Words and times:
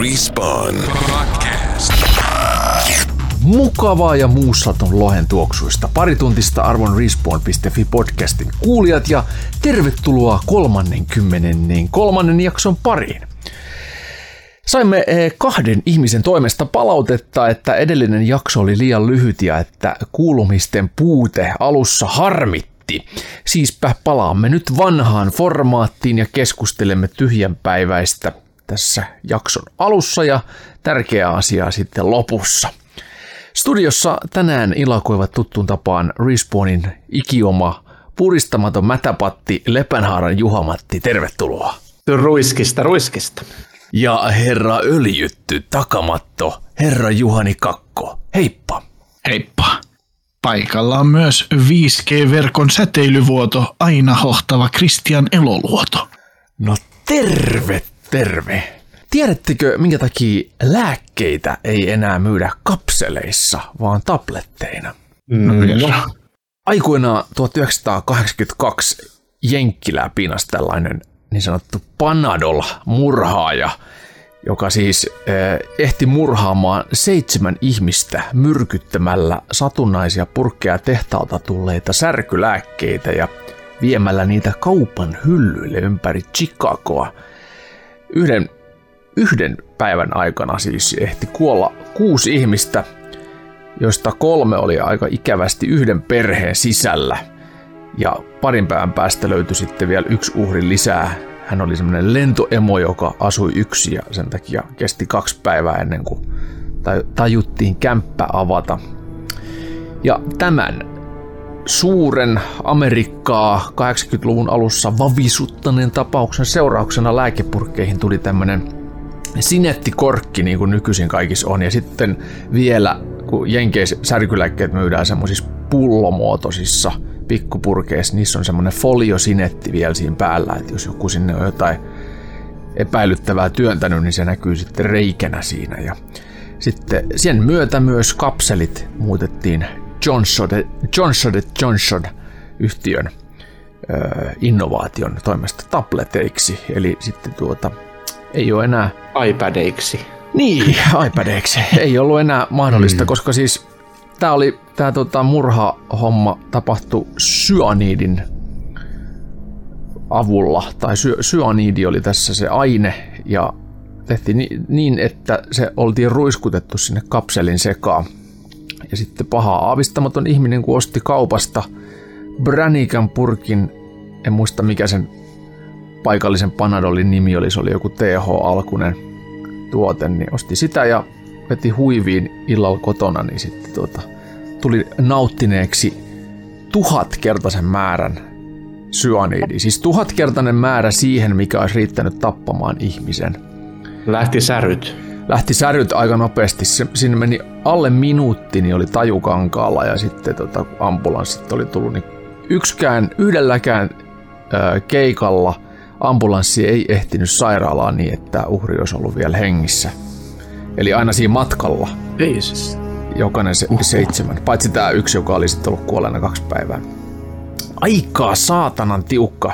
Respawn 0.00 0.74
Podcast. 1.10 1.92
Mukavaa 3.40 4.16
ja 4.16 4.28
muussaton 4.28 4.98
lohen 4.98 5.28
tuoksuista 5.28 5.88
parituntista 5.94 6.62
arvon 6.62 6.96
respawn.fi 6.96 7.84
podcastin 7.90 8.48
kuulijat 8.58 9.08
ja 9.08 9.24
tervetuloa 9.62 10.40
kolmannen 10.46 11.06
kymmenennen 11.06 11.88
kolmannen 11.88 12.40
jakson 12.40 12.76
pariin. 12.82 13.22
Saimme 14.66 15.04
eh, 15.06 15.32
kahden 15.38 15.82
ihmisen 15.86 16.22
toimesta 16.22 16.66
palautetta, 16.66 17.48
että 17.48 17.74
edellinen 17.74 18.28
jakso 18.28 18.60
oli 18.60 18.78
liian 18.78 19.06
lyhyt 19.06 19.42
ja 19.42 19.58
että 19.58 19.96
kuulumisten 20.12 20.90
puute 20.96 21.52
alussa 21.60 22.06
harmitti. 22.06 23.06
Siispä 23.46 23.94
palaamme 24.04 24.48
nyt 24.48 24.76
vanhaan 24.76 25.28
formaattiin 25.28 26.18
ja 26.18 26.26
keskustelemme 26.32 27.08
tyhjänpäiväistä 27.08 28.32
tässä 28.68 29.04
jakson 29.28 29.62
alussa 29.78 30.24
ja 30.24 30.40
tärkeää 30.82 31.30
asiaa 31.30 31.70
sitten 31.70 32.10
lopussa. 32.10 32.68
Studiossa 33.54 34.18
tänään 34.32 34.72
ilakoivat 34.76 35.32
tuttuun 35.32 35.66
tapaan 35.66 36.12
Respawnin 36.26 36.92
ikioma 37.12 37.84
puristamaton 38.16 38.84
mätäpatti 38.84 39.62
Lepänhaaran 39.66 40.38
Juhamatti. 40.38 41.00
Tervetuloa. 41.00 41.74
Ruiskista, 42.08 42.82
ruiskista. 42.82 43.42
Ja 43.92 44.22
herra 44.22 44.78
öljytty 44.78 45.66
takamatto, 45.70 46.62
herra 46.80 47.10
Juhani 47.10 47.54
Kakko. 47.54 48.20
Heippa. 48.34 48.82
Heippa. 49.28 49.80
Paikalla 50.42 50.98
on 50.98 51.06
myös 51.06 51.46
5G-verkon 51.54 52.70
säteilyvuoto 52.70 53.76
aina 53.80 54.14
hohtava 54.14 54.68
Christian 54.68 55.28
Eloluoto. 55.32 56.08
No 56.58 56.76
terve, 57.06 57.82
terve. 58.10 58.62
Tiedättekö, 59.10 59.78
minkä 59.78 59.98
takia 59.98 60.50
lääkkeitä 60.62 61.58
ei 61.64 61.90
enää 61.90 62.18
myydä 62.18 62.50
kapseleissa, 62.62 63.60
vaan 63.80 64.00
tabletteina? 64.04 64.94
No, 65.30 65.54
no. 65.54 66.14
Aikoinaan 66.66 67.24
1982 67.36 69.18
Jenkkilää 69.42 70.10
pinas 70.14 70.46
tällainen 70.46 71.00
niin 71.30 71.42
sanottu 71.42 71.82
Panadol-murhaaja, 71.98 73.70
joka 74.46 74.70
siis 74.70 75.10
eh, 75.26 75.68
ehti 75.78 76.06
murhaamaan 76.06 76.84
seitsemän 76.92 77.56
ihmistä 77.60 78.22
myrkyttämällä 78.32 79.42
satunnaisia 79.52 80.26
purkkeja 80.26 80.78
tehtaalta 80.78 81.38
tulleita 81.38 81.92
särkylääkkeitä 81.92 83.10
ja 83.10 83.28
viemällä 83.80 84.24
niitä 84.24 84.52
kaupan 84.60 85.18
hyllyille 85.26 85.78
ympäri 85.78 86.22
Chicagoa. 86.22 87.12
Yhden, 88.10 88.48
yhden 89.16 89.56
päivän 89.78 90.16
aikana 90.16 90.58
siis 90.58 90.96
ehti 91.00 91.26
kuolla 91.26 91.72
kuusi 91.94 92.34
ihmistä, 92.34 92.84
joista 93.80 94.12
kolme 94.12 94.56
oli 94.56 94.80
aika 94.80 95.06
ikävästi 95.10 95.66
yhden 95.66 96.02
perheen 96.02 96.54
sisällä– 96.54 97.18
ja 97.98 98.16
parin 98.40 98.66
päivän 98.66 98.92
päästä 98.92 99.28
löytyi 99.28 99.54
sitten 99.54 99.88
vielä 99.88 100.06
yksi 100.08 100.32
uhri 100.34 100.68
lisää. 100.68 101.14
Hän 101.46 101.60
oli 101.60 101.76
semmoinen 101.76 102.14
lentoemo, 102.14 102.78
joka 102.78 103.14
asui 103.20 103.52
yksi 103.54 103.94
ja 103.94 104.02
sen 104.10 104.30
takia 104.30 104.62
kesti 104.76 105.06
kaksi 105.06 105.40
päivää 105.42 105.76
ennen 105.76 106.04
kuin 106.04 106.20
tajuttiin 107.14 107.76
kämppä 107.76 108.26
avata. 108.32 108.78
Ja 110.04 110.20
tämän 110.38 110.97
suuren 111.68 112.40
Amerikkaa 112.64 113.72
80-luvun 113.72 114.50
alussa 114.50 114.98
vavisuttaneen 114.98 115.90
tapauksen 115.90 116.46
seurauksena 116.46 117.16
lääkepurkkeihin 117.16 117.98
tuli 117.98 118.18
tämmöinen 118.18 118.68
sinettikorkki, 119.40 120.42
niin 120.42 120.58
kuin 120.58 120.70
nykyisin 120.70 121.08
kaikissa 121.08 121.48
on. 121.48 121.62
Ja 121.62 121.70
sitten 121.70 122.18
vielä, 122.52 123.00
kun 123.26 123.50
Jenkeissä 123.50 123.96
särkylääkkeet 124.02 124.72
myydään 124.72 125.06
semmoisissa 125.06 125.44
pullomuotoisissa 125.70 126.92
pikkupurkeissa, 127.28 128.16
niissä 128.16 128.38
on 128.38 128.44
semmoinen 128.44 128.72
foliosinetti 128.72 129.72
vielä 129.72 129.94
siinä 129.94 130.16
päällä, 130.16 130.56
että 130.60 130.72
jos 130.72 130.86
joku 130.86 131.08
sinne 131.08 131.34
on 131.36 131.44
jotain 131.44 131.78
epäilyttävää 132.76 133.50
työntänyt, 133.50 134.02
niin 134.02 134.12
se 134.12 134.24
näkyy 134.24 134.56
sitten 134.56 134.86
reikänä 134.86 135.42
siinä. 135.42 135.76
Ja 135.76 135.96
sitten 136.58 137.06
sen 137.16 137.44
myötä 137.44 137.80
myös 137.80 138.14
kapselit 138.14 138.88
muutettiin 138.98 139.64
Johnson, 140.06 140.48
Johnson 140.96 141.32
Johnson 141.62 142.02
yhtiön 142.58 143.10
innovaation 144.40 145.16
toimesta 145.24 145.64
tableteiksi, 145.70 146.60
eli 146.74 146.96
sitten 147.00 147.34
tuota, 147.34 147.70
ei 148.34 148.52
ole 148.52 148.64
enää... 148.64 148.90
iPadeiksi. 149.28 150.00
Niin, 150.34 150.76
iPadeiksi. 151.06 151.60
Ei 151.78 151.98
ollut 151.98 152.20
enää 152.20 152.46
mahdollista, 152.50 153.04
mm. 153.04 153.06
koska 153.06 153.32
siis 153.32 153.66
tämä 154.18 154.32
oli 154.32 154.58
tämä 154.76 154.92
tota, 154.92 155.22
murha-homma 155.22 156.38
tapahtui 156.50 157.06
syaniidin 157.18 158.22
avulla, 160.10 160.64
tai 160.78 160.96
sy- 160.96 161.16
syaniidi 161.20 161.86
oli 161.86 162.00
tässä 162.00 162.34
se 162.34 162.48
aine, 162.48 162.94
ja 163.24 163.52
tehtiin 164.06 164.38
ni- 164.38 164.60
niin, 164.68 164.98
että 164.98 165.42
se 165.52 165.72
oltiin 165.76 166.12
ruiskutettu 166.12 166.78
sinne 166.78 167.00
kapselin 167.08 167.58
sekaan. 167.58 168.04
Ja 168.90 168.96
sitten 168.96 169.26
paha 169.26 169.54
aavistamaton 169.54 170.26
ihminen, 170.26 170.62
kun 170.62 170.76
osti 170.76 171.00
kaupasta 171.04 171.62
Branikan 172.42 173.08
purkin, 173.08 173.70
en 174.24 174.32
muista 174.32 174.62
mikä 174.62 174.86
sen 174.86 175.08
paikallisen 176.02 176.50
Panadolin 176.50 177.10
nimi 177.10 177.36
oli, 177.36 177.50
se 177.50 177.60
oli 177.60 177.70
joku 177.70 177.88
TH-alkunen 177.88 178.96
tuote, 179.70 180.08
niin 180.08 180.34
osti 180.34 180.56
sitä 180.56 180.84
ja 180.84 181.04
veti 181.50 181.68
huiviin 181.68 182.44
illalla 182.46 182.78
kotona, 182.78 183.22
niin 183.22 183.38
sitten 183.38 183.72
tuota, 183.72 184.00
tuli 184.60 184.86
nauttineeksi 184.98 185.94
tuhatkertaisen 186.72 187.64
määrän 187.64 188.20
syaniidi. 188.90 189.58
Siis 189.58 189.80
tuhatkertainen 189.80 190.54
määrä 190.54 190.90
siihen, 190.90 191.36
mikä 191.36 191.60
olisi 191.60 191.74
riittänyt 191.74 192.18
tappamaan 192.18 192.76
ihmisen. 192.80 193.36
Lähti 194.06 194.40
säryt. 194.40 195.07
Lähti 195.28 195.54
säryt 195.54 195.92
aika 195.92 196.16
nopeasti. 196.16 196.64
Se, 196.64 196.86
sinne 196.94 197.16
meni 197.16 197.38
alle 197.64 197.90
minuutti, 197.90 198.62
niin 198.62 198.74
oli 198.74 198.86
tajukankaalla 198.86 199.84
ja 199.84 199.96
sitten 199.96 200.34
tota, 200.34 200.64
ambulanssit 200.80 201.52
oli 201.52 201.66
tullut. 201.66 201.92
Niin 201.92 202.04
yksikään, 202.50 203.10
yhdelläkään 203.18 203.90
ö, 203.94 204.80
keikalla 204.80 205.54
ambulanssi 206.00 206.66
ei 206.66 206.84
ehtinyt 206.88 207.30
sairaalaan 207.30 207.96
niin, 207.96 208.14
että 208.14 208.46
uhri 208.46 208.78
olisi 208.78 208.96
ollut 208.96 209.16
vielä 209.16 209.36
hengissä. 209.36 209.90
Eli 210.76 210.92
aina 210.92 211.12
siinä 211.12 211.32
matkalla. 211.32 211.88
Ei 212.18 212.40
siis 212.40 212.78
jokainen 213.16 213.54
se 213.54 213.66
uh. 213.70 213.80
seitsemän. 213.80 214.38
Paitsi 214.44 214.68
tämä 214.68 214.90
yksi, 214.90 215.18
joka 215.18 215.34
oli 215.34 215.48
sitten 215.48 215.72
ollut 215.72 215.86
kuolleena 215.86 216.20
kaksi 216.20 216.42
päivää. 216.48 216.80
Aikaa 217.80 218.34
saatanan 218.34 219.04
tiukka 219.04 219.52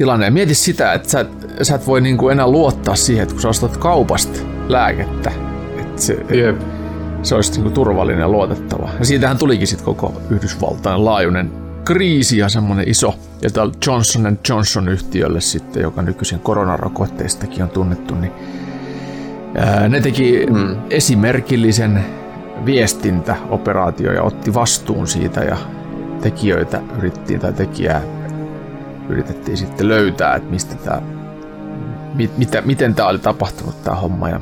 tilanne. 0.00 0.26
Ja 0.26 0.32
mieti 0.32 0.54
sitä, 0.54 0.92
että 0.92 1.10
sä 1.10 1.20
et, 1.20 1.28
sä 1.62 1.74
et 1.74 1.86
voi 1.86 2.00
niinku 2.00 2.28
enää 2.28 2.46
luottaa 2.46 2.96
siihen, 2.96 3.22
että 3.22 3.32
kun 3.32 3.42
sä 3.42 3.48
ostat 3.48 3.76
kaupasta 3.76 4.38
lääkettä, 4.68 5.32
että 5.78 6.02
se, 6.02 6.18
yep. 6.34 6.60
se 7.22 7.34
olisi 7.34 7.52
niinku 7.52 7.70
turvallinen 7.70 8.20
ja 8.20 8.28
luotettava. 8.28 8.88
Ja 8.98 9.04
siitähän 9.04 9.38
tulikin 9.38 9.66
sitten 9.66 9.84
koko 9.84 10.22
Yhdysvaltain 10.30 11.04
laajuinen 11.04 11.52
kriisi 11.84 12.38
ja 12.38 12.48
semmoinen 12.48 12.88
iso. 12.88 13.14
Ja 13.42 13.50
täällä 13.50 13.74
Johnson 13.86 14.38
Johnson 14.48 14.88
yhtiölle 14.88 15.40
sitten, 15.40 15.82
joka 15.82 16.02
nykyisin 16.02 16.40
koronarokotteistakin 16.40 17.62
on 17.62 17.70
tunnettu, 17.70 18.14
niin 18.14 18.32
ää, 19.54 19.88
ne 19.88 20.00
teki 20.00 20.46
mm. 20.50 20.76
esimerkillisen 20.90 22.04
viestintäoperaatio 22.64 24.12
ja 24.12 24.22
otti 24.22 24.54
vastuun 24.54 25.06
siitä 25.06 25.40
ja 25.40 25.56
tekijöitä 26.20 26.80
yrittiin 26.98 27.40
tai 27.40 27.52
tekijää 27.52 28.19
yritettiin 29.10 29.56
sitten 29.56 29.88
löytää, 29.88 30.34
että 30.34 30.50
mistä 30.50 30.74
tämä, 30.74 31.02
mit, 32.14 32.38
mitä, 32.38 32.60
miten 32.60 32.94
tämä 32.94 33.08
oli 33.08 33.18
tapahtunut 33.18 33.82
tämä 33.82 33.96
homma. 33.96 34.28
Ja 34.28 34.40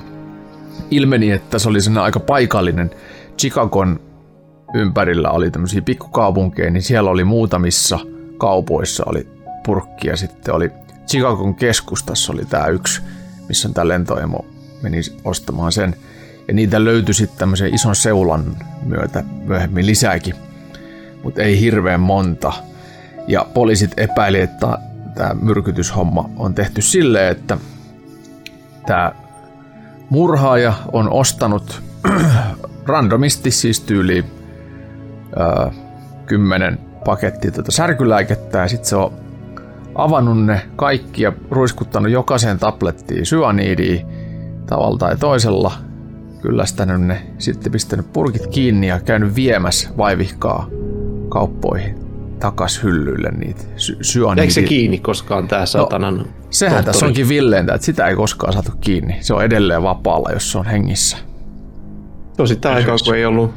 ilmeni, 0.91 1.31
että 1.31 1.59
se 1.59 1.69
oli 1.69 1.81
sen 1.81 1.99
aika 1.99 2.21
paikallinen. 2.21 2.91
Chicagon 3.39 4.01
ympärillä 4.75 5.31
oli 5.31 5.51
tämmöisiä 5.51 5.83
pikkukaupunkeja, 5.83 6.71
niin 6.71 6.83
siellä 6.83 7.11
oli 7.11 7.25
muutamissa 7.25 7.99
kaupoissa 8.39 9.05
oli 9.07 9.29
purkki 9.65 10.09
ja 10.09 10.17
sitten 10.17 10.55
oli 10.55 10.71
Chicagon 11.07 11.55
keskustassa 11.55 12.33
oli 12.33 12.45
tämä 12.45 12.67
yksi, 12.67 13.03
missä 13.49 13.69
tämä 13.69 13.89
lentoemo 13.89 14.45
meni 14.83 15.01
ostamaan 15.25 15.73
sen– 15.73 15.97
ja 16.49 16.55
niitä 16.55 16.85
löytyi 16.85 17.15
sitten 17.15 17.39
tämmöisen 17.39 17.75
ison 17.75 17.97
seulan 17.97 18.57
myötä 18.83 19.25
myöhemmin 19.45 19.87
lisääkin, 19.87 20.35
mutta 21.23 21.43
ei 21.43 21.61
hirveän 21.61 22.01
monta. 22.01 22.53
Ja 23.29 23.47
poliisit 23.55 23.91
epäili, 23.97 24.41
että 24.41 24.79
tämä 25.15 25.35
myrkytyshomma 25.43 26.31
on 26.37 26.55
tehty 26.55 26.83
silleen, 26.83 27.33
että 27.33 27.59
tämä 28.87 29.13
murhaaja 30.11 30.75
on 30.93 31.13
ostanut 31.13 31.83
randomisti 32.87 33.51
siis 33.51 33.81
tyyliin 33.81 34.25
öö, 35.37 35.71
pakettia 37.05 37.51
tätä 37.51 37.73
särkylääkettä 37.73 38.59
ja 38.59 38.69
sitten 38.69 38.89
se 38.89 38.97
on 38.97 39.13
avannut 39.95 40.45
ne 40.45 40.63
kaikki 40.77 41.23
ja 41.23 41.33
ruiskuttanut 41.51 42.13
jokaiseen 42.13 42.59
tablettiin 42.59 43.27
syaniidia 43.27 44.07
tavalla 44.67 44.99
tai 44.99 45.17
toisella 45.17 45.73
kyllästänyt 46.43 47.01
ne, 47.01 47.27
sitten 47.39 47.73
pistänyt 47.73 48.13
purkit 48.13 48.47
kiinni 48.47 48.87
ja 48.87 49.01
käynyt 49.01 49.35
viemässä 49.35 49.91
vaivihkaa 49.97 50.69
kauppoihin 51.29 52.08
takas 52.39 52.83
hyllyille 52.83 53.29
niitä 53.31 53.63
sy- 53.77 53.93
Jäikö 53.93 54.05
se 54.05 54.11
syaniidi. 54.13 54.63
kiinni 54.69 54.99
koskaan 54.99 55.49
tää 55.49 55.67
satanan 55.67 56.17
No, 56.17 56.25
Sehän 56.51 56.85
tässä 56.85 56.93
tohtori? 56.93 57.09
onkin 57.11 57.29
villeintä, 57.29 57.75
että 57.75 57.85
sitä 57.85 58.07
ei 58.07 58.17
koskaan 58.17 58.53
saatu 58.53 58.73
kiinni. 58.81 59.17
Se 59.21 59.35
on 59.35 59.45
edelleen 59.45 59.83
vapaalla, 59.83 60.31
jos 60.33 60.53
se 60.53 60.59
on 60.59 60.67
hengissä. 60.67 61.17
No 62.39 62.47
sitä 62.47 62.73
aikaa, 62.73 62.97
kun 63.05 63.15
ei 63.17 63.25
ollut 63.25 63.51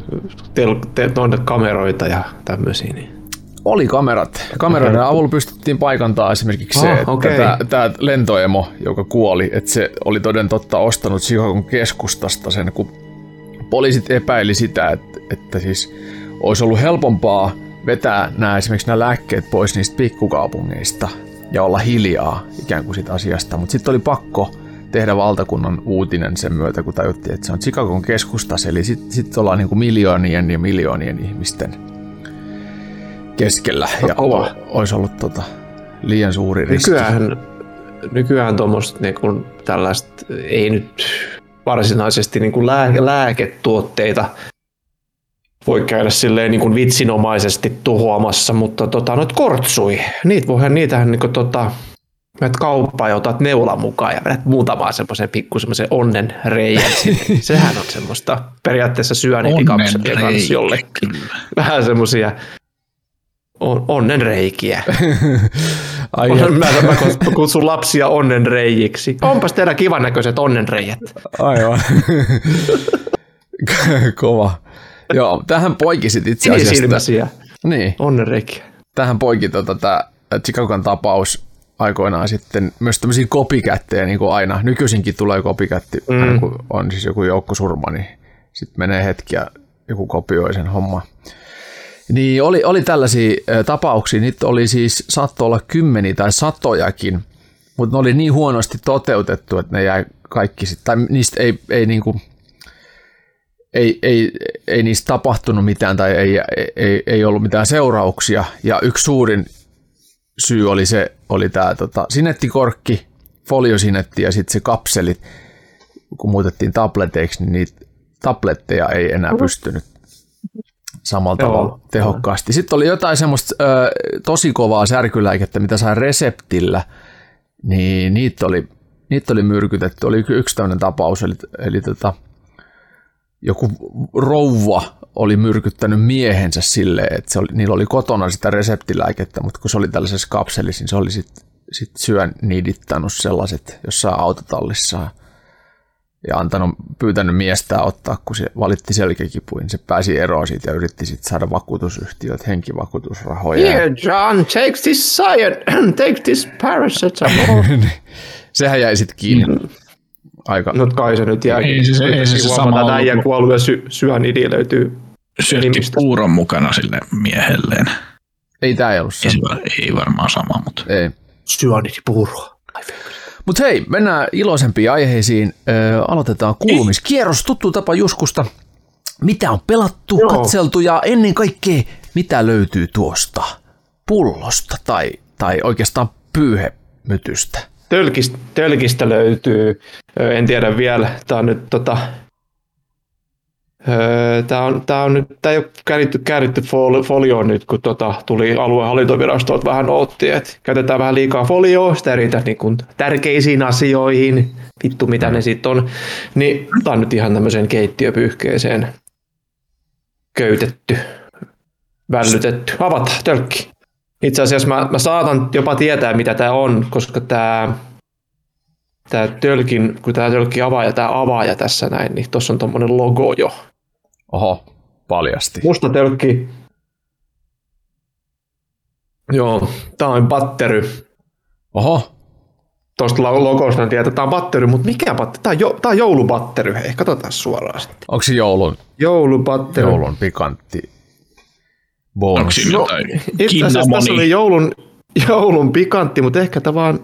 tel- 0.54 0.86
te- 0.96 1.12
kameroita 1.46 2.08
ja 2.08 2.24
tämmöisiä. 2.46 2.94
Niin. 2.94 3.22
Oli 3.66 3.88
kamerat. 3.88 4.48
Kameroiden 4.58 5.02
avulla 5.04 5.30
pystyttiin 5.30 5.78
paikantaa 5.78 6.32
esimerkiksi 6.32 6.80
se, 6.80 6.92
Ah, 6.92 7.00
että 7.00 7.12
okei. 7.12 7.38
tämä 7.70 7.92
lentoemo, 8.00 8.68
joka 8.86 9.04
kuoli, 9.04 9.50
että 9.54 9.72
se 9.72 9.92
oli 10.06 10.20
toden 10.20 10.50
totta 10.50 10.78
ostanut 10.78 11.22
Chicagon 11.22 11.64
keskustasta 11.64 12.52
sen, 12.52 12.72
kun 12.74 12.92
poliisit 13.70 14.12
epäili 14.12 14.54
sitä, 14.54 14.88
että, 14.90 15.20
että 15.32 15.60
siis 15.60 15.94
olisi 16.40 16.64
ollut 16.64 16.82
helpompaa 16.82 17.52
vetää 17.86 18.32
nämä 18.38 18.58
esimerkiksi 18.58 18.88
nämä 18.88 19.00
lääkkeet 19.00 19.50
pois 19.52 19.76
niistä 19.76 19.98
pikkukaupungeista 19.98 21.10
ja 21.52 21.64
olla 21.64 21.78
hiljaa 21.78 22.44
ikään 22.62 22.86
kuin 22.86 22.96
siitä 22.96 23.14
asiasta, 23.14 23.58
mutta 23.58 23.72
sitten 23.72 23.92
oli 23.92 24.00
pakko 24.00 24.52
tehdä 24.92 25.16
valtakunnan 25.16 25.82
uutinen 25.86 26.38
sen 26.38 26.54
myötä, 26.54 26.84
kun 26.84 26.94
tajuttiin, 26.94 27.34
että 27.34 27.48
se 27.48 27.54
on 27.54 27.60
Chicagon 27.60 28.02
keskustas, 28.02 28.66
eli 28.66 28.84
sitten 28.84 29.12
sit 29.12 29.38
ollaan 29.38 29.58
niin 29.58 29.70
kuin 29.70 29.80
miljoonien 29.80 30.52
ja 30.52 30.60
miljoonien 30.60 31.26
ihmisten 31.26 31.76
keskellä 33.38 33.88
ja 34.08 34.16
Kova. 34.16 34.40
o- 34.42 34.56
olisi 34.68 34.96
ollut 34.96 35.18
tota, 35.18 35.44
liian 36.04 36.34
suuri 36.34 36.66
riski. 36.66 36.92
Nykyään, 36.92 37.38
nykyään 38.12 38.56
tuommoista 38.56 39.00
niin 39.02 39.16
kuin 39.16 39.46
tällaista, 39.66 40.26
ei 40.44 40.70
nyt 40.70 41.06
varsinaisesti 41.66 42.40
niin 42.40 42.52
kuin 42.52 42.66
lääke, 42.66 43.06
lääketuotteita 43.06 44.26
voi 45.68 45.82
käydä 45.82 46.10
silleen 46.10 46.52
niin 46.52 46.62
kuin 46.62 46.76
vitsinomaisesti 46.76 47.74
tuhoamassa, 47.84 48.54
mutta 48.54 48.88
tota, 48.88 49.16
noit 49.16 49.34
kortsui, 49.34 50.00
niitä 50.24 50.48
voihan, 50.48 50.74
niitähän 50.76 51.12
niin 51.12 51.20
kuin, 51.20 51.34
tota, 51.34 51.72
menet 52.42 52.58
kauppaan 52.58 53.10
ja 53.10 53.16
otat 53.16 53.40
neulan 53.40 53.80
mukaan 53.82 54.14
ja 54.14 54.22
vedät 54.26 54.46
muutamaan 54.46 54.94
semmoisen 54.94 55.30
pikku 55.30 55.60
semmoisen 55.60 55.88
onnen 55.92 56.34
reijän. 56.46 56.92
Sehän 57.40 57.78
on 57.78 57.84
semmoista 57.90 58.42
periaatteessa 58.64 59.16
syönitikapselia 59.16 60.16
kanssa 60.16 60.54
jollekin. 60.54 61.12
Vähän 61.56 61.84
semmoisia 61.84 62.32
on, 63.60 63.86
onnenreikiä. 63.88 64.84
Ai, 66.18 66.32
Olen, 66.32 66.44
et- 66.54 66.60
mä, 66.60 66.68
mä 67.26 67.32
kutsun 67.36 67.66
lapsia 67.66 68.08
onnenreijiksi. 68.08 69.18
Onpas 69.22 69.54
teillä 69.54 69.74
kivan 69.74 70.02
näköiset 70.02 70.40
onnenreijät. 70.40 71.00
Aivan. 71.40 71.80
Kova. 74.22 74.62
Joo, 75.20 75.44
tähän 75.48 75.76
poiki 75.76 76.10
sit 76.10 76.28
itse 76.28 76.50
asiassa. 76.50 76.70
Sinisilmäisiä 76.70 77.28
Niin, 77.64 77.96
onnenreikiä. 78.00 78.64
tähän 78.96 79.20
poiki 79.20 79.50
tota, 79.50 79.76
tämä 79.76 80.04
Chicagon 80.44 80.84
tapaus 80.84 81.44
aikoinaan 81.80 82.28
sitten 82.28 82.72
myös 82.80 83.00
tämmöisiä 83.00 83.26
kopikättejä, 83.30 84.06
niin 84.06 84.20
kuin 84.20 84.32
aina. 84.34 84.60
Nykyisinkin 84.64 85.16
tulee 85.18 85.42
kopikätti, 85.42 85.98
mm. 86.10 86.22
aina 86.22 86.40
kun 86.40 86.66
on 86.70 86.92
siis 86.92 87.06
joku 87.06 87.24
joukkosurma, 87.24 87.92
niin 87.92 88.06
sitten 88.54 88.80
menee 88.80 89.04
hetki 89.06 89.36
ja 89.36 89.48
joku 89.88 90.08
kopioi 90.08 90.54
sen 90.54 90.68
homma. 90.68 91.02
Niin 92.12 92.44
oli, 92.44 92.64
oli 92.64 92.82
tällaisia 92.82 93.36
tapauksia, 93.66 94.22
niitä 94.22 94.48
oli 94.48 94.68
siis, 94.68 95.06
saattoi 95.10 95.46
olla 95.46 95.60
kymmeniä 95.68 96.14
tai 96.14 96.32
satojakin, 96.32 97.20
mutta 97.78 97.96
ne 97.96 98.00
oli 98.00 98.14
niin 98.14 98.34
huonosti 98.34 98.78
toteutettu, 98.86 99.58
että 99.58 99.78
ne 99.78 99.84
jäi 99.84 100.06
kaikki 100.30 100.66
sitten, 100.66 100.86
tai 100.86 101.06
niistä 101.10 101.44
ei, 101.44 101.60
ei 101.70 101.86
niinku, 101.86 102.22
ei, 103.74 104.00
ei, 104.02 104.32
ei 104.68 104.84
niistä 104.84 105.08
tapahtunut 105.08 105.66
mitään 105.66 105.98
tai 105.98 106.12
ei, 106.12 106.40
ei, 106.76 107.04
ei 107.06 107.26
ollut 107.26 107.42
mitään 107.42 107.66
seurauksia. 107.66 108.46
Ja 108.64 108.80
yksi 108.84 109.04
suurin 109.04 109.46
syy 110.40 110.72
oli 110.72 110.86
se, 110.86 111.12
oli 111.30 111.50
tämä 111.50 111.76
tota, 111.76 112.06
sinettikorkki, 112.10 113.08
foliosinetti 113.50 114.22
ja 114.22 114.32
sitten 114.32 114.54
se 114.54 114.60
kapseli, 114.60 115.18
kun 116.18 116.32
muutettiin 116.32 116.72
tableteiksi, 116.72 117.44
niin 117.44 117.54
niitä 117.54 117.86
tabletteja 118.22 118.90
ei 118.90 119.14
enää 119.14 119.32
pystynyt 119.40 119.84
samalla 121.04 121.38
Joo. 121.40 121.50
tavalla 121.50 121.80
tehokkaasti. 121.92 122.54
Sitten 122.54 122.76
oli 122.76 122.88
jotain 122.88 123.18
semmoista 123.18 123.56
ö, 123.64 123.92
tosi 124.26 124.54
kovaa 124.54 124.86
särkylääkettä, 124.86 125.60
mitä 125.60 125.78
sai 125.78 125.96
reseptillä, 125.96 126.84
niin 127.64 128.14
niitä 128.14 128.46
oli, 128.46 128.68
niitä 129.10 129.34
oli 129.34 129.44
myrkytetty. 129.44 130.08
Oli 130.08 130.26
yksi 130.30 130.56
tämmöinen 130.56 130.80
tapaus, 130.80 131.24
eli, 131.24 131.34
eli 131.60 131.82
tota, 131.82 132.14
joku 133.42 133.68
rouva 134.14 134.84
oli 135.16 135.38
myrkyttänyt 135.38 136.06
miehensä 136.06 136.62
silleen, 136.62 137.18
että 137.18 137.34
se 137.34 137.40
oli, 137.40 137.48
niillä 137.54 137.76
oli 137.76 137.86
kotona 137.86 138.30
sitä 138.30 138.50
reseptilääkettä, 138.50 139.42
mutta 139.42 139.60
kun 139.60 139.70
se 139.70 139.78
oli 139.78 139.88
tällaisessa 139.88 140.28
kapselissa, 140.32 140.82
niin 140.82 140.90
se 140.90 140.96
oli 140.96 141.12
sitten 141.12 141.46
sit 141.72 141.92
syön 141.98 142.34
niidittanut 142.42 143.14
sellaiset 143.14 143.80
jossain 143.86 144.20
autotallissa 144.20 145.10
ja 146.28 146.38
antanut, 146.38 146.76
pyytänyt 147.00 147.36
miestä 147.36 147.82
ottaa, 147.82 148.18
kun 148.26 148.36
se 148.36 148.46
valitti 148.60 148.94
selkäkipuin, 148.94 149.70
se 149.70 149.78
pääsi 149.78 150.18
eroon 150.18 150.48
siitä 150.48 150.72
ja 150.72 150.76
yritti 150.76 151.06
sitten 151.06 151.30
saada 151.30 151.50
vakuutusyhtiöt 151.50 152.48
henkivakuutusrahoja. 152.48 153.72
Here, 153.72 153.88
John, 154.04 154.46
take 154.46 154.74
this 154.84 155.18
cyan, 155.18 155.54
take 156.06 156.22
this 156.24 156.48
paracetamol. 156.62 157.64
Sehän 158.54 158.82
jäi 158.82 158.96
sitten 158.96 159.18
kiinni. 159.18 159.70
Aika, 160.48 160.72
no 160.74 160.88
kai 160.88 161.18
se 161.18 161.26
nyt 161.26 161.46
jää. 161.46 161.60
Ei 161.60 161.86
se- 161.86 162.06
ei 162.06 162.26
se 162.26 162.38
se 162.38 162.48
sama 162.50 162.72
Tämä 162.72 162.80
ollut. 162.82 162.92
äijän 162.96 163.24
kuollut 163.24 163.52
ja 163.52 163.60
sy- 163.60 163.84
syönidi 163.90 164.50
löytyy. 164.52 164.98
Syötti 165.40 165.70
Nimistä. 165.70 165.96
puuron 165.96 166.30
mukana 166.30 166.74
sille 166.74 167.00
miehelleen. 167.22 167.86
ei 168.62 168.74
tämä 168.76 168.94
ei 168.94 169.00
ollut 169.00 169.16
se. 169.16 169.30
Ei, 169.30 169.86
ei 169.86 169.96
varmaan 169.96 170.30
sama, 170.30 170.62
mutta 170.66 170.84
Ei. 170.90 171.10
Syönidi 171.46 171.98
puuroa. 172.06 172.58
Mutta 173.46 173.64
hei, 173.64 173.86
mennään 173.90 174.28
iloisempiin 174.32 174.92
aiheisiin. 174.92 175.54
Ö, 175.70 176.02
aloitetaan 176.08 176.56
kuulumiskierros. 176.60 177.44
Tuttu 177.44 177.72
tapa 177.72 177.96
Juskusta. 177.96 178.46
Mitä 179.22 179.52
on 179.52 179.60
pelattu, 179.68 180.20
Joo. 180.20 180.30
katseltu 180.30 180.80
ja 180.80 181.02
ennen 181.06 181.34
kaikkea, 181.34 181.82
mitä 182.14 182.46
löytyy 182.46 182.88
tuosta 182.88 183.44
pullosta 184.08 184.78
tai, 184.84 185.12
tai 185.38 185.58
oikeastaan 185.64 186.10
pyyhemytystä? 186.34 187.60
Tölkistä, 187.92 188.38
tölkistä 188.54 189.10
löytyy, 189.10 189.80
en 190.20 190.46
tiedä 190.46 190.78
vielä, 190.78 191.10
tämä 191.28 191.40
on 191.40 191.46
nyt 191.46 191.60
tota, 191.70 191.98
Tämä 194.48 194.66
on, 194.66 194.82
tää 194.86 195.04
on 195.04 195.14
nyt, 195.14 195.26
tää 195.42 195.52
ei 195.52 195.58
ole 195.58 195.70
kääritty, 195.86 196.18
kääritty 196.18 196.62
fol- 196.62 197.04
folioon 197.04 197.48
nyt, 197.48 197.66
kun 197.66 197.82
tota, 197.82 198.14
tuli 198.26 198.56
aluehallintovirastolta 198.56 199.70
vähän 199.70 199.90
otti, 199.90 200.30
että 200.30 200.54
käytetään 200.64 201.00
vähän 201.00 201.16
liikaa 201.16 201.46
folioa, 201.46 201.96
sitä 201.96 202.12
ei 202.12 202.18
riitä 202.18 202.42
niin 202.46 202.58
kuin 202.58 202.78
tärkeisiin 202.98 203.64
asioihin, 203.64 204.52
vittu 204.84 205.08
mitä 205.08 205.30
ne 205.30 205.42
sitten 205.42 205.72
on, 205.72 205.90
niin 206.36 206.68
tämä 206.84 206.94
on 206.94 207.00
nyt 207.00 207.14
ihan 207.14 207.34
tämmöiseen 207.34 207.68
keittiöpyyhkeeseen. 207.68 208.88
Köytetty, 210.34 210.98
vällytetty. 212.12 212.74
Avata, 212.80 213.12
tölkki. 213.24 213.71
Itse 214.22 214.42
asiassa 214.42 214.68
mä, 214.68 214.88
mä 214.92 215.00
saatan 215.00 215.50
jopa 215.54 215.76
tietää, 215.76 216.14
mitä 216.14 216.34
tämä 216.34 216.52
on, 216.52 216.86
koska 216.90 217.22
tämä 217.22 217.74
tää 219.10 219.28
tölkin, 219.28 220.00
kun 220.02 220.14
tämä 220.14 220.30
tölkki 220.30 220.62
avaaja, 220.62 220.94
tämä 220.94 221.22
avaaja 221.22 221.56
tässä 221.56 221.90
näin, 221.90 222.16
niin 222.16 222.30
tuossa 222.32 222.54
on 222.54 222.60
tuommoinen 222.60 222.98
logo 222.98 223.34
jo. 223.38 223.52
Oho, 224.32 224.64
paljasti. 225.08 225.60
Musta 225.64 225.90
tölkki. 225.90 226.50
Joo, 229.32 229.68
tämä 229.98 230.12
on 230.12 230.28
battery. 230.28 231.08
Oho, 231.74 232.12
Tuosta 232.98 233.24
lo- 233.24 233.44
logosta 233.44 233.84
että 233.84 234.12
tämä 234.12 234.24
on 234.24 234.30
battery, 234.30 234.68
mutta 234.68 234.88
mikä 234.88 235.14
battery? 235.14 235.44
Tämä 235.44 235.52
on, 235.52 235.60
jo, 235.60 235.78
tää 235.82 235.92
on 235.92 235.98
joulubattery. 235.98 236.74
Hei, 236.74 236.94
katsotaan 236.96 237.32
suoraan 237.32 237.80
sitten. 237.80 238.06
onko 238.08 238.22
se 238.22 238.34
joulun, 238.34 238.78
Joulubattery. 238.98 239.90
joulun 239.90 240.18
pikantti 240.18 240.90
bonus? 242.20 242.66
No, 242.72 242.80
jotain 242.80 243.22
Itse 243.40 243.66
asiassa 243.66 243.92
tässä 243.92 244.14
oli 244.14 244.30
joulun, 244.30 244.72
joulun 245.28 245.72
pikantti, 245.72 246.22
mutta 246.22 246.40
ehkä 246.40 246.62
tämä 246.62 246.74
vaan 246.74 247.00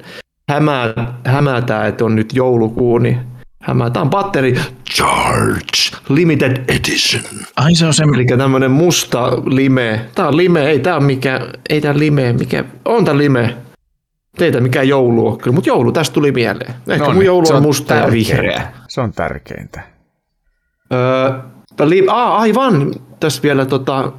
hämää, 0.49 0.93
hämätää, 1.25 1.87
että 1.87 2.05
on 2.05 2.15
nyt 2.15 2.33
joulukuu, 2.33 2.97
niin 2.97 3.17
hämää. 3.61 3.89
Tämä 3.89 4.03
on 4.03 4.09
batteri 4.09 4.59
Charge 4.93 5.97
Limited 6.09 6.63
Edition. 6.67 7.23
Ai 7.55 7.75
se 7.75 7.85
on 7.85 7.93
se, 7.93 8.03
Eli 8.03 8.25
tämmöinen 8.25 8.71
musta 8.71 9.31
lime. 9.45 10.05
Tämä 10.15 10.27
on 10.27 10.37
lime, 10.37 10.69
ei 10.69 10.79
tämä 10.79 10.99
mikä, 10.99 11.39
ei 11.69 11.81
tämä 11.81 11.99
lime, 11.99 12.33
mikä, 12.33 12.63
on 12.85 13.05
tämä 13.05 13.17
lime. 13.17 13.57
Teitä 14.37 14.61
mikä 14.61 14.83
joulu 14.83 15.27
on 15.27 15.37
kyllä, 15.37 15.55
mutta 15.55 15.69
joulu 15.69 15.91
tästä 15.91 16.13
tuli 16.13 16.31
mieleen. 16.31 16.73
Ehkä 16.87 17.05
No 17.05 17.11
mun 17.11 17.19
niin, 17.19 17.25
joulu 17.25 17.45
se 17.45 17.53
on 17.53 17.57
on 17.57 17.63
musta 17.63 17.95
ja 17.95 18.11
vihreä. 18.11 18.71
Se 18.87 19.01
on 19.01 19.13
tärkeintä. 19.13 19.81
Öö, 20.93 21.31
li, 21.85 22.05
aa, 22.09 22.37
aivan, 22.37 22.93
tässä 23.19 23.43
vielä 23.43 23.65
tota, 23.65 24.11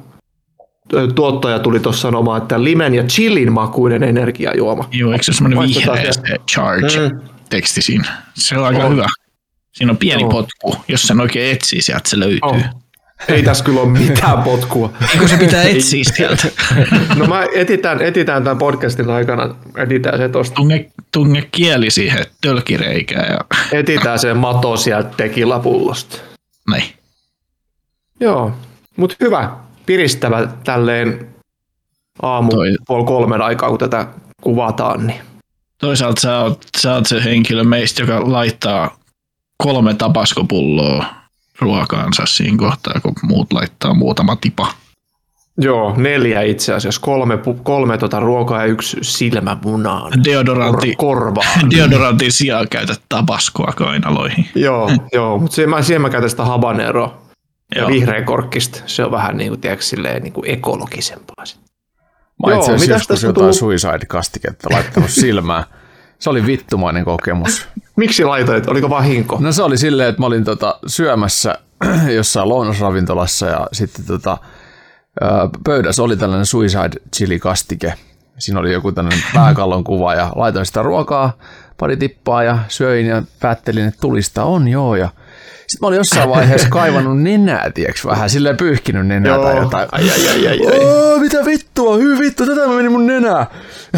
tuottaja 1.15 1.59
tuli 1.59 1.79
tuossa 1.79 2.01
sanomaan, 2.01 2.41
että 2.41 2.63
limen 2.63 2.95
ja 2.95 3.03
chillin 3.03 3.51
makuinen 3.51 4.03
energiajuoma. 4.03 4.87
joo, 4.91 5.11
eikö 5.11 5.23
se 5.23 5.33
semmoinen 5.33 5.57
Maistetaan 5.57 5.97
vihreä 5.97 6.13
se. 6.13 6.21
se 6.27 6.35
charge-teksti 6.51 7.81
siinä? 7.81 8.07
Se 8.33 8.57
on 8.57 8.65
aika 8.65 8.83
On. 8.85 8.91
hyvä. 8.91 9.07
Siinä 9.71 9.91
on 9.91 9.97
pieni 9.97 10.21
Joo. 10.21 10.31
potku. 10.31 10.75
Jos 10.87 11.01
sen 11.01 11.19
oikein 11.21 11.55
etsii, 11.55 11.81
sieltä 11.81 12.09
se 12.09 12.19
löytyy. 12.19 12.39
Oh. 12.41 12.57
Ei 13.27 13.43
tässä 13.43 13.63
kyllä 13.63 13.81
ole 13.81 13.89
mitään 13.89 14.43
potkua. 14.49 14.93
Eikö 15.13 15.27
se 15.27 15.37
pitää 15.37 15.63
etsiä 15.63 16.03
sieltä? 16.15 16.47
No 17.15 17.25
mä 17.25 17.45
etitään, 17.55 18.01
etitään 18.01 18.43
tämän 18.43 18.57
podcastin 18.57 19.09
aikana, 19.09 19.55
etitään 19.77 20.17
se 20.17 20.29
tosta, 20.29 20.55
Tunge, 20.55 20.91
tunge 21.13 21.47
kieli 21.51 21.91
siihen 21.91 22.25
tölkireikään 22.41 23.31
ja 23.33 23.39
etitään 23.71 24.19
se 24.19 24.33
mato 24.33 24.77
sieltä 24.77 25.09
tekilapullosta. 25.17 26.17
näin. 26.69 26.83
Joo, 28.19 28.51
mutta 28.95 29.15
hyvä, 29.21 29.49
piristävä 29.89 30.47
tälleen 30.63 31.27
aamu 32.21 32.51
Toi- 32.51 32.75
puoli 32.87 33.05
kolmen 33.05 33.41
aikaa, 33.41 33.69
kun 33.69 33.77
tätä 33.79 34.07
kuvataan. 34.41 35.07
Niin. 35.07 35.21
Toisaalta 35.77 36.21
sä 36.21 36.39
oot, 36.39 36.65
sä 36.77 36.93
oot 36.95 37.05
se 37.05 37.23
henkilö 37.23 37.63
meistä, 37.63 38.01
joka 38.03 38.31
laittaa 38.31 38.97
kolme 39.57 39.93
tapaskopulloa 39.93 41.05
ruokaansa 41.59 42.23
siinä 42.25 42.57
kohtaa, 42.57 42.93
kun 43.03 43.13
muut 43.23 43.53
laittaa 43.53 43.93
muutama 43.93 44.35
tipa. 44.35 44.67
Joo, 45.57 45.93
neljä 45.97 46.41
itse 46.41 46.73
asiassa, 46.73 47.01
kolme, 47.01 47.39
kolme 47.63 47.97
tota 47.97 48.19
ruokaa 48.19 48.59
ja 48.59 48.65
yksi 48.65 48.97
silmämunaan. 49.01 50.23
Deodorantti, 50.23 50.95
Kor- 50.95 51.17
korvaan. 51.19 51.71
deodorantin 51.77 52.31
sijaan 52.31 52.67
käytät 52.69 53.01
tabaskoa 53.09 53.73
kainaloihin. 53.75 54.49
joo, 54.55 54.91
joo 55.13 55.37
mutta 55.37 55.55
siihen 55.55 55.69
mä, 55.69 55.81
siihen 55.81 56.01
mä 56.01 56.09
käytän 56.09 56.29
sitä 56.29 56.45
habaneroa 56.45 57.18
ja 57.75 57.81
Joo. 57.81 57.89
vihreän 57.89 58.25
korkkista. 58.25 58.81
Se 58.85 59.05
on 59.05 59.11
vähän 59.11 59.37
niin 59.37 59.49
kuin, 59.49 59.61
tiedätkö, 59.61 59.85
silleen, 59.85 60.23
niin 60.23 60.33
kuin 60.33 60.49
ekologisempaa. 60.49 61.43
Mä 62.45 62.51
Joo, 62.51 62.59
itse 62.59 62.73
asiassa 62.73 62.91
joskus 62.91 63.23
jotain 63.23 63.35
tullut? 63.35 63.55
suicide-kastiketta 63.55 64.69
laittanut 64.73 65.09
silmään. 65.09 65.63
Se 66.19 66.29
oli 66.29 66.45
vittumainen 66.45 67.05
kokemus. 67.05 67.67
Miksi 67.95 68.25
laitoit? 68.25 68.67
Oliko 68.67 68.89
vahinko? 68.89 69.37
No 69.39 69.51
se 69.51 69.63
oli 69.63 69.77
silleen, 69.77 70.09
että 70.09 70.21
mä 70.21 70.25
olin 70.25 70.43
tota 70.43 70.79
syömässä 70.87 71.57
jossain 72.15 72.49
lounasravintolassa 72.49 73.45
ja 73.45 73.67
sitten 73.71 74.05
tota, 74.05 74.37
pöydässä 75.63 76.03
oli 76.03 76.17
tällainen 76.17 76.45
suicide 76.45 77.01
chili 77.15 77.39
kastike. 77.39 77.93
Siinä 78.37 78.59
oli 78.59 78.73
joku 78.73 78.91
tällainen 78.91 79.23
pääkallon 79.33 79.83
kuva 79.83 80.15
ja 80.15 80.31
laitoin 80.35 80.65
sitä 80.65 80.83
ruokaa 80.83 81.37
pari 81.77 81.97
tippaa 81.97 82.43
ja 82.43 82.59
söin 82.67 83.05
ja 83.05 83.23
päättelin, 83.39 83.85
että 83.85 84.01
tulista 84.01 84.43
on 84.43 84.67
joo 84.67 84.95
ja 84.95 85.09
sitten 85.69 85.77
mä 85.81 85.87
olin 85.87 85.97
jossain 85.97 86.29
vaiheessa 86.29 86.69
kaivannut 86.79 87.21
nenää, 87.21 87.71
tiiäks, 87.73 88.05
vähän 88.05 88.29
silleen 88.29 88.57
pyyhkinyt 88.57 89.07
nenää 89.07 89.37
tai 89.39 89.57
jotain. 89.57 89.89
Ai, 89.91 90.09
ai, 90.09 90.27
ai, 90.29 90.47
ai, 90.47 90.67
ai. 90.67 90.79
Oo, 90.79 91.19
mitä 91.19 91.45
vittua, 91.45 91.97
hyvin 91.97 92.19
vittu, 92.19 92.45
tätä 92.45 92.67
meni 92.67 92.89
mun 92.89 93.07
nenää. 93.07 93.47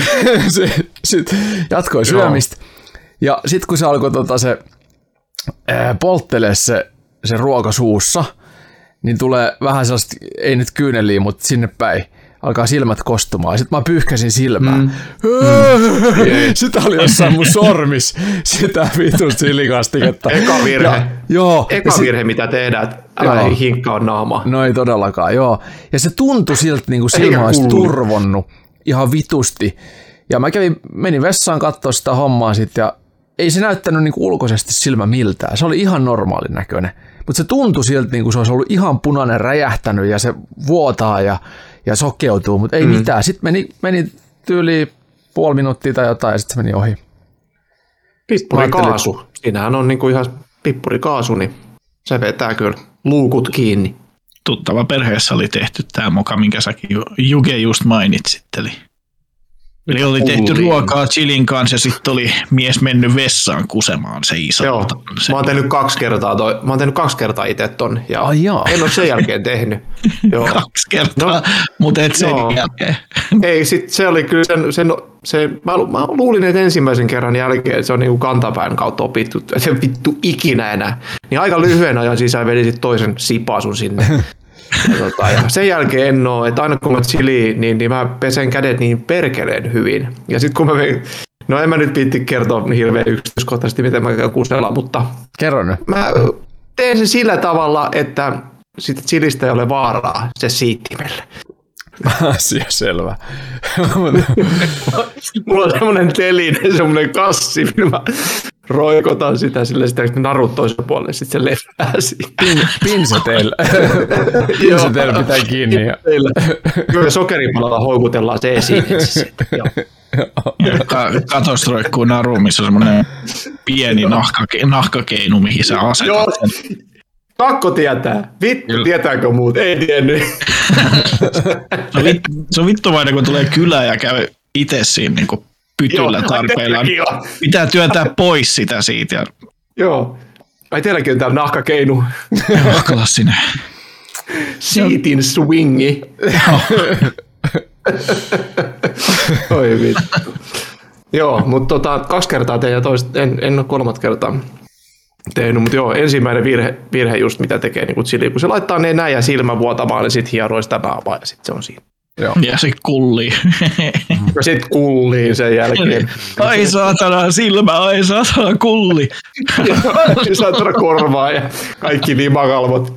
se, 0.55 0.69
sit 1.05 1.35
jatkoi 1.69 2.05
syömistä. 2.05 2.55
Ja 3.21 3.41
sitten 3.45 3.67
kun 3.67 3.77
se 3.77 3.85
alkoi 3.85 4.11
tota 4.11 4.37
se 4.37 4.57
ää, 5.67 5.95
polttelee 5.99 6.55
se, 6.55 6.91
se 7.25 7.37
ruoka 7.37 7.71
suussa, 7.71 8.23
niin 9.03 9.17
tulee 9.17 9.57
vähän 9.63 9.85
sellaista, 9.85 10.15
ei 10.37 10.55
nyt 10.55 10.71
kyyneliä, 10.71 11.19
mutta 11.19 11.47
sinne 11.47 11.67
päin 11.67 12.05
alkaa 12.41 12.67
silmät 12.67 13.03
kostumaan. 13.03 13.57
Sitten 13.57 13.77
mä 13.77 13.83
pyyhkäsin 13.85 14.31
silmää. 14.31 14.77
Mm. 14.77 14.89
Sitä 16.53 16.81
oli 16.85 16.95
jossain 16.95 17.33
mun 17.33 17.45
sormis, 17.45 18.15
sitä 18.43 18.89
vitun 18.97 19.31
silikastiketta. 19.31 20.29
Eka 20.41 20.53
virhe. 20.63 20.87
Ja, 20.87 21.07
joo. 21.29 21.67
ja 21.71 21.77
Eka 21.77 21.91
sit- 21.91 22.01
virhe, 22.01 22.23
mitä 22.23 22.47
tehdään, 22.47 22.83
että 22.83 22.97
älä 23.19 23.35
Joo. 23.35 23.47
ei 23.47 23.59
hinkkaa 23.59 23.99
naamaa. 23.99 24.41
No 24.45 24.65
ei 24.65 24.73
todellakaan, 24.73 25.35
joo. 25.35 25.59
Ja 25.91 25.99
se 25.99 26.09
tuntui 26.09 26.55
siltä, 26.57 26.83
niin 26.87 27.01
kuin 27.01 27.11
silmä 27.11 27.45
olisi 27.45 27.67
turvonnut 27.67 28.47
ihan 28.85 29.11
vitusti. 29.11 29.77
Ja 30.29 30.39
mä 30.39 30.51
kävin, 30.51 30.75
menin 30.93 31.21
vessaan 31.21 31.59
katsoa 31.59 31.91
sitä 31.91 32.15
hommaa 32.15 32.53
sitten 32.53 32.81
ja 32.81 32.95
ei 33.39 33.51
se 33.51 33.59
näyttänyt 33.61 34.03
niin 34.03 34.13
kuin 34.13 34.25
ulkoisesti 34.31 34.73
silmä 34.73 35.05
miltään. 35.05 35.57
Se 35.57 35.65
oli 35.65 35.79
ihan 35.79 36.05
normaalin 36.05 36.53
näköinen. 36.53 36.91
Mutta 37.17 37.37
se 37.37 37.43
tuntui 37.43 37.83
siltä, 37.83 38.11
niin 38.11 38.23
kuin 38.23 38.33
se 38.33 38.39
olisi 38.39 38.51
ollut 38.51 38.71
ihan 38.71 38.99
punainen 38.99 39.41
räjähtänyt 39.41 40.05
ja 40.05 40.19
se 40.19 40.33
vuotaa 40.67 41.21
ja, 41.21 41.37
ja 41.85 41.95
sokeutuu, 41.95 42.59
mutta 42.59 42.77
ei 42.77 42.85
mm. 42.85 42.91
mitään. 42.91 43.23
Sitten 43.23 43.43
meni, 43.43 43.69
meni 43.81 44.11
tyyli 44.45 44.91
puoli 45.33 45.55
minuuttia 45.55 45.93
tai 45.93 46.07
jotain 46.07 46.33
ja 46.33 46.37
sitten 46.37 46.55
se 46.55 46.63
meni 46.63 46.73
ohi. 46.73 46.95
Pippurikaasu. 48.27 49.21
Siinähän 49.33 49.75
on 49.75 49.87
niinku 49.87 50.09
ihan 50.09 50.25
pippurikaasu, 50.63 51.35
niin 51.35 51.53
se 52.05 52.19
vetää 52.19 52.53
kyllä 52.55 52.77
luukut 53.03 53.49
kiinni. 53.49 53.95
Tuttava 54.43 54.85
perheessä 54.85 55.35
oli 55.35 55.47
tehty 55.47 55.83
tämä 55.91 56.09
moka, 56.09 56.37
minkä 56.37 56.61
säkin 56.61 56.89
ju- 56.89 57.05
Juge 57.17 57.57
just 57.57 57.85
mainitsit. 57.85 58.43
Eli, 58.57 58.71
eli 59.87 60.03
oli 60.03 60.21
tehty 60.21 60.41
Kuulin. 60.53 60.57
ruokaa 60.57 61.07
chilin 61.07 61.45
kanssa 61.45 61.73
ja 61.75 61.79
sitten 61.79 62.13
oli 62.13 62.31
mies 62.51 62.81
mennyt 62.81 63.15
vessaan 63.15 63.67
kusemaan 63.67 64.23
se 64.23 64.35
iso. 64.37 64.65
Joo, 64.65 64.85
mä 65.29 65.35
oon 65.35 65.45
tehnyt 65.45 65.65
kaksi 65.67 65.99
kertaa, 65.99 66.35
toi, 66.35 66.59
mä 66.63 66.69
oon 66.69 66.79
tehnyt 66.79 66.95
kaksi 66.95 67.17
kertaa 67.17 67.45
itse 67.45 67.67
ton, 67.67 67.99
ja 68.09 68.21
Ai 68.21 68.43
jaa. 68.43 68.65
en 68.73 68.81
ole 68.81 68.89
sen 68.91 69.07
jälkeen 69.07 69.43
tehnyt. 69.43 69.79
Joo. 70.31 70.45
kaksi 70.45 70.89
kertaa, 70.89 71.31
no, 71.33 71.41
mutta 71.79 72.01
et 72.03 72.15
sen 72.15 72.29
joo. 72.29 72.51
jälkeen. 72.51 72.97
Ei, 73.43 73.65
sit 73.65 73.89
se 73.89 74.07
oli 74.07 74.23
kyllä 74.23 74.43
sen, 74.43 74.73
sen 74.73 74.93
se, 75.23 75.49
mä, 75.65 75.77
lu- 75.77 75.87
mä, 75.87 75.99
luulin, 76.07 76.43
että 76.43 76.61
ensimmäisen 76.61 77.07
kerran 77.07 77.35
jälkeen 77.35 77.75
että 77.75 77.87
se 77.87 77.93
on 77.93 77.99
niinku 77.99 78.17
kantapään 78.17 78.75
kautta 78.75 79.03
opittu, 79.03 79.37
että 79.37 79.59
se 79.59 79.81
vittu 79.81 80.17
ikinä 80.23 80.71
enää. 80.71 80.99
Niin 81.29 81.39
aika 81.41 81.61
lyhyen 81.61 81.97
ajan 81.97 82.17
sisään 82.17 82.45
vedin 82.47 82.65
sit 82.65 82.81
toisen 82.81 83.15
sipasun 83.17 83.77
sinne. 83.77 84.05
Ja, 84.89 84.97
tota, 84.97 85.29
ja 85.29 85.43
sen 85.47 85.67
jälkeen 85.67 86.07
en 86.07 86.27
oo, 86.27 86.45
että 86.45 86.63
aina 86.63 86.77
kun 86.77 86.91
mä 86.91 87.01
chili, 87.01 87.55
niin, 87.57 87.77
niin 87.77 87.91
mä 87.91 88.05
pesen 88.19 88.49
kädet 88.49 88.79
niin 88.79 89.01
perkeleen 89.01 89.73
hyvin. 89.73 90.07
Ja 90.27 90.39
sitten 90.39 90.57
kun 90.57 90.67
mä 90.67 90.73
vein, 90.73 91.03
no 91.47 91.59
en 91.59 91.69
mä 91.69 91.77
nyt 91.77 91.95
viitti 91.95 92.19
kertoa 92.19 92.67
hirveän 92.75 93.07
yksityiskohtaisesti, 93.07 93.83
miten 93.83 94.03
mä 94.03 94.13
käyn 94.15 94.31
kusella, 94.31 94.71
mutta 94.71 95.05
Kerro 95.39 95.63
nyt. 95.63 95.87
mä 95.87 96.11
teen 96.75 96.97
sen 96.97 97.07
sillä 97.07 97.37
tavalla, 97.37 97.89
että 97.91 98.33
sitten 98.79 99.05
chilistä 99.05 99.45
ei 99.45 99.51
ole 99.51 99.69
vaaraa 99.69 100.29
se 100.39 100.49
siittimelle. 100.49 101.23
Asia 102.35 102.65
selvä. 102.69 103.15
Mulla 105.45 105.65
on 105.65 105.71
semmoinen 105.71 106.13
teline, 106.13 106.59
semmoinen 106.77 107.09
kassi, 107.09 107.65
mä 107.91 108.01
roikotan 108.69 109.37
sitä 109.39 109.65
sille 109.65 109.87
sitten 109.87 110.21
narut 110.21 110.55
toisella 110.55 110.83
puolelle, 110.87 111.13
sitten 111.13 111.41
se 111.41 111.45
lepää 111.49 111.93
siinä. 111.99 112.67
Pinseteillä. 112.83 113.55
Pinseteillä 114.59 115.13
pitää 115.23 115.39
kiinni. 115.49 115.85
Ja... 115.85 115.97
Kyllä 116.91 117.09
sokeripalalla 117.09 117.79
houkutellaan 117.79 118.39
se 118.41 118.53
esiin. 118.53 118.83
Joo. 119.51 119.67
Ja 120.59 120.79
ka- 120.85 121.11
katosta 121.31 121.71
roikkuu 121.71 122.05
naru, 122.05 122.39
missä 122.39 122.63
on 122.63 122.67
semmoinen 122.67 123.05
pieni 123.65 124.03
nahkake- 124.05 124.65
nahkakeinu, 124.65 125.39
mihin 125.39 125.63
sä 125.63 125.79
asetat 125.79 126.07
Joo. 126.07 126.25
Pakko 127.41 127.71
tietää. 127.71 128.33
Vittu, 128.41 128.67
Kyllä. 128.67 128.83
tietääkö 128.83 129.29
muut? 129.29 129.57
Ei 129.57 129.85
tiennyt. 129.85 130.23
Se 131.91 131.97
on, 131.97 132.03
vit, 132.03 132.21
se 132.51 132.61
on 132.61 133.13
kun 133.13 133.23
tulee 133.23 133.45
kylään 133.45 133.87
ja 133.87 133.97
käy 133.97 134.27
itse 134.55 134.79
siinä 134.83 135.15
niin 135.15 135.27
pytyllä 135.77 136.17
Joo, 136.17 136.27
tarpeillaan. 136.27 136.87
Pitää 137.39 137.65
työntää 137.67 138.05
pois 138.17 138.55
sitä 138.55 138.81
siitä. 138.81 139.15
Ja, 139.15 139.25
Joo. 139.77 140.17
Ai 140.71 140.81
teilläkin 140.81 141.13
on 141.13 141.19
täällä 141.19 141.33
nahkakeinu. 141.33 142.03
joo, 142.49 142.81
klassinen. 142.87 143.35
Siitin 144.59 145.23
swingi. 145.23 146.01
Oi 149.49 149.79
vittu. 149.81 150.33
Joo, 151.13 151.43
mutta 151.45 151.67
tota, 151.67 151.99
kaksi 151.99 152.29
kertaa 152.29 152.59
tein 152.59 152.73
ja 152.73 152.81
toista, 152.81 153.21
en, 153.21 153.39
en 153.41 153.59
ole 153.59 153.65
kolmat 153.65 153.99
kertaa 153.99 154.39
tehnyt, 155.33 155.61
mutta 155.61 155.75
joo, 155.75 155.93
ensimmäinen 155.93 156.43
virhe, 156.43 156.75
virhe 156.93 157.17
just 157.17 157.39
mitä 157.39 157.59
tekee 157.59 157.85
niin 157.85 158.03
chili, 158.03 158.29
kun 158.29 158.39
se 158.39 158.47
laittaa 158.47 158.79
ne 158.79 158.93
näin 158.93 159.13
ja 159.13 159.21
silmä 159.21 159.59
vuotamaan, 159.59 160.03
niin 160.03 160.11
sitten 160.11 160.31
hieroi 160.31 160.63
sitä 160.63 160.77
naamaa 160.83 161.17
ja 161.21 161.25
sitten 161.25 161.45
se 161.45 161.51
on 161.51 161.63
siinä. 161.63 161.81
Joo. 162.21 162.33
Ja 162.41 162.57
se 162.57 162.71
kulli. 162.83 163.29
Ja 164.35 164.41
sitten 164.43 164.69
kulliin 164.69 165.35
sen 165.35 165.55
jälkeen. 165.55 166.09
ai 166.39 166.65
saatana 166.65 167.31
silmä, 167.31 167.71
ai 167.79 168.03
saatana 168.03 168.55
kulli. 168.55 169.09
Saatana 170.33 170.73
korvaa 170.73 171.31
ja 171.31 171.41
kaikki 171.79 172.17
limakalvot 172.17 172.93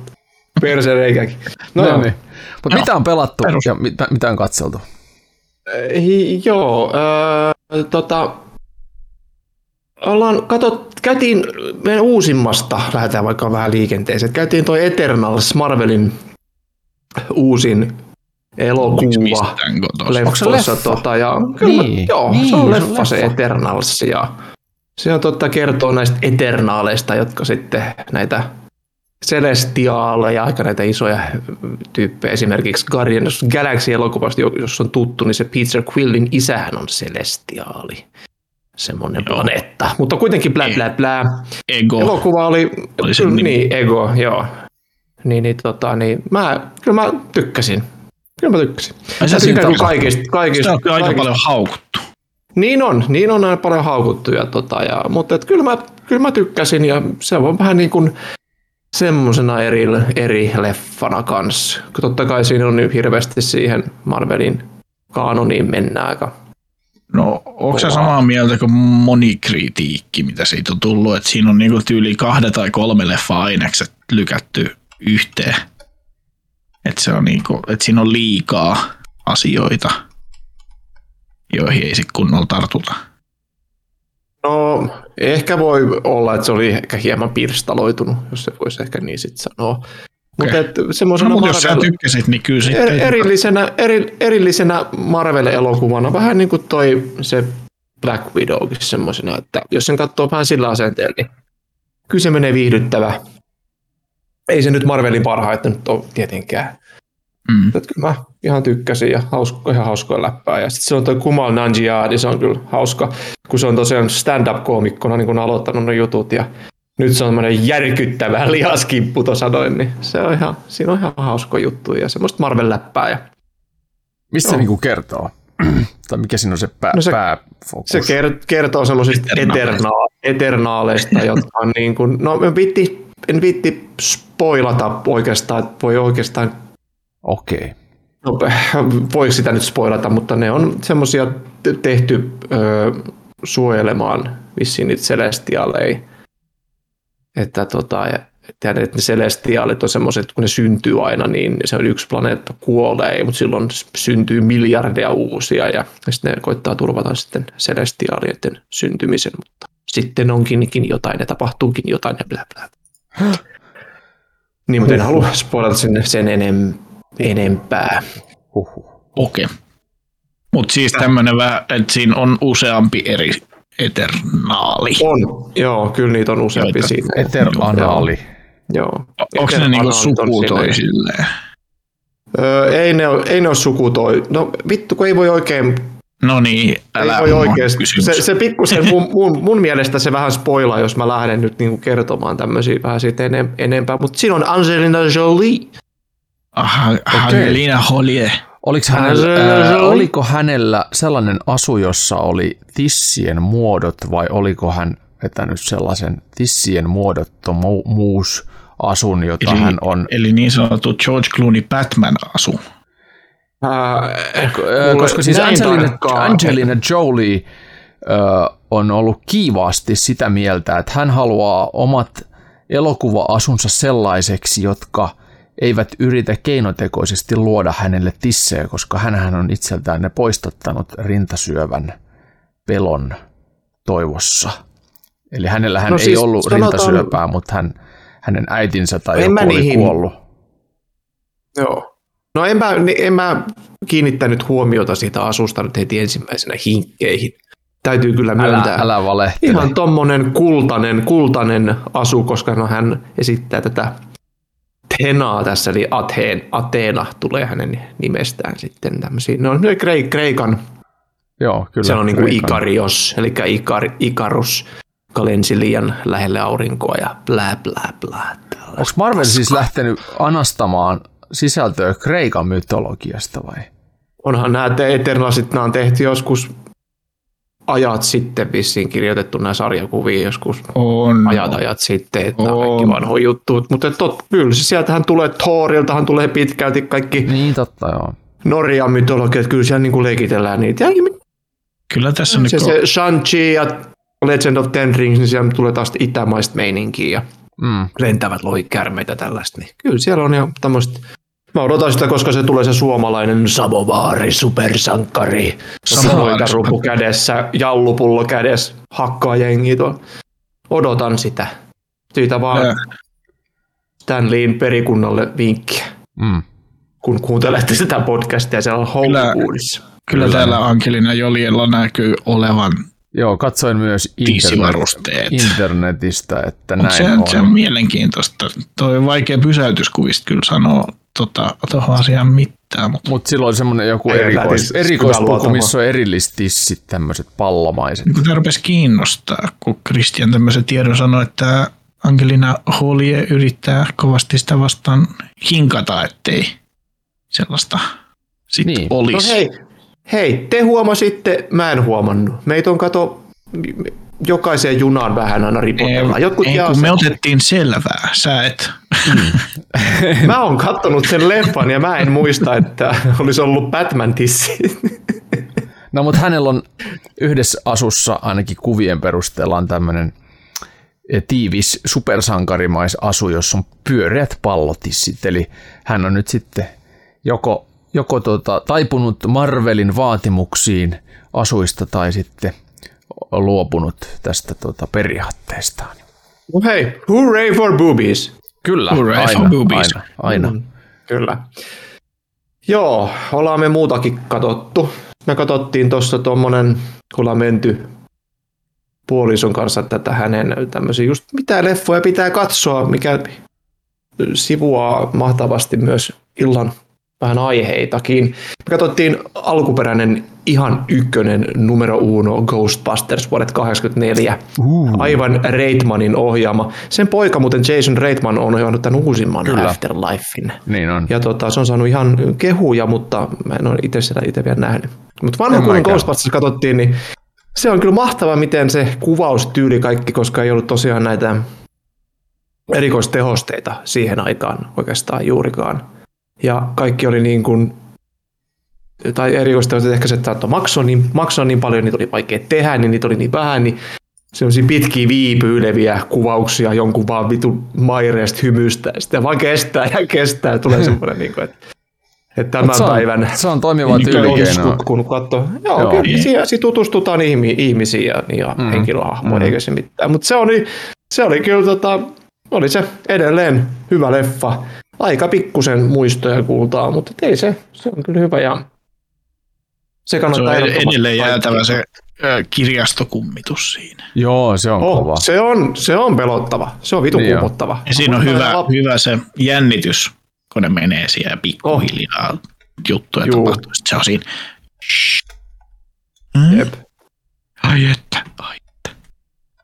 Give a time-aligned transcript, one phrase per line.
[0.61, 1.37] persereikäkin.
[1.73, 2.13] No, No niin.
[2.63, 3.65] Mutta mitä on pelattu Perus.
[3.65, 4.81] ja mitä, mitä on katseltu?
[5.95, 6.93] Hi- joo,
[7.73, 8.31] öö, tota,
[10.01, 11.43] ollaan, katot, käytiin
[11.83, 16.13] meidän uusimmasta, lähdetään vaikka vähän liikenteeseen, käytiin toi Eternals, Marvelin
[17.33, 17.93] uusin
[18.57, 19.55] elokuva.
[20.09, 20.75] Leffa?
[20.83, 23.19] tota, ja, kyllä, Niin, joo, niin, se on on leffa se.
[23.19, 24.31] Eternals, ja
[24.97, 28.43] se on totta kertoo näistä Eternaaleista, jotka sitten näitä
[29.25, 31.19] Celestiaaleja, aika näitä isoja
[31.93, 36.77] tyyppejä, esimerkiksi Guardians of the Galaxy-elokuvasta, jo- jos on tuttu, niin se Peter Quillin isähän
[36.77, 38.05] on Celestiaali.
[38.75, 39.91] Semmoinen planeetta.
[39.97, 41.23] Mutta kuitenkin blä blä blä.
[41.69, 42.01] Ego.
[42.01, 43.49] Elokuva oli, Oli se kyllä, nimi.
[43.49, 44.45] niin, Ego, joo.
[45.23, 47.83] Niin, niin, tota, niin mä, kyllä mä tykkäsin.
[48.41, 48.95] Kyllä mä tykkäsin.
[49.21, 49.77] Ai Mä tykkäsit?
[49.77, 51.99] kaikista, kaikista, Sitä on aika kaikista- paljon haukuttu.
[52.55, 54.31] Niin on, niin on aina paljon haukuttu.
[54.31, 55.77] Ja, tota, ja, mutta et kyllä, mä,
[56.07, 58.13] kyllä mä tykkäsin ja se on vähän niin kuin
[58.95, 61.81] semmosena eri, eri leffana kanssa.
[62.01, 64.63] Totta kai siinä on nyt hirveästi siihen Marvelin
[65.11, 66.31] kaanoniin mennään aika.
[67.13, 67.95] No, onko sä Kova.
[67.95, 72.51] samaa mieltä kuin moni kritiikki, mitä siitä on tullut, että siinä on niinku tyyli kahde
[72.51, 75.55] tai kolme leffa-ainekset lykätty yhteen.
[76.85, 78.77] Että se on niinku, että siinä on liikaa
[79.25, 79.89] asioita,
[81.53, 82.93] joihin ei sitten kunnolla tartuta.
[84.43, 89.19] No, ehkä voi olla, että se oli ehkä hieman pirstaloitunut, jos se voisi ehkä niin
[89.19, 89.85] sitten sanoa.
[90.37, 92.87] Mutta et No, semmoisena mutta jos sä Marvel- tykkäsit, niin kyllä sitten...
[92.87, 97.43] er, erillisenä, eri, erillisenä Marvel-elokuvana, vähän niin kuin toi se
[98.01, 101.27] Black Widowkin semmoisena, että jos sen katsoo vähän sillä asenteella, niin
[102.07, 103.21] kyllä se menee viihdyttävä.
[104.49, 106.77] Ei se nyt Marvelin parhaita nyt ole tietenkään.
[107.51, 107.67] Mm.
[107.67, 110.59] Että kyllä mä ihan tykkäsin ja hausko, ihan hauskoja läppää.
[110.59, 113.13] Ja sitten se on toi Kumal Nanjiani, se on kyllä hauska,
[113.47, 116.45] kun se on tosiaan stand-up-koomikkona niin kun aloittanut ne jutut ja
[116.99, 121.13] nyt se on tämmöinen järkyttävä lihaskimppu tuossa noin, niin se on ihan, siinä on ihan
[121.17, 123.09] hauska juttu ja semmoista Marvel-läppää.
[123.09, 123.17] Ja
[124.31, 125.29] Mistä se niinku kertoo?
[126.09, 127.89] tai mikä siinä on se, pää, No se- pääfokus?
[127.89, 129.71] se ker- kertoo semmoisista Eternaaleista.
[129.87, 135.97] eterna- eternaaleista, jotka on niin kuin, no en viitti, en viitti spoilata oikeastaan, että voi
[135.97, 136.51] oikeastaan
[137.23, 137.71] Okei.
[138.25, 138.39] No,
[139.13, 141.27] voiko sitä nyt spoilata, mutta ne on semmoisia
[141.81, 142.91] tehty ö,
[143.43, 145.97] suojelemaan vissiin niitä celestiaaleja.
[147.35, 151.85] Että, tota, ja, että ne celestiaalit on semmoiset, kun ne syntyy aina, niin se on
[151.85, 158.63] yksi planeetta kuolee, mutta silloin syntyy miljardeja uusia ja sitten ne koittaa turvata sitten celestiaalien
[158.69, 162.69] syntymisen, mutta sitten onkin jotain ja tapahtuukin jotain ja blä blä.
[164.67, 166.73] Niin, mutta en halua spoilata sen, sen enem,
[167.19, 168.03] enempää.
[169.15, 169.47] Okei.
[170.53, 173.31] Mutta siis tämmöinen vähän, että siinä on useampi eri
[173.79, 174.91] eternaali.
[175.03, 177.07] On, joo, kyllä niitä on useampi Joita- siinä.
[177.15, 178.19] Eteranaali.
[178.73, 178.89] Joo.
[178.89, 181.25] Onko ne niinku Eternaalit on suku silleen- toisilleen?
[182.39, 184.23] Öö, ei, ne ole, ei ne ole sukutoi.
[184.29, 185.75] No vittu, kun ei voi oikein,
[186.23, 188.05] No niin, älä ei voi kysymys.
[188.05, 191.77] Se, se pikkusen, mun, mun, mun, mielestä se vähän spoilaa, jos mä lähden nyt niinku
[191.77, 193.97] kertomaan tämmöisiä vähän siitä enem, enempää.
[194.01, 195.59] Mutta siinä on Angelina Jolie.
[196.51, 198.31] Aha, Angelina Jolie.
[198.65, 204.71] Oliko Hän hänellä, ää, oli- oliko hänellä sellainen asu, jossa oli tissien muodot, vai oliko
[204.71, 208.49] hän vetänyt sellaisen tissien muodottomuus
[208.83, 210.07] asun, jota Eli, hän on...
[210.11, 212.59] eli niin sanottu George Clooney Batman-asu.
[213.61, 217.43] Mulle koska siis Angelina, Angelina Jolie
[218.09, 218.13] ö,
[218.71, 222.09] on ollut kiivaasti sitä mieltä, että hän haluaa omat
[222.69, 225.09] elokuva-asunsa sellaiseksi, jotka
[225.61, 231.93] eivät yritä keinotekoisesti luoda hänelle tissejä, koska hän on itseltään ne poistattanut rintasyövän
[232.67, 233.13] pelon
[233.85, 234.49] toivossa.
[235.31, 237.73] Eli hänellähän No ei siis ollut sanotaan- rintasyöpää, mutta hän,
[238.21, 240.13] hänen äitinsä tai En joku oli niihin- kuollut.
[241.57, 241.97] Joo.
[242.35, 243.43] No en mä, en mä
[243.87, 247.31] kiinnittänyt huomiota siitä asusta nyt heti ensimmäisenä hinkkeihin.
[247.83, 248.75] Täytyy kyllä Älä, myöntää.
[248.81, 249.51] älä valehtele.
[249.51, 253.91] Ihan tommonen kultainen, kultainen asu, koska no hän esittää tätä
[255.03, 259.35] Tenaa tässä, eli Atheen, Ateena tulee hänen nimestään sitten tämmöisiä.
[259.39, 260.59] No, ne Kre- Kreikan,
[261.39, 261.87] Joo, kyllä.
[261.87, 262.33] se on niin kuin.
[262.33, 264.65] Ikarios, eli Ikar, Ikarus,
[265.09, 268.35] joka lensi liian lähelle aurinkoa ja blää blää blää.
[268.67, 273.63] Onko Marvel siis lähtenyt anastamaan sisältöä Kreikan mytologiasta vai?
[274.25, 276.51] Onhan nämä te- Eternalit, nämä on tehty joskus
[277.67, 281.27] ajat sitten vissiin kirjoitettu nämä sarjakuvia joskus On.
[281.27, 286.05] ajat ajat sitten, että on kaikki vanhoja juttuja, mutta tot, kyllä se sieltähän tulee Thoriltahan
[286.05, 288.13] tulee pitkälti kaikki Niin totta joo.
[288.43, 290.83] Norjan mytologiat, kyllä siellä niin kuin leikitellään niitä.
[290.83, 290.89] Ja
[291.93, 293.67] Kyllä tässä on se, nyt se Shang-Chi ja
[294.25, 297.21] Legend of Ten Rings, niin siellä tulee taas itämaista meininkiä ja
[297.61, 297.87] Mm.
[297.99, 299.61] lentävät lohikärmeitä tällaista.
[299.61, 300.99] Niin kyllä siellä on jo tämmöistä
[301.55, 305.57] Mä odotan sitä, koska se tulee se suomalainen Savovaari, supersankari.
[305.85, 309.99] Savovaari, Loikarupu kädessä, jallupullo kädessä, hakkaa jengi tuolla.
[310.69, 311.47] Odotan sitä.
[312.13, 312.75] Siitä vaan Ää.
[314.01, 316.43] Stanleyin perikunnalle vinkkiä, Mm.
[316.99, 319.81] kun kuuntelette sitä podcastia siellä Hollywoodissa.
[320.11, 322.71] Kyllä täällä Angelina Joliella näkyy olevan
[323.17, 324.75] Joo, katsoin myös internet,
[325.31, 327.27] internetistä, että Mut näin se, on.
[327.27, 328.45] se on mielenkiintoista.
[328.77, 330.83] Toi on vaikea pysäytyskuvista kyllä sanoa
[331.17, 332.91] tota, tuohon asiaan mitään.
[332.91, 338.05] Mutta Mutta silloin on semmoinen joku erikois, erikoispuku, missä on erillistissit, tämmöiset pallomaiset.
[338.05, 341.71] niin tämä rupesi kiinnostaa, kun Christian tämmöisen tiedon sanoi, että
[342.03, 345.07] Angelina Jolie yrittää kovasti sitä vastaan
[345.51, 346.45] hinkata, ettei
[347.29, 347.79] sellaista
[348.47, 348.77] sitten Niin.
[348.77, 348.89] niin.
[348.89, 349.29] No olisi.
[349.31, 349.49] hei,
[350.11, 352.45] hei, te huomasitte, mä en huomannut.
[352.45, 353.23] Meitä on kato
[354.27, 356.21] jokaiseen junaan vähän aina ripotellaan.
[356.21, 356.81] Jotkut ei, kun sen.
[356.81, 358.69] me otettiin selvää, sä et.
[360.27, 364.57] Mä oon kattonut sen leffan ja mä en muista, että olisi ollut Batman-tissi.
[365.91, 366.63] No mutta hänellä on
[367.21, 370.13] yhdessä asussa ainakin kuvien perusteella on tämmöinen
[371.27, 375.25] tiivis supersankarimaisasu, jossa on pyöreät pallotissit.
[375.25, 375.47] Eli
[375.85, 376.67] hän on nyt sitten
[377.25, 380.95] joko, joko tota, taipunut Marvelin vaatimuksiin
[381.33, 382.53] asuista tai sitten
[383.31, 385.95] luopunut tästä tota, periaatteestaan.
[386.53, 388.35] No hei, hooray for boobies.
[388.63, 389.93] Kyllä, Hooray for aina, boobies.
[389.95, 390.51] aina, aina.
[390.51, 390.63] Mm,
[391.07, 391.37] Kyllä.
[392.67, 394.89] Joo, ollaan me muutakin katottu.
[395.25, 396.77] Me katsottiin tuossa tuommoinen,
[397.15, 397.87] kun ollaan menty
[399.07, 403.19] puolison kanssa tätä hänen tämmöisiä, just mitä leffoja pitää katsoa, mikä
[404.33, 406.71] sivuaa mahtavasti myös illan
[407.25, 408.25] vähän aiheitakin.
[408.25, 414.39] Me katsottiin alkuperäinen ihan ykkönen numero uno Ghostbusters vuodet 84.
[414.59, 414.89] Uh.
[414.97, 416.71] Aivan Reitmanin ohjaama.
[416.89, 419.69] Sen poika muuten Jason Reitman on ohjannut tämän uusimman Kyllä.
[419.69, 420.51] Afterlifein.
[420.65, 421.07] Niin on.
[421.09, 424.59] Ja tota, se on saanut ihan kehuja, mutta mä en ole itse sitä itse vielä
[424.59, 424.91] nähnyt.
[425.21, 425.81] Mutta vanha kun.
[425.83, 426.95] Ghostbusters katsottiin, niin
[427.55, 431.35] se on kyllä mahtava, miten se kuvaustyyli kaikki, koska ei ollut tosiaan näitä
[432.73, 435.94] erikoistehosteita siihen aikaan oikeastaan juurikaan.
[436.43, 437.73] Ja kaikki oli niin kuin,
[439.13, 442.91] tai erikoistehosteet ehkä se, että maksoi niin, maksoi niin paljon, niitä oli vaikea tehdä, niin
[442.91, 443.79] niitä oli niin vähän, niin
[444.33, 450.51] semmoisia pitkiä viipyileviä kuvauksia jonkun vaan vitun maireesta hymystä, ja sitten vaan kestää ja kestää,
[450.53, 451.57] ja tulee semmoinen, niin kuin, että,
[452.37, 454.77] että tämän se on, päivän Se on toimiva tyylikeino.
[454.85, 455.47] Kun katsoo.
[455.63, 455.93] Joo, Joo.
[455.93, 458.69] Joo kyllä siinä, siinä tutustutaan ihmi, ihmisiin ja, ja mm.
[458.69, 459.45] henkilöhahmoihin, Mm.
[459.45, 460.11] eikä se mitään.
[460.11, 460.65] Mutta se oli,
[461.13, 461.99] se oli kyllä tota,
[462.51, 464.63] oli se edelleen hyvä leffa.
[464.99, 468.65] Aika pikkusen muistoja kultaa, mutta ei se, se on kyllä hyvä ja se
[470.05, 471.83] Se kannattaa on ehdottomasti edelleen jäätävä se
[472.49, 474.03] kirjastokummitus siinä.
[474.15, 475.15] Joo, se on Oh, kova.
[475.15, 476.75] se, on, se on pelottava.
[476.81, 477.39] Se on vitun Niin on.
[477.39, 477.83] kuumottava.
[477.85, 480.11] Ja siinä on hyvä, lap- hyvä se jännitys,
[480.53, 482.37] kun ne menee siellä pikkuhiljaa
[482.89, 483.43] juttuja Juu.
[483.45, 483.73] tapahtuu.
[483.73, 484.23] Sitten se on siinä.
[486.37, 486.59] Mm?
[486.59, 486.73] Jep.
[487.63, 488.57] Ai että, ai.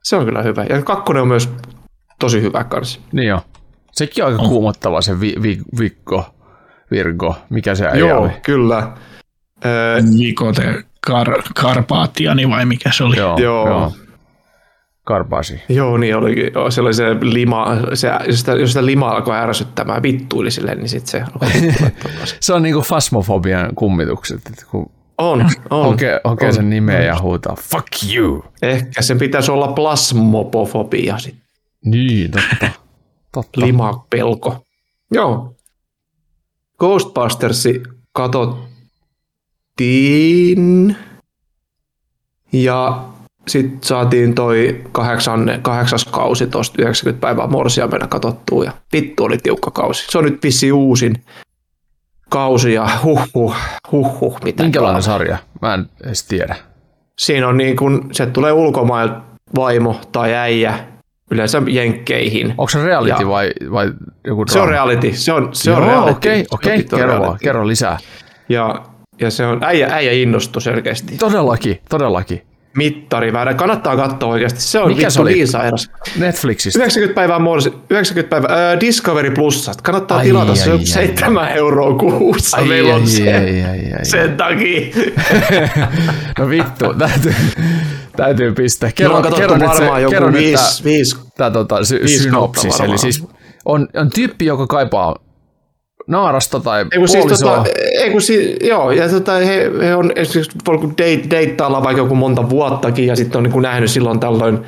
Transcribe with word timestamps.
Se 0.04 0.15
on 0.15 0.26
kyllä 0.26 0.41
hyvä. 0.44 0.63
Ja 0.70 0.82
kakkonen 0.82 1.22
on 1.22 1.28
myös 1.28 1.50
tosi 2.20 2.41
hyvä 2.41 2.63
kanssa. 2.63 3.00
Niin 3.12 3.34
on. 3.34 3.41
Sekin 3.91 4.23
on 4.23 4.32
aika 4.32 4.43
On. 4.43 4.49
kuumottava 4.49 5.01
se 5.01 5.19
vi, 5.19 5.36
vi, 5.41 5.60
Vikko, 5.80 6.36
Virgo, 6.91 7.36
mikä 7.49 7.75
se 7.75 7.86
äijä 7.88 7.95
Joo, 7.95 8.21
oli. 8.21 8.32
kyllä. 8.43 8.91
Öö, 9.65 10.01
Vikote 10.19 10.84
Kar, 11.08 11.41
Karpaatiani 11.56 12.49
vai 12.49 12.65
mikä 12.65 12.89
se 12.93 13.04
oli? 13.04 13.17
Joo, 13.17 13.38
Joo. 13.39 13.67
joo. 13.67 13.91
Karpasi. 15.04 15.62
Joo, 15.69 15.97
niin 15.97 16.15
oli. 16.15 16.51
Joo, 16.54 16.71
se 16.71 16.82
oli 16.82 16.93
se 16.93 17.06
lima, 17.21 17.67
se, 17.93 18.10
jos, 18.27 18.39
sitä, 18.39 18.51
jos 18.51 18.69
sitä 18.69 18.86
lima 18.86 19.10
alkoi 19.10 19.36
ärsyttämään 19.38 20.04
vittuili 20.04 20.51
silleen, 20.51 20.77
niin 20.77 20.89
sitten 20.89 21.12
se 21.12 21.21
alkoi. 21.21 21.49
Se 22.39 22.54
on 22.54 22.62
niinku 22.63 22.82
fasmofobian 22.82 23.75
kummitukset, 23.75 24.41
että 24.49 24.65
kun 24.71 24.91
On, 25.17 25.49
on. 25.69 25.86
hokee, 25.86 26.21
hokee 26.25 26.47
on. 26.47 26.54
sen 26.54 26.69
nimeä 26.69 27.01
ja 27.01 27.19
huutaa 27.21 27.56
fuck 27.56 27.88
you. 28.15 28.45
Ehkä 28.62 29.01
sen 29.01 29.17
pitäisi 29.19 29.51
olla 29.51 29.67
plasmopofobia, 29.67 31.17
sit, 31.17 31.36
Niin, 31.86 32.32
totta. 32.32 32.69
Totta. 33.32 33.62
limapelko. 33.62 34.65
Joo. 35.12 35.56
Ghostbustersi 36.80 37.84
katsottiin 38.13 38.67
ja 42.54 43.06
sitten 43.48 43.80
saatiin 43.84 44.36
toi 44.36 44.84
kahdeksan, 44.91 45.60
kahdeksas 45.62 46.06
kausi 46.06 46.48
tuosta 46.48 46.82
90 46.82 47.22
päivää 47.22 47.48
morsia 47.48 47.88
mennä 47.88 48.08
katsottua 48.08 48.63
ja 48.63 48.72
vittu 48.94 49.24
oli 49.24 49.38
tiukka 49.38 49.72
kausi. 49.72 50.06
Se 50.10 50.17
on 50.17 50.24
nyt 50.24 50.44
vissi 50.44 50.72
uusin 50.72 51.24
kausi 52.30 52.74
ja 52.74 52.89
huh 53.04 53.22
huh 53.36 53.56
huh 54.22 54.39
mitä 54.44 54.63
Minkälainen 54.63 55.04
sarja? 55.04 55.38
Mä 55.62 55.74
en 55.74 55.89
edes 56.06 56.24
tiedä. 56.24 56.56
Siinä 57.17 57.48
on 57.48 57.58
niin 57.58 57.76
kun, 57.78 58.10
se 58.12 58.26
tulee 58.26 58.52
ulkomailta 58.52 59.22
vaimo 59.56 60.02
tai 60.12 60.34
äijä, 60.34 60.80
yleensä 61.32 61.62
jenkkeihin. 61.67 62.48
Onko 62.50 62.70
se 62.70 62.86
reality 62.86 63.24
Ja- 63.24 63.28
vai, 63.30 63.52
vai 63.72 63.91
joku 64.28 64.44
Se 64.48 64.60
on 64.60 64.67
reality, 64.70 65.12
se 65.15 65.34
on, 65.34 65.50
se 65.54 65.72
on 65.72 65.78
Joo, 65.78 65.88
reality. 65.88 66.46
Okei, 66.52 66.78
Vittu 66.78 66.96
on 66.96 67.00
kerro 67.02 67.20
vaan, 67.22 67.38
kerro 67.41 67.67
lisää. 67.67 67.98
Ja, 68.50 68.82
ja 69.22 69.32
se 69.32 69.46
on, 69.46 69.63
äijä, 69.63 69.88
äijä 69.91 70.12
innostui 70.12 70.62
selkeästi. 70.62 71.17
Todellakin, 71.17 71.80
todellakin. 71.89 72.41
Mittari 72.78 73.34
väärä, 73.34 73.54
kannattaa 73.54 73.96
katsoa 73.96 74.30
oikeasti. 74.30 74.62
Se 74.62 74.80
on 74.80 74.88
Mikä 74.88 74.98
vittu 75.00 75.12
se 75.12 75.22
oli? 75.22 75.34
niin 75.34 75.48
sairas. 75.48 75.89
Netflixistä. 76.20 76.80
90 76.80 77.15
päivää 77.15 77.39
morsi, 77.39 77.74
90 77.89 78.30
päivää, 78.30 78.72
äh, 78.72 78.80
Discovery 78.80 79.32
Plusasta. 79.32 79.84
Kannattaa 79.84 80.17
Ai, 80.17 80.26
tilata, 80.26 80.52
ai, 80.52 80.58
se 80.58 80.72
on 80.74 80.80
ai, 80.80 80.86
7 80.86 81.48
euroa 81.52 81.98
kuussa. 81.98 82.58
Ai, 82.58 82.65
Meillä 82.67 82.94
on 82.96 83.02
ai, 83.02 83.08
se, 83.08 83.34
ai, 83.38 83.63
ai, 83.63 83.94
ai. 83.98 84.06
sen 84.06 84.38
takia. 84.38 84.82
No 86.39 86.50
vittu, 86.50 86.94
täytyy, 87.00 87.36
täytyy 88.15 88.54
pistää. 88.54 88.91
Kerro, 88.95 89.15
katsottu 89.15 89.39
kerro 89.39 89.58
nyt 89.58 89.67
varmaan 89.67 89.97
se, 89.97 90.02
joku 90.02 90.12
kerro 90.12 90.32
nyt 90.32 90.54
tää, 90.54 90.63
viisi, 90.63 90.84
viisi 90.84 91.17
tää 91.38 91.52
tota, 91.52 91.86
sy, 91.86 92.00
viisi 92.00 92.24
synopsis. 92.24 92.80
Eli 92.80 92.97
siis 92.97 93.24
on, 93.65 93.88
on 93.95 94.10
tyyppi, 94.10 94.45
joka 94.45 94.67
kaipaa 94.67 95.15
naarasta 96.08 96.60
tai 96.60 96.86
Ei 96.91 97.08
siis 97.08 97.17
puolisoa. 97.17 97.58
tota, 97.58 97.69
ei 98.02 98.12
kun 98.12 98.21
si, 98.21 98.58
joo, 98.63 98.91
ja 98.91 99.10
tota, 99.10 99.32
he, 99.32 99.71
he 99.82 99.95
on 99.95 100.12
esimerkiksi 100.15 100.60
date, 100.89 101.30
deittailla 101.30 101.84
vaikka 101.84 102.02
joku 102.02 102.15
monta 102.15 102.50
vuottakin 102.50 103.08
ja 103.08 103.15
sitten 103.15 103.38
on 103.38 103.43
niin 103.43 103.52
kuin 103.52 103.63
nähnyt 103.63 103.91
silloin 103.91 104.19
tällöin 104.19 104.60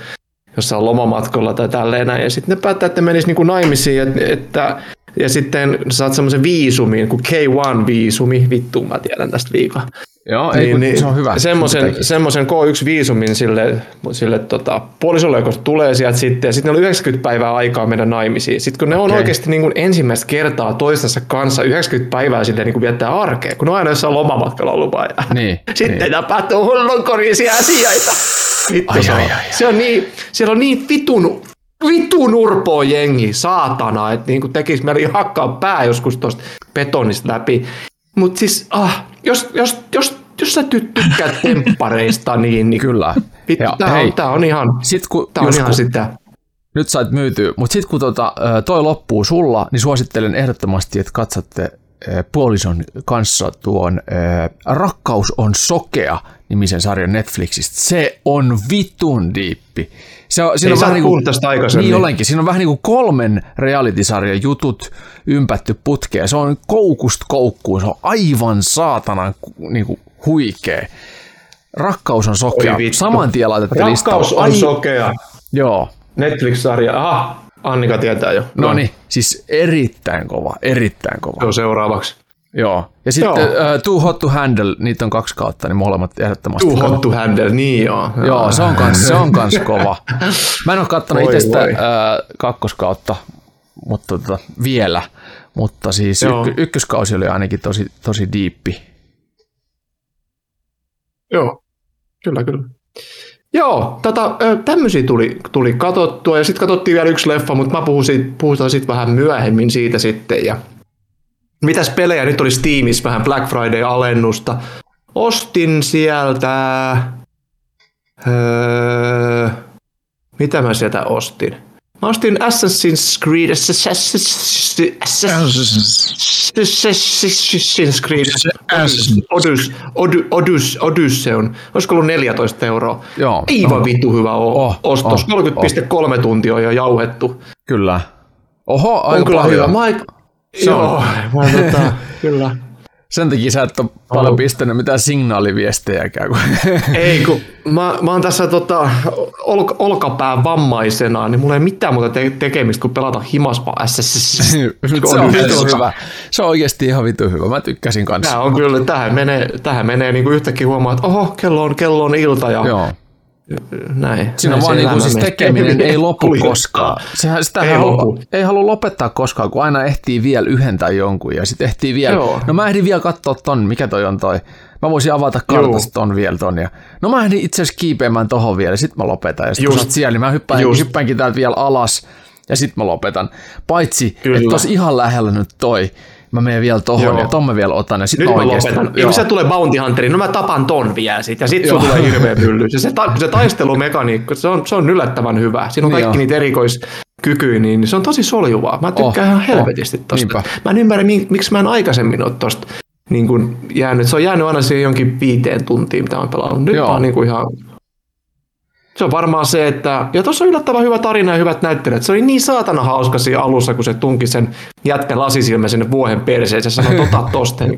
jossain 0.56 0.86
lomamatkalla 0.86 1.54
tai 1.54 1.70
tälleen 1.70 2.08
näin. 2.08 2.24
Ja 2.24 2.30
sitten 2.30 2.56
ne 2.56 2.62
päättää, 2.62 2.88
että 2.88 3.02
ne 3.02 3.06
menis 3.06 3.28
niin 3.28 3.36
kuin 3.36 3.48
naimisiin, 3.48 4.02
että, 4.02 4.26
että 4.26 4.82
ja 5.20 5.30
sitten 5.30 5.80
saat 5.92 6.14
semmoisen 6.14 6.44
viisumin, 6.44 7.08
kuin 7.08 7.22
K1-viisumi, 7.28 8.50
vittu 8.50 8.84
mä 8.84 9.00
tiedän 9.00 9.32
tästä 9.32 9.50
liikaa. 9.54 9.88
Joo, 10.26 10.54
ei, 10.54 10.72
kun, 10.72 10.82
se 10.96 11.06
on 11.06 11.16
hyvä. 11.16 11.40
Semmoisen, 11.40 11.96
semmoisen 12.04 12.46
K1-viisumin 12.48 13.36
sille, 13.36 13.76
sille 14.12 14.40
tota, 14.40 14.82
puolisolle, 15.00 15.38
joka 15.38 15.52
tulee 15.64 15.94
sieltä 15.94 16.18
sitten, 16.18 16.48
ja 16.50 16.54
sitten 16.54 16.74
ne 16.74 16.78
on 16.78 16.84
90 16.84 17.24
päivää 17.24 17.54
aikaa 17.54 17.88
mennä 17.88 18.06
naimisiin. 18.06 18.62
Sitten 18.62 18.80
kun 18.80 18.90
ne 18.90 18.96
on 18.96 19.02
Okei. 19.02 19.18
oikeasti 19.18 19.50
niin 19.50 19.62
kuin 19.62 19.72
ensimmäistä 19.76 20.26
kertaa 20.28 20.74
toistensa 20.74 21.22
kanssa 21.28 21.64
90 21.64 22.10
päivää 22.10 22.44
silleen 22.44 22.66
niin 22.66 22.74
kuin 22.74 22.82
viettää 22.82 23.22
arkea, 23.22 23.56
kun 23.56 23.66
ne 23.66 23.72
on 23.72 23.78
aina 23.78 23.92
jossain 23.92 24.14
lomamatkalla 24.14 24.72
ollut 24.72 24.92
vaan. 24.92 25.10
Ja 25.18 25.24
Niin, 25.34 25.60
sitten 25.76 25.98
niin. 26.00 26.12
tapahtuu 26.12 26.64
hullunkorisia 26.64 27.54
asioita. 27.54 28.12
Vittu, 28.72 28.94
Ai, 28.94 29.04
se, 29.04 29.12
on, 29.12 29.18
ai, 29.18 29.24
ai. 29.24 29.44
se 29.52 29.68
on 29.68 29.78
niin, 29.78 30.08
siellä 30.32 30.52
on 30.52 30.60
niin 30.60 30.86
vitun, 30.90 31.42
vitun 31.88 32.36
urpoa 32.36 32.84
jengi, 32.84 33.34
saatana, 33.34 34.12
että 34.12 34.28
niin 34.32 34.42
kuin 34.42 34.54
tekisi 34.54 34.84
mieli 34.86 35.04
hakkaa 35.04 35.48
pää 35.48 35.84
joskus 35.84 36.18
tuosta 36.18 36.44
betonista 36.74 37.34
läpi. 37.34 37.66
Mutta 38.16 38.40
siis, 38.40 38.68
ah, 38.70 39.06
jos, 39.24 39.50
jos, 39.54 39.82
jos, 39.96 40.18
jos 40.42 40.54
sä 40.54 40.62
ty- 40.62 40.92
tykkäät 40.94 41.42
temppareista, 41.42 42.38
niin, 42.38 42.70
niin 42.70 42.82
Kyllä. 42.82 43.16
vittu, 43.48 43.64
Ja 43.64 43.76
tää, 43.78 43.90
hei, 43.90 44.06
on, 44.06 44.14
tää 44.14 44.30
on 44.30 44.44
ihan, 44.44 44.68
Sit 44.82 45.08
kun, 45.08 45.28
tää 45.34 45.44
on 45.44 45.54
ihan 45.54 45.66
kun 45.66 45.74
sitä. 45.74 46.10
nyt 46.76 46.90
sait 46.90 47.12
myytyä, 47.12 47.54
mutta 47.58 47.74
sitten 47.74 47.90
kun 47.90 48.00
tota, 48.00 48.34
toi 48.66 48.82
loppuu 48.82 49.24
sulla, 49.24 49.68
niin 49.72 49.80
suosittelen 49.80 50.36
ehdottomasti, 50.36 51.00
että 51.00 51.12
katsotte 51.14 51.72
puolison 52.32 52.84
kanssa 53.06 53.52
tuon 53.64 54.02
Rakkaus 54.66 55.34
on 55.38 55.56
sokea 55.56 56.18
nimisen 56.56 56.82
sarjan 56.82 57.12
Netflixistä. 57.12 57.76
Se 57.82 58.20
on 58.26 58.60
vitun 58.70 59.34
diippi. 59.36 59.90
Se 60.30 60.44
on, 60.44 60.60
siinä 60.60 60.70
Ei 60.70 60.74
on 60.74 60.80
vähän 60.82 60.94
oot 60.96 61.02
kuullut 61.04 61.24
tästä 61.26 61.50
aikaisemmin. 61.50 61.86
Niin 61.88 61.96
olenkin. 61.96 62.26
Siinä 62.26 62.40
on 62.40 62.46
vähän 62.46 62.60
niin 62.60 62.68
kuin 62.68 62.80
kolmen 62.82 63.42
reality-sarjan 63.58 64.42
jutut 64.42 64.92
ympätty 65.28 65.80
putkeen. 65.84 66.28
Se 66.28 66.38
on 66.38 66.58
koukusta 66.68 67.26
koukkuun. 67.30 67.82
Se 67.82 67.88
on 67.88 67.96
aivan 68.04 68.58
saatanan 68.64 69.36
niin 69.70 69.86
kuin 69.86 70.00
huikea. 70.26 70.88
Rakkaus 71.74 72.28
on 72.28 72.38
sokea. 72.38 72.78
Saman 72.92 73.32
tien 73.32 73.50
laitatte 73.50 73.80
Rakkaus 73.80 73.92
listalle. 73.92 74.38
on 74.38 74.44
Ai- 74.44 74.60
sokea. 74.60 75.14
Joo. 75.54 75.90
Netflix-sarja. 76.16 77.08
Aha, 77.08 77.44
Annika 77.64 77.98
tietää 77.98 78.32
jo. 78.34 78.44
No 78.56 78.74
niin, 78.74 78.90
siis 79.10 79.46
erittäin 79.50 80.28
kova, 80.28 80.56
erittäin 80.62 81.16
Se 81.18 81.22
kova. 81.22 81.46
on 81.48 81.54
seuraavaksi. 81.54 82.16
Joo. 82.54 82.94
Ja 83.06 83.12
sitten 83.12 83.44
Joo. 83.44 83.74
uh, 83.76 83.82
Too 83.84 84.00
Hot 84.00 84.20
to 84.20 84.28
Handle, 84.28 84.76
niitä 84.80 85.06
on 85.06 85.10
kaksi 85.10 85.36
kautta, 85.36 85.68
niin 85.68 85.76
molemmat 85.76 86.20
ehdottomasti. 86.20 86.68
Too 86.68 86.90
hot 86.90 87.02
to 87.02 87.12
handle, 87.12 87.50
niin 87.50 87.86
joo. 87.86 88.12
Joo, 88.26 88.52
se 88.52 88.64
on 88.64 88.76
kans, 88.76 89.08
se 89.08 89.14
on 89.16 89.32
kans 89.32 89.60
kova. 89.66 89.96
Mä 90.66 90.74
en 90.74 90.80
ole 90.80 90.88
kattonut 90.88 91.24
Voi 91.24 91.34
itse 91.34 91.46
sitä 91.46 91.60
voi. 91.60 91.72
uh, 91.72 91.78
kakkoskautta, 92.38 93.16
mutta 93.86 94.18
tota, 94.18 94.40
vielä. 94.64 95.02
Mutta 95.54 95.92
siis 95.92 96.22
Joo. 96.22 96.46
ykky, 96.48 96.62
ykköskausi 96.64 97.16
oli 97.16 97.28
ainakin 97.28 97.60
tosi, 97.60 97.86
tosi 98.04 98.28
diippi. 98.34 98.82
Joo, 101.32 101.64
kyllä, 102.24 102.44
kyllä. 102.44 102.64
Joo, 103.54 104.00
tota, 104.02 104.38
tämmöisiä 104.66 105.04
tuli, 105.04 105.38
tuli 105.52 105.74
katsottua 105.74 106.38
ja 106.38 106.44
sitten 106.44 106.60
katsottiin 106.60 106.96
vielä 106.96 107.10
yksi 107.10 107.30
leffa, 107.30 107.56
mutta 107.56 107.80
mä 107.80 107.86
puhun 107.86 108.06
siitä, 108.06 108.26
puhutaan 108.38 108.70
sitten 108.70 108.88
vähän 108.88 109.10
myöhemmin 109.10 109.72
siitä 109.72 110.00
sitten. 110.00 110.46
Ja 110.46 110.58
mitäs 111.64 111.90
pelejä 111.90 112.26
nyt 112.26 112.42
oli 112.42 112.52
Steamissa 112.52 113.04
vähän 113.04 113.24
Black 113.24 113.46
Friday-alennusta. 113.50 114.56
Ostin 115.16 115.84
sieltä... 115.84 116.98
Öö, 118.28 119.50
mitä 120.40 120.62
mä 120.62 120.74
sieltä 120.74 121.04
ostin? 121.04 121.56
Mä 122.02 122.08
ostin 122.10 122.38
Assassin's 122.42 123.20
Creed... 123.24 123.50
Assassin's 126.60 128.02
Creed... 128.08 128.26
Odys, 129.32 129.72
Odys, 129.96 130.26
Odys, 130.32 130.78
Odysseon. 130.82 131.56
Olisiko 131.74 131.96
ollut 131.96 132.08
14 132.08 132.66
euroa? 132.66 133.02
Joo. 133.18 133.44
Aivan 133.50 133.84
vittu 133.84 134.14
hyvä 134.14 134.34
o- 134.34 134.66
Oh, 134.66 134.80
ostos. 134.84 135.26
oh, 135.34 135.44
30,3 136.16 136.22
tuntia 136.22 136.56
on 136.56 136.64
jo 136.64 136.72
jauhettu. 136.72 137.42
Kyllä. 137.66 138.02
Oho, 138.68 139.00
On 139.02 139.14
aika 139.14 139.26
kyllä 139.26 139.42
paljon. 139.42 139.70
hyvä. 139.70 139.80
Mä, 139.80 140.00
aik- 140.56 140.66
joo, 140.66 141.04
mä 141.34 141.50
tota, 141.52 141.94
kyllä. 142.22 142.56
Sen 143.14 143.30
takia 143.30 143.52
sä 143.52 143.62
et 143.64 143.80
ole 143.80 143.90
paljon 144.08 144.36
pistänyt 144.36 144.78
mitään 144.78 145.00
signaaliviestejäkään. 145.00 146.30
Kun... 146.30 146.38
Ei, 146.96 147.24
kun 147.26 147.42
mä, 147.66 147.94
mä 148.02 148.12
oon 148.12 148.22
tässä 148.22 148.48
tota, 148.48 148.90
ol, 149.44 149.64
olkapään 149.80 150.44
vammaisena, 150.44 151.28
niin 151.30 151.40
mulla 151.40 151.54
ei 151.54 151.60
mitään 151.60 151.94
muuta 151.94 152.10
te- 152.10 152.30
tekemistä 152.30 152.82
kuin 152.82 152.94
pelata 152.94 153.20
himaspa 153.20 153.74
SSS. 153.86 154.52
se 155.12 155.20
on 155.20 155.34
vitu 155.34 155.66
hyvä. 155.66 155.94
Se 156.32 156.44
on 156.44 156.50
oikeasti 156.50 156.86
ihan 156.86 157.04
vitu 157.04 157.30
hyvä. 157.30 157.46
Mä 157.46 157.62
tykkäsin 157.62 158.06
kanssa. 158.06 158.32
Tämä 158.32 158.44
on 158.44 158.56
kyllä, 158.56 158.86
tähän 158.86 159.14
menee, 159.14 159.50
tähän 159.64 159.86
menee 159.86 160.12
niin 160.12 160.24
kuin 160.24 160.36
yhtäkkiä 160.36 160.68
huomaa, 160.68 160.94
että 160.94 161.08
oho, 161.08 161.34
kello 161.38 161.64
on, 161.64 161.76
kello 161.76 162.04
on 162.04 162.16
ilta 162.16 162.52
ja 162.52 162.68
Joo. 162.68 162.88
Näin. 163.96 164.34
Siinä 164.38 164.56
on 164.56 164.60
näin 164.60 164.66
vaan 164.68 164.78
niinku 164.78 164.90
elämä 164.92 165.02
siis 165.10 165.16
tekeminen 165.16 165.82
ei 165.82 165.98
lopu 165.98 166.28
Kuljettaa. 166.28 166.50
koskaan. 166.50 167.02
Sehän 167.14 167.44
sitä 167.44 167.62
Ei 167.62 167.74
halua, 167.74 167.92
lopu. 167.98 168.20
ei 168.34 168.44
halua 168.44 168.66
lopettaa 168.66 169.10
koskaan, 169.10 169.52
kun 169.52 169.64
aina 169.64 169.84
ehtii 169.84 170.24
vielä 170.24 170.50
yhden 170.50 170.78
tai 170.78 170.98
jonkun 170.98 171.36
ja 171.36 171.46
sitten 171.46 171.66
ehtii 171.66 171.94
vielä. 171.94 172.16
Joo. 172.16 172.40
No 172.48 172.54
mä 172.54 172.68
ehdin 172.68 172.86
vielä 172.86 173.02
katsoa 173.02 173.36
ton, 173.36 173.60
mikä 173.60 173.88
toi 173.88 174.06
on 174.06 174.18
toi. 174.20 174.40
Mä 174.82 174.90
voisin 174.90 175.14
avata 175.14 175.40
kartasta 175.48 175.92
ton 175.94 176.16
vielä 176.16 176.38
ton. 176.38 176.58
Ja, 176.58 176.70
no 177.02 177.10
mä 177.10 177.26
ehdin 177.26 177.40
itse 177.40 177.62
asiassa 177.62 177.80
kiipeämään 177.80 178.28
tohon 178.28 178.58
vielä, 178.58 178.78
sit 178.78 178.96
mä 178.96 179.08
lopetan. 179.08 179.48
Ja 179.48 179.56
sit 179.56 179.66
kun 179.66 179.74
Just. 179.74 179.80
sä 179.80 179.86
oot 179.88 179.92
siellä, 179.92 180.12
niin 180.12 180.20
mä 180.22 180.32
hyppään, 180.32 180.62
Just. 180.62 180.80
hyppäänkin 180.80 181.18
täältä 181.18 181.36
vielä 181.36 181.56
alas 181.56 182.08
ja 182.50 182.56
sit 182.56 182.78
mä 182.78 182.88
lopetan. 182.88 183.30
Paitsi, 183.68 184.18
Kyllä. 184.24 184.38
että 184.38 184.50
tos 184.50 184.66
ihan 184.66 184.98
lähellä 184.98 185.32
nyt 185.32 185.50
toi. 185.58 185.92
Mä 186.34 186.42
menen 186.42 186.62
vielä 186.62 186.80
tohon 186.80 187.04
Joo. 187.06 187.20
ja 187.20 187.28
ton 187.28 187.46
mä 187.46 187.56
vielä 187.56 187.74
otan 187.74 188.02
ja 188.02 188.08
sit 188.08 188.20
Nyt 188.20 188.30
mä 188.30 188.36
mä 188.36 188.42
oikeesti. 188.42 188.70
lopetan. 188.70 188.94
Ja 188.96 189.02
joo. 189.02 189.08
kun 189.08 189.14
se 189.14 189.26
tulee 189.26 189.46
Bounty 189.46 189.78
Hunteriin, 189.78 190.12
no 190.12 190.18
mä 190.18 190.28
tapan 190.28 190.66
ton 190.66 190.96
vielä 190.96 191.22
sit, 191.22 191.42
ja 191.42 191.48
sit 191.48 191.68
sulla 191.68 191.84
Joo. 191.84 191.92
tulee 191.96 192.06
hirveä 192.12 192.36
mylly. 192.36 192.70
Se, 192.70 192.80
se, 192.80 192.92
ta, 192.94 193.12
se 193.16 193.28
taistelumekaniikka, 193.28 194.36
se 194.36 194.48
on, 194.48 194.68
se 194.68 194.76
on 194.76 194.90
yllättävän 194.90 195.40
hyvä. 195.40 195.70
Siinä 195.70 195.88
on 195.88 195.92
Niin 195.94 196.02
kaikki 196.04 196.18
on. 196.18 196.20
niitä 196.20 196.36
erikoiskykyjä, 196.36 197.60
niin 197.60 197.88
se 197.88 197.96
on 197.96 198.02
tosi 198.04 198.24
soljuvaa. 198.24 198.80
Mä 198.82 198.92
tykkään 198.92 199.10
Oh, 199.10 199.24
ihan 199.26 199.36
oh. 199.42 199.48
helvetisti 199.48 199.98
tosta. 199.98 200.16
Niinpä. 200.16 200.44
Mä 200.66 200.72
en 200.72 200.78
ymmärrä, 200.78 201.04
mi- 201.04 201.28
miksi 201.30 201.52
mä 201.52 201.60
en 201.60 201.68
aikaisemmin 201.68 202.24
ole 202.24 202.32
tosta 202.40 202.68
niin 203.10 203.28
kuin 203.28 203.58
jäänyt. 203.76 204.08
Se 204.08 204.16
on 204.16 204.24
jäänyt 204.24 204.48
aina 204.48 204.62
siihen 204.62 204.84
jonkin 204.84 205.20
viiteen 205.20 205.66
tuntiin, 205.66 206.04
mitä 206.04 206.16
mä 206.16 206.20
oon 206.20 206.30
pelannut. 206.30 206.64
Nyt 206.64 206.76
Joo. 206.76 206.88
mä 206.88 206.94
oon 206.94 207.02
niin 207.02 207.14
kuin 207.14 207.28
ihan... 207.28 207.46
Se 208.96 209.04
on 209.04 209.12
varmaan 209.12 209.46
se, 209.46 209.68
että... 209.68 210.06
Ja 210.14 210.24
tuossa 210.24 210.44
on 210.44 210.50
yllättävän 210.50 210.84
hyvä 210.84 211.00
tarina 211.00 211.32
ja 211.32 211.38
hyvät 211.38 211.62
näyttelijät. 211.62 212.04
Se 212.04 212.12
oli 212.12 212.22
niin 212.22 212.42
saatana 212.42 212.84
hauska 212.84 213.18
siinä 213.18 213.40
alussa, 213.40 213.74
kun 213.74 213.84
se 213.84 213.94
tunki 213.94 214.28
sen 214.28 214.50
jätkän 214.84 215.20
lasisilmä 215.20 215.68
sinne 215.68 215.92
vuohen 215.92 216.22
perseeseen 216.22 216.64
ja 216.64 216.70
sanoi, 216.70 217.00
ota 217.00 217.30
tosta. 217.32 217.64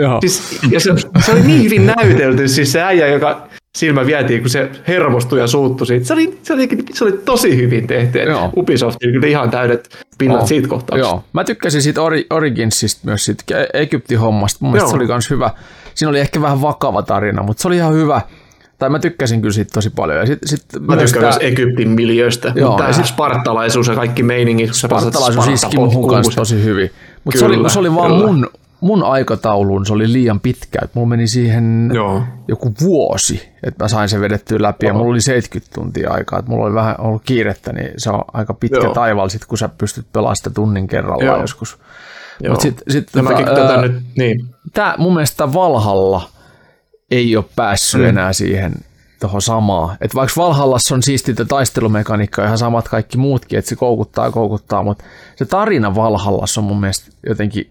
Ja, 0.00 0.18
siis, 0.20 0.58
ja 0.70 0.80
se, 0.80 0.90
se, 1.24 1.32
oli 1.32 1.40
niin 1.40 1.62
hyvin 1.62 1.86
näytelty, 1.86 2.48
siis 2.48 2.72
se 2.72 2.82
äijä, 2.82 3.06
joka 3.06 3.48
silmä 3.78 4.06
vietiin, 4.06 4.40
kun 4.40 4.50
se 4.50 4.70
hermostui 4.88 5.38
ja 5.38 5.46
suuttui 5.46 5.86
siitä. 5.86 6.06
Se 6.06 6.12
oli, 6.12 6.38
se 6.42 6.52
oli, 6.52 6.68
se 6.94 7.04
oli 7.04 7.12
tosi 7.12 7.56
hyvin 7.56 7.86
tehty. 7.86 8.18
Joo. 8.18 8.50
Ubisoftilla 8.56 9.12
kyllä 9.12 9.26
ihan 9.26 9.50
täydet 9.50 10.06
pinnat 10.18 10.40
Joo. 10.40 10.46
siitä 10.46 10.68
kohtaa. 10.68 10.98
Joo, 10.98 11.24
mä 11.32 11.44
tykkäsin 11.44 11.82
siitä 11.82 12.00
Ori- 12.00 12.26
Originsista 12.30 13.00
myös 13.04 13.24
siitä 13.24 13.44
Egypti-hommasta. 13.72 14.58
Mun 14.60 14.72
mielestä 14.72 14.84
Joo. 14.84 14.90
se 14.90 14.96
oli 14.96 15.06
kans 15.06 15.30
hyvä. 15.30 15.50
Siinä 15.94 16.10
oli 16.10 16.20
ehkä 16.20 16.42
vähän 16.42 16.62
vakava 16.62 17.02
tarina, 17.02 17.42
mutta 17.42 17.62
se 17.62 17.68
oli 17.68 17.76
ihan 17.76 17.94
hyvä. 17.94 18.20
Tai 18.80 18.90
mä 18.90 18.98
tykkäsin 18.98 19.40
kyllä 19.40 19.52
siitä 19.52 19.70
tosi 19.74 19.90
paljon. 19.90 20.18
Ja 20.18 20.26
sit, 20.26 20.38
sit 20.44 20.64
Mä 20.80 20.96
tykkään 20.96 21.24
myös 21.24 21.38
Egyptin 21.40 21.88
miljöistä. 21.88 22.52
Joo, 22.54 22.68
Mutta 22.70 22.84
ja 22.84 22.90
tämä 22.92 23.02
sit- 23.06 23.14
spartalaisuus 23.14 23.88
ja 23.88 23.94
kaikki 23.94 24.22
meiningit. 24.22 24.66
kun 24.70 24.74
Spartalaisuus 24.74 25.48
iski 25.48 25.76
muhun 25.76 26.08
kanssa 26.10 26.36
tosi 26.36 26.64
hyvin. 26.64 26.90
Mutta 27.24 27.38
se 27.38 27.46
oli, 27.46 27.70
se 27.70 27.78
oli 27.78 27.94
vaan 27.94 28.10
kyllä. 28.12 28.26
mun, 28.26 28.48
mun 28.80 29.02
aikatauluun, 29.04 29.86
se 29.86 29.92
oli 29.92 30.12
liian 30.12 30.40
pitkä. 30.40 30.78
Et 30.82 30.94
mulla 30.94 31.08
meni 31.08 31.26
siihen 31.26 31.90
Joo. 31.94 32.22
joku 32.48 32.74
vuosi, 32.80 33.48
että 33.62 33.84
mä 33.84 33.88
sain 33.88 34.08
sen 34.08 34.20
vedettyä 34.20 34.58
läpi. 34.60 34.86
Ja 34.86 34.94
mulla 34.94 35.10
oli 35.10 35.20
70 35.20 35.74
tuntia 35.74 36.10
aikaa. 36.10 36.38
Et 36.38 36.46
mulla 36.48 36.66
oli 36.66 36.74
vähän 36.74 36.94
ollut 36.98 37.22
kiirettä, 37.24 37.72
niin 37.72 37.90
se 37.96 38.10
on 38.10 38.22
aika 38.32 38.54
pitkä 38.54 38.78
Joo. 38.78 38.94
taival 38.94 39.28
sit, 39.28 39.44
kun 39.44 39.58
sä 39.58 39.68
pystyt 39.78 40.06
pelaamaan 40.12 40.36
sitä 40.36 40.50
tunnin 40.50 40.86
kerrallaan 40.88 41.26
Joo. 41.26 41.40
joskus. 41.40 41.78
Joo. 42.42 42.52
Mut 42.52 42.60
sit, 42.60 42.82
sit, 42.88 43.08
tota, 43.12 43.30
tätä 43.34 43.74
ää, 43.74 43.82
nyt, 43.82 44.02
niin. 44.16 44.46
tää, 44.72 44.94
mun 44.98 45.14
mielestä 45.14 45.52
Valhalla 45.52 46.22
ei 47.10 47.36
ole 47.36 47.44
päässyt 47.56 48.00
mm. 48.00 48.06
enää 48.06 48.32
siihen 48.32 48.74
tuohon 49.20 49.42
samaan. 49.42 49.96
Et 50.00 50.14
vaikka 50.14 50.42
Valhallassa 50.42 50.94
on 50.94 51.02
siistintä 51.02 51.44
taistelumekaniikkaa 51.44 52.44
ihan 52.44 52.58
samat 52.58 52.88
kaikki 52.88 53.18
muutkin, 53.18 53.58
että 53.58 53.68
se 53.68 53.76
koukuttaa 53.76 54.24
ja 54.24 54.32
koukuttaa, 54.32 54.82
mutta 54.82 55.04
se 55.36 55.44
tarina 55.44 55.94
Valhallassa 55.94 56.60
on 56.60 56.64
mun 56.64 56.80
mielestä 56.80 57.10
jotenkin, 57.26 57.70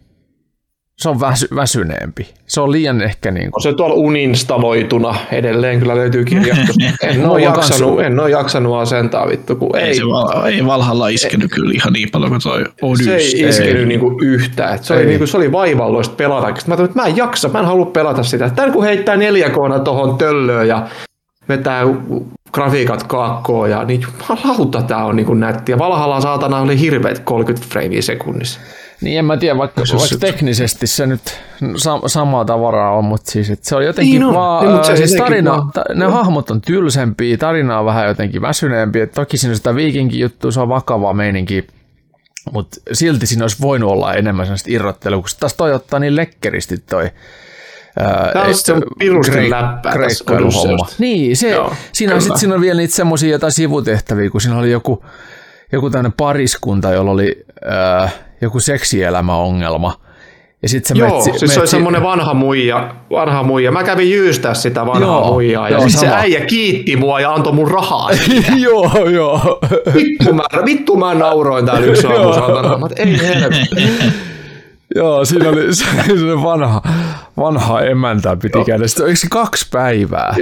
se 1.00 1.10
on 1.10 1.20
väsy, 1.20 1.48
väsyneempi. 1.56 2.30
Se 2.48 2.62
on 2.62 2.72
liian 2.72 3.02
ehkä 3.02 3.32
niin 3.32 3.46
On 3.46 3.52
kuin, 3.52 3.64
se 3.64 3.74
tuolla 3.74 3.96
uninstaloituna 3.96 5.16
edelleen 5.32 5.80
kyllä 5.80 5.96
löytyy 5.96 6.26
kirjastosta. 6.26 6.84
En 7.08 7.26
ole 7.26 7.42
jaksanut, 7.42 8.02
en 8.02 8.20
ole 8.20 8.30
jaksanut 8.30 8.76
asentaa 8.76 9.28
vittu, 9.28 9.56
kun 9.56 9.76
Ei, 9.76 9.84
ei, 9.84 9.96
se 9.96 10.06
val, 10.06 10.46
ei 10.46 10.66
Valhalla 10.66 11.08
iskenyt 11.08 11.52
kyllä 11.52 11.72
ihan 11.74 11.94
niin 11.94 12.10
paljon 12.12 12.32
kuin 12.32 12.42
toi 12.42 12.66
Odys. 12.82 13.06
se 13.06 13.16
ei 13.16 13.50
iskenyt 13.50 13.88
niinku 13.88 14.20
yhtään. 14.22 14.76
Et 14.76 14.84
se, 14.84 14.94
oli 14.94 15.02
Ei. 15.02 15.08
niinku, 15.08 15.28
se 15.28 15.38
oli 15.38 15.52
vaivalloista 15.52 16.16
pelata. 16.16 16.48
Mä 16.48 16.48
ajattelin, 16.48 16.90
että 16.90 17.02
mä 17.02 17.08
en 17.08 17.18
jaksa, 17.18 17.50
mä 17.50 17.60
en 17.60 17.66
halua 17.66 17.86
pelata 17.86 18.24
sitä. 18.24 18.50
Tän 18.50 18.72
kun 18.72 18.84
heittää 18.84 19.16
4K 19.16 19.84
tuohon 19.84 20.18
töllöön 20.18 20.68
ja 20.68 20.88
vetää 21.50 21.84
grafiikat 22.54 23.04
kaakkoon, 23.04 23.70
ja 23.70 23.84
niin 23.84 24.02
jumalauta 24.30 24.82
tää 24.82 25.06
on 25.06 25.16
niinku 25.16 25.34
nätti. 25.34 25.72
Ja 25.72 25.78
Valhalla 25.80 26.22
saatana 26.22 26.60
oli 26.60 26.80
hirveät 26.80 27.20
30 27.20 27.68
freimiä 27.70 28.02
sekunnissa. 28.02 28.60
Niin 29.02 29.20
en 29.20 29.26
mä 29.26 29.38
tiedä, 29.38 29.58
vaikka, 29.58 29.86
Se- 29.86 29.94
vaikka 29.94 30.08
se- 30.08 30.18
teknisesti 30.20 30.88
se 30.88 31.06
nyt 31.08 31.22
sa- 31.76 32.02
samaa 32.08 32.46
tavaraa 32.46 32.92
on, 32.98 33.06
mutta 33.06 33.32
siis 33.32 33.50
et 33.50 33.64
se 33.64 33.76
on 33.76 33.86
jotenkin 33.86 34.14
Niin 34.14 34.24
on. 34.24 34.34
vaan, 34.34 34.66
Niin, 34.66 34.76
mut 34.76 34.86
se 34.86 34.92
ää, 34.92 34.98
siis 34.98 35.14
tarina, 35.16 35.52
vaan- 35.52 35.72
ta, 35.72 35.84
ne 35.96 36.06
hahmot 36.06 36.52
on 36.52 36.62
tylsempiä, 36.62 37.38
tarina 37.38 37.80
on 37.80 37.86
vähän 37.86 38.08
jotenkin 38.08 38.42
väsyneempi, 38.42 39.00
et 39.02 39.12
toki 39.12 39.38
siinä 39.38 39.52
on 39.52 39.56
sitä 39.58 39.76
viikinkin 39.76 40.20
juttu, 40.20 40.52
se 40.52 40.60
on 40.60 40.70
vakava 40.70 41.14
meininki, 41.14 41.68
mutta 42.54 42.78
silti 42.94 43.26
siinä 43.26 43.44
olisi 43.44 43.58
voinut 43.62 43.92
olla 43.92 44.14
enemmän 44.14 44.46
sellaista 44.46 44.70
irrottelua, 44.72 45.20
kun 45.22 45.30
taas 45.40 45.54
toi 45.54 45.74
ottaa 45.74 46.00
niin 46.00 46.16
lekkeristi 46.16 46.78
toi 46.78 47.10
ää, 48.00 48.30
Tää 48.34 48.42
on 48.44 48.50
et- 48.50 48.56
se 48.56 48.74
on 48.74 48.84
pirusti 49.00 49.32
kreik- 49.32 49.50
läppää. 49.52 49.94
Niin, 51.00 51.38
se, 51.38 51.50
Joo, 51.50 51.74
siinä, 51.94 52.20
sit, 52.20 52.38
siinä 52.38 52.56
on 52.56 52.62
vielä 52.62 52.78
niitä 52.78 52.96
semmoisia 52.96 53.30
jotain 53.30 53.52
sivutehtäviä, 53.54 54.30
kun 54.30 54.42
siinä 54.42 54.58
oli 54.58 54.72
joku, 54.72 55.06
joku 55.72 55.90
tämmöinen 55.90 56.14
pariskunta, 56.18 56.92
jolla 56.92 57.12
oli 57.12 57.46
äh, 58.04 58.14
joku 58.42 58.60
seksielämäongelma. 58.60 59.94
Ja 60.62 60.70
sit 60.70 60.86
sä 60.86 60.94
Joo, 60.98 61.26
met, 61.26 61.40
siis 61.40 61.54
se 61.54 61.60
oli 61.60 61.68
semmoinen 61.68 62.04
vanha 62.04 62.34
muija, 62.34 62.96
vanha 63.12 63.44
muija. 63.44 63.72
Mä 63.72 63.84
kävin 63.84 64.12
jyystää 64.12 64.54
sitä 64.54 64.86
vanhaa 64.86 65.20
Joo, 65.20 65.32
muijaa 65.32 65.70
ja 65.70 65.78
joo, 65.78 65.90
sit 65.90 66.00
se 66.00 66.06
sama. 66.06 66.16
äijä 66.16 66.46
kiitti 66.46 66.96
mua 66.96 67.20
ja 67.20 67.34
antoi 67.34 67.54
mun 67.54 67.72
rahaa. 67.72 68.10
joo, 68.68 69.10
joo. 69.10 69.60
vittu, 69.94 70.34
mä, 70.34 70.44
vittu 70.66 70.96
mä 70.96 71.14
nauroin 71.14 71.66
täällä 71.66 71.88
yksi 71.88 72.08
aamu, 72.14 72.34
saatana. 72.34 72.88
Ei 72.96 73.20
helvetti. 73.22 73.76
Joo, 74.96 75.26
siinä 75.26 75.50
oli 75.50 75.76
se, 75.76 75.86
se 76.06 76.44
vanha, 76.44 76.82
vanha 77.38 77.82
emäntä 77.82 78.38
piti 78.42 78.64
käydä. 78.66 78.88
Sitten 78.88 79.06
oliko 79.06 79.16
se 79.18 79.28
kaksi 79.30 79.68
päivää? 79.72 80.36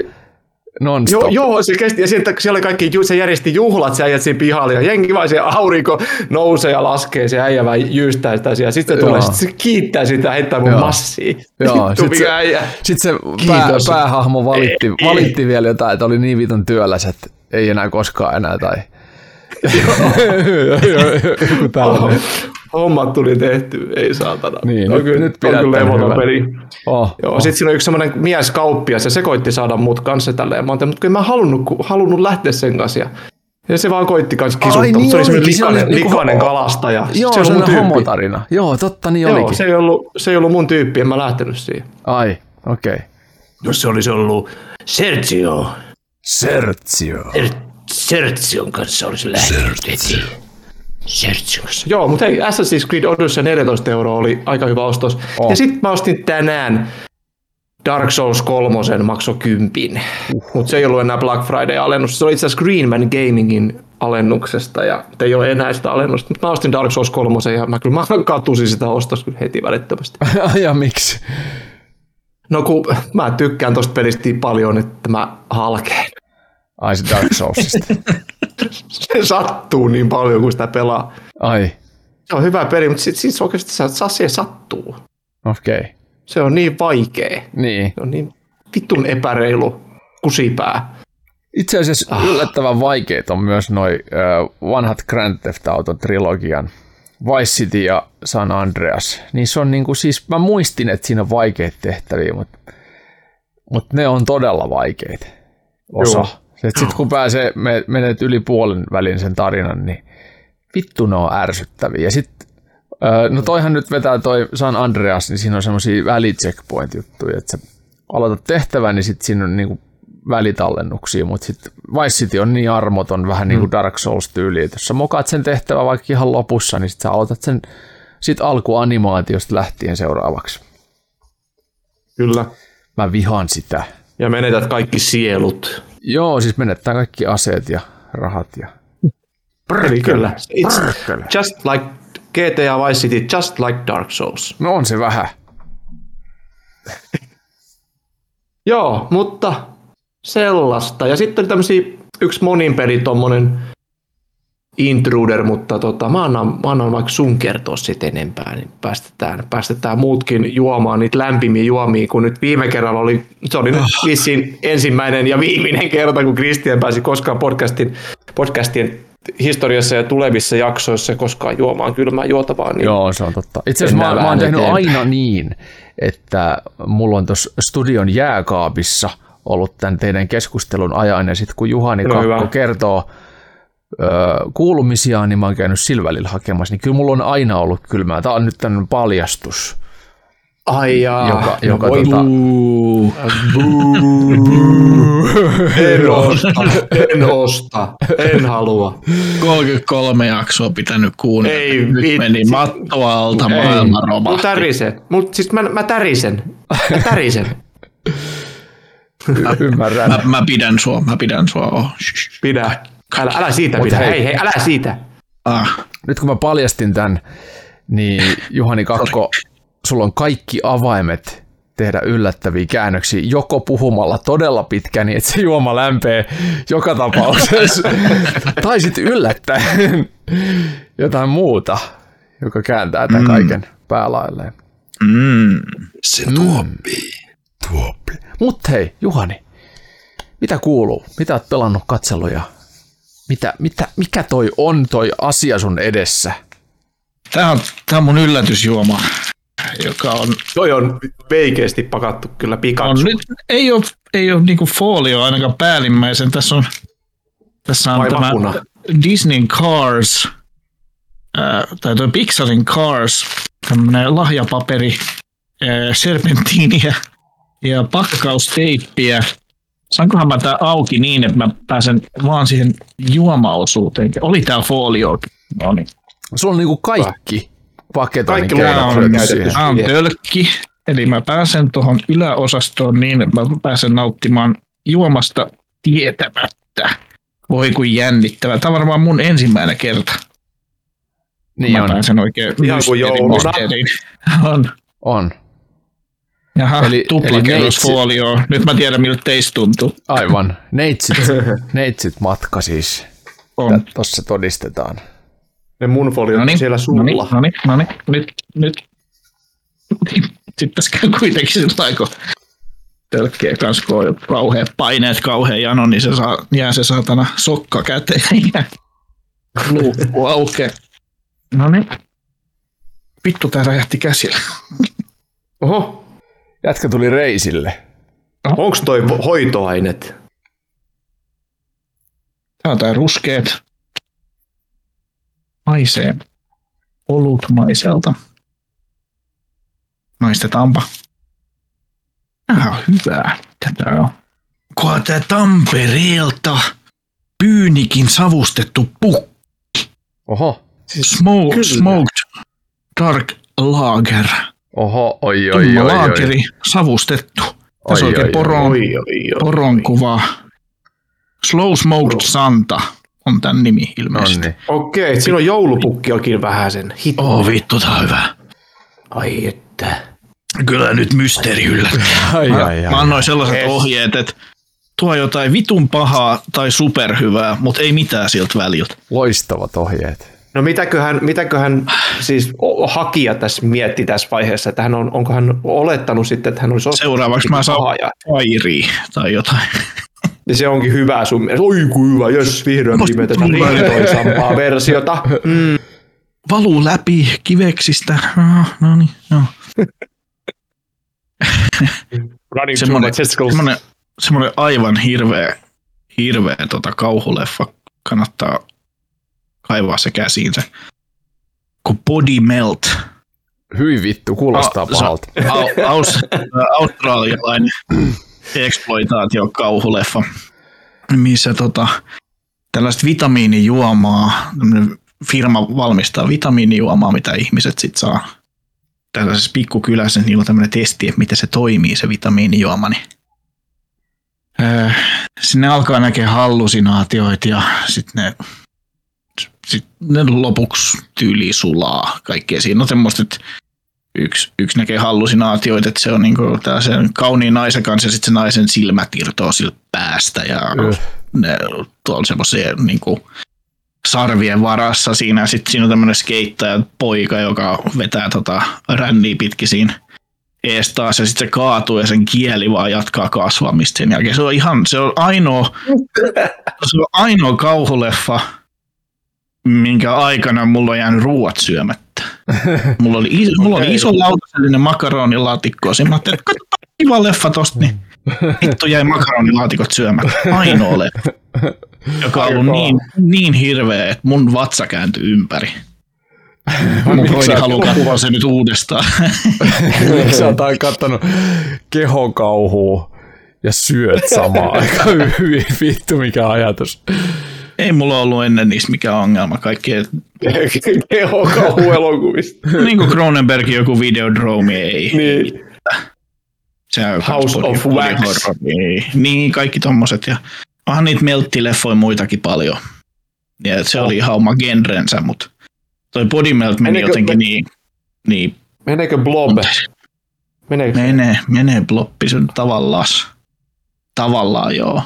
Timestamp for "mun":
10.59-10.73, 37.53-37.61, 40.51-40.67, 248.03-248.17, 289.01-289.19, 305.87-306.11, 484.23-484.53, 487.05-487.21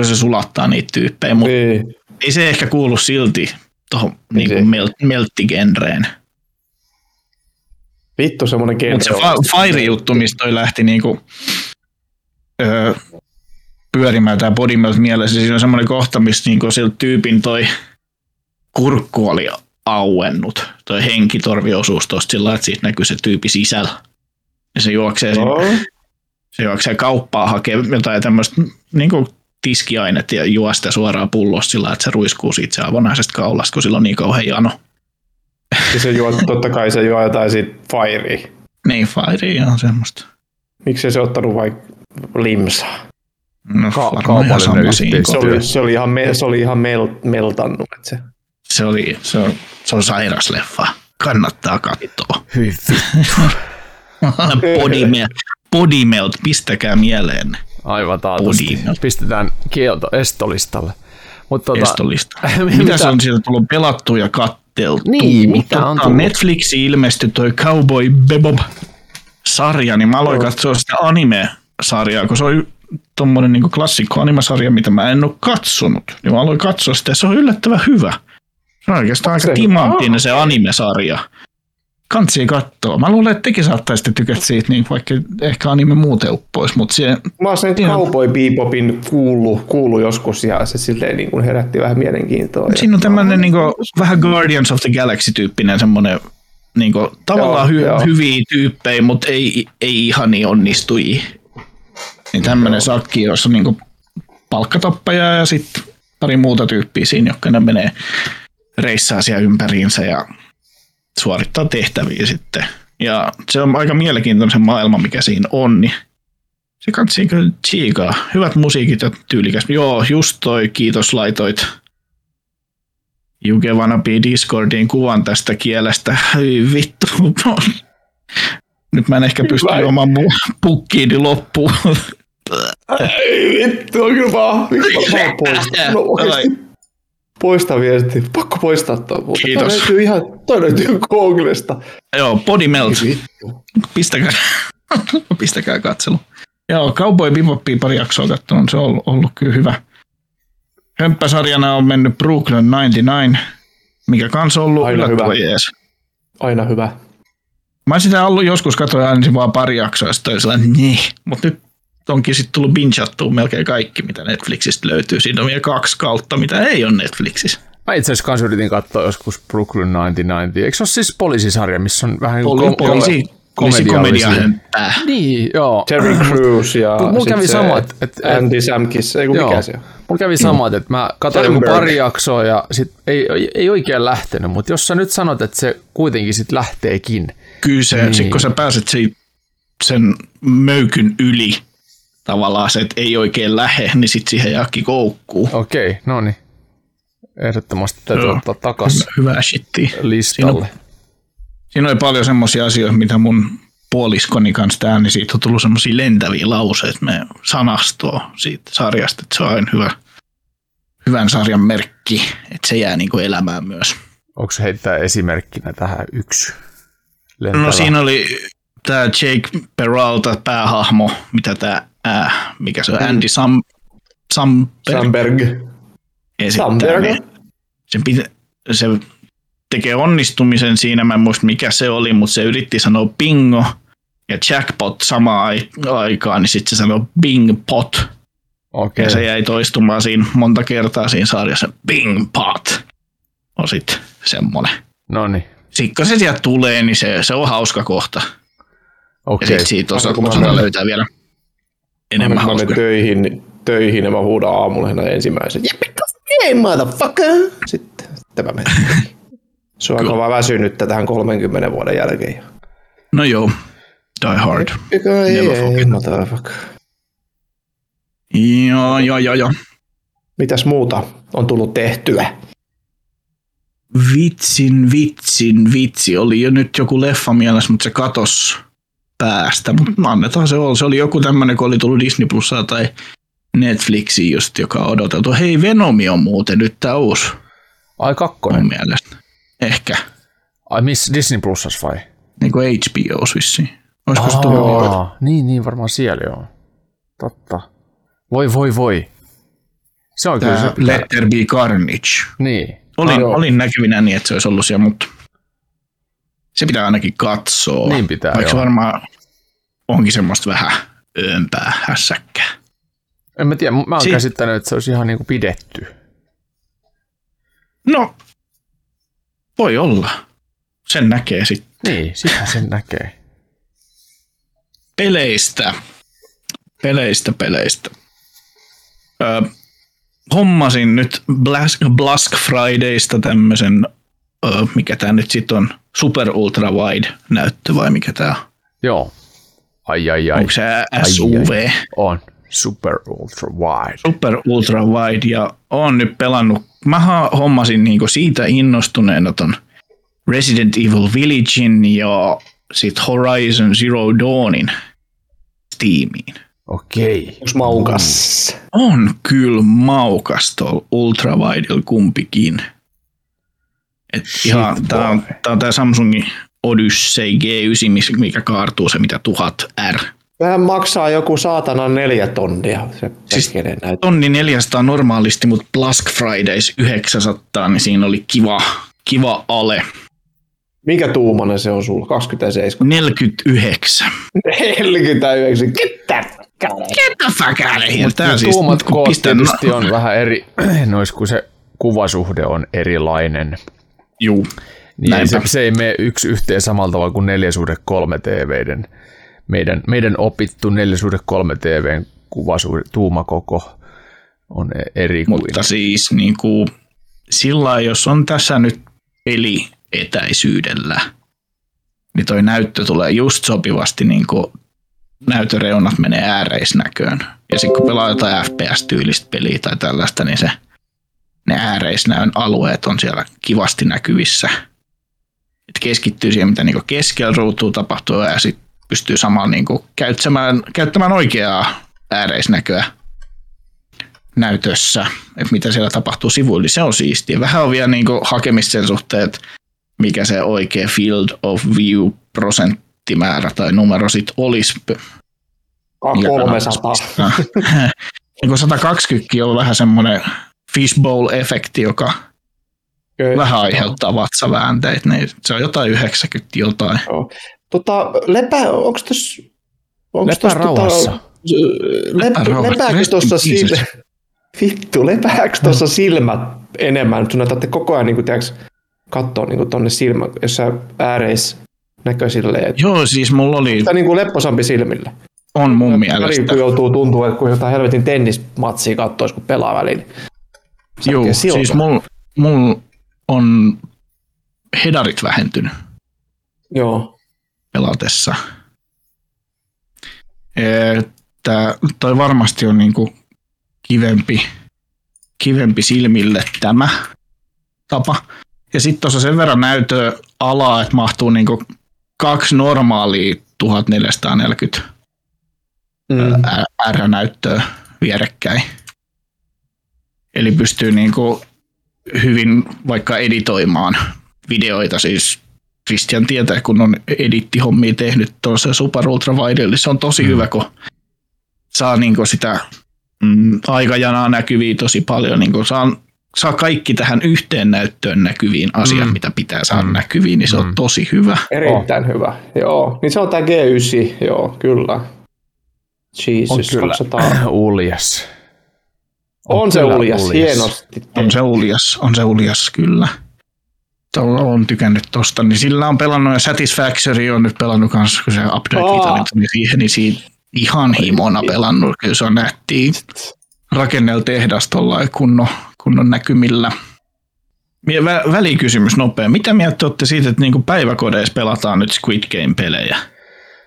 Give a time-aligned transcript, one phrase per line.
[0.00, 1.94] Kun se sulattaa niitä tyyppejä, mutta Niin.
[2.24, 3.54] ei se ehkä kuulu silti
[3.90, 6.06] tuohon Ei niin melt, melttigenreen.
[8.18, 9.24] Vittu semmonen Mutta se genre.
[9.26, 11.20] fa- Fire-juttu, mistä toi lähti niinku,
[12.62, 12.94] öö,
[13.92, 17.66] pyörimään tämä body melt mielessä, siinä on semmoinen kohta, missä niinku sillä tyypin toi
[18.72, 19.48] kurkku oli
[19.86, 20.66] auennut.
[20.84, 23.90] Toi henkitorviosuus tosta sillä että siitä näkyy se tyypi sisällä.
[24.74, 25.40] Ja se juoksee, no.
[25.40, 25.72] Joo.
[26.50, 29.28] se juoksee kauppaa hakee jotain tämmöistä niinku
[29.62, 33.82] tiskiainet ja juo sitä suoraan pullosta sillä että se ruiskuu siitä se avonaisesta kaulasta, kun
[33.82, 34.80] sillä on niin kauhean jano.
[35.94, 38.48] Ja se juo, totta kai se juo jotain siitä Firea.
[38.88, 40.24] Niin, Fire on semmoista.
[40.86, 41.88] Miksi se ottanut vaikka
[42.34, 43.06] limsaa?
[43.74, 45.22] No, Ka- kaupallinen yhteistyö.
[45.24, 47.88] Se oli, se oli ihan, me, se oli ihan mel, meltannut.
[47.96, 48.18] Että se.
[48.64, 49.52] se oli, se on,
[49.84, 50.86] se on sairas leffa.
[51.18, 52.44] Kannattaa katsoa.
[52.56, 53.42] Hyi vittu.
[54.80, 55.26] Body,
[55.70, 58.78] body melt, pistäkää mieleen Aivan taatusti.
[59.00, 60.92] Pistetään kielto estolistalle.
[61.48, 62.40] Mutta tota, estolista.
[62.78, 65.02] Mitä- se on sieltä tullut pelattu ja katteltu?
[65.10, 66.16] Niin, mitä on tullut?
[66.16, 72.66] Netflixi ilmestyi toi Cowboy Bebop-sarja, niin mä aloin katsoa sitä anime-sarjaa, kun se on
[73.16, 76.04] tommonen niinku klassikko animasarja, mitä mä en ole katsonut.
[76.22, 78.12] Niin mä aloin katsoa sitä ja se on yllättävän hyvä.
[78.84, 81.18] Se on oikeastaan aika se- timanttinen se anime-sarja.
[82.12, 82.98] Kansi katsoa.
[82.98, 87.16] Mä luulen, että tekin saattaisitte tykätä siitä, niin vaikka ehkä anime muuten uppois, mutta se,
[87.42, 91.78] Mä oon sen Ihan- Cowboy Bebopin kuullut, kuullut joskus ja se silleen niin kuin herätti
[91.80, 92.68] vähän mielenkiintoa.
[92.74, 93.52] Siinä on tämmöinen niin
[93.98, 96.20] vähän Guardians of the Galaxy-tyyppinen semmoinen
[96.78, 98.00] niin kuin, tavallaan Joo, hy- joo.
[98.00, 101.22] hyviä tyyppejä, mutta ei, ei ihan niin onnistujia.
[102.32, 103.76] Niin tämmöinen sakki, jossa on niin kuin,
[104.50, 105.82] palkkatappaja ja sitten
[106.20, 107.90] pari muuta tyyppiä siinä, jotka ne menee
[108.78, 110.26] reissaa siellä ympäriinsä ja
[111.18, 112.64] suorittaa tehtäviä sitten.
[113.00, 115.92] Ja se on aika mielenkiintoinen se maailma, mikä siinä on, niin
[116.78, 118.14] se kannattaa kyllä tsiikaa.
[118.34, 119.64] Hyvät musiikit ja tyylikäs.
[119.68, 121.66] Joo, just toi, kiitos laitoit
[123.44, 126.16] Juke Vanapi Discordiin kuvan tästä kielestä.
[126.36, 127.06] Hyi vittu.
[128.92, 131.72] Nyt mä en ehkä pysty juomaan mun pukkiini loppuun.
[133.00, 134.58] Ei vittu, on kyllä vaan.
[134.60, 134.68] Mä
[135.12, 135.92] vaan?
[135.92, 136.69] No oikeesti.
[137.42, 138.24] Poista viesti.
[138.32, 139.20] Pakko poistaa tuo.
[139.20, 139.72] Mutta Kiitos.
[139.72, 141.80] Toi löytyy ihan, toi löytyy Googlesta.
[142.16, 142.94] Joo, Body Melt.
[143.94, 144.32] Pistäkää,
[145.38, 146.20] pistäkää katselu.
[146.68, 149.82] Joo, Cowboy Bebopia pari jaksoa katsonut, se on ollut, ollut kyllä hyvä.
[150.98, 153.38] Hömppäsarjana on mennyt Brooklyn 99,
[154.06, 155.34] mikä kans on ollut Aina hyvä.
[155.34, 155.70] jees.
[156.40, 156.92] Aina hyvä.
[157.86, 160.98] Mä sitä ollut joskus katsoin aina vaan pari jaksoa ja sitten sellainen, niin.
[161.24, 161.60] Mutta nyt
[162.08, 165.20] onkin sitten tullut bingeattua melkein kaikki, mitä Netflixistä löytyy.
[165.20, 167.60] Siinä on vielä kaksi kautta, mitä ei ole Netflixissä.
[167.86, 170.64] Mä itse asiassa kans yritin katsoa joskus Brooklyn 99.
[170.64, 173.24] Eikö se ole siis poliisisarja, missä on vähän Poli, kom- poliisi,
[173.56, 174.94] poliisi komedia komediallisia- hömppää.
[175.06, 175.84] Niin, joo.
[175.88, 179.36] Terry Crews ja Mut mulla kävi se sama, et- et- et- Andy Samkis, ei kun
[179.36, 179.48] Joo.
[179.50, 179.80] mikä se on.
[180.08, 181.72] Mulla kävi samat, että mä katsoin Sandberg.
[181.74, 185.56] pari jaksoa ja sit ei, ei, ei oikein lähtenyt, mutta jos sä nyt sanot, että
[185.56, 187.28] se kuitenkin sit lähteekin,
[187.60, 188.14] Kyllä se, niin.
[188.14, 189.16] sit kun sä pääset siitä,
[189.84, 191.50] sen möykyn yli,
[192.30, 195.48] tavallaan se, että ei oikein lähe, niin sit siihen jääkin koukkuu.
[195.52, 196.36] okei, no niin.
[197.40, 198.36] Ehdottomasti täytyy Joo.
[198.36, 199.90] ottaa takas Hyvää shittiä.
[200.02, 200.70] listalle.
[201.68, 203.50] Siinä oli paljon semmoisia asioita, mitä mun
[203.90, 209.36] puoliskoni kanssa täällä, niin siitä on tullut semmoisia lentäviä lauseita, me sanastoa siitä sarjasta, että
[209.36, 209.90] se on aina hyvä,
[211.06, 213.96] hyvän sarjan merkki, että se jää niinku elämään myös.
[214.36, 216.52] Onko se heittää esimerkkinä tähän yksi
[217.40, 217.64] lentävä?
[217.64, 218.26] No siinä oli
[218.86, 223.62] tämä Jake Peralta päähahmo, mitä tämä, äh, mikä se on, Andy Sam,
[224.34, 225.40] Samberg Samberg.
[226.50, 227.04] Samberg.
[227.86, 228.24] Se, pitä,
[228.70, 228.86] se
[229.70, 233.64] tekee onnistumisen siinä, mä en muista mikä se oli, mutta se yritti sanoa bingo
[234.28, 238.08] ja jackpot samaan ai- aikaan, niin sitten se sanoi bing pot.
[238.72, 241.72] Okei, Ja se jäi toistumaan siinä monta kertaa siinä sarjassa.
[241.86, 242.84] Bing pot
[243.58, 244.72] on sitten semmoinen.
[245.08, 245.44] no niin.
[245.70, 248.22] Sitten kun se sieltä tulee, niin se, se on hauska kohta.
[248.24, 248.62] Ja
[249.26, 251.06] Okei, sitten siitä osa, osataan löytää vielä
[252.10, 255.62] enemmän mä menen töihin, töihin ja mä huudan aamulla ensimmäisen.
[256.44, 257.50] Hey motherfucker!
[257.66, 258.72] Sitten, sitten mä menen.
[258.86, 259.16] töihin.
[259.78, 262.42] Se on aika vaan väsynyttä tähän 30 vuoden jälkeen.
[263.12, 263.50] No joo,
[264.24, 264.68] Die Hard.
[264.92, 265.88] Never Ei, forget.
[265.88, 266.52] motherfucker.
[268.68, 269.52] Joo, joo, joo, joo.
[270.38, 271.02] Mitäs muuta
[271.32, 272.36] on tullut tehtyä?
[274.14, 276.16] Vitsin, vitsin, vitsi.
[276.16, 278.58] Oli jo nyt joku leffa mielessä, mutta se katos
[279.20, 279.72] päästä.
[279.72, 280.74] Mutta annetaan se olla.
[280.74, 282.88] Se oli joku tämmöinen, kun oli tullut Disney Plusaa tai
[283.56, 285.32] Netflixiin just, joka on odoteltu.
[285.32, 287.32] Hei, Venomi on muuten nyt tämä uusi
[287.98, 288.60] ai kakkonen.
[288.60, 289.16] mun mielestä.
[289.60, 289.96] Ehkä.
[290.70, 291.96] Ai miss Disney Plusas vai?
[292.40, 293.70] Niin kuin HBO vissiin.
[294.06, 294.82] Olisiko se tullut?
[294.82, 296.44] Aa, niin, niin, varmaan siellä joo.
[297.20, 297.60] Totta.
[298.32, 299.08] Voi, voi, voi.
[300.16, 300.86] Se on kyllä Tää se.
[300.86, 302.08] Let There Be Carnage.
[302.38, 302.76] Niin.
[302.96, 305.06] Olin, olin näkevinä niin, että se olisi ollut siellä, mutta
[306.54, 307.88] se pitää ainakin katsoa.
[307.88, 308.58] Niin pitää, Vaikka joo.
[308.60, 309.02] varmaan
[309.88, 310.72] onkin semmoista vähän
[311.18, 312.50] öömpää hässäkkää.
[313.38, 315.86] En mä tiedä, mä oon Si- käsittänyt, että se olisi ihan niinku pidetty.
[317.86, 318.14] No,
[319.58, 320.10] voi olla.
[320.88, 323.18] Sen näkee sitten Niin, sitä sen näkee.
[324.96, 325.74] peleistä.
[326.82, 327.90] Peleistä, peleistä.
[329.22, 329.40] Öö,
[330.34, 333.86] hommasin nyt Blask, Blask Fridaysta tämmöisen,
[334.74, 338.36] mikä tämä nyt sitten on, Super Ultra Wide näyttö vai mikä tämä on?
[338.82, 339.12] Joo.
[339.88, 340.40] Ai, ai, ai.
[340.40, 340.62] Onko se
[341.02, 341.68] SUV?
[341.96, 342.18] On.
[342.48, 343.98] Super Ultra Wide.
[344.06, 346.62] Super Ultra Wide ja oon nyt pelannut.
[346.84, 347.00] Mä
[347.38, 349.56] hommasin niinku siitä innostuneena ton
[350.28, 352.38] Resident Evil Villagein ja
[352.72, 354.66] sitten Horizon Zero Dawnin
[355.74, 356.34] Steamiin.
[356.66, 357.38] Okei.
[357.40, 358.56] Onko maukas?
[358.72, 362.62] On kyllä maukas tuolla ultrawidella kumpikin.
[364.12, 366.26] Et ihan, tää on, tää on tää Samsungin
[366.62, 370.00] Odyssey G9, mis- mikä kaartuu se mitä 1000R.
[370.40, 373.52] Vähän maksaa joku saatana neljä tonnia se Siis-.
[374.00, 378.62] Tonni 400 normaalisti, mutta Black Fridays 900, niin siinä oli kiva,
[379.04, 379.82] kiva ale.
[380.86, 382.06] Mikä tuumanen se on sulla?
[382.06, 382.88] 27.
[382.88, 384.08] 49.
[384.44, 385.72] 49.
[385.72, 386.24] Ketä?
[386.94, 388.10] Get the fuck out of here.
[388.16, 390.44] Tää siis, tuumat koot tietysti on vähän eri,
[390.86, 391.44] nois kun se
[391.78, 393.56] kuvasuhde on erilainen.
[394.20, 394.46] Juu.
[394.96, 395.40] Niin Näinpä.
[395.40, 398.88] se, se ei mene yksi yhteen samalla tavalla kuin 4 suhde 3 TViden.
[399.48, 403.78] Meidän, meidän opittu 4 suhde 3 TVn kuvasuhde, tuumakoko
[404.50, 405.40] on e- eri kuin...
[405.40, 406.68] Mutta siis niin kuin,
[407.30, 408.80] sillä jos on tässä nyt
[409.24, 411.00] peli etäisyydellä,
[412.16, 414.46] niin toi näyttö tulee just sopivasti niin kuin
[415.28, 417.18] näytöreunat menee ääreisnäköön.
[417.52, 420.50] Ja sitten kun pelaa jotain FPS-tyylistä peliä tai tällaista, niin se,
[421.50, 424.50] ne ääreisnäön alueet on siellä kivasti näkyvissä.
[425.68, 429.64] Et keskittyy siihen, mitä niin keskellä ruutua tapahtuu ja sitten pystyy samalla niin
[429.96, 431.80] käyttämään, käyttämään oikeaa
[432.10, 432.84] ääreisnäköä
[434.36, 437.40] näytössä, että mitä siellä tapahtuu sivuilla, niin se on siistiä.
[437.40, 439.38] Vähän on vielä niin hakemista sen suhteen, että
[439.98, 444.74] mikä se oikea field of view prosenttimäärä tai numero sitten olisi.
[446.14, 446.92] Millä 300.
[447.16, 447.32] kannattaa-
[448.42, 450.22] niin kuin 120 on vähän semmoinen
[450.78, 452.12] fishbowl-efekti, joka
[453.16, 453.36] Kyllä.
[453.36, 457.00] vähän aiheuttaa vatsaväänteitä, niin se on jotain 90 jotain.
[457.08, 457.30] Joo.
[457.70, 459.42] Tota, lepä, onko tässä...
[460.12, 461.18] Onko Lepää rauhassa.
[462.12, 462.70] Lep, rauhassa.
[462.70, 463.78] lepääkö Rest in tuossa pieces.
[463.78, 463.86] sil...
[464.60, 466.40] Vittu, lepääkö tuossa silmät
[466.78, 467.30] enemmän?
[467.30, 468.54] Sun näytätte koko ajan niin tiiäks,
[469.10, 471.56] katsoa niin tuonne silmä, jossain ääreis
[472.04, 475.12] näkö silleen, että Joo, siis mulla oli, Tää niin kuin lepposampi silmille.
[475.54, 476.46] on mun Väliin, mielestä.
[476.48, 480.06] kun joutuu tuntua, että kun jotain helvetin tennismatsia katsoisi, kun pelaa väliin.
[481.06, 482.00] Joo, siis mul,
[482.38, 482.74] mul
[483.28, 483.78] on
[484.84, 485.72] hedarit vähentynyt.
[486.74, 487.18] Joo.
[487.72, 488.34] pelatessa.
[490.56, 493.14] Että toi varmasti on niinku
[493.82, 494.46] kivempi,
[495.38, 496.88] kivempi silmille tämä
[497.88, 498.16] tapa.
[498.72, 501.62] Ja sitten tuossa sen verran näytö alaa, että mahtuu niinku
[502.16, 505.00] kaksi normaalia 1440
[506.10, 506.42] Mm.
[506.92, 507.62] R-näyttöä
[508.00, 508.62] vierekkäin.
[510.34, 511.42] Eli pystyy niinku
[512.22, 513.96] hyvin vaikka editoimaan
[514.48, 515.38] videoita, siis
[515.88, 520.28] Christian tietää, kun on edittihommia tehnyt tuossa Super Ultra Wide, eli se on tosi mm.
[520.28, 520.64] hyvä, kun
[521.68, 522.58] saa niinku sitä
[523.22, 525.92] mm, aikajanaa näkyviä tosi paljon, niinku saa,
[526.36, 529.12] saa kaikki tähän yhteen näyttöön näkyviin asiat, Mm.
[529.12, 529.92] mitä pitää saada Mm.
[529.92, 530.74] näkyviin, niin se on Mm.
[530.74, 531.36] tosi hyvä.
[531.50, 532.36] Erittäin hyvä.
[532.54, 532.98] Joo.
[533.02, 534.24] Niin se on tää G9.
[534.26, 535.00] Joo, kyllä.
[536.26, 537.20] Jesus, On kyllä 200.
[537.50, 538.28] uljas.
[539.50, 541.02] On, se kyllä uljas, hienosti.
[541.16, 543.08] On se uljas, on se uljas kyllä.
[544.14, 548.32] Tuolla on tykännyt tosta, niin sillä on pelannut ja Satisfactory on nyt pelannut kanssa, kun
[548.34, 550.20] se update tuli siihen, niin siinä
[550.56, 551.96] ihan himona pelannut.
[551.98, 552.94] Kyllä se on nähtiin
[553.72, 555.48] rakennella tehdas tuolla kunnon,
[555.82, 556.72] kunnon näkymillä.
[557.86, 559.28] Mie- Vä, välikysymys nopea.
[559.28, 562.96] Mitä mieltä olette siitä, että niinku päiväkodeissa pelataan nyt Squid Game-pelejä?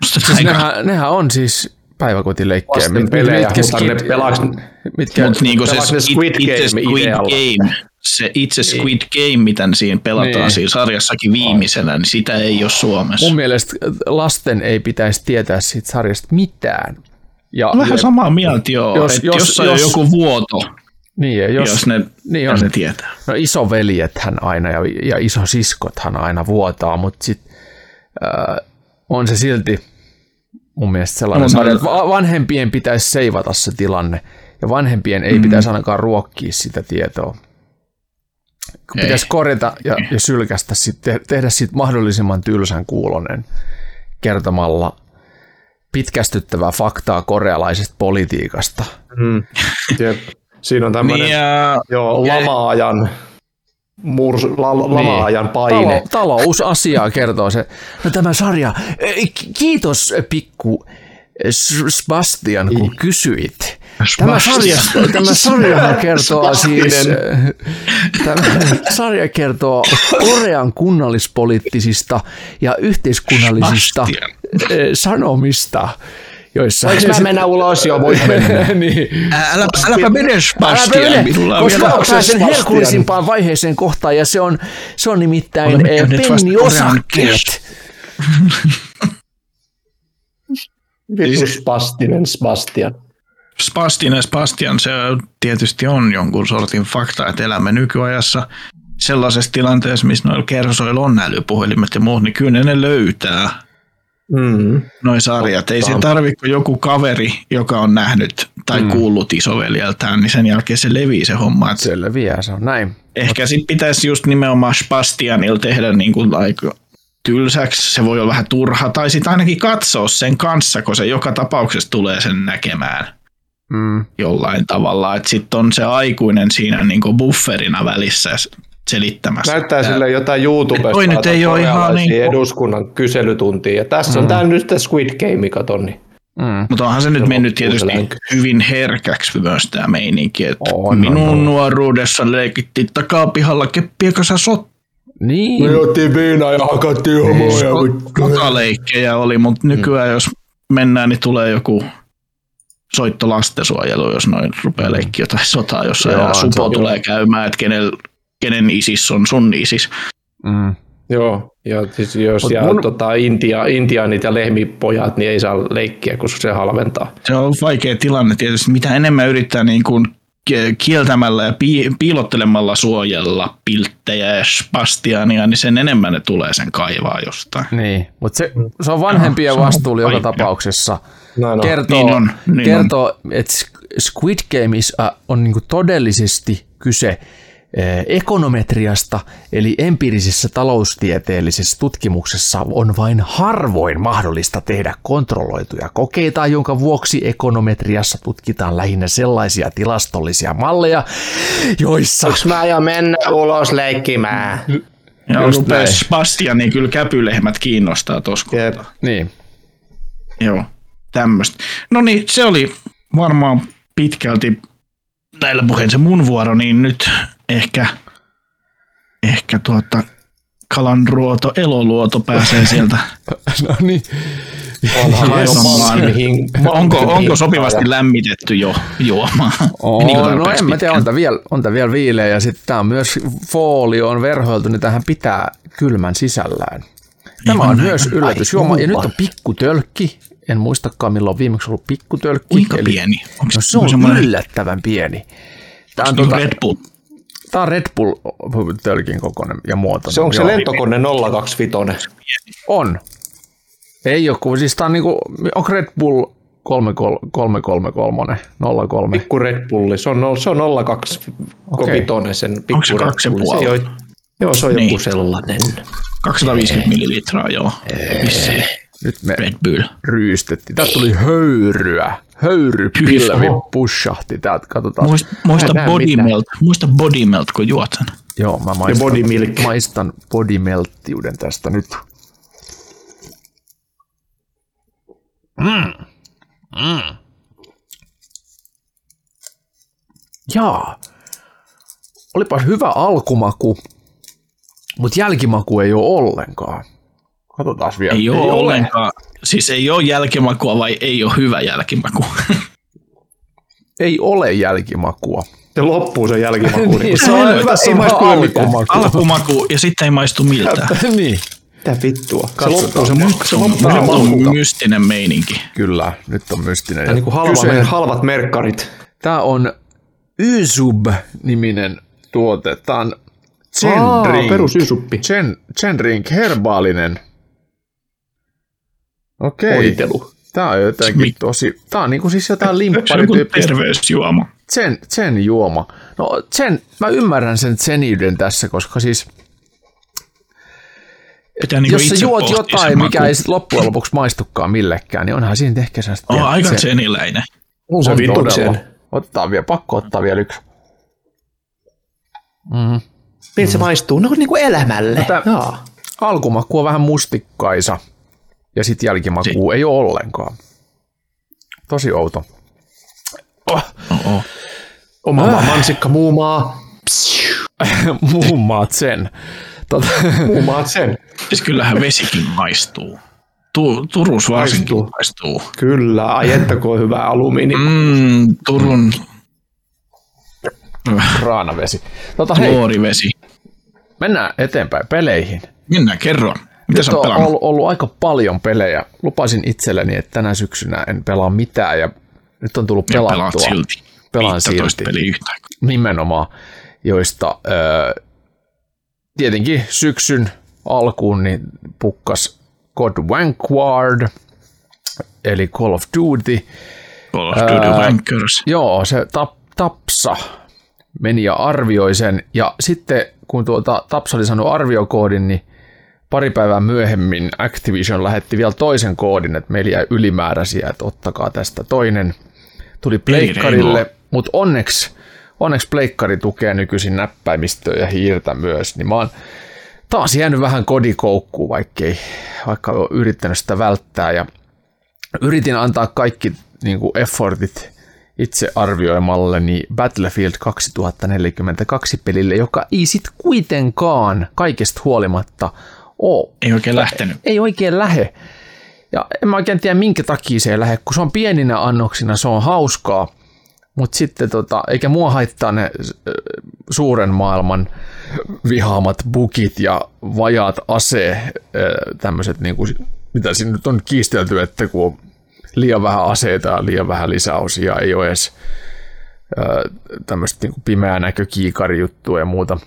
[0.05, 1.75] Siis aika- nehän, nehän on siis
[2.05, 2.83] päiväkotileikkejä.
[2.85, 4.59] Lasten pelejä, mutta ne pelaaks-
[4.97, 7.09] mitkä, Mut niinku se Squid, Squid itse Game Squid?
[7.13, 10.51] Game, se itse Squid Game, mitä siinä pelataan Niin.
[10.51, 13.25] siinä sarjassakin viimeisenä, niin sitä ei ole Suomessa.
[13.25, 13.73] mun mielestä
[14.05, 16.97] lasten ei pitäisi tietää siitä sarjasta mitään.
[17.51, 18.95] Ja, On vähän samaa mieltä, joo.
[18.95, 20.59] Jos- Jos, jos- jos, jossain jos- on joku vuoto,
[21.15, 22.63] Niin, ja jos, jos, jos ne, niin jos on.
[22.65, 23.11] ne tietää.
[23.27, 27.39] No isoveljethän aina ja, ja isosiskothan aina vuotaa, mutta sit
[28.23, 28.55] äh,
[29.09, 29.79] on se silti
[30.75, 34.21] mun mielestä sellainen sarja, mä- että va- vanhempien pitäisi seivata se tilanne
[34.61, 35.41] ja vanhempien ei mm.
[35.41, 37.37] pitäisi ainakaan ruokkia sitä tietoa.
[38.91, 39.03] Kun Ei.
[39.05, 43.45] pitäisi korjata ja, ja sylkästä sit, te- tehdä siitä mahdollisimman tylsän kuulonen
[44.21, 44.95] kertomalla
[45.91, 48.83] pitkästyttävää faktaa korealaisesta politiikasta.
[49.17, 49.43] Mm.
[49.99, 50.17] Jep.
[50.61, 53.09] Siinä on tämmöinen Niin, ja, joo, lama-ajan,
[54.01, 56.03] murs, la, lama-ajan paine.
[56.11, 57.67] Talo, talousasiaa kertoo se.
[58.03, 60.85] No tämä sarja, eh, ki- kiitos pikku
[61.89, 63.79] Sebastian, kun kysyit.
[64.17, 64.77] Tämä sarja,
[65.13, 67.15] tämä sarja kertoo siis, eh,
[68.25, 68.41] tämä
[68.89, 69.83] sarja kertoo
[70.19, 72.19] Korean kunnallispoliittisista
[72.61, 74.07] ja yhteiskunnallisista
[74.93, 75.89] sanomista.
[76.55, 76.87] Joissa...
[76.87, 78.01] Voinko mä mennä ulos jo?
[78.01, 78.67] Voit mennä.
[78.73, 79.33] niin.
[79.33, 84.59] Älä, äläpä mene Sebastian, Älä minulla on koska pääsen herkullisimpaan vaiheeseen kohtaan, ja se on,
[84.95, 87.61] se on nimittäin eh, penniosakkeet.
[91.17, 92.95] Vitus Spastinen Sebastian.
[93.61, 94.91] Spastinen Sebastian, se
[95.39, 98.47] tietysti on jonkun sortin fakta, että elämme nykyajassa
[98.99, 103.49] sellaisessa tilanteessa, missä noilla kersoilla on älypuhelimet ja muut, niin kyllä ne löytää
[104.31, 104.81] Mm.
[105.03, 105.71] noin sarjat.
[105.71, 108.89] Ei se tarvitse joku kaveri, joka on nähnyt tai mm.
[108.89, 111.71] kuullut isoveljeltään, niin sen jälkeen se levii se homma.
[111.71, 112.95] Et Se leviää, se on näin.
[113.15, 116.75] ehkä sitten pitäisi just nimenomaan Spastianilla tehdä niin kuin aika
[117.25, 121.31] tylsäksi, se voi olla vähän turha, tai sitten ainakin katsoa sen kanssa, kun se joka
[121.31, 123.07] tapauksessa tulee sen näkemään
[123.69, 124.05] Mm.
[124.17, 125.15] jollain tavalla.
[125.15, 128.29] Että sitten on se aikuinen siinä niin kuin bufferina välissä
[128.89, 129.51] selittämässä.
[129.51, 130.91] Näyttää Tää- sille jotain YouTubesta.
[130.91, 133.73] Toi nyt ei oo ihan korealaisia niinku- eduskunnan kyselytuntia.
[133.77, 135.99] Ja tässä on tää nyt tämä Squid Game, kato niin.
[136.39, 136.45] Mm.
[136.69, 138.17] Mutta onhan se nyt mennyt tietysti länky.
[138.33, 140.45] hyvin herkäksi myös tämä meininki.
[140.45, 141.45] Että On, minun on, on.
[141.45, 144.67] nuoruudessa leikittiin takapihalla keppiä kanssa sot
[145.19, 145.75] Niin.
[145.75, 147.17] otettiin viinaa ja hakattiin
[148.19, 150.29] Sotaleikkejä oli, mutta nykyään jos
[150.73, 151.83] mennään, niin tulee joku
[152.95, 157.91] soitto lastensuojelu, jos noin rupeaa leikkiä jotain sotaa, jossa Joo, supo tulee käymään, että kenel,
[158.41, 159.89] kenen isis on sun isis.
[160.45, 160.75] Mm.
[161.09, 165.57] Joo, ja siis jos Mut ja mun- tota, Intia, intiaanit ja lehmipojat, niin ei saa
[165.69, 167.11] leikkiä, koska se halventaa.
[167.23, 168.71] Se on vaikea tilanne tietysti.
[168.71, 170.05] Mitä enemmän yrittää niin kuin
[170.45, 176.71] ki- kieltämällä ja pi- piilottelemalla suojella pilttejä ja spastiania, niin sen enemmän ne tulee sen
[176.71, 177.65] kaivaa jostain.
[177.71, 180.31] Niin, mutta se, se on vanhempien on vastuulla joka vaikea.
[180.31, 180.99] tapauksessa.
[181.37, 181.61] Näin on.
[181.61, 183.53] Kertoo, Niin on, niin kertoo että
[183.99, 187.19] Squid Gameissa on niinku todellisesti kyse
[188.07, 189.19] ekonometriasta,
[189.53, 198.77] eli empiirisessä taloustieteellisessä tutkimuksessa on vain harvoin mahdollista tehdä kontrolloituja kokeita, jonka vuoksi ekonometriassa tutkitaan
[198.77, 201.03] lähinnä sellaisia tilastollisia malleja,
[201.79, 202.27] joissa...
[202.27, 204.59] Onks mä jo mennä ulos leikkimään?
[205.29, 205.87] Ja näin.
[205.87, 208.45] Spastia, niin kyllä käpylehmät kiinnostaa tuossa.
[209.01, 209.31] Niin,
[210.41, 210.63] Joo,
[211.11, 211.63] tämmöistä.
[211.91, 212.75] No niin, se oli
[213.15, 213.61] varmaan
[213.95, 214.61] pitkälti
[215.41, 217.09] näillä puheen se mun vuoro, niin nyt
[217.53, 217.87] ehkä,
[219.23, 220.03] ehkä tuota
[220.75, 222.97] kalanruoto, eloluoto pääsee sieltä.
[223.67, 224.01] no niin.
[225.79, 229.51] Malmi- onko, onko sopivasti lämmitetty jo juomaan?
[229.81, 232.79] On, Menikö no en mä tiedä, on tää vielä, on vielä viileä ja sitten tää
[232.79, 236.83] on myös foolio on verhoiltu, niin tähän pitää kylmän sisällään.
[237.45, 240.19] Tämä on myös yllätysjuoma ja nyt on pikkutölkki.
[240.49, 242.47] En muistakaan milloin on viimeksi ollut pikkutölkki.
[242.49, 243.21] Kuinka pieni?
[243.31, 245.25] Onko No se on semmoinen yllättävän pieni.
[245.95, 246.75] Tämä on, niin tuota, Red Bull?
[247.53, 248.13] Tää on Red Bull
[248.83, 250.11] tölkin kokoinen ja muoto.
[250.11, 250.99] Se onko se lentokone
[251.31, 252.09] 025?
[252.67, 252.99] On.
[254.05, 255.19] Ei ole, kun siis tää on niinku,
[255.55, 256.25] onko Red Bull
[256.63, 257.61] 333,
[258.89, 259.17] 03?
[259.17, 259.97] Pikku Red Bulli.
[259.97, 261.19] Se on, se on 02
[261.71, 262.03] Okei.
[262.09, 262.33] okay.
[262.33, 263.81] sen pikku Onko se Red kaksi puoli?
[264.39, 264.89] Joo, se on Niin.
[264.89, 265.59] joku sellainen.
[266.23, 267.71] 250 millilitraa, joo.
[268.25, 268.63] Vissiin.
[269.03, 269.83] Nyt me Red Bull.
[270.03, 270.75] ryystettiin.
[270.75, 272.17] Täältä tuli höyryä.
[272.35, 274.67] Höyrypilvi pushahti täältä.
[274.69, 275.07] Katsotaan.
[275.07, 278.07] Muista, muista body melt, muista body melt, kun juot sen.
[278.37, 279.59] Joo, mä maistan, body milk.
[279.63, 281.85] maistan bodymelttiuden tästä nyt.
[285.59, 286.05] Mm.
[286.75, 287.17] Mm.
[290.55, 290.99] Jaa.
[292.33, 293.77] Olipas hyvä alkumaku,
[294.99, 296.85] mutta jälkimaku ei ole ollenkaan.
[297.57, 298.13] Katsotaan vielä.
[298.13, 299.11] Ei, ei ole ollenkaan.
[299.43, 302.25] Siis ei ole jälkimakua vai ei ole hyvä jälkimaku?
[303.99, 305.43] Ei ole jälkimakua.
[305.75, 306.97] Se loppuu se jälkimaku.
[306.97, 307.59] niin, se on, ei
[307.91, 308.85] on maistu alkumaku.
[308.89, 310.87] Alkumaku ja sitten ei maistu miltään.
[311.15, 311.39] niin.
[311.75, 312.49] Mitä vittua?
[312.63, 314.53] Se loppuu se, mu- se loppuu se Tämä on maku.
[314.53, 315.61] mystinen meininki.
[315.75, 317.05] Kyllä, nyt on mystinen.
[317.05, 318.91] Tää niinku halva, Kyseinen- halvat merkkarit.
[319.21, 319.73] Tämä on
[320.39, 321.97] Ysub-niminen
[322.31, 322.75] tuote.
[322.75, 323.15] Tämä on
[323.79, 324.49] Chen Aa, Drink.
[324.49, 325.17] perus Ysuppi.
[325.17, 327.19] Chen, Chen Drink, herbaalinen.
[329.43, 329.75] Okei.
[329.75, 330.31] Voitelu.
[330.53, 331.81] Tämä on jotenkin Mik- tosi...
[331.89, 333.27] Tämä on niinku siis jotain Se on
[333.61, 334.45] terveysjuoma.
[334.73, 335.87] Chen, Chen juoma.
[336.17, 339.27] No Chen, mä ymmärrän sen Cheniyden tässä, koska siis
[341.61, 343.27] Pitää niinku jos sä juot jotain, mikä maku.
[343.27, 346.33] ei sit loppujen lopuksi maistukaan millekään, niin onhan siinä ehkä sellaista...
[346.33, 347.43] On aika se- seniläinen.
[347.91, 348.65] On se on vituksen.
[348.65, 348.87] todella.
[349.11, 350.59] Otetaan vielä, pakko ottaa vielä yksi.
[352.73, 353.01] Mm.
[353.57, 354.19] Miltä se maistuu?
[354.19, 355.19] No niinku elämälle.
[355.19, 355.85] Tätä- Jaa.
[356.21, 357.97] Alkumaku on vähän mustikkaisa
[358.75, 360.55] ja sitten jälkimaku ei ole ollenkaan.
[361.87, 362.45] Tosi outo.
[363.71, 364.43] Oh.
[365.23, 366.81] Oma maa, mansikka, muu maa.
[368.31, 369.29] muun maat sen.
[369.89, 370.07] Tota,
[370.47, 371.17] Muu maa sen.
[371.49, 373.19] Siis kyllähän vesikin maistuu.
[373.73, 375.09] Tu- Turus varsinkin Maistuu.
[375.57, 375.71] maistuu.
[375.77, 377.75] Kyllä, ai että kun on hyvä alumiini.
[377.75, 379.13] Mm, Turun
[381.41, 382.01] Raanavesi.
[382.37, 383.29] Tota, hei, kloorivesi.
[384.19, 385.61] mennään eteenpäin peleihin.
[385.89, 386.53] Mennään, kerro.
[386.93, 387.47] Mitä Nyt on pelannut?
[387.47, 389.05] ollut, ollut aika paljon pelejä.
[389.23, 392.09] Lupasin itselleni, että tänä syksynä en pelaa mitään ja
[392.59, 393.61] nyt on tullut Ja pelaat pelattua.
[393.61, 394.03] silti.
[394.31, 395.03] Pelaan 15 silti.
[395.03, 395.67] peliä yhtä aikaa.
[395.81, 396.47] Nimenomaan,
[397.03, 398.21] joista ö,
[399.37, 400.49] tietenkin syksyn
[400.89, 401.61] alkuun niin
[401.99, 402.59] pukkas
[402.95, 404.27] God Vanguard,
[405.45, 406.59] eli Call of Duty.
[407.33, 408.63] Call of Duty Ää, Wankers.
[408.65, 410.35] Joo, se tap, Tapsa
[411.19, 412.43] meni ja arvioi sen.
[412.53, 415.61] Ja sitten kun tuota Tapsa oli saanut arviokoodin, niin
[416.33, 421.83] pari päivää myöhemmin Activision lähetti vielä toisen koodin, että meillä jäi ylimääräisiä, että ottakaa tästä
[421.83, 422.35] toinen.
[423.01, 424.15] Tuli pleikkarille, reilua.
[424.31, 425.11] mutta onneksi,
[425.59, 429.29] onneksi pleikkari tukee nykyisin näppäimistöä ja hiirtä myös, niin mä oon
[430.09, 432.17] taas jäänyt vähän kodikoukkuun, vaikkei,
[432.67, 434.45] vaikka olen yrittänyt sitä välttää ja
[435.41, 436.53] yritin antaa kaikki
[436.83, 437.89] niin kuin effortit
[438.39, 445.69] itse arvioimalleni Battlefield 2042 pelille, joka ei sit kuitenkaan kaikesta huolimatta
[446.23, 447.37] ole, Ei oikein lähtenyt.
[447.43, 448.33] ei oikein lähe.
[449.11, 452.37] Ja en mä oikein tiedä, minkä takia se ei lähde, kun se on pieninä annoksina,
[452.37, 453.27] se on hauskaa,
[453.95, 455.91] mutta sitten tota, eikä mua haittaa ne
[456.89, 457.87] suuren maailman
[458.69, 461.37] vihaamat bugit ja vajaat ase,
[462.21, 462.87] tämmöiset, niinku,
[463.33, 465.17] mitä siinä nyt on kiistelty, että kun on
[465.75, 468.53] liian vähän aseita ja liian vähän lisäosia, ei ole edes
[470.25, 472.77] tämmöistä niinku pimeää näkökiikarijuttua ja muuta.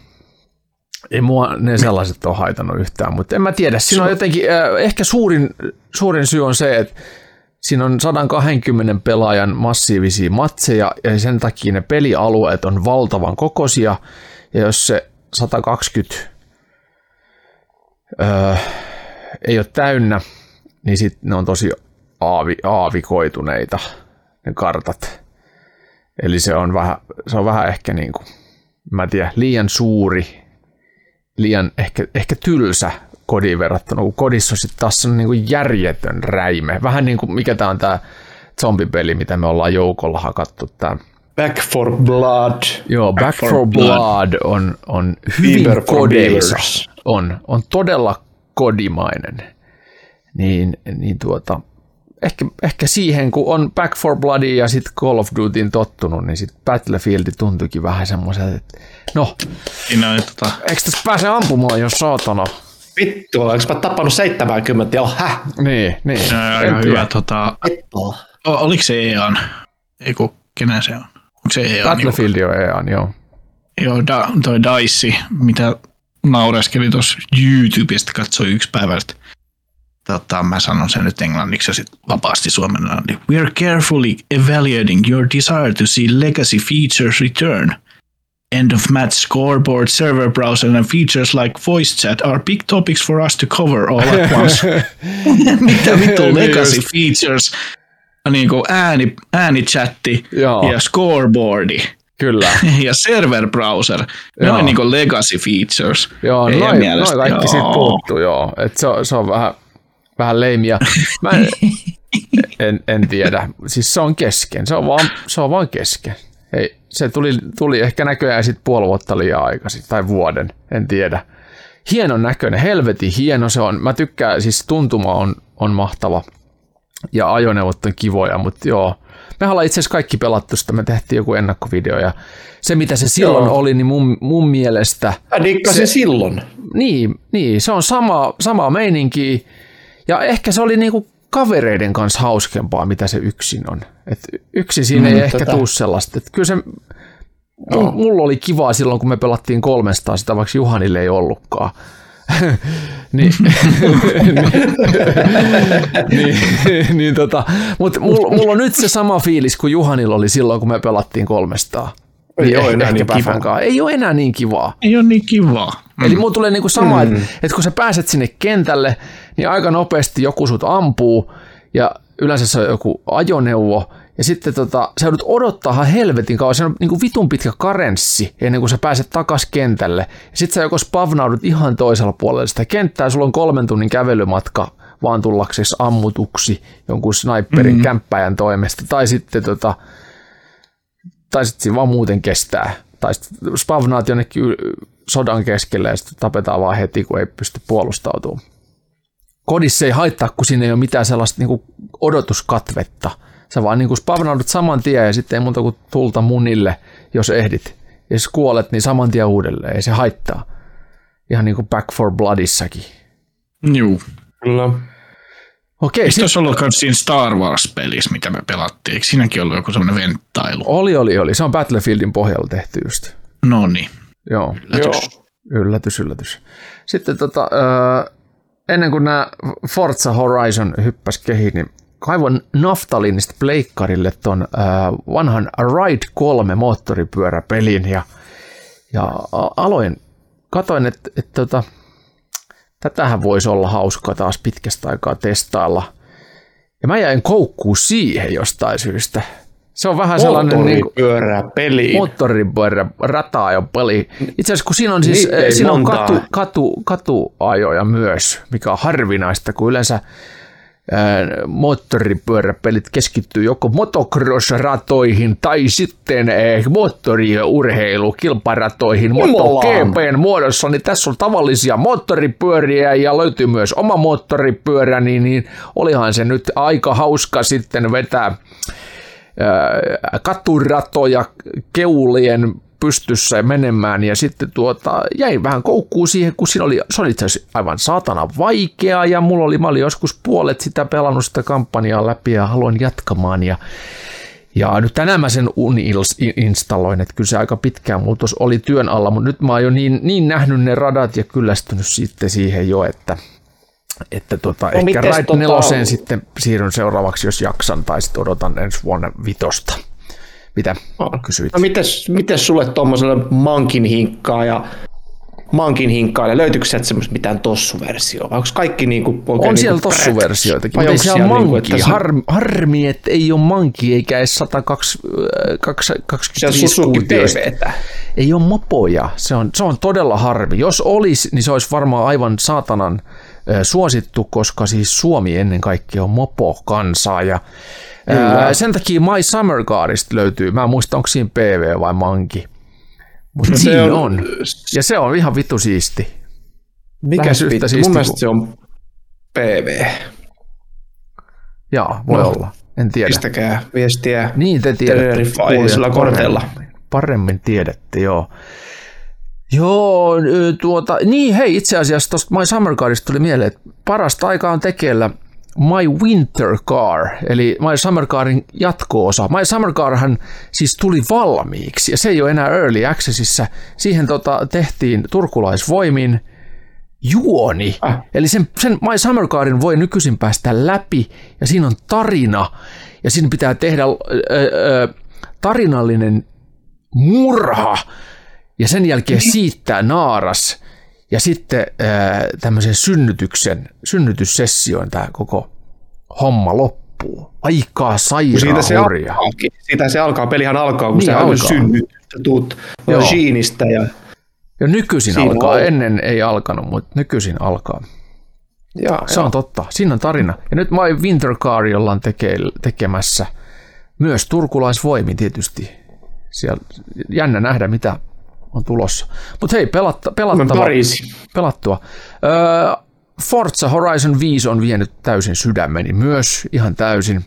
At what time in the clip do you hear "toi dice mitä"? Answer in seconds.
74.42-75.76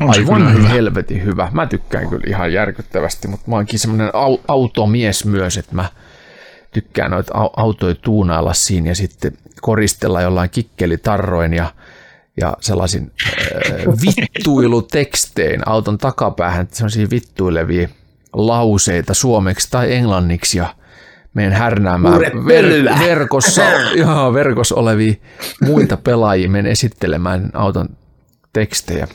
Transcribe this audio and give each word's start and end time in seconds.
On 0.00 0.10
Aivan 0.10 0.54
hyvä. 0.54 0.68
helvetin 0.68 1.24
hyvä. 1.24 1.48
Mä 1.52 1.66
tykkään 1.66 2.08
kyllä 2.08 2.24
ihan 2.26 2.52
järkyttävästi, 2.52 3.28
mutta 3.28 3.50
mä 3.50 3.56
oonkin 3.56 3.78
semmoinen 3.78 4.08
au- 4.08 4.44
automies 4.48 5.24
myös, 5.24 5.56
että 5.56 5.74
mä 5.74 5.84
tykkään 6.72 7.10
noita 7.10 7.34
au- 7.34 7.52
autoja 7.56 7.94
tuunailla 7.94 8.54
siinä 8.54 8.88
ja 8.88 8.94
sitten 8.94 9.32
koristella 9.60 10.20
jollain 10.22 10.50
kikkelitarroin 10.50 11.54
ja, 11.54 11.74
ja 12.40 12.56
sellaisin 12.60 13.12
äh, 13.70 13.86
vittuilutekstein 14.06 15.68
auton 15.68 15.98
takapäähän, 15.98 16.68
sellaisia 16.72 17.10
vittuilevia 17.10 17.88
lauseita 18.32 19.14
suomeksi 19.14 19.68
tai 19.70 19.92
englanniksi 19.92 20.58
ja 20.58 20.74
meidän 21.34 21.52
härnäämään 21.52 22.20
ver- 22.20 22.98
verkossa, 22.98 23.62
joo, 23.96 24.32
verkossa 24.34 24.74
olevia 24.74 25.14
muita 25.60 25.96
pelaajia 25.96 26.48
menen 26.48 26.72
esittelemään 26.72 27.50
auton 27.54 27.88
tekstejä. 28.52 29.08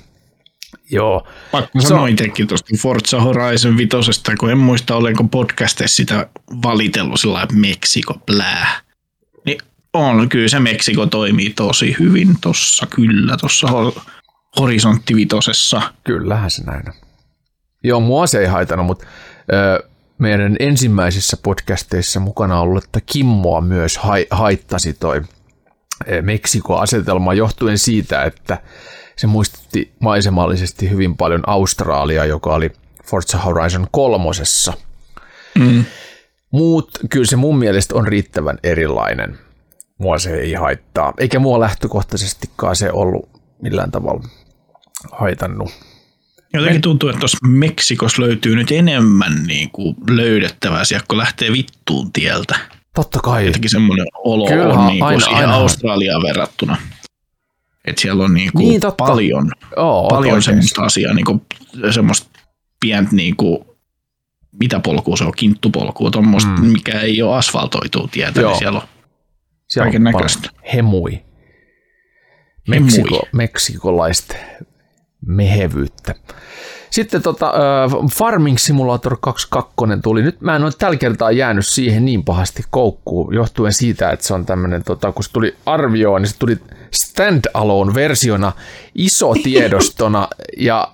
Joo. 0.92 1.28
Pakko 1.52 1.82
Se 1.82 1.88
sanoa 1.88 2.04
on- 2.04 2.10
itsekin 2.10 2.48
tuosta 2.48 2.70
Forza 2.78 3.22
Horizon 3.22 3.78
vitosesta, 3.78 4.32
kun 4.40 4.52
en 4.52 4.58
muista 4.58 4.96
olenko 4.96 5.24
podcasteissa 5.24 5.96
sitä 5.96 6.30
valitellut 6.64 7.20
sillä 7.20 7.34
lailla, 7.34 7.54
Meksiko 7.54 8.14
plää. 8.26 8.82
Niin 9.46 9.58
on, 9.94 10.30
kyllä 10.30 10.48
se 10.48 10.60
Meksiko 10.60 11.06
toimii 11.06 11.50
tosi 11.50 11.96
hyvin 12.00 12.36
tossa, 12.42 12.86
kyllä, 12.96 13.38
tuossa 13.38 13.68
Horisontti 14.60 15.16
vitosessa. 15.16 15.82
Kyllähän 16.04 16.52
se 16.52 16.64
näin 16.64 16.90
on. 16.90 17.07
Joo, 17.88 18.00
mua 18.00 18.28
se 18.28 18.40
ei 18.40 18.46
haitannut, 18.46 18.88
mutta 18.88 19.06
ö, 19.54 19.88
meidän 20.18 20.56
ensimmäisissä 20.60 21.38
podcasteissa 21.44 22.20
mukana 22.20 22.62
ollut, 22.62 22.84
että 22.84 23.00
Kimmoa 23.06 23.62
myös 23.62 23.98
hai, 23.98 24.28
haittasi 24.32 24.94
toi 24.94 25.22
Meksiko-asetelma 26.22 27.34
johtuen 27.34 27.78
siitä, 27.78 28.24
että 28.24 28.58
se 29.16 29.28
muistutti 29.28 29.94
maisemallisesti 30.00 30.90
hyvin 30.90 31.18
paljon 31.18 31.44
Australiaa, 31.48 32.26
joka 32.26 32.56
oli 32.56 32.72
Forza 33.06 33.38
Horizon 33.38 33.88
kolmosessa. 33.92 34.74
Mm. 35.60 35.86
Muut, 36.52 36.92
kyllä 37.10 37.26
se 37.26 37.36
mun 37.36 37.58
mielestä 37.58 37.96
on 37.96 38.08
riittävän 38.08 38.58
erilainen. 38.64 39.40
mua 39.98 40.20
se 40.20 40.36
ei 40.36 40.54
haittaa. 40.54 41.14
Eikä 41.18 41.40
mua 41.40 41.60
lähtökohtaisestikaan 41.60 42.76
se 42.76 42.92
ollut 42.92 43.30
millään 43.62 43.92
tavalla 43.92 44.24
haitannut. 45.12 45.72
Jotenkin 46.58 46.82
tuntuu, 46.82 47.10
että 47.10 47.20
tuossa 47.20 47.38
Meksikossa 47.48 48.22
löytyy 48.22 48.56
nyt 48.56 48.72
enemmän 48.72 49.44
niin 49.44 49.70
kuin 49.72 49.96
löydettävää 50.10 50.84
sieltä, 50.86 51.06
kun 51.08 51.18
lähtee 51.18 51.52
vittuun 51.52 52.12
tieltä. 52.14 52.60
Totta 52.96 53.20
kai. 53.24 53.46
Jotenkin 53.46 53.70
semmoinen 53.70 54.06
olo 54.14 54.48
Kyllähän 54.48 54.78
on 54.78 54.88
niin 54.88 55.00
kuin 55.00 55.08
aina- 55.08 55.20
siihen 55.20 55.38
aina. 55.42 55.56
Australiaan 55.56 56.24
verrattuna. 56.24 56.78
Että 57.86 58.02
siellä 58.02 58.24
on 58.24 58.34
niin 58.34 58.52
kuin 58.54 58.68
Niin, 58.68 58.82
totta. 58.82 59.06
paljon, 59.06 59.52
Oo, 59.78 60.08
paljon 60.10 60.44
semmoista 60.44 60.82
asiaa, 60.84 61.14
niin 61.14 61.26
kuin, 61.26 61.42
semmoista 61.92 62.28
pientä 62.80 63.16
niin 63.16 63.36
kuin, 63.36 63.66
mitä 64.60 64.80
polkua 64.80 65.18
se 65.18 65.24
on, 65.24 65.34
kinttupolkua, 65.38 66.12
tuommoista, 66.12 66.50
Mm. 66.52 66.66
mikä 66.66 67.00
ei 67.00 67.22
ole 67.22 67.36
asfaltoitu 67.38 68.08
tietä, 68.08 68.42
Joo. 68.42 68.52
niin 68.52 68.60
siellä 68.60 68.80
on 68.80 68.88
Siellä 69.68 69.86
on 69.86 69.92
Kaiken 69.92 70.04
näköistä. 70.04 70.50
Hemui. 70.76 71.22
Meksiko, 72.68 73.28
meksikolaista 73.34 74.36
mehevyyttä. 75.28 76.16
Sitten 76.90 77.22
tota, 77.22 77.48
äh, 77.48 78.10
Farming 78.14 78.58
Simulator 78.58 79.18
22 79.22 80.02
tuli. 80.04 80.22
Nyt 80.22 80.42
mä 80.42 80.56
en 80.56 80.64
ole 80.64 80.72
tällä 80.78 80.98
kertaa 80.98 81.32
jäänyt 81.32 81.66
siihen 81.66 82.06
niin 82.06 82.24
pahasti 82.24 82.64
koukkuun, 82.70 83.34
johtuen 83.36 83.74
siitä, 83.74 84.10
että 84.10 84.28
se 84.28 84.34
on 84.34 84.46
tämmöinen, 84.46 84.84
tota, 84.84 85.12
kun 85.12 85.24
se 85.24 85.32
tuli 85.32 85.56
arvioon, 85.66 86.22
niin 86.22 86.30
se 86.30 86.38
tuli 86.40 86.58
standalone-versiona 86.92 88.52
isotiedostona, 88.96 90.28
ja 90.58 90.88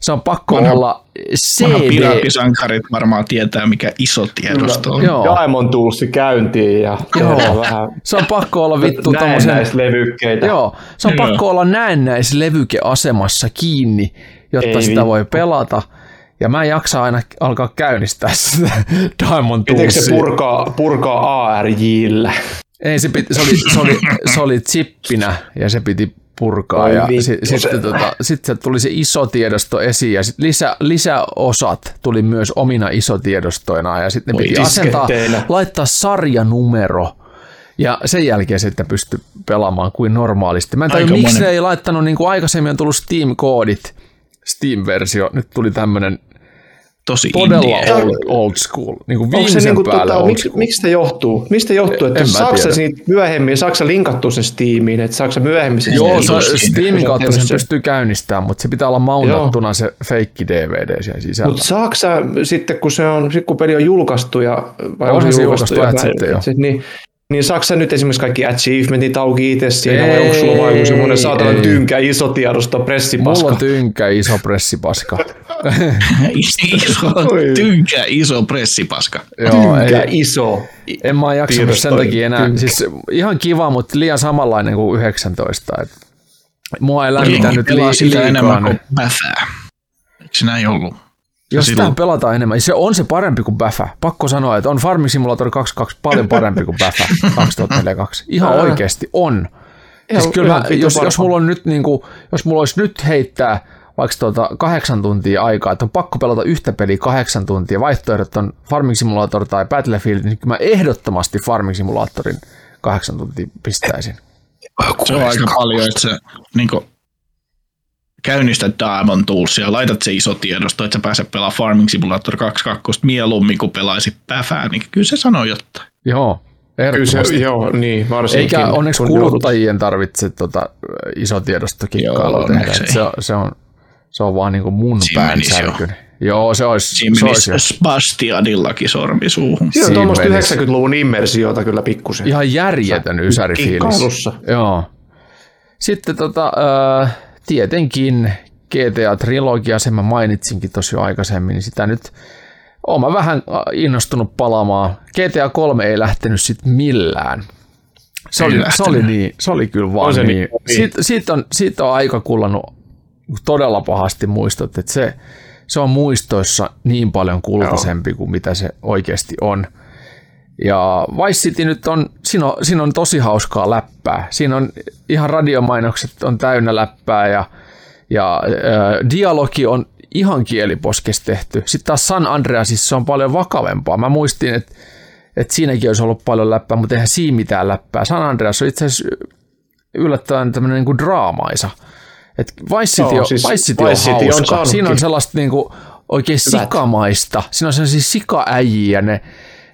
se 0.00 0.12
on 0.12 0.20
pakko 0.20 0.56
Vanha- 0.56 0.72
olla 0.72 1.04
CD. 1.36 1.88
piraattisankarit 1.88 2.82
varmaan 2.92 3.24
tietää, 3.24 3.66
mikä 3.66 3.92
iso 3.98 4.26
tiedosto 4.34 4.92
on. 4.92 5.02
Joo. 5.04 5.24
Diamond 5.36 5.70
Toolsi 5.70 6.06
käyntiin 6.06 6.82
ja 6.82 6.98
Joo. 7.20 7.60
vähän 7.60 7.88
Se 8.04 8.16
on 8.16 8.26
pakko 8.26 8.64
olla 8.64 8.80
vittu 8.80 9.02
tommosen... 9.12 9.28
näennäislevykkeitä. 9.46 10.46
Joo, 10.46 10.76
se 10.98 11.08
on 11.08 11.14
Joo. 11.18 11.26
pakko 11.28 11.50
olla 11.50 11.64
näennäislevykeasemassa 11.64 13.48
kiinni, 13.54 14.14
jotta 14.52 14.68
Ei 14.68 14.82
sitä 14.82 15.00
vittu. 15.00 15.06
voi 15.06 15.24
pelata. 15.24 15.82
Ja 16.40 16.48
mä 16.48 16.62
en 16.62 16.68
jaksa 16.68 17.02
aina 17.02 17.20
alkaa 17.40 17.72
käynnistää 17.76 18.30
sitä 18.34 18.70
Diamond 19.28 19.64
Pitääkö 19.64 19.90
se 19.90 19.98
Toolsia. 20.00 20.16
purkaa, 20.16 20.64
purkaa 20.76 21.46
ARJllä? 21.46 22.32
Ei, 22.84 22.98
se, 22.98 23.08
piti, 23.08 23.34
se, 23.34 23.40
oli, 23.40 23.56
se, 23.74 23.80
oli, 23.80 23.98
se 24.34 24.40
oli 24.40 24.60
chippinä 24.60 25.34
ja 25.56 25.68
se 25.70 25.80
piti 25.80 26.14
purkaa. 26.40 26.88
Ja 26.88 27.08
vittu, 27.08 27.22
si, 27.22 27.38
sitten 27.58 27.82
tota, 27.82 28.12
sit 28.20 28.44
se 28.44 28.54
tuli 28.54 28.80
se 28.80 28.88
iso 28.92 29.26
tiedosto 29.26 29.80
esiin 29.80 30.12
ja 30.12 30.22
sit 30.22 30.38
lisä, 30.38 30.76
lisäosat 30.80 31.94
tuli 32.02 32.22
myös 32.22 32.52
omina 32.56 32.88
isotiedostoina 32.88 34.02
ja 34.02 34.10
sitten 34.10 34.36
piti 34.36 34.58
asentaa, 34.58 35.08
laittaa 35.48 35.86
sarjanumero. 35.86 37.16
Ja 37.78 37.98
sen 38.04 38.26
jälkeen 38.26 38.60
sitten 38.60 38.86
pystyi 38.86 39.20
pelaamaan 39.46 39.92
kuin 39.92 40.14
normaalisti. 40.14 40.76
Mä 40.76 40.84
en 40.84 40.90
tajua, 40.90 41.08
miksi 41.08 41.40
ne 41.40 41.48
ei 41.48 41.60
laittanut, 41.60 42.04
niin 42.04 42.16
kuin 42.16 42.30
aikaisemmin 42.30 42.70
on 42.70 42.76
tullut 42.76 42.96
Steam-koodit, 42.96 43.94
Steam-versio, 44.44 45.30
nyt 45.32 45.50
tuli 45.54 45.70
tämmöinen 45.70 46.18
Tosi 47.06 47.30
todella 47.30 47.78
indie. 47.78 47.94
old, 47.94 48.16
old 48.26 48.52
school, 48.56 48.96
niin 49.06 49.18
kuin 49.18 49.26
Onko 49.26 49.36
se 49.36 49.44
viimeisen 49.44 49.64
niinku, 49.64 49.90
päälle 49.90 50.12
tota, 50.12 50.22
old 50.22 50.26
miksi, 50.26 50.48
school. 50.48 50.58
miksi 50.58 50.80
se 50.80 50.90
johtuu? 50.90 51.46
Mistä 51.50 51.74
johtuu, 51.74 52.06
että 52.06 52.20
En 52.20 52.26
se 52.26 52.72
siitä 52.72 53.02
myöhemmin, 53.06 53.56
saako 53.56 53.74
se 53.74 53.86
linkattua 53.86 54.30
sen 54.30 54.44
Steamiin, 54.44 55.00
että 55.00 55.16
saako 55.16 55.32
se 55.32 55.40
myöhemmin 55.40 55.82
sen 55.82 55.94
Joo, 55.94 56.22
Steamiin? 56.22 56.42
se, 56.42 56.58
Steam. 56.58 56.72
Steamin 56.72 57.04
kautta 57.04 57.32
sen 57.32 57.44
pystyy 57.50 57.80
käynnistämään, 57.80 58.44
mutta 58.44 58.62
se 58.62 58.68
pitää 58.68 58.88
olla 58.88 58.98
mountattuna 58.98 59.72
se 59.72 59.94
feikki 60.08 60.48
DVD 60.48 61.02
siellä 61.02 61.20
sisällä. 61.20 61.50
Mutta 61.50 61.64
saako 61.64 61.94
sä 61.94 62.22
sitten, 62.42 62.78
kun, 62.78 62.90
se 62.90 63.06
on, 63.06 63.32
sit 63.32 63.46
kun 63.46 63.56
peli 63.56 63.74
on 63.74 63.84
julkaistu 63.84 64.40
ja 64.40 64.68
vai 64.98 65.10
Onhan 65.10 65.26
on 65.26 65.32
se 65.32 65.42
julkaistu, 65.42 65.74
julkaistu 65.74 65.74
ja 65.74 65.82
ajat 65.82 65.98
sitten 65.98 66.30
jo. 66.30 66.40
sit, 66.40 66.56
niin, 66.56 66.82
niin 67.30 67.44
saako 67.44 67.62
sä 67.62 67.76
nyt 67.76 67.92
esimerkiksi 67.92 68.20
kaikki 68.20 68.46
achievementit 68.46 69.16
auki 69.16 69.52
itse 69.52 69.70
siinä, 69.70 70.02
vai 70.02 70.10
Ei, 70.10 70.22
onko 70.22 70.34
sulla 70.34 70.62
vain 70.62 70.86
semmoinen 70.86 71.18
saatana 71.18 71.60
tynkä 71.62 71.98
iso 71.98 72.28
tiedosto 72.28 72.80
pressipaska? 72.80 73.42
Mulla 73.42 73.52
on 73.52 73.58
tynkä 73.58 74.08
iso 74.08 74.38
pressipaska. 74.42 75.18
iso, 76.34 77.12
tynkä 77.54 78.04
iso 78.06 78.42
pressipaska. 78.42 79.20
Joo, 79.38 79.50
tynkä 79.50 80.00
ei, 80.00 80.20
iso. 80.20 80.62
en 81.04 81.16
mä 81.16 81.34
jaksanut 81.34 81.78
sen 81.78 81.96
takia 81.96 82.26
enää. 82.26 82.44
tynkä. 82.44 82.58
Siis 82.58 82.84
ihan 83.10 83.38
kiva, 83.38 83.70
mutta 83.70 83.98
liian 83.98 84.18
samanlainen 84.18 84.74
kuin 84.74 85.00
19. 85.00 85.72
Et 85.82 85.90
mua 86.80 87.06
ei 87.06 87.14
lämmitä 87.14 87.42
Jengi 87.46 87.56
nyt 87.56 87.66
pelaa 87.66 87.92
liikaa. 88.00 88.22
enemmän 88.22 88.62
kuin 88.62 88.80
päfää. 88.94 89.46
Eikö 90.20 90.34
se 90.34 90.46
näin 90.46 90.68
ollut? 90.68 91.09
Jos 91.52 91.66
silloin- 91.66 91.88
sitä 91.90 91.96
pelataan 92.02 92.34
enemmän, 92.34 92.60
se 92.60 92.74
on 92.74 92.94
se 92.94 93.04
parempi 93.04 93.42
kuin 93.42 93.56
Bäfä. 93.58 93.88
Pakko 94.00 94.28
sanoa, 94.28 94.56
että 94.56 94.70
on 94.70 94.76
Farming 94.76 95.08
Simulator 95.08 95.50
22 95.50 95.98
paljon 96.02 96.28
parempi 96.28 96.64
kuin 96.64 96.76
Bäfä 96.78 97.04
2042. 97.36 98.24
Ihan 98.28 98.52
Aa. 98.52 98.60
oikeasti 98.62 99.08
on. 99.12 99.48
Ihan- 100.10 100.22
Siis 100.22 100.34
kyllä 100.34 100.48
ihan 100.68 100.80
jos, 100.80 101.00
jos, 101.02 101.18
mulla 101.18 101.36
on 101.36 101.46
nyt 101.46 101.64
niin 101.66 101.82
kuin, 101.82 102.02
jos 102.32 102.44
mulla 102.44 102.58
olisi 102.60 102.80
nyt 102.80 103.06
heittää 103.06 103.64
vaikka 103.96 104.16
tuota 104.18 104.48
kahdeksan 104.58 105.02
tuntia 105.02 105.42
aikaa, 105.42 105.72
että 105.72 105.84
on 105.84 105.90
pakko 105.90 106.18
pelata 106.18 106.42
yhtä 106.42 106.72
peliä 106.72 106.98
kahdeksan 106.98 107.46
tuntia, 107.46 107.80
vaihtoehdot 107.80 108.36
on 108.36 108.52
Farming 108.70 108.96
Simulator 108.96 109.46
tai 109.48 109.64
Battlefield, 109.64 110.24
niin 110.24 110.38
kyllä 110.38 110.54
mä 110.54 110.56
ehdottomasti 110.60 111.38
Farming 111.38 111.76
Simulatorin 111.76 112.36
kahdeksan 112.80 113.18
tuntia 113.18 113.46
pistäisin. 113.62 114.14
Se 115.04 115.14
on 115.14 115.22
aika 115.22 115.54
paljon, 115.56 115.88
että 115.88 116.00
sä 116.00 116.18
niin 116.54 116.68
käynnistät 118.22 118.74
Diamond 118.78 119.24
Toolsia, 119.26 119.72
laitat 119.72 120.02
se 120.02 120.12
iso 120.12 120.34
tiedosto, 120.34 120.84
että 120.84 120.98
sä 120.98 121.02
pääset 121.02 121.30
pelaamaan 121.30 121.56
Farming 121.56 121.88
Simulator 121.88 122.36
22 122.36 123.00
mieluummin 123.02 123.58
kuin 123.58 123.70
pelaisit 123.70 124.16
päfää, 124.26 124.68
niin 124.68 124.82
kyllä 124.90 125.04
se 125.04 125.16
sanoo 125.16 125.44
jotain. 125.44 125.88
Joo, 126.04 126.40
Kyllä 126.92 127.24
se, 127.24 127.36
joo, 127.36 127.70
niin, 127.70 128.10
varsinkin. 128.10 128.58
Eikä 128.58 128.72
onneksi 128.72 129.02
kuluttajien 129.02 129.78
tarvitse 129.78 130.30
tota, 130.30 130.68
iso 131.16 131.40
tiedostokikkailu 131.40 132.36
Joo, 132.36 132.48
tehdä. 132.48 132.72
Se, 132.72 133.02
on- 133.02 133.12
se, 133.18 133.34
on, 133.34 133.52
se 134.10 134.22
on 134.22 134.34
vaan 134.34 134.52
niin 134.52 134.62
kuin 134.62 134.74
mun 134.74 135.00
pään 135.14 135.42
särkyni. 135.44 135.92
Joo, 136.20 136.54
se 136.54 136.64
olisi, 136.64 136.96
Siinä 136.96 137.18
se 137.18 137.24
olisi 137.26 137.50
menisi 137.50 137.74
Spastiadillakin 137.74 138.88
sormi 138.88 139.28
suuhun. 139.30 139.72
Siinä 139.72 139.88
on 139.88 139.94
tuommoista 139.94 140.28
menisi. 140.28 140.54
90-luvun 140.54 140.94
immersiota 140.94 141.64
kyllä 141.64 141.82
pikkusen. 141.82 142.26
ihan 142.28 142.52
järjetön 142.52 143.20
ysärifiilis. 143.20 143.72
kikkailussa. 143.72 144.32
Joo. 144.48 144.84
Sitten 145.78 146.16
tota, 146.16 146.52
äh, 147.02 147.16
tietenkin 147.50 148.32
GTA-trilogia, 148.74 149.78
sen 149.78 149.94
mä 149.94 150.02
mainitsinkin 150.02 150.70
tosi 150.70 150.96
jo 150.96 151.00
aikaisemmin, 151.00 151.54
niin 151.54 151.62
sitä 151.62 151.86
nyt 151.86 152.12
oon 152.86 153.00
mä 153.00 153.12
vähän 153.12 153.36
äh, 153.38 153.62
innostunut 153.72 154.36
palaamaan. 154.36 154.96
GTA 155.10 155.48
3 155.48 155.84
ei 155.84 155.98
lähtenyt 155.98 156.40
sit 156.40 156.64
millään. 156.64 157.44
Se 158.30 158.44
oli, 158.44 158.62
se, 158.76 158.82
oli 158.82 159.02
niin, 159.02 159.34
se 159.40 159.50
oli 159.50 159.66
kyllä 159.66 159.92
vaan 159.92 160.06
On 160.06 160.14
se 160.14 160.22
niin. 160.22 160.36
niin. 160.38 160.76
Siitä, 160.76 161.02
siitä, 161.02 161.32
on, 161.32 161.44
siitä 161.52 161.84
on 161.84 161.94
aika 161.94 162.20
kullannut 162.20 162.74
todella 163.44 163.80
pahasti 163.80 164.26
muistot, 164.26 164.78
että 164.78 164.92
se, 164.92 165.14
se 165.66 165.80
on 165.80 165.90
muistoissa 165.90 166.70
niin 166.84 167.12
paljon 167.12 167.42
kultaisempi 167.42 168.14
kuin 168.14 168.30
mitä 168.30 168.54
se 168.54 168.70
oikeasti 168.82 169.34
on. 169.40 169.66
Ja 170.64 171.06
Vice 171.16 171.40
City 171.40 171.64
nyt 171.64 171.86
on, 171.86 172.06
siinä 172.24 172.46
on, 172.46 172.64
siinä 172.64 172.82
on 172.82 172.92
tosi 172.92 173.18
hauskaa 173.18 173.70
läppää. 173.70 174.26
Siinä 174.30 174.56
on 174.56 174.68
ihan 175.08 175.30
radiomainokset 175.30 176.22
on 176.22 176.38
täynnä 176.38 176.76
läppää 176.76 177.28
ja, 177.28 177.44
ja 178.10 178.42
äh, 178.44 179.10
dialogi 179.10 179.66
on 179.66 179.86
ihan 180.14 180.44
kieliposkes 180.44 181.20
tehty. 181.20 181.62
Sitten 181.66 181.86
taas 181.86 182.06
San 182.06 182.26
Andreasissa 182.26 182.96
on 182.96 183.04
paljon 183.04 183.32
vakavempaa. 183.32 183.96
Mä 183.96 184.08
muistin, 184.08 184.54
että, 184.54 184.74
että 185.36 185.54
siinäkin 185.54 185.90
olisi 185.90 186.02
ollut 186.02 186.22
paljon 186.24 186.50
läppää, 186.50 186.76
mutta 186.76 186.94
eihän 186.94 187.08
siinä 187.08 187.36
mitään 187.36 187.68
läppää. 187.68 188.04
San 188.04 188.22
Andreas 188.22 188.62
on 188.62 188.68
itse 188.68 188.84
asiassa 188.84 189.16
yllättävän 189.94 190.52
tämmöinen 190.52 190.74
niin 190.74 190.84
kuin 190.84 190.98
draamaisa. 190.98 191.70
Et 192.38 192.54
Vice 192.62 193.02
City, 193.02 193.14
Joo, 193.14 193.20
on, 193.20 193.26
siis 193.26 193.48
Vice 193.48 193.64
City 193.64 193.84
on 193.84 193.90
Vice 193.90 194.00
City 194.00 194.24
on 194.24 194.30
hauska. 194.30 194.46
saanutkin. 194.46 194.70
Siinä 194.70 194.90
on 194.90 194.98
sellaista 194.98 195.38
niin 195.38 195.50
kuin 195.50 195.72
oikein 196.08 196.38
Hyvät. 196.46 196.62
sikamaista. 196.62 197.42
Siinä 197.50 197.68
on 197.68 197.72
sellaisia 197.72 198.00
sikaäjiä, 198.02 199.02
ne, 199.02 199.20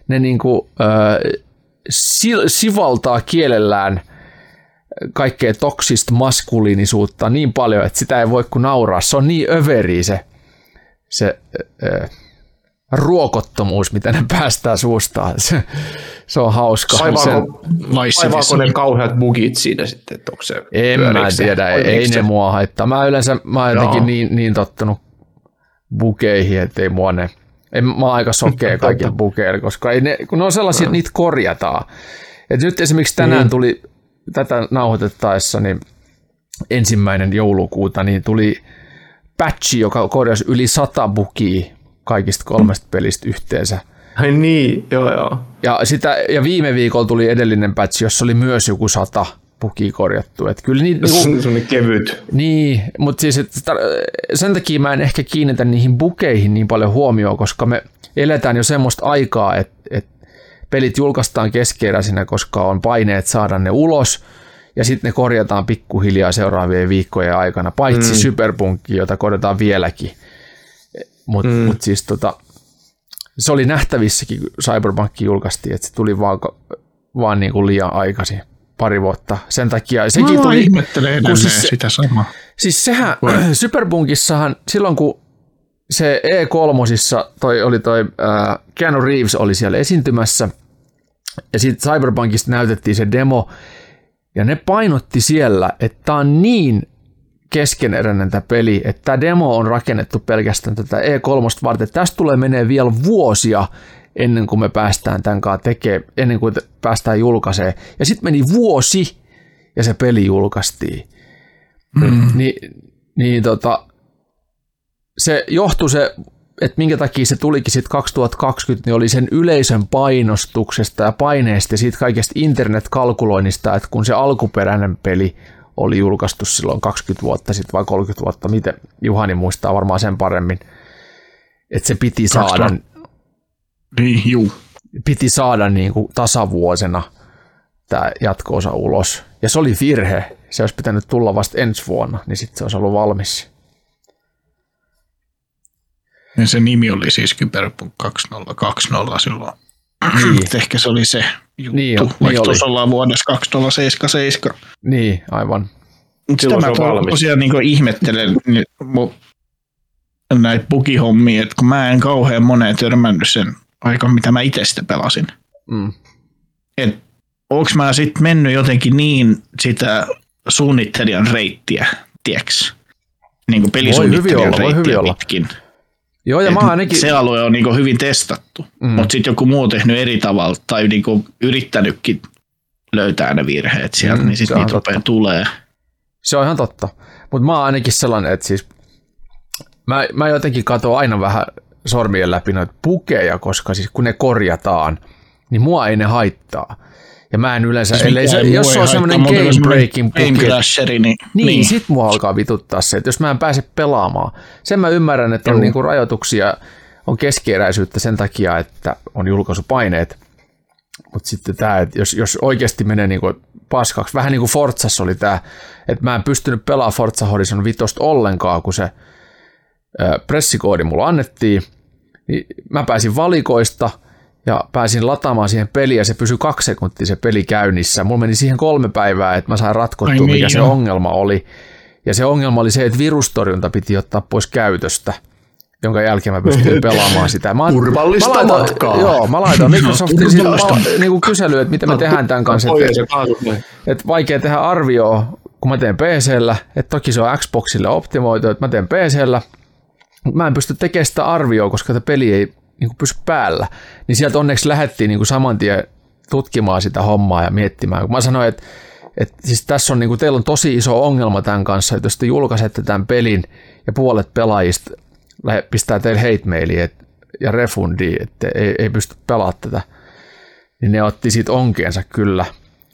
ne 0.08 0.18
niin 0.18 0.38
kuin, 0.38 0.60
äh, 0.80 1.42
si, 1.90 2.30
sivaltaa 2.46 3.20
kielellään 3.20 4.00
kaikkea 5.12 5.54
toksista 5.54 6.14
maskuliinisuutta 6.14 7.30
niin 7.30 7.52
paljon, 7.52 7.86
että 7.86 7.98
sitä 7.98 8.20
ei 8.20 8.30
voi 8.30 8.44
kuin 8.50 8.62
nauraa. 8.62 9.00
Se 9.00 9.16
on 9.16 9.28
niin 9.28 9.50
överi 9.50 10.02
se, 10.02 10.24
se 11.08 11.38
äh, 11.84 12.10
ruokottomuus, 12.92 13.92
mitä 13.92 14.12
ne 14.12 14.24
päästää 14.28 14.76
suustaan. 14.76 15.34
Se, 15.40 15.62
se 16.26 16.40
on 16.40 16.52
hauska. 16.52 16.96
Vaivaako, 17.00 17.62
vaivaako 17.94 18.56
ne 18.56 18.72
kauheat 18.72 19.18
bugit 19.18 19.56
siinä 19.56 19.86
sitten, 19.86 20.14
että 20.14 20.32
onko 20.32 20.42
se 20.42 20.62
en 20.72 21.00
mä 21.00 21.28
tiedä, 21.36 21.68
ei, 21.68 21.84
ei 21.84 22.08
ne 22.08 22.22
mua 22.22 22.52
haittaa. 22.52 22.86
Mä 22.86 23.06
yleensä, 23.06 23.36
mä 23.44 23.64
oon 23.64 23.74
jotenkin 23.74 24.06
niin, 24.06 24.36
niin 24.36 24.54
tottunut 24.54 24.98
bukeihin, 25.98 26.60
että 26.60 26.82
ei 26.82 26.88
mua 26.88 27.12
ne, 27.12 27.30
en, 27.78 27.84
mä 27.84 28.06
oon 28.06 28.14
aika 28.14 28.32
sokea 28.32 28.78
kaikille 28.88 29.12
bukeille, 29.12 29.60
koska 29.60 29.92
ei 29.92 30.00
ne, 30.00 30.18
kun 30.28 30.38
ne 30.38 30.44
on 30.44 30.52
sellaisia, 30.52 30.84
että 30.84 30.92
niitä 30.92 31.10
korjataan. 31.12 31.88
Et 32.50 32.60
nyt 32.60 32.80
esimerkiksi 32.80 33.16
tänään 33.16 33.44
Mm. 33.44 33.50
tuli 33.50 33.82
tätä 34.32 34.68
nauhoitettaessa, 34.70 35.60
niin 35.60 35.80
ensimmäinen 36.70 37.32
joulukuuta, 37.32 38.02
niin 38.02 38.22
tuli 38.22 38.62
patchi, 39.38 39.80
joka 39.80 40.08
korjasi 40.08 40.44
yli 40.48 40.66
sata 40.66 41.08
bukia 41.08 41.66
kaikista 42.04 42.44
kolmesta 42.44 42.86
pelistä 42.90 43.28
yhteensä. 43.28 43.78
Ai 44.16 44.32
niin, 44.32 44.86
joo 44.90 45.12
joo. 45.12 45.38
Ja, 45.62 45.80
sitä, 45.84 46.16
ja 46.28 46.42
viime 46.42 46.74
viikolla 46.74 47.06
tuli 47.06 47.28
edellinen 47.28 47.74
patch, 47.74 48.02
jossa 48.02 48.24
oli 48.24 48.34
myös 48.34 48.68
joku 48.68 48.88
sata 48.88 49.26
pukia 49.60 49.92
korjattu. 49.92 50.48
Et 50.48 50.62
kyllä 50.62 50.82
niin, 50.82 51.00
niin, 51.44 51.66
kevyt. 51.66 52.22
niin, 52.32 52.82
mutta 52.98 53.20
siis 53.20 53.38
et, 53.38 53.48
tar- 53.48 54.34
sen 54.34 54.54
takia 54.54 54.80
mä 54.80 54.92
en 54.92 55.00
ehkä 55.00 55.22
kiinnitä 55.22 55.64
niihin 55.64 55.98
bukeihin 55.98 56.54
niin 56.54 56.68
paljon 56.68 56.92
huomioon, 56.92 57.36
koska 57.36 57.66
me 57.66 57.82
eletään 58.16 58.56
jo 58.56 58.62
semmoista 58.62 59.06
aikaa, 59.06 59.56
että 59.56 59.76
et 59.90 60.06
pelit 60.70 60.98
julkaistaan 60.98 61.50
keskeeräisinä, 61.52 62.24
koska 62.24 62.62
on 62.62 62.80
paineet 62.80 63.26
saada 63.26 63.58
ne 63.58 63.70
ulos, 63.70 64.24
ja 64.76 64.84
sitten 64.84 65.08
ne 65.08 65.12
korjataan 65.12 65.66
pikkuhiljaa 65.66 66.32
seuraavien 66.32 66.88
viikkojen 66.88 67.36
aikana, 67.36 67.70
paitsi 67.70 68.12
mm. 68.12 68.16
Superpunkki, 68.16 68.96
jota 68.96 69.16
korjataan 69.16 69.58
vieläkin. 69.58 70.12
Mutta 71.26 71.48
mm. 71.48 71.54
mut 71.54 71.82
siis 71.82 72.02
tota, 72.02 72.34
se 73.38 73.52
oli 73.52 73.64
nähtävissäkin, 73.64 74.40
kun 74.40 74.50
Cyberpunk 74.62 75.20
julkaistiin, 75.20 75.74
että 75.74 75.86
se 75.86 75.94
tuli 75.94 76.18
vaan, 76.18 76.38
vaan 77.16 77.40
niin 77.40 77.52
kuin 77.52 77.66
liian 77.66 77.92
aikaisin 77.92 78.42
pari 78.78 79.02
vuotta. 79.02 79.38
Sen 79.48 79.68
takia 79.68 80.10
sekin 80.10 80.34
Mä 80.34 80.42
tuli... 80.42 80.60
ihmettelen 80.60 81.12
edelleen 81.12 81.32
kun 81.32 81.36
siis 81.36 81.62
se- 81.62 81.68
sitä 81.68 81.88
samaa. 81.88 82.24
Siis 82.58 82.84
sehän, 82.84 83.16
Superpunkissahan 83.52 84.56
silloin 84.68 84.96
kun 84.96 85.20
se 85.90 86.22
E3, 86.24 87.30
toi 87.40 87.62
oli 87.62 87.78
toi 87.78 88.00
äh, 88.00 88.58
Keanu 88.74 89.00
Reeves 89.00 89.34
oli 89.34 89.54
siellä 89.54 89.78
esiintymässä, 89.78 90.48
ja 91.52 91.58
sitten 91.58 91.92
Cyberpunkista 91.92 92.50
näytettiin 92.50 92.94
se 92.94 93.12
demo, 93.12 93.48
ja 94.34 94.44
ne 94.44 94.56
painotti 94.56 95.20
siellä, 95.20 95.70
että 95.80 95.98
tämä 96.04 96.18
on 96.18 96.42
niin 96.42 96.82
keskeneräinen 97.50 98.30
tämä 98.30 98.40
peli, 98.40 98.82
että 98.84 99.02
tämä 99.04 99.20
demo 99.20 99.56
on 99.56 99.66
rakennettu 99.66 100.18
pelkästään 100.18 100.76
tätä 100.76 101.00
E3 101.00 101.58
varten. 101.62 101.88
Tästä 101.92 102.16
tulee 102.16 102.36
menee 102.36 102.68
vielä 102.68 102.92
vuosia 103.04 103.68
ennen 104.16 104.46
kuin 104.46 104.60
me 104.60 104.68
päästään 104.68 105.22
tämän 105.22 105.40
kanssa 105.40 105.62
tekemään, 105.62 106.04
ennen 106.16 106.40
kuin 106.40 106.54
päästään 106.80 107.20
julkaisee. 107.20 107.74
Ja 107.98 108.06
sitten 108.06 108.24
meni 108.24 108.42
vuosi, 108.52 109.16
ja 109.76 109.82
se 109.82 109.94
peli 109.94 110.26
julkaistiin. 110.26 111.08
Mm. 112.00 112.28
Niin, 112.34 112.54
niin 113.16 113.42
tota, 113.42 113.86
se 115.18 115.44
johtui 115.48 115.90
se, 115.90 116.14
että 116.60 116.74
minkä 116.76 116.96
takia 116.96 117.26
se 117.26 117.36
tulikin 117.36 117.72
sitten 117.72 117.90
2020, 117.90 118.88
niin 118.88 118.94
oli 118.94 119.08
sen 119.08 119.28
yleisön 119.30 119.86
painostuksesta 119.86 121.04
ja 121.04 121.12
paineesta 121.12 121.74
ja 121.74 121.78
siitä 121.78 121.98
kaikesta 121.98 122.32
internetkalkuloinnista, 122.34 123.74
että 123.74 123.88
kun 123.90 124.04
se 124.04 124.12
alkuperäinen 124.12 124.96
peli 124.96 125.36
oli 125.76 125.98
julkaistu 125.98 126.44
silloin 126.44 126.80
20 126.80 127.22
vuotta 127.22 127.52
sitten 127.52 127.72
vai 127.72 127.84
30 127.84 128.24
vuotta, 128.24 128.48
miten 128.48 128.74
Juhani 129.02 129.34
muistaa 129.34 129.74
varmaan 129.74 130.00
sen 130.00 130.18
paremmin, 130.18 130.58
että 131.70 131.86
se 131.86 131.94
piti 131.94 132.28
saada, 132.28 132.48
2000. 132.48 132.85
Niin, 134.00 134.22
juu. 134.30 134.52
piti 135.04 135.28
saada 135.28 135.68
niin 135.68 135.92
kuin 135.92 136.08
tasavuosena 136.14 137.02
tämä 137.88 138.10
jatko-osa 138.20 138.70
ulos. 138.72 139.22
Ja 139.42 139.48
se 139.48 139.58
oli 139.58 139.74
virhe. 139.80 140.36
Se 140.50 140.62
olisi 140.62 140.74
pitänyt 140.74 141.04
tulla 141.08 141.34
vasta 141.34 141.58
ensi 141.58 141.86
vuonna, 141.86 142.18
niin 142.26 142.36
sitten 142.36 142.58
se 142.58 142.64
olisi 142.64 142.76
ollut 142.76 142.92
valmis. 142.92 143.50
Ja 146.36 146.46
se 146.46 146.60
nimi 146.60 146.90
oli 146.90 147.10
siis 147.10 147.36
Cyberpunk 147.36 147.92
2020 147.96 149.18
silloin. 149.18 149.52
Niin. 150.22 150.56
Ehkä 150.56 150.78
se 150.78 150.88
oli 150.88 151.04
se 151.04 151.18
juttu, 151.58 151.76
Niin 151.76 151.76
niin, 151.76 151.94
jo- 151.94 152.04
vaikka 152.04 152.16
niin 152.28 152.38
oli. 152.40 152.44
tuossa 152.44 152.66
ollaan 152.66 152.90
vuodessa 152.90 153.24
2077. 153.26 154.58
Niin, 154.82 155.22
aivan. 155.30 155.70
Mutta 156.28 156.42
sitä 156.42 156.56
mä 156.56 156.72
tosiaan 157.10 157.38
niin 157.38 157.62
ihmettelen 157.62 158.36
niin 158.46 158.64
näitä 160.34 160.66
bugihommia, 160.70 161.42
että 161.42 161.54
kun 161.58 161.68
mä 161.68 161.90
en 161.90 162.00
kauhean 162.00 162.42
moneen 162.42 162.76
törmännyt 162.76 163.28
sen 163.28 163.54
aikaan, 163.86 164.14
mitä 164.14 164.32
mä 164.32 164.40
itse 164.40 164.64
sitä 164.64 164.82
pelasin. 164.84 165.26
Mm. 165.70 165.92
Et 166.78 166.98
onks 167.50 167.74
mä 167.74 167.92
sitten 167.92 168.22
mennyt 168.22 168.52
jotenkin 168.52 168.96
niin 168.96 169.42
sitä 169.60 170.06
suunnittelijan 170.48 171.26
reittiä, 171.26 171.86
tieks? 172.24 172.74
Niin 173.50 173.62
kuin 173.62 173.72
pelisuunnittelijan 173.72 174.40
olla, 174.40 174.50
voi 174.50 174.58
reittiä 174.72 174.78
hyvin 174.78 174.98
olla. 174.98 175.14
pitkin. 175.14 175.48
Joo, 176.26 176.40
ja 176.40 176.48
Et 176.48 176.54
mä 176.54 176.60
ainakin... 176.60 176.98
Se 176.98 177.10
alue 177.10 177.42
on 177.42 177.52
niin 177.52 177.76
hyvin 177.76 177.98
testattu, 177.98 178.66
Mm. 178.80 178.88
mutta 178.88 179.12
sitten 179.12 179.30
joku 179.30 179.46
muu 179.46 179.62
on 179.62 179.68
tehnyt 179.68 179.98
eri 179.98 180.18
tavalla 180.18 180.56
tai 180.66 180.88
niin 180.88 181.02
yrittänytkin 181.40 182.22
löytää 182.92 183.34
ne 183.34 183.46
virheet 183.46 183.94
sieltä, 183.94 184.22
Mm, 184.22 184.26
niin 184.28 184.36
sitten 184.36 184.56
niitä 184.58 184.72
rupeaa 184.72 185.00
tulee. 185.00 185.44
Se 186.24 186.36
on 186.36 186.44
ihan 186.44 186.56
totta. 186.56 186.88
Mutta 187.32 187.46
mä 187.46 187.56
oon 187.56 187.64
ainakin 187.64 187.92
sellainen, 187.92 188.32
että 188.32 188.46
siis 188.46 188.68
mä, 189.86 190.06
mä 190.12 190.28
jotenkin 190.28 190.64
katson 190.64 190.98
aina 190.98 191.20
vähän 191.20 191.44
sormien 191.86 192.30
läpi 192.30 192.52
noita 192.52 192.74
pukeja, 192.82 193.38
koska 193.38 193.74
siis 193.74 193.90
kun 193.92 194.04
ne 194.04 194.12
korjataan, 194.12 194.98
niin 195.50 195.62
mua 195.62 195.88
ei 195.88 195.96
ne 195.96 196.04
haittaa. 196.04 196.76
Ja 197.32 197.38
mä 197.38 197.56
en 197.56 197.64
yleensä, 197.64 197.94
Siis 197.94 198.08
ellei 198.08 198.28
se, 198.28 198.40
jos 198.40 198.72
se 198.72 198.78
on 198.78 198.88
semmoinen 198.88 199.20
game 199.20 199.50
breaking 199.62 200.08
puke, 200.12 200.30
niin, 200.86 201.02
niin, 201.02 201.16
niin, 201.34 201.64
sit 201.64 201.88
mua 201.88 202.08
alkaa 202.08 202.36
vituttaa 202.36 202.80
se, 202.80 202.96
että 202.96 203.08
jos 203.08 203.20
mä 203.20 203.30
en 203.30 203.38
pääse 203.38 203.62
pelaamaan. 203.74 204.32
Sen 204.62 204.80
mä 204.80 204.88
ymmärrän, 204.88 205.32
että 205.32 205.50
on 205.50 205.60
niinku 205.60 205.82
rajoituksia, 205.82 206.54
on 207.06 207.16
keskeeräisyyttä 207.16 208.00
sen 208.00 208.16
takia, 208.16 208.58
että 208.58 208.96
on 209.14 209.28
julkaisupaineet. 209.28 210.18
Mutta 211.12 211.28
sitten 211.28 211.56
tämä, 211.56 211.78
että 211.78 211.98
jos, 211.98 212.14
jos 212.14 212.38
oikeasti 212.42 212.84
menee 212.84 213.06
niinku 213.06 213.32
paskaksi, 213.68 214.14
vähän 214.14 214.32
niin 214.32 214.40
kuin 214.40 214.50
Forzassa 214.50 215.02
oli 215.02 215.14
tämä, 215.14 215.38
että 215.88 216.04
mä 216.04 216.14
en 216.14 216.22
pystynyt 216.22 216.64
pelaamaan 216.64 216.92
Forza 216.92 217.26
Horizon 217.26 217.64
5 217.64 217.78
ollenkaan, 218.00 218.62
kun 218.62 218.72
se 218.72 218.90
pressikoodi 220.26 220.84
mulla 220.84 221.06
annettiin, 221.06 221.62
niin 222.28 222.46
mä 222.70 222.84
pääsin 222.84 223.16
valikoista 223.16 223.90
ja 224.46 224.64
pääsin 224.72 225.06
lataamaan 225.06 225.48
siihen 225.48 225.68
peliä 225.68 226.00
ja 226.00 226.04
se 226.04 226.14
pysyi 226.14 226.36
kaksi 226.40 226.66
sekuntia 226.66 227.06
se 227.06 227.16
peli 227.16 227.44
käynnissä. 227.44 228.04
Mulla 228.04 228.20
meni 228.20 228.34
siihen 228.34 228.56
kolme 228.56 228.88
päivää, 228.88 229.36
että 229.36 229.50
mä 229.50 229.56
sain 229.56 229.74
ratkottua, 229.74 230.14
Ai 230.14 230.20
mikä 230.20 230.46
niin, 230.46 230.50
se 230.50 230.60
ongelma 230.60 231.10
oli. 231.10 231.46
Ja 232.06 232.14
se 232.14 232.24
ongelma 232.24 232.60
oli 232.60 232.70
se, 232.70 232.84
että 232.84 232.98
virustorjunta 232.98 233.70
piti 233.70 233.96
ottaa 233.96 234.20
pois 234.20 234.46
käytöstä, 234.46 235.12
jonka 235.82 236.02
jälkeen 236.02 236.34
mä 236.34 236.42
pystyin 236.42 236.80
pelaamaan 236.90 237.28
sitä. 237.28 237.54
Mä, 237.54 237.72
Turvallista 237.72 238.28
mä 238.28 238.34
laitoin, 238.34 238.60
matkaa. 238.60 239.00
Joo, 239.00 239.26
mä 239.26 239.40
laitoin 239.40 239.70
Microsoftin 239.70 240.30
siis 240.30 240.44
niin 240.98 241.10
kuin 241.10 241.20
kysely, 241.20 241.60
että 241.60 241.70
mitä 241.70 241.86
me 241.86 241.96
tehdään 241.96 242.26
tämän 242.26 242.44
kanssa. 242.44 242.68
Että, 242.68 243.62
että 243.86 244.04
vaikea 244.06 244.40
tehdä 244.40 244.56
arvioa, 244.56 245.38
kun 245.60 245.70
mä 245.70 245.78
teen 245.78 245.96
PCllä, 245.96 246.56
että 246.76 246.96
toki 246.96 247.12
se 247.12 247.22
on 247.22 247.38
Xboxille 247.38 247.88
optimoitu, 247.88 248.48
että 248.48 248.64
mä 248.64 248.68
teen 248.68 248.88
PCllä, 248.88 249.42
mä 250.34 250.46
en 250.46 250.54
pysty 250.54 250.74
tekemään 250.74 251.06
sitä 251.06 251.24
arvioa, 251.24 251.70
koska 251.70 251.92
tämä 251.92 252.00
peli 252.00 252.32
ei 252.32 252.52
niin 252.80 252.88
kuin 252.88 252.96
pysy 252.96 253.14
päällä. 253.24 253.66
Niin 254.06 254.16
sieltä 254.16 254.38
onneksi 254.38 254.68
lähdettiin 254.68 255.08
niin 255.08 255.18
kuin 255.18 255.26
saman 255.26 255.58
tien 255.58 255.84
tutkimaan 256.30 256.82
sitä 256.82 257.02
hommaa 257.02 257.42
ja 257.42 257.50
miettimään. 257.50 258.10
Mä 258.10 258.20
sanoin, 258.20 258.48
että, 258.48 258.62
että 259.16 259.36
siis 259.44 259.66
tässä 259.66 259.92
on, 259.92 259.98
niin 259.98 260.08
kuin, 260.08 260.20
teillä 260.20 260.36
on 260.36 260.44
tosi 260.44 260.74
iso 260.74 261.04
ongelma 261.06 261.42
tämän 261.42 261.64
kanssa, 261.64 261.96
että 261.96 262.06
jos 262.06 262.16
te 262.16 262.26
julkaisette 262.26 262.82
tämän 262.82 263.06
pelin 263.06 263.44
ja 263.86 263.92
puolet 263.92 264.34
pelaajista 264.34 264.90
pistää 265.70 265.98
teille 265.98 266.82
et- 266.82 267.06
ja 267.40 267.52
refundia, 267.52 268.16
että 268.20 268.48
ei, 268.54 268.74
ei 268.78 268.90
pysty 268.90 269.14
pelaamaan 269.26 269.54
tätä, 269.60 269.80
niin 270.82 270.92
ne 270.92 271.02
otti 271.02 271.30
siitä 271.30 271.52
onkeensa 271.52 272.02
kyllä. 272.02 272.44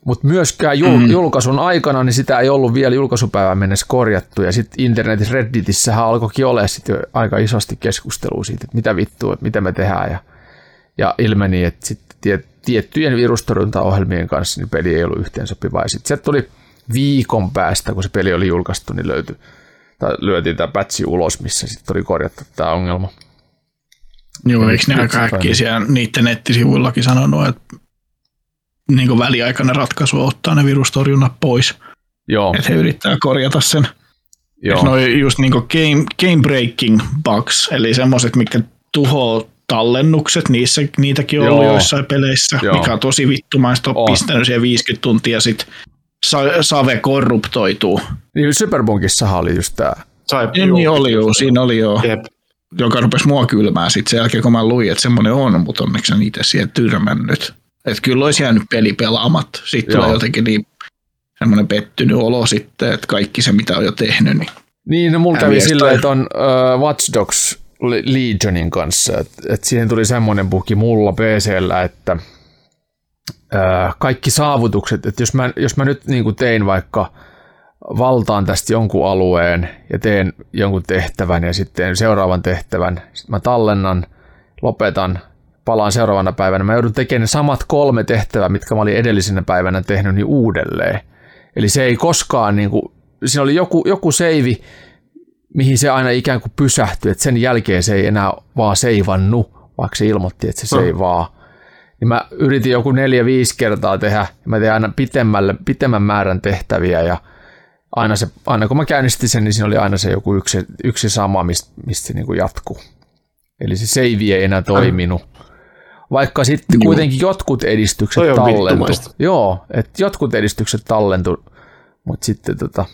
Mutta 0.05 0.27
myöskään 0.27 0.79
jul- 0.79 0.99
mm. 0.99 1.11
julkaisun 1.11 1.59
aikana 1.59 2.05
niin 2.05 2.12
sitä 2.12 2.39
ei 2.39 2.49
ollut 2.49 2.74
vielä 2.74 2.95
julkaisupäivän 2.95 3.59
mennessä 3.59 3.87
korjattu. 3.89 4.43
Ja 4.43 4.53
sitten 4.53 4.85
internetissä 4.85 5.35
Redditissähän 5.35 6.05
alkoikin 6.05 6.47
olla 6.47 6.66
sit 6.66 6.89
jo 6.89 7.03
aika 7.12 7.39
isosti 7.39 7.77
keskustelua 7.77 8.45
siitä, 8.45 8.65
että 8.65 8.77
mitä 8.77 8.97
vittua, 8.97 9.33
että 9.33 9.45
mitä 9.45 9.61
me 9.61 9.73
tehdään. 9.73 10.11
Ja, 10.11 10.19
ja 10.99 11.15
ilmeni, 11.19 11.65
että 11.65 11.87
sitten 11.87 12.16
tie- 12.20 12.45
tiettyjen 12.65 13.16
virustorjuntaohjelmien 13.16 14.29
kanssa 14.29 14.61
niin 14.61 14.69
peli 14.69 14.95
ei 14.95 15.05
ollut 15.05 15.20
yhteensopiva. 15.20 15.83
Ja 15.83 15.89
sitten 15.89 16.09
se 16.09 16.23
tuli 16.23 16.49
viikon 16.93 17.51
päästä, 17.51 17.93
kun 17.93 18.03
se 18.03 18.09
peli 18.09 18.33
oli 18.33 18.47
julkaistu, 18.47 18.93
niin 18.93 19.09
löytyi, 19.09 19.37
tai 19.99 20.15
lyötiin 20.19 20.57
tämä 20.57 20.69
patchi 20.69 21.05
ulos, 21.07 21.41
missä 21.41 21.66
sitten 21.66 21.97
oli 21.97 22.05
korjattu 22.05 22.43
tämä 22.57 22.73
ongelma. 22.73 23.09
Joo, 24.45 24.69
eikö 24.69 24.85
ne 24.89 25.03
aika 25.03 25.24
äkkiä 25.24 25.55
siellä 25.55 25.81
niiden 25.81 26.24
nettisivuillakin 26.24 27.03
sanonut, 27.03 27.49
että 27.49 27.77
niin 28.91 29.09
kuin 29.09 29.19
väliaikainen 29.19 29.77
ratkaisu 29.77 30.21
on 30.21 30.29
ottaa 30.29 30.55
ne 30.55 30.65
virustorjunnat 30.65 31.33
pois, 31.41 31.75
Joo, 32.29 32.55
että 32.59 32.73
he 32.73 32.79
yrittää 32.79 33.17
korjata 33.21 33.61
sen. 33.61 33.87
joo. 34.63 34.85
No 34.85 34.97
just 34.99 35.39
niin 35.39 35.53
kuin 35.53 35.65
game, 35.73 36.05
game 36.21 36.43
breaking 36.43 37.01
bugs, 37.25 37.69
eli 37.73 37.95
semmoiset, 37.95 38.37
mitkä 38.37 38.61
tuhoaa 38.95 39.43
tallennukset, 39.67 40.49
niissä, 40.49 40.83
niitäkin 40.99 41.41
on 41.41 41.49
ollut 41.49 41.65
joissain 41.65 42.05
peleissä, 42.07 42.59
Joo. 42.63 42.75
mikä 42.79 42.93
on 42.93 43.01
tosi 43.01 43.29
vittumaista, 43.29 43.91
on 43.91 43.97
On. 43.97 44.07
pistänyt 44.13 44.47
siihen 44.47 44.63
50 44.63 45.03
tuntia, 45.03 45.41
sit 45.41 45.67
sa- 46.27 46.63
save 46.63 46.97
korruptoituu. 46.97 48.01
Niin 48.35 48.55
Superbunkissahan 48.55 49.41
oli 49.41 49.57
just 49.57 49.77
tämä. 49.77 49.93
Sai, 50.29 50.49
Niin, 50.55 50.73
niin 50.75 50.91
oli 50.91 51.13
joo, 51.13 51.35
siinä 51.35 51.61
oli 51.63 51.79
joo, 51.79 52.01
Jep. 52.05 52.21
joka 52.79 53.01
rupesi 53.01 53.29
mua 53.29 53.47
kylmää 53.47 53.91
sitten 53.91 54.11
sen 54.11 54.19
jälkeen, 54.19 54.43
kun 54.43 54.53
mä 54.53 54.65
luin, 54.65 54.91
että 54.91 55.03
semmoinen 55.03 55.33
on, 55.33 55.61
mutta 55.61 55.85
onneksi 55.85 56.13
en 56.15 56.23
itse 56.23 56.43
siihen 56.43 56.71
tyrmännyt. 56.71 57.55
Että 57.85 58.03
kyllä 58.03 58.25
olisi 58.25 58.43
jäänyt 58.43 58.63
peli 58.71 58.93
pelaamatta. 58.93 59.61
Sitten 59.65 59.93
Joo. 59.93 60.03
tulee 60.03 60.15
jotenkin 60.15 60.45
niin 60.45 60.67
semmoinen 61.39 61.69
pettynyt 61.69 62.17
olo 62.17 62.47
sitten, 62.47 62.93
että 62.93 63.07
kaikki 63.07 63.43
se, 63.43 63.53
mitä 63.53 63.77
on 63.77 63.85
jo 63.85 63.93
tehnyt, 63.93 64.39
niin 64.39 64.51
Niin, 64.89 65.13
no 65.13 65.19
mulla 65.19 65.39
kävi 65.39 65.61
silleen, 65.61 65.95
että 65.95 66.09
on 66.09 66.21
uh, 66.21 66.81
Watch 66.81 67.13
Dogs 67.13 67.59
Legionin 67.83 68.71
kanssa. 68.71 69.19
Et, 69.19 69.31
et 69.49 69.65
siihen 69.65 69.89
tuli 69.89 70.05
semmoinen 70.05 70.51
buki 70.51 70.75
mulla 70.75 71.13
PCllä, 71.13 71.83
että 71.83 72.17
ää, 73.53 73.93
kaikki 73.99 74.31
saavutukset, 74.31 75.07
että 75.07 75.23
jos 75.23 75.35
mä, 75.35 75.51
jos 75.57 75.77
mä 75.77 75.85
nyt 75.85 76.07
niin 76.07 76.37
tein 76.37 76.67
vaikka 76.67 77.13
valtaan 77.81 78.47
tästä 78.47 78.73
jonkun 78.73 79.09
alueen 79.09 79.69
ja 79.93 79.99
teen 79.99 80.33
jonkun 80.53 80.83
tehtävän 80.83 81.45
ja 81.45 81.53
sitten 81.53 81.97
seuraavan 81.97 82.43
tehtävän, 82.43 83.03
sitten 83.13 83.31
mä 83.31 83.41
tallennan, 83.41 84.07
lopetan, 84.63 85.19
palaan 85.65 85.93
seuraavana 85.93 86.33
päivänä. 86.33 86.65
Mä 86.65 86.73
joudun 86.73 86.93
tekemään 86.93 87.21
ne 87.21 87.27
samat 87.27 87.65
kolme 87.67 88.05
tehtävää, 88.05 88.49
mitkä 88.49 88.75
mä 88.75 88.81
olin 88.81 88.97
edellisenä 88.97 89.43
päivänä 89.43 89.83
tehnyt, 89.83 90.15
niin 90.15 90.25
uudelleen. 90.25 91.01
Eli 91.57 91.69
se 91.69 91.85
ei 91.85 91.97
koskaan, 91.97 92.57
niin 92.57 92.71
kuin, 92.71 92.83
siinä 93.25 93.43
oli 93.43 93.55
joku, 93.55 93.85
joku 93.87 94.13
seivi, 94.13 94.63
mihin 95.55 95.79
se 95.79 95.91
aina 95.91 96.11
ikään 96.11 96.41
kuin 96.41 96.53
pysähtyi, 96.57 97.11
että 97.11 97.25
sen 97.25 97.37
jälkeen 97.37 97.83
se 97.83 97.95
ei 97.95 98.07
enää 98.07 98.33
vaan 98.57 98.77
seivannu, 98.77 99.51
vaikka 99.79 99.97
se 99.97 100.07
ilmoitti, 100.07 100.49
että 100.49 100.61
se 100.61 100.67
seivaa. 100.67 101.43
Niin 102.01 102.09
mä 102.09 102.25
yritin 102.31 102.73
joku 102.73 102.93
neljä-viisi 102.93 103.57
kertaa 103.57 103.99
tehdä, 103.99 104.19
ja 104.19 104.27
mä 104.45 104.61
tein 104.61 104.73
aina 104.73 104.93
pitemmälle, 104.97 105.55
pitemmän 105.65 106.03
määrän 106.03 106.41
tehtäviä, 106.41 107.03
ja 107.03 107.17
aina, 107.97 108.17
se, 108.17 108.29
aina 108.47 108.69
kun 108.69 108.77
mä 108.77 108.85
käynnistin 108.85 109.29
sen, 109.29 109.45
niin 109.45 109.53
siinä 109.53 109.67
oli 109.67 109.77
aina 109.77 109.97
se 109.97 110.11
joku 110.11 110.35
yksi, 110.35 110.67
yksi 110.85 111.11
sama, 111.11 111.45
mistä, 111.45 111.73
mistä 111.87 112.07
se 112.07 112.13
niin 112.13 112.27
kuin 112.27 112.39
jatkuu. 112.39 112.81
Eli 113.61 113.77
se 113.77 113.87
save 113.87 114.35
ei 114.35 114.45
enää 114.45 114.63
toiminut. 114.63 115.23
Vaikka 116.13 116.45
sitten 116.45 116.81
kuitenkin 116.81 117.21
jotkut 117.21 117.65
edistykset 117.65 118.35
tallentu. 118.35 118.87
Joo, 119.19 119.65
että 119.75 120.03
jotkut 120.03 120.35
edistykset 120.35 120.81
tallentu, 120.85 121.45
mutta 122.05 122.27
sitten 122.27 122.59
tota, 122.59 122.85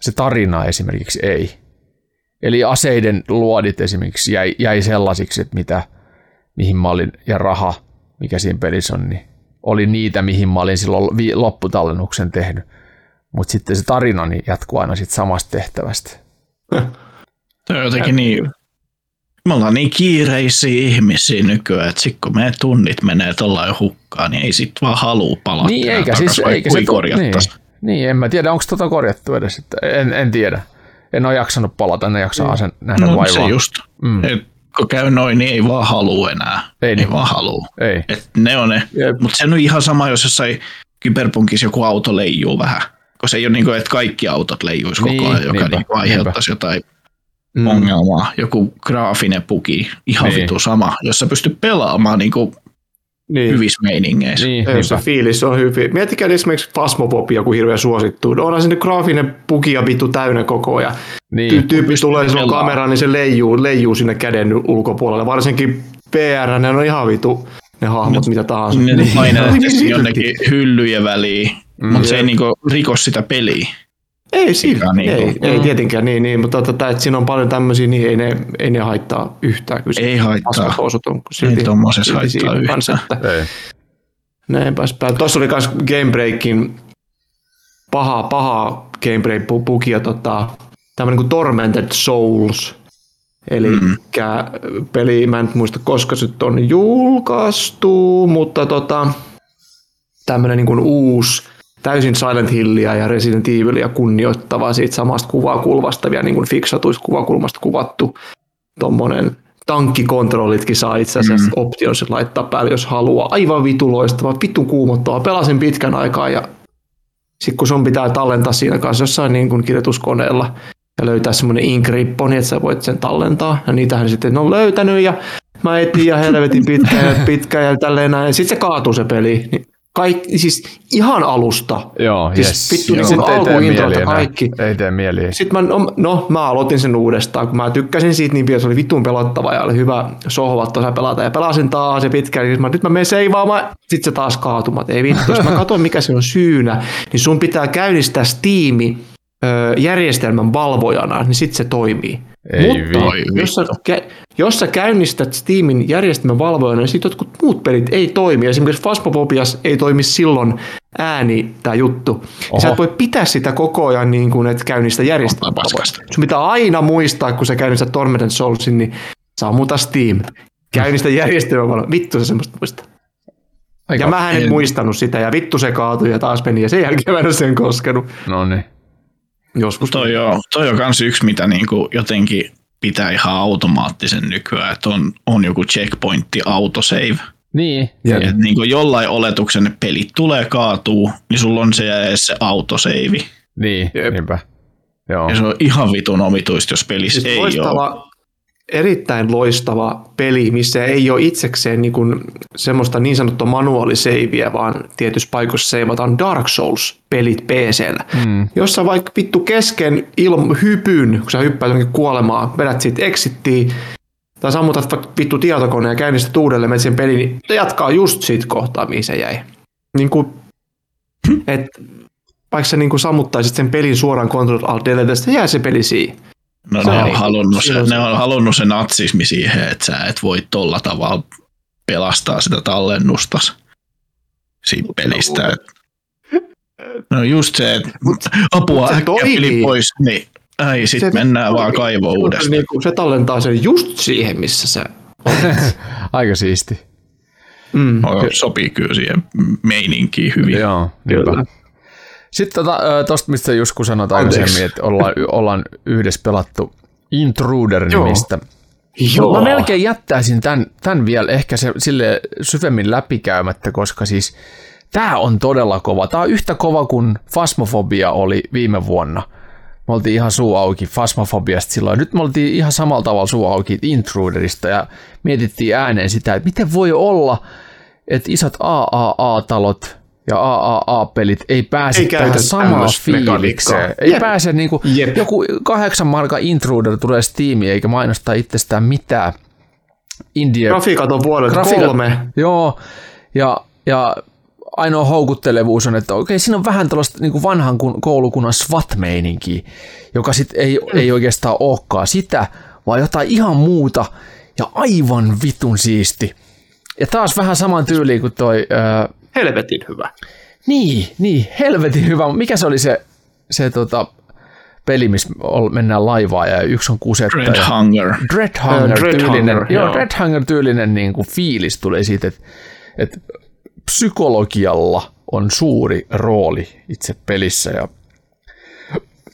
se 0.00 0.12
tarina 0.12 0.64
esimerkiksi 0.64 1.18
ei. 1.22 1.58
Eli 2.42 2.64
aseiden 2.64 3.24
luodit 3.28 3.80
esimerkiksi 3.80 4.32
jäi, 4.32 4.54
jäi 4.58 4.82
sellaisiksi, 4.82 5.40
että 5.40 5.54
mitä, 5.54 5.82
mihin 6.56 6.76
mä 6.76 6.90
olin, 6.90 7.12
ja 7.26 7.38
raha, 7.38 7.74
mikä 8.20 8.38
siinä 8.38 8.58
pelissä 8.58 8.94
on, 8.94 9.08
niin 9.08 9.28
oli 9.62 9.86
niitä, 9.86 10.22
mihin 10.22 10.48
mä 10.48 10.60
olin 10.60 10.78
silloin 10.78 11.08
lopputallennuksen 11.34 12.32
tehnyt. 12.32 12.64
Mutta 13.32 13.52
sitten 13.52 13.76
se 13.76 13.84
tarina 13.84 14.26
niin 14.26 14.42
jatkuu 14.46 14.78
aina 14.78 14.96
sit 14.96 15.10
samasta 15.10 15.50
tehtävästä. 15.50 16.10
Se 17.66 17.76
on 17.76 17.84
jotenkin 17.84 18.16
niin, 18.16 18.50
me 19.48 19.54
ollaan 19.54 19.74
niin 19.74 19.90
kiireisiä 19.90 20.82
ihmisiä 20.88 21.42
nykyään, 21.42 21.88
että 21.88 22.00
sitten 22.00 22.20
kun 22.20 22.34
meidän 22.34 22.54
tunnit 22.60 23.02
menee 23.02 23.34
tuolla 23.34 23.76
hukkaan, 23.80 24.30
niin 24.30 24.44
ei 24.44 24.52
sit 24.52 24.72
vaan 24.82 24.98
halua 24.98 25.36
palata. 25.44 25.68
Niin, 25.68 25.92
eikä 25.92 26.14
siis, 26.14 26.38
eikä 26.38 26.70
se, 26.70 26.80
niin, 26.80 27.32
niin, 27.80 28.08
en 28.08 28.16
mä 28.16 28.28
tiedä, 28.28 28.52
onko 28.52 28.64
tota 28.68 28.88
korjattu 28.88 29.34
edes, 29.34 29.62
en, 29.82 30.12
en 30.12 30.30
tiedä 30.30 30.62
en 31.12 31.26
ole 31.26 31.34
jaksanut 31.34 31.76
palata, 31.76 32.10
ne 32.10 32.20
jaksaa 32.20 32.50
mm. 32.50 32.56
sen 32.56 32.72
nähdä 32.80 33.06
no, 33.06 33.16
vaivaa. 33.16 33.26
se 33.26 33.44
just. 33.44 33.72
Mm. 34.02 34.24
Et, 34.24 34.46
kun 34.76 34.88
käy 34.88 35.10
noin, 35.10 35.38
niin 35.38 35.52
ei 35.52 35.64
vaan 35.64 35.86
halua 35.86 36.30
enää. 36.30 36.62
Ei, 36.82 36.88
ei 36.88 36.96
niin. 36.96 37.10
vaan 37.10 37.28
halua. 37.28 37.66
Ei. 37.80 38.04
Et 38.08 38.30
ne 38.36 38.56
on 38.56 38.68
ne. 38.68 38.82
Mutta 39.20 39.36
se 39.36 39.44
on 39.44 39.58
ihan 39.58 39.82
sama, 39.82 40.08
jos 40.08 40.24
jossain 40.24 40.60
kyberpunkissa 41.00 41.66
joku 41.66 41.82
auto 41.82 42.16
leijuu 42.16 42.58
vähän. 42.58 42.82
Koska 43.18 43.28
se 43.28 43.36
ei 43.36 43.46
ole 43.46 43.52
niin 43.52 43.64
kuin, 43.64 43.78
että 43.78 43.90
kaikki 43.90 44.28
autot 44.28 44.62
leijuisi 44.62 45.02
niin, 45.02 45.16
koko 45.16 45.30
ajan, 45.30 45.44
joka 45.44 45.58
niinpä, 45.58 45.76
niin 45.76 45.86
aiheuttaisi 45.88 46.50
niinpä. 46.50 46.66
jotain 46.66 46.82
mm. 47.54 47.66
ongelmaa. 47.66 48.32
Joku 48.36 48.74
graafinen 48.86 49.42
puki, 49.42 49.90
ihan 50.06 50.28
niin. 50.28 50.42
vitu 50.42 50.58
sama, 50.58 50.96
jossa 51.02 51.26
pystyy 51.26 51.56
pelaamaan 51.60 52.18
niin 52.18 52.30
kuin 52.30 52.52
niin. 53.28 53.54
hyvissä 53.54 53.78
meiningeissä. 53.82 54.46
Niin, 54.46 54.64
ja 54.64 54.82
se 54.82 54.96
fiilis 54.96 55.42
on 55.44 55.58
hyvin. 55.58 55.94
Miettikää 55.94 56.28
esimerkiksi 56.28 56.70
Fasmopop, 56.74 57.30
joku 57.30 57.52
hirveän 57.52 57.78
suosittu. 57.78 58.34
Onhan 58.38 58.62
sinne 58.62 58.76
graafinen 58.76 59.36
puki 59.46 59.72
ja 59.72 59.86
vittu 59.86 60.08
täynnä 60.08 60.44
koko 60.44 60.76
ajan. 60.76 60.94
Niin. 61.32 61.68
Tyyppi 61.68 61.94
tulee 62.00 62.28
silloin 62.28 62.50
kameraan, 62.50 62.90
niin 62.90 62.98
se 62.98 63.12
leijuu, 63.12 63.62
leijuu 63.62 63.94
sinne 63.94 64.14
käden 64.14 64.70
ulkopuolelle. 64.70 65.26
Varsinkin 65.26 65.82
PR, 66.10 66.58
ne 66.58 66.68
on 66.68 66.84
ihan 66.84 67.06
vitu 67.06 67.48
ne 67.80 67.88
hahmot, 67.88 68.26
no, 68.26 68.30
mitä 68.30 68.44
tahansa. 68.44 68.80
Ne 68.80 68.96
niin. 68.96 69.12
painaa 69.14 69.46
jonnekin 69.88 70.36
hyllyjen 70.50 71.04
väliin, 71.04 71.50
mm, 71.82 71.92
mutta 71.92 72.08
se 72.08 72.16
ei 72.16 72.22
niinku 72.22 72.52
riko 72.70 72.96
sitä 72.96 73.22
peliä. 73.22 73.68
Ei, 74.32 74.54
siinä, 74.54 74.92
niin 74.92 75.10
ei, 75.10 75.38
ei 75.42 75.56
mm. 75.56 75.62
tietenkään 75.62 76.04
niin, 76.04 76.22
niin 76.22 76.40
mutta 76.40 76.62
tota, 76.62 76.88
että 76.88 77.02
siinä 77.02 77.18
on 77.18 77.26
paljon 77.26 77.48
tämmöisiä, 77.48 77.86
niin 77.86 78.08
ei 78.08 78.16
ne, 78.16 78.36
ei 78.58 78.70
ne 78.70 78.78
haittaa 78.78 79.38
yhtään. 79.42 79.82
Kyllä 79.82 80.08
ei 80.08 80.16
haittaa. 80.16 80.74
On 80.78 80.90
silti, 81.32 81.58
ei 81.58 81.64
tuommoisessa 81.64 82.14
haittaa 82.14 82.54
yhtään. 82.54 83.00
Että 83.12 83.32
ei. 83.32 83.44
Näinpäs 84.48 84.92
päin. 84.92 85.18
Tuossa 85.18 85.38
oli 85.38 85.48
myös 85.48 85.68
Gamebreakin 85.68 86.80
paha, 87.90 88.22
paha 88.22 88.86
Gamebreak 89.02 89.42
pukia, 89.64 90.00
tota, 90.00 90.48
tämmöinen 90.96 91.16
kuin 91.16 91.28
Tormented 91.28 91.88
Souls. 91.92 92.74
Eli 93.50 93.70
mm. 93.70 93.96
peli, 94.92 95.26
mä 95.26 95.40
en 95.40 95.50
muista 95.54 95.80
koska 95.84 96.16
se 96.16 96.28
on 96.42 96.68
julkaistu, 96.68 98.26
mutta 98.26 98.66
tota, 98.66 99.06
tämmöinen 100.26 100.56
niin 100.56 100.66
kuin 100.66 100.80
uusi 100.80 101.42
täysin 101.82 102.14
Silent 102.14 102.52
Hillia 102.52 102.94
ja 102.94 103.08
Resident 103.08 103.48
Evilia 103.48 103.88
kunnioittava 103.88 104.72
siitä 104.72 104.94
samasta 104.94 105.28
kuvakulmasta 105.28 106.10
vielä 106.10 106.22
niin 106.22 106.34
kuin 106.34 106.48
fiksatuista 106.48 107.02
kuvakulmasta 107.04 107.60
kuvattu 107.60 108.14
tuommoinen 108.80 109.36
tankkikontrollitkin 109.66 110.76
saa 110.76 110.96
itse 110.96 111.18
asiassa 111.18 111.46
mm. 111.46 111.52
optionsa 111.56 112.06
laittaa 112.08 112.44
päälle, 112.44 112.70
jos 112.70 112.86
haluaa. 112.86 113.28
Aivan 113.30 113.64
vitu 113.64 113.92
loistava, 113.92 114.34
vittu 114.42 114.64
kuumottava. 114.64 115.20
Pelasin 115.20 115.58
pitkän 115.58 115.94
aikaa 115.94 116.28
ja 116.28 116.48
sitten 117.40 117.56
kun 117.56 117.66
sun 117.66 117.84
pitää 117.84 118.10
tallentaa 118.10 118.52
siinä 118.52 118.78
kanssa 118.78 119.02
jossain 119.02 119.32
niin 119.32 119.48
kuin 119.48 119.64
kirjoituskoneella 119.64 120.54
ja 121.00 121.06
löytää 121.06 121.32
semmoinen 121.32 121.64
inkriippo, 121.64 122.28
niin 122.28 122.38
että 122.38 122.48
sä 122.48 122.62
voit 122.62 122.82
sen 122.82 122.98
tallentaa. 122.98 123.58
Ja 123.66 123.72
niitähän 123.72 124.08
sitten 124.08 124.38
on 124.38 124.50
löytänyt 124.50 125.00
ja 125.00 125.14
mä 125.62 125.80
etin 125.80 126.06
ja 126.06 126.16
helvetin 126.16 126.64
pitkään 126.64 127.06
ja 127.06 127.24
pitkään 127.26 127.64
ja 127.64 127.76
tälleen 127.76 128.10
näin. 128.10 128.34
Sitten 128.34 128.56
se 128.56 128.60
kaatuu 128.60 128.92
se 128.92 129.04
peli. 129.04 129.48
Niin 129.52 129.66
kaikki, 129.92 130.38
siis 130.38 130.62
ihan 130.92 131.22
alusta. 131.22 131.80
Joo, 131.98 132.30
siis 132.34 132.48
yes. 132.48 132.72
vittu 132.72 132.94
niin 132.94 133.30
alkuintrolta 133.30 134.00
kaikki. 134.04 134.50
Ei 134.58 134.74
tee 134.74 134.90
mieli. 134.90 135.32
Sitten 135.32 135.64
mä, 135.64 135.68
no, 135.68 135.92
no, 135.96 136.26
mä 136.28 136.46
aloitin 136.46 136.80
sen 136.80 136.96
uudestaan, 136.96 137.48
kun 137.48 137.56
mä 137.56 137.70
tykkäsin 137.70 138.14
siitä 138.14 138.34
niin 138.34 138.46
pian, 138.46 138.60
se 138.60 138.66
oli 138.66 138.76
vittuun 138.76 139.02
pelottava 139.02 139.54
ja 139.54 139.62
oli 139.62 139.76
hyvä 139.76 140.10
sohva 140.28 140.92
pelata. 140.94 141.22
Ja 141.22 141.30
pelasin 141.30 141.68
taas 141.68 142.04
ja 142.04 142.10
pitkään, 142.10 142.46
niin 142.46 142.60
mä, 142.60 142.68
nyt 142.68 142.82
mä 142.82 142.88
menen 142.88 143.06
seivaamaan, 143.06 143.68
sitten 143.88 144.04
se 144.04 144.14
taas 144.14 144.36
kaatumat. 144.36 144.90
Ei 144.90 145.02
vittu, 145.02 145.32
jos 145.32 145.44
mä 145.44 145.50
katson 145.50 145.80
mikä 145.80 146.00
se 146.00 146.14
on 146.14 146.22
syynä, 146.22 146.84
niin 147.12 147.20
sun 147.20 147.38
pitää 147.38 147.68
käynnistää 147.68 148.24
Steam 148.24 148.96
järjestelmän 149.76 150.52
valvojana, 150.52 151.22
niin 151.22 151.34
sitten 151.34 151.56
se 151.56 151.64
toimii. 151.64 152.29
Ei 152.52 152.66
Mutta 152.66 153.40
jos 153.40 153.54
sä, 153.54 153.66
jos 154.38 154.58
sä 154.58 154.66
käynnistät 154.66 155.34
Steamin 155.34 155.88
järjestelmän 155.88 156.38
valvojana, 156.38 156.80
niin 156.80 156.88
sitten 156.88 157.08
jotkut 157.08 157.28
muut 157.42 157.62
pelit 157.62 157.88
ei 157.92 158.08
toimi. 158.08 158.46
Esimerkiksi 158.46 158.82
Phasmopobias 158.82 159.60
ei 159.64 159.76
toimi 159.76 160.02
silloin 160.02 160.60
ääni 160.98 161.54
tämä 161.62 161.74
juttu. 161.74 162.24
Oho. 162.50 162.60
Sä 162.60 162.68
et 162.68 162.78
voi 162.78 162.94
pitää 162.98 163.24
sitä 163.24 163.52
koko 163.52 163.86
ajan 163.86 164.10
niin 164.10 164.30
kuin, 164.30 164.46
että 164.46 164.64
käynnistä 164.64 165.02
järjestelmän 165.02 165.54
Sun 166.10 166.22
pitää 166.22 166.46
aina 166.46 166.82
muistaa, 166.82 167.32
kun 167.32 167.46
sä 167.46 167.56
käynnistät 167.56 167.92
Tormented 167.92 168.30
Soulsin, 168.30 168.78
niin 168.78 168.94
sammuta 169.40 169.76
Steam. 169.76 170.20
Käynnistä 170.72 171.08
järjestelmän 171.22 171.68
valvojana. 171.68 171.90
Vittu 171.90 172.18
se 172.18 172.24
semmoista 172.24 172.58
muistaa. 172.60 172.86
Aika 173.88 174.04
ja 174.04 174.08
mä 174.10 174.30
en 174.30 174.48
muistanut 174.48 174.96
sitä, 174.96 175.18
ja 175.18 175.32
vittu 175.32 175.58
se 175.58 175.72
kaatui 175.72 176.10
ja 176.10 176.18
taas 176.18 176.44
meni, 176.44 176.62
ja 176.62 176.68
sen 176.68 176.82
jälkeen 176.82 177.14
mä 177.14 177.20
en 177.20 177.34
sen 177.34 177.54
koskenut. 177.54 178.06
No 178.26 178.44
niin. 178.44 178.64
Joskus. 179.54 179.90
Toi 179.90 180.16
on, 180.16 180.40
toi 180.52 180.68
on 180.68 180.76
kans 180.76 181.00
yksi, 181.00 181.24
mitä 181.24 181.46
niinku 181.46 181.88
jotenkin 181.94 182.52
pitää 182.80 183.10
ihan 183.10 183.34
automaattisen 183.34 184.28
nykyään, 184.28 184.72
että 184.72 184.90
on, 184.90 185.12
on 185.26 185.44
joku 185.44 185.64
checkpointti 185.64 186.40
autosave. 186.46 187.18
Niin. 187.54 187.90
Ja 188.04 188.20
et 188.20 188.36
niin 188.36 188.54
kuin 188.54 188.70
jollain 188.70 189.08
oletuksen 189.08 189.64
ne 189.64 189.72
pelit 189.80 190.08
tulee 190.16 190.44
kaatuu, 190.44 191.10
niin 191.30 191.38
sulla 191.38 191.60
on 191.60 191.72
se, 191.72 191.84
se 192.14 192.36
autosave. 192.40 193.18
Niin, 193.58 193.90
Jep. 193.94 194.12
niinpä. 194.12 194.38
Joo. 195.08 195.28
Ja 195.28 195.36
se 195.36 195.42
on 195.42 195.54
ihan 195.60 195.92
vitun 195.92 196.20
omituista, 196.20 196.72
jos 196.72 196.84
pelissä 196.84 197.20
siis 197.20 197.34
ei 197.34 197.60
ole 197.60 198.09
erittäin 198.72 199.32
loistava 199.32 200.04
peli, 200.16 200.50
missä 200.50 200.84
ei 200.84 201.10
ole 201.10 201.22
itsekseen 201.22 201.82
niin 201.82 201.92
kuin 201.92 202.20
semmoista 202.56 203.00
niin 203.00 203.16
sanottua 203.16 203.46
manuaaliseiviä, 203.46 204.52
vaan 204.52 204.74
tietyssä 204.96 205.28
paikoissa 205.30 205.70
seivataan 205.70 206.18
Dark 206.18 206.46
Souls-pelit 206.48 207.44
PCllä. 207.46 208.04
Mm. 208.26 208.48
Jossa 208.54 208.84
vaikka 208.84 209.12
vittu 209.16 209.40
kesken 209.40 210.06
ilm- 210.20 210.56
hypyn, 210.62 211.18
kun 211.22 211.30
sä 211.30 211.38
hyppäät 211.38 211.88
kuolemaa, 211.92 212.54
vedät 212.58 212.80
siitä 212.80 213.04
exittiin, 213.04 213.72
tai 214.40 214.52
sammutat 214.52 214.92
vaikka 214.92 215.08
vittu 215.18 215.38
tietokoneen 215.38 215.92
ja 215.92 215.96
käynnistät 215.96 216.36
uudelleen 216.36 216.80
sen 216.80 216.96
pelin, 216.96 217.16
niin 217.16 217.38
jatkaa 217.48 217.90
just 217.90 218.22
siitä 218.22 218.44
kohtaa, 218.48 218.86
mihin 218.86 219.04
se 219.04 219.16
jäi. 219.16 219.38
Niin 219.96 220.10
kuin, 220.10 220.26
et, 221.46 221.66
vaikka 222.52 222.68
sä 222.68 222.76
niin 222.76 222.90
kuin 222.90 223.00
sammuttaisit 223.00 223.54
sen 223.54 223.70
pelin 223.70 223.96
suoraan 223.96 224.28
Control 224.28 224.60
Alt 224.62 224.84
Delete, 224.84 225.32
jää 225.32 225.46
se 225.46 225.58
peli 225.58 225.82
siihen. 225.82 226.16
No 226.70 226.82
ne 226.82 227.02
on, 227.02 227.12
halunnut 227.16 227.64
se, 227.64 227.82
ne 227.82 227.98
on 227.98 228.16
halunnut 228.16 228.56
se 228.56 228.64
natsismi 228.64 229.24
siihen, 229.24 229.68
että 229.68 229.84
sä 229.84 229.98
et 229.98 230.22
voi 230.22 230.46
tolla 230.50 230.80
tavalla 230.80 231.22
pelastaa 231.86 232.40
sitä 232.40 232.60
tallennusta 232.60 233.38
siitä 234.64 234.88
pelistä. 234.96 235.56
No 237.10 237.22
just 237.22 237.54
se, 237.54 237.74
että 237.74 237.90
apua 238.52 238.88
äkkiä 238.88 239.14
peli 239.22 239.62
pois, 239.62 239.88
niin 239.98 240.26
Ai, 240.58 240.86
sit 240.86 241.00
se, 241.00 241.10
mennään 241.10 241.54
vaan 241.54 241.72
kaivoon 241.72 242.18
uudestaan. 242.18 242.50
Niin 242.50 242.64
se 242.82 242.92
tallentaa 242.92 243.40
sen 243.40 243.62
just 243.62 243.96
siihen, 243.96 244.40
missä 244.40 244.68
se 244.68 244.84
Aika 246.12 246.34
siisti. 246.34 246.80
Mm. 247.72 248.00
No, 248.00 248.26
sopii 248.32 248.70
kyllä 248.70 248.94
siihen 248.94 249.22
meininkiin 249.62 250.32
hyvin. 250.36 250.58
Joo, 250.58 250.90
kyllä. 251.08 251.44
Sitten 252.30 252.64
tuosta, 252.64 253.04
tota, 253.06 253.24
mistä 253.26 253.52
just 253.52 253.72
kun 253.72 253.86
sanoit 253.86 254.12
aikaisemmin, 254.12 254.64
että 254.64 254.82
ollaan, 254.82 255.14
ollaan 255.32 255.64
yhdessä 255.86 256.20
pelattu 256.24 256.72
Intruder-nimistä. 257.10 258.38
Joo. 259.16 259.34
Mä 259.34 259.44
melkein 259.44 259.82
jättäisin 259.82 260.40
tämän, 260.40 260.66
tämän 260.82 261.06
vielä 261.06 261.32
ehkä 261.32 261.56
se, 261.56 261.72
sille 261.78 262.20
syvemmin 262.42 262.90
läpikäymättä, 262.90 263.72
koska 263.72 264.06
siis 264.06 264.36
tämä 264.92 265.18
on 265.18 265.38
todella 265.38 265.80
kova. 265.80 266.06
Tämä 266.06 266.22
on 266.22 266.30
yhtä 266.30 266.54
kova 266.54 266.86
kuin 266.86 267.18
Fasmofobia 267.32 268.10
oli 268.10 268.42
viime 268.52 268.86
vuonna. 268.86 269.22
Me 269.88 269.94
oltiin 269.94 270.14
ihan 270.14 270.30
suu 270.30 270.56
auki 270.56 270.86
Fasmofobiasta 270.86 271.72
silloin. 271.72 271.98
Nyt 271.98 272.12
me 272.12 272.20
oltiin 272.22 272.54
ihan 272.54 272.72
samalla 272.72 273.02
tavalla 273.02 273.26
suu 273.26 273.46
auki 273.46 273.78
Intruderista 273.82 274.68
ja 274.68 274.86
mietittiin 275.22 275.76
ääneen 275.76 276.10
sitä, 276.10 276.34
että 276.34 276.46
miten 276.46 276.72
voi 276.72 276.92
olla, 276.92 277.42
että 278.08 278.32
isot 278.32 278.56
AAA-talot 278.60 279.99
ja 280.30 280.38
AAA-pelit 280.40 281.44
ei 281.48 281.62
pääse 281.62 282.00
ei 282.00 282.08
tähän 282.08 282.42
samaan 282.42 282.90
fiilikseen. 283.00 283.94
Ei 283.98 284.10
Jep. 284.10 284.20
pääse 284.20 284.52
niinku, 284.52 284.80
Jep. 284.84 285.16
joku 285.16 285.44
kahdeksan 285.62 286.06
marka 286.06 286.38
Intruder 286.40 286.96
tulee 286.96 287.22
Steamiin 287.22 287.72
eikä 287.72 287.88
mainostaa 287.88 288.34
itsestään 288.34 288.82
mitään. 288.82 289.32
India. 290.34 290.70
Grafiikat 290.70 291.12
on 291.12 291.22
vuodelta 291.22 291.54
Grafiikat, 291.54 291.84
kolme. 291.84 292.18
Joo, 292.36 292.78
ja, 293.34 293.56
ja 293.86 294.16
ainoa 294.76 295.04
houkuttelevuus 295.04 295.86
on, 295.86 295.96
että 295.96 296.14
okei, 296.14 296.38
siinä 296.38 296.56
on 296.56 296.64
vähän 296.64 296.88
tällaista 296.88 297.18
niin 297.20 297.42
vanhan 297.42 297.78
koulukunnan 298.00 298.52
SWAT-meininkiä, 298.52 299.62
joka 300.14 300.32
sitten 300.32 300.60
ei, 300.60 300.78
mm. 300.78 300.98
ei 300.98 301.12
oikeastaan 301.12 301.56
olekaan 301.60 302.06
sitä, 302.06 302.46
vaan 302.86 303.00
jotain 303.00 303.28
ihan 303.28 303.56
muuta 303.56 304.04
ja 304.58 304.70
aivan 304.74 305.36
vitun 305.42 305.78
siisti. 305.78 306.34
Ja 307.00 307.06
taas 307.06 307.36
vähän 307.36 307.56
saman 307.56 307.84
tyyliin 307.84 308.20
kuin 308.20 308.32
toi... 308.32 308.66
Ää, 308.70 309.08
helvetin 309.34 309.80
hyvä. 309.88 310.10
Niin, 310.66 311.08
niin, 311.18 311.46
helvetin 311.60 312.06
hyvä. 312.06 312.32
Mikä 312.32 312.56
se 312.56 312.66
oli 312.66 312.78
se, 312.78 313.00
se 313.50 313.70
tota, 313.70 314.06
peli, 314.86 315.08
missä 315.08 315.28
mennään 315.70 316.06
laivaa 316.06 316.46
ja 316.46 316.62
yksi 316.62 316.92
on 316.92 316.98
kusetta. 316.98 317.38
Dread 317.38 317.56
Hunger. 317.70 318.14
Dread 318.34 318.56
Hunger 318.64 319.04
uh, 319.04 319.10
tyylinen, 319.10 319.56
Hunger, 319.56 319.72
joo, 319.72 319.84
joo. 319.84 319.94
Dread 319.94 320.10
Hunger 320.18 320.44
tyylinen 320.44 320.94
niin 320.94 321.12
kuin 321.12 321.26
fiilis 321.26 321.80
tulee 321.80 322.04
siitä, 322.04 322.28
että, 322.28 322.40
että 322.98 323.20
psykologialla 323.84 325.12
on 325.32 325.50
suuri 325.50 326.06
rooli 326.10 326.68
itse 326.88 327.14
pelissä 327.26 327.70
ja 327.70 327.88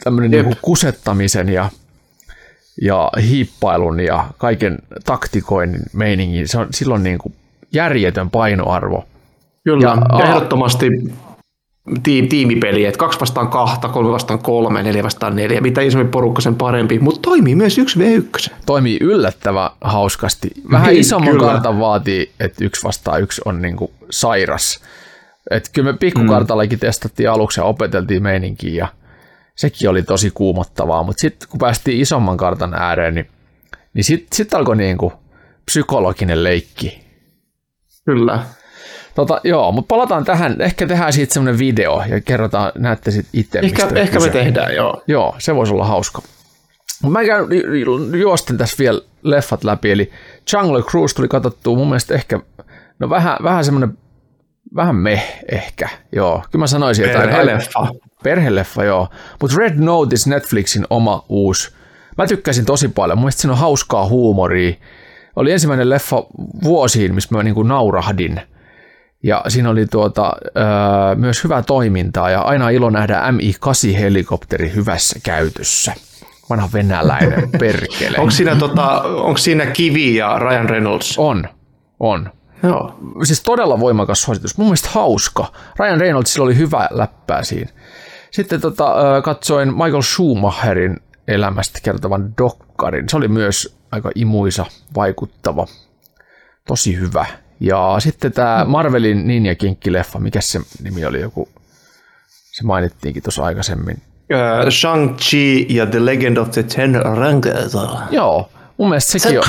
tämmöinen 0.04 0.30
niin 0.30 0.44
kuin 0.44 0.56
kusettamisen 0.62 1.48
ja, 1.48 1.70
ja 2.82 3.10
hiippailun 3.28 4.00
ja 4.00 4.24
kaiken 4.38 4.78
taktikoinnin 5.04 5.82
meiningin, 5.92 6.48
se 6.48 6.58
on 6.58 6.66
silloin 6.70 7.02
niin 7.02 7.18
kuin 7.18 7.34
järjetön 7.72 8.30
painoarvo. 8.30 9.04
Kyllä, 9.66 9.86
ja, 9.86 10.18
ja 10.18 10.24
ehdottomasti 10.24 10.90
tiimipeli, 12.02 12.84
että 12.84 12.98
kaksi 12.98 13.20
vastaan 13.20 13.48
kahta, 13.48 13.88
kolme 13.88 14.12
vastaan 14.12 14.38
kolme, 14.38 14.82
neljä 14.82 15.02
vastaan 15.02 15.36
neljä, 15.36 15.60
mitä 15.60 15.80
isompi 15.80 16.10
porukka 16.10 16.40
sen 16.40 16.54
parempi, 16.54 16.98
mutta 16.98 17.20
toimii 17.22 17.54
myös 17.54 17.78
yksi 17.78 17.98
v 17.98 18.02
1 18.02 18.50
Toimii 18.66 18.98
yllättävän 19.00 19.70
hauskasti. 19.80 20.50
Vähän 20.70 20.88
niin, 20.88 21.00
isomman 21.00 21.30
kyllä. 21.30 21.46
kartan 21.46 21.80
vaatii, 21.80 22.32
että 22.40 22.64
yksi 22.64 22.84
vastaan 22.84 23.22
yksi 23.22 23.42
on 23.44 23.62
niinku 23.62 23.90
sairas. 24.10 24.80
Et 25.50 25.70
kyllä 25.72 25.92
me 25.92 25.98
pikkukartallakin 25.98 26.76
mm. 26.76 26.80
testattiin 26.80 27.30
aluksi 27.30 27.60
ja 27.60 27.64
opeteltiin 27.64 28.22
meininkiä 28.22 28.74
ja 28.74 28.88
sekin 29.56 29.90
oli 29.90 30.02
tosi 30.02 30.30
kuumottavaa, 30.34 31.02
mutta 31.02 31.20
sitten 31.20 31.48
kun 31.48 31.58
päästiin 31.58 32.00
isomman 32.00 32.36
kartan 32.36 32.74
ääreen, 32.74 33.14
niin, 33.14 33.28
niin 33.94 34.04
sitten 34.04 34.36
sit 34.36 34.54
alkoi 34.54 34.76
niinku 34.76 35.12
psykologinen 35.64 36.44
leikki. 36.44 37.00
Kyllä. 38.04 38.42
Tota, 39.16 39.40
joo, 39.44 39.72
mutta 39.72 39.88
palataan 39.88 40.24
tähän. 40.24 40.56
Ehkä 40.60 40.86
tehdään 40.86 41.12
siitä 41.12 41.34
semmoinen 41.34 41.58
video 41.58 42.02
ja 42.08 42.20
kerrotaan, 42.20 42.72
näette 42.78 43.10
sitten 43.10 43.40
itse. 43.40 43.58
Ehkä, 43.58 43.88
ehkä 43.94 44.20
me 44.20 44.28
tehdään, 44.28 44.74
joo. 44.74 45.02
Joo, 45.06 45.34
se 45.38 45.54
voisi 45.54 45.72
olla 45.72 45.84
hauska. 45.84 46.22
Mä 47.08 47.24
käyn 47.24 47.46
juosten 48.20 48.58
tässä 48.58 48.76
vielä 48.78 49.00
leffat 49.22 49.64
läpi, 49.64 49.90
eli 49.90 50.10
Jungle 50.52 50.82
Cruise 50.82 51.14
tuli 51.14 51.28
katsottua 51.28 51.76
mun 51.76 51.88
mielestä 51.88 52.14
ehkä, 52.14 52.40
no 52.98 53.10
vähän, 53.10 53.36
vähän 53.42 53.64
semmoinen, 53.64 53.98
vähän 54.76 54.96
me 54.96 55.22
ehkä, 55.52 55.88
joo. 56.12 56.42
Kyllä 56.50 56.62
mä 56.62 56.66
sanoisin 56.66 57.08
jotain. 57.08 57.30
Perheleffa. 57.30 57.88
Perheleffa, 58.22 58.84
joo. 58.84 59.08
Mutta 59.40 59.56
Red 59.58 59.74
Notice 59.76 60.30
Netflixin 60.30 60.86
oma 60.90 61.24
uusi. 61.28 61.70
Mä 62.18 62.26
tykkäsin 62.26 62.64
tosi 62.64 62.88
paljon. 62.88 63.18
Mun 63.18 63.24
mielestä 63.24 63.40
siinä 63.40 63.52
on 63.52 63.58
hauskaa 63.58 64.08
huumoria. 64.08 64.74
Oli 65.36 65.52
ensimmäinen 65.52 65.90
leffa 65.90 66.24
vuosiin, 66.64 67.14
missä 67.14 67.34
mä 67.34 67.42
niinku 67.42 67.62
naurahdin– 67.62 68.40
ja 69.26 69.42
siinä 69.48 69.70
oli 69.70 69.86
tuota, 69.86 70.32
öö, 70.46 71.14
myös 71.14 71.44
hyvää 71.44 71.62
toimintaa 71.62 72.30
ja 72.30 72.40
aina 72.40 72.70
ilo 72.70 72.90
nähdä 72.90 73.32
Mi-8-helikopteri 73.32 74.74
hyvässä 74.74 75.20
käytössä. 75.22 75.94
Vanha 76.50 76.68
venäläinen 76.72 77.50
perkele. 77.60 78.18
onko, 78.18 78.30
siinä, 78.30 78.56
tota, 78.56 79.02
onko 79.02 79.36
siinä 79.36 79.66
Kivi 79.66 80.14
ja 80.14 80.38
Ryan 80.38 80.68
Reynolds? 80.68 81.14
On, 81.18 81.48
on. 82.00 82.30
Joo. 82.62 82.98
Siis 83.24 83.42
todella 83.42 83.80
voimakas 83.80 84.22
suositus. 84.22 84.58
Mun 84.58 84.66
mielestä 84.66 84.88
hauska. 84.92 85.52
Ryan 85.78 86.00
Reynoldsilla 86.00 86.44
oli 86.44 86.56
hyvä 86.56 86.88
läppää 86.90 87.44
siinä. 87.44 87.70
Sitten 88.30 88.60
tota, 88.60 88.94
katsoin 89.24 89.68
Michael 89.68 90.02
Schumacherin 90.02 90.96
elämästä 91.28 91.78
kertovan 91.82 92.32
dokkarin. 92.38 93.08
Se 93.08 93.16
oli 93.16 93.28
myös 93.28 93.76
aika 93.92 94.10
imuisa, 94.14 94.66
vaikuttava, 94.96 95.66
tosi 96.66 96.96
hyvä. 96.96 97.26
Ja 97.60 97.96
sitten 97.98 98.32
tämä 98.32 98.64
Marvelin 98.68 99.26
Ninja 99.28 99.54
Kinkki-leffa, 99.54 100.18
mikä 100.18 100.40
se 100.40 100.60
nimi 100.82 101.04
oli 101.04 101.20
joku, 101.20 101.48
se 102.52 102.64
mainittiinkin 102.64 103.22
tuossa 103.22 103.44
aikaisemmin. 103.44 103.96
Uh, 103.96 104.68
Shang-Chi 104.68 105.66
ja 105.68 105.86
The 105.86 106.04
Legend 106.04 106.36
of 106.36 106.50
the 106.50 106.62
Ten 106.62 106.94
Rings. 106.94 107.74
Joo, 108.10 108.50
mun 108.76 108.88
mielestä 108.88 109.18
sekin 109.18 109.38
on. 109.38 109.44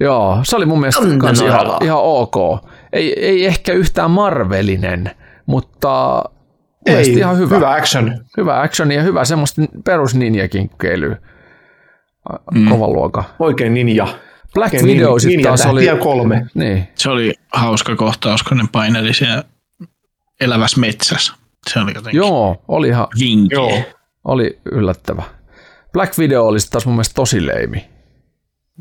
Joo, 0.00 0.38
se 0.42 0.56
oli 0.56 0.66
mun 0.66 0.80
mielestä 0.80 1.02
kans 1.18 1.40
ihan, 1.40 1.66
ihan 1.82 1.98
ok. 2.02 2.34
Ei, 2.92 3.26
ei 3.26 3.46
ehkä 3.46 3.72
yhtään 3.72 4.10
Marvelinen, 4.10 5.10
mutta 5.46 6.24
ei, 6.86 7.12
ihan 7.12 7.38
hyvä. 7.38 7.56
Hyvä 7.56 7.72
action. 7.72 8.24
Hyvä 8.36 8.60
action 8.60 8.92
ja 8.92 9.02
hyvä 9.02 9.24
semmoista 9.24 9.62
perus 9.84 10.14
ninja-kinkkeilyä. 10.14 11.16
Mm. 12.54 12.68
Kova 12.68 12.88
luoka. 12.88 13.24
Oikein 13.38 13.74
ninja. 13.74 14.08
Black 14.54 14.74
Widow 14.74 15.10
niin, 15.10 15.20
sitten 15.20 15.42
taas 15.42 15.66
oli... 15.66 15.86
kolme. 16.02 16.46
Niin. 16.54 16.88
Se 16.94 17.10
oli 17.10 17.34
hauska 17.52 17.96
kohtaus, 17.96 18.42
kun 18.42 18.56
ne 18.56 18.64
paineli 18.72 19.14
siellä 19.14 19.44
elävässä 20.40 20.80
metsässä. 20.80 21.32
Se 21.70 21.78
oli 21.78 21.92
jotenkin 21.94 22.18
Joo, 22.18 22.64
oli 22.68 22.88
ihan... 22.88 23.06
Vinki. 23.20 23.54
Joo. 23.54 23.82
Oli 24.24 24.58
yllättävä. 24.72 25.22
Black 25.92 26.18
Widow 26.18 26.46
oli 26.46 26.58
taas 26.70 26.86
mun 26.86 26.94
mielestä 26.94 27.14
tosi 27.14 27.46
leimi. 27.46 27.78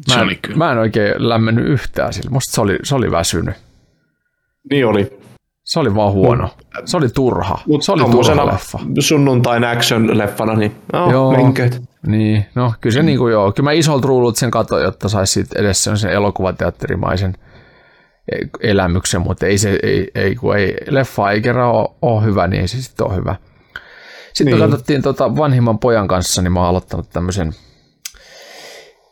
Mä, 0.08 0.14
se 0.14 0.20
en, 0.20 0.26
oli 0.26 0.36
kyllä. 0.36 0.58
mä 0.58 0.72
en 0.72 0.78
oikein 0.78 1.30
lämmennyt 1.30 1.68
yhtään 1.68 2.14
sillä. 2.14 2.30
Musta 2.30 2.52
se 2.52 2.62
oli, 2.62 2.80
se 2.84 2.96
oli 2.96 3.12
väsynyt. 3.12 3.56
Niin 4.70 4.86
oli. 4.86 5.20
Se 5.72 5.80
oli 5.80 5.96
vaan 5.96 6.14
huono. 6.14 6.50
Se 6.86 6.98
oli 6.98 7.10
turha. 7.10 7.58
Mut 7.68 7.84
se 7.84 7.92
oli 7.92 8.12
turha 8.12 8.46
leffa. 8.46 8.80
Sunnuntain 9.00 9.64
action-leffana, 9.64 10.58
niin 10.58 10.76
no, 10.94 11.12
joo, 11.12 11.32
menköt. 11.32 11.82
Niin, 12.08 12.46
no 12.56 12.74
kyllä 12.82 12.94
se 12.94 13.00
mm. 13.00 13.06
niinku 13.06 13.28
joo. 13.28 13.52
Kyllä 13.52 13.68
mä 13.68 13.72
isolta 13.72 14.08
ruulut 14.08 14.38
sen 14.38 14.52
katsoin, 14.52 14.84
jotta 14.84 15.10
saisi 15.10 15.46
edes 15.56 15.84
sen 15.84 15.96
elokuvateatterimaisen 16.12 17.38
elämyksen, 18.60 19.22
mutta 19.22 19.46
ei 19.46 19.58
se, 19.58 19.80
ei, 19.84 20.12
ei, 20.16 20.36
kun 20.36 20.58
ei, 20.58 20.76
leffa 20.90 21.32
ei 21.32 21.42
kerran 21.42 21.72
ole, 21.72 21.90
ole 22.02 22.24
hyvä, 22.24 22.48
niin 22.48 22.62
ei 22.62 22.68
se 22.68 22.82
sitten 22.82 23.08
ole 23.08 23.16
hyvä. 23.16 23.36
Sitten 24.34 24.54
niin. 24.54 24.70
katsottiin 24.70 25.02
tota 25.02 25.36
vanhimman 25.36 25.80
pojan 25.80 26.08
kanssa, 26.08 26.42
niin 26.42 26.52
mä 26.52 26.60
oon 26.60 26.70
aloittanut 26.70 27.10
tämmöisen 27.10 27.54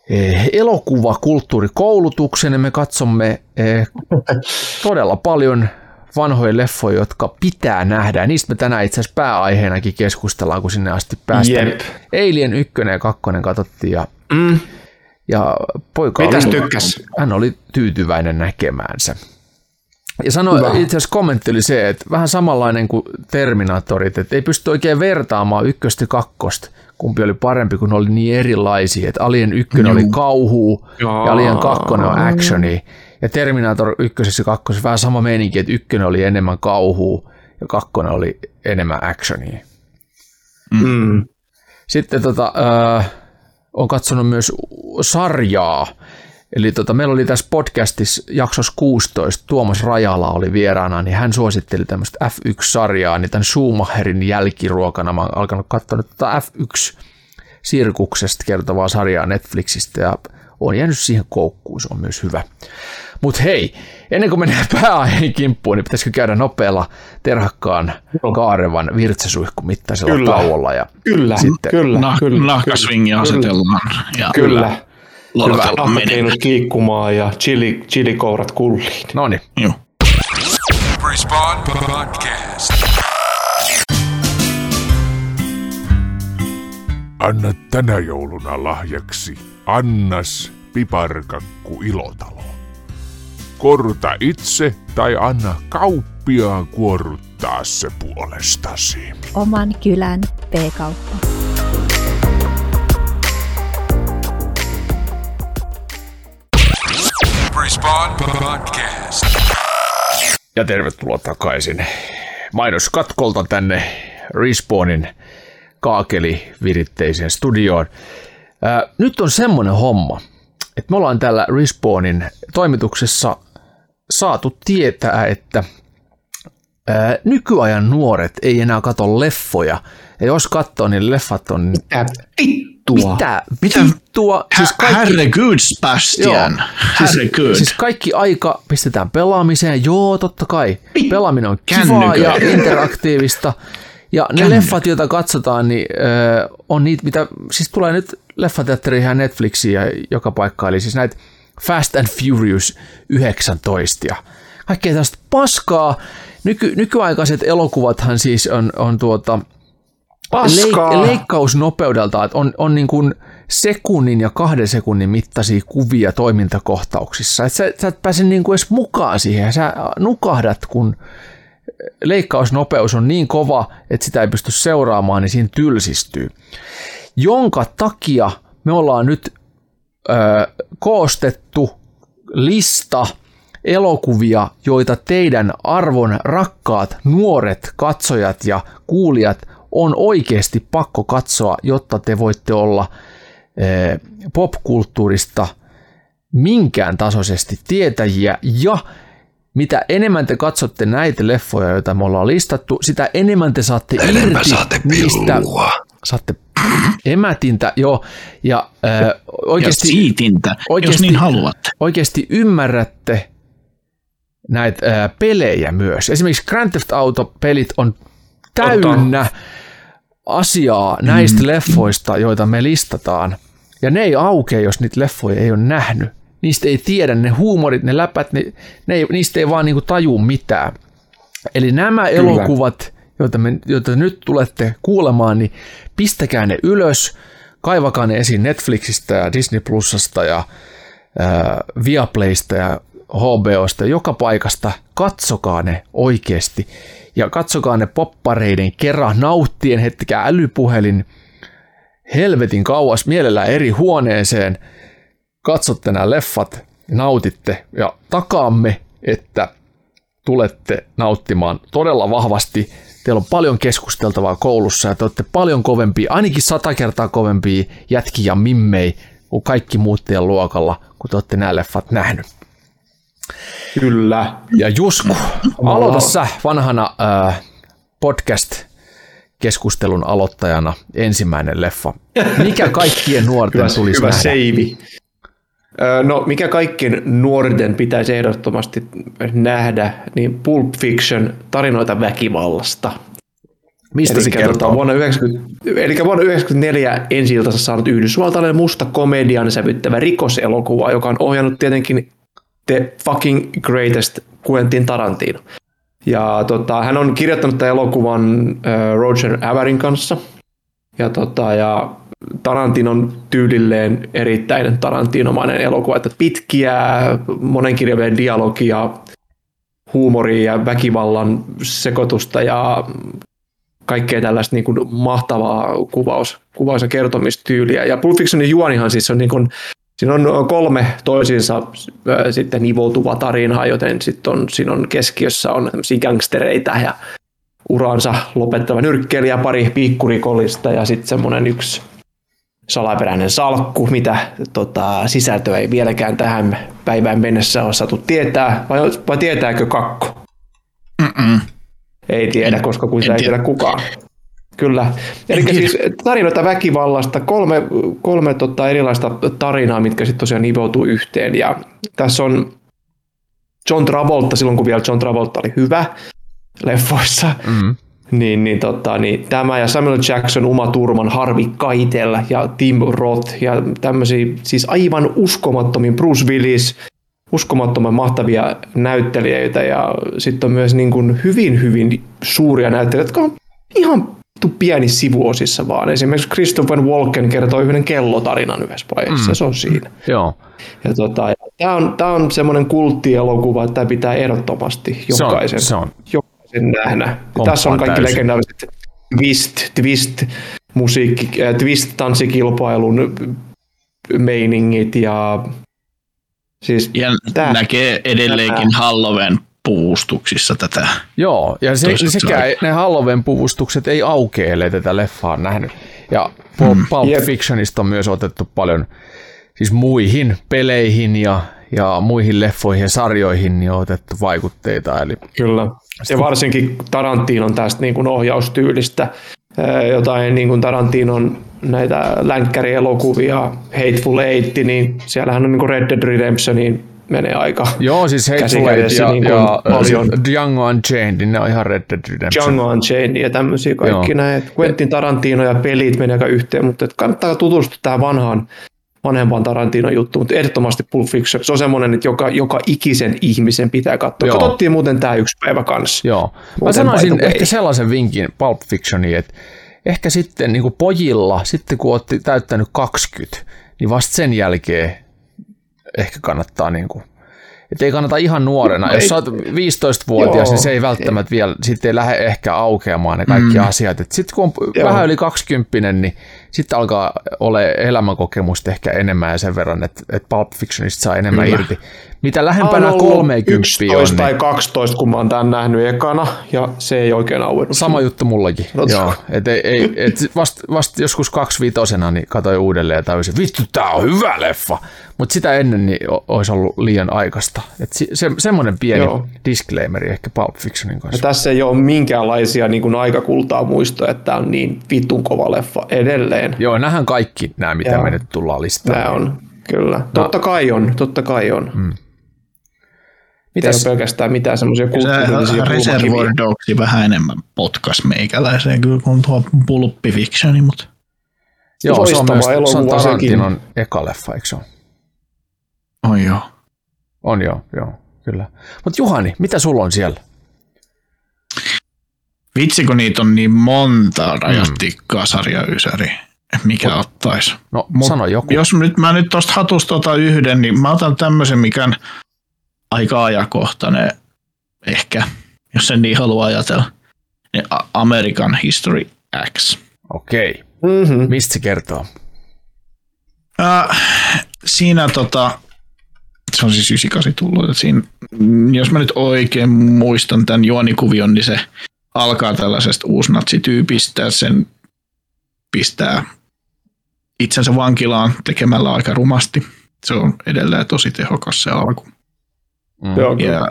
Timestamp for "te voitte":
192.00-192.54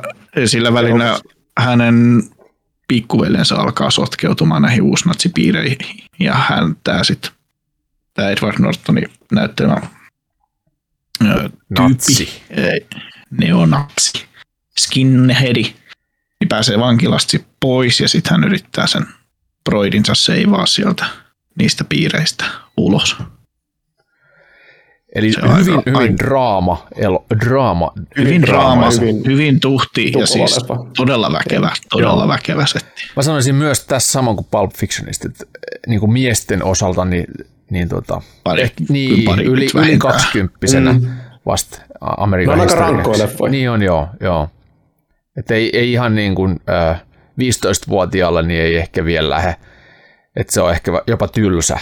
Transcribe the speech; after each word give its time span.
sillä 0.49 0.73
välillä 0.73 1.21
hänen 1.59 2.23
pikkuveljensä 2.89 3.57
alkaa 3.57 3.91
sotkeutumaan 3.91 4.63
näihin 4.63 4.83
uusnatsipiireihin, 4.83 5.79
ja 6.21 6.35
hän 6.35 6.77
tää 6.85 7.05
sitten, 7.05 7.31
tämä 8.15 8.31
Edward 8.31 8.59
Nortonin 8.59 9.09
näyttelemä 9.33 9.77
Natsi. 11.79 12.43
tyyppi, 12.49 12.87
neonatsi, 13.31 14.27
skinheadi, 14.79 15.63
niin 16.41 16.49
pääsee 16.49 16.79
vankilasta 16.79 17.31
sit 17.31 17.47
pois, 17.61 18.01
ja 18.01 18.09
sitten 18.09 18.31
hän 18.31 18.45
yrittää 18.45 18.87
sen 18.87 19.07
broidinsa 19.65 20.15
seivaa 20.15 20.67
sieltä 20.67 21.07
niistä 21.59 21.85
piireistä 21.85 22.45
ulos. 22.77 23.17
Eli 25.14 25.32
Se 25.32 25.40
hyvin, 25.43 25.52
aika- 25.74 25.82
hyvin 25.86 25.97
aika- 25.97 26.16
draama, 26.18 26.86
elo, 26.97 27.24
draama. 27.44 27.93
Hyvin 28.18 28.43
draama, 28.43 28.90
hyvin, 28.90 29.22
hyvin 29.26 29.60
tuhti 29.60 30.12
ja 30.18 30.26
siis 30.26 30.59
todella 30.97 31.32
väkevä, 31.32 31.70
todella 31.90 32.28
väkevä 32.28 32.66
setti. 32.66 33.02
Mä 33.16 33.22
sanoisin 33.22 33.55
myös 33.55 33.85
tässä 33.85 34.12
saman 34.12 34.36
kuin 34.36 34.47
Pulp 34.51 34.70
Fictionista, 34.78 35.28
että 35.28 35.44
niin 35.86 36.01
kuin 36.01 36.12
miesten 36.12 36.64
osalta, 36.64 37.05
niin, 37.05 37.26
niin, 37.70 37.89
tota, 37.89 38.22
Pari- 38.44 38.60
eh, 38.62 38.72
niin 38.89 39.24
pari 39.24 39.44
yli, 39.44 39.66
yli. 39.74 39.98
20 39.98 40.93
Mm. 40.93 41.09
vasta 41.47 41.78
Amerikan 42.01 42.60
aika 42.60 42.74
rankkoja 42.74 43.18
leffoja. 43.18 43.51
Niin 43.51 43.70
on, 43.70 43.82
joo. 43.82 44.09
joo. 44.20 44.48
Että 45.36 45.55
ei, 45.55 45.76
ei 45.78 45.93
ihan 45.93 46.14
niin 46.14 46.35
kuin 46.35 46.60
äh, 46.90 47.02
15-vuotiaalla 47.40 48.43
niin 48.43 48.60
ei 48.62 48.76
ehkä 48.76 49.05
vielä 49.05 49.30
lähde, 49.30 49.56
että 50.36 50.52
se 50.52 50.60
on 50.60 50.70
ehkä 50.72 50.93
jopa 51.06 51.28
tylsä. 51.28 51.78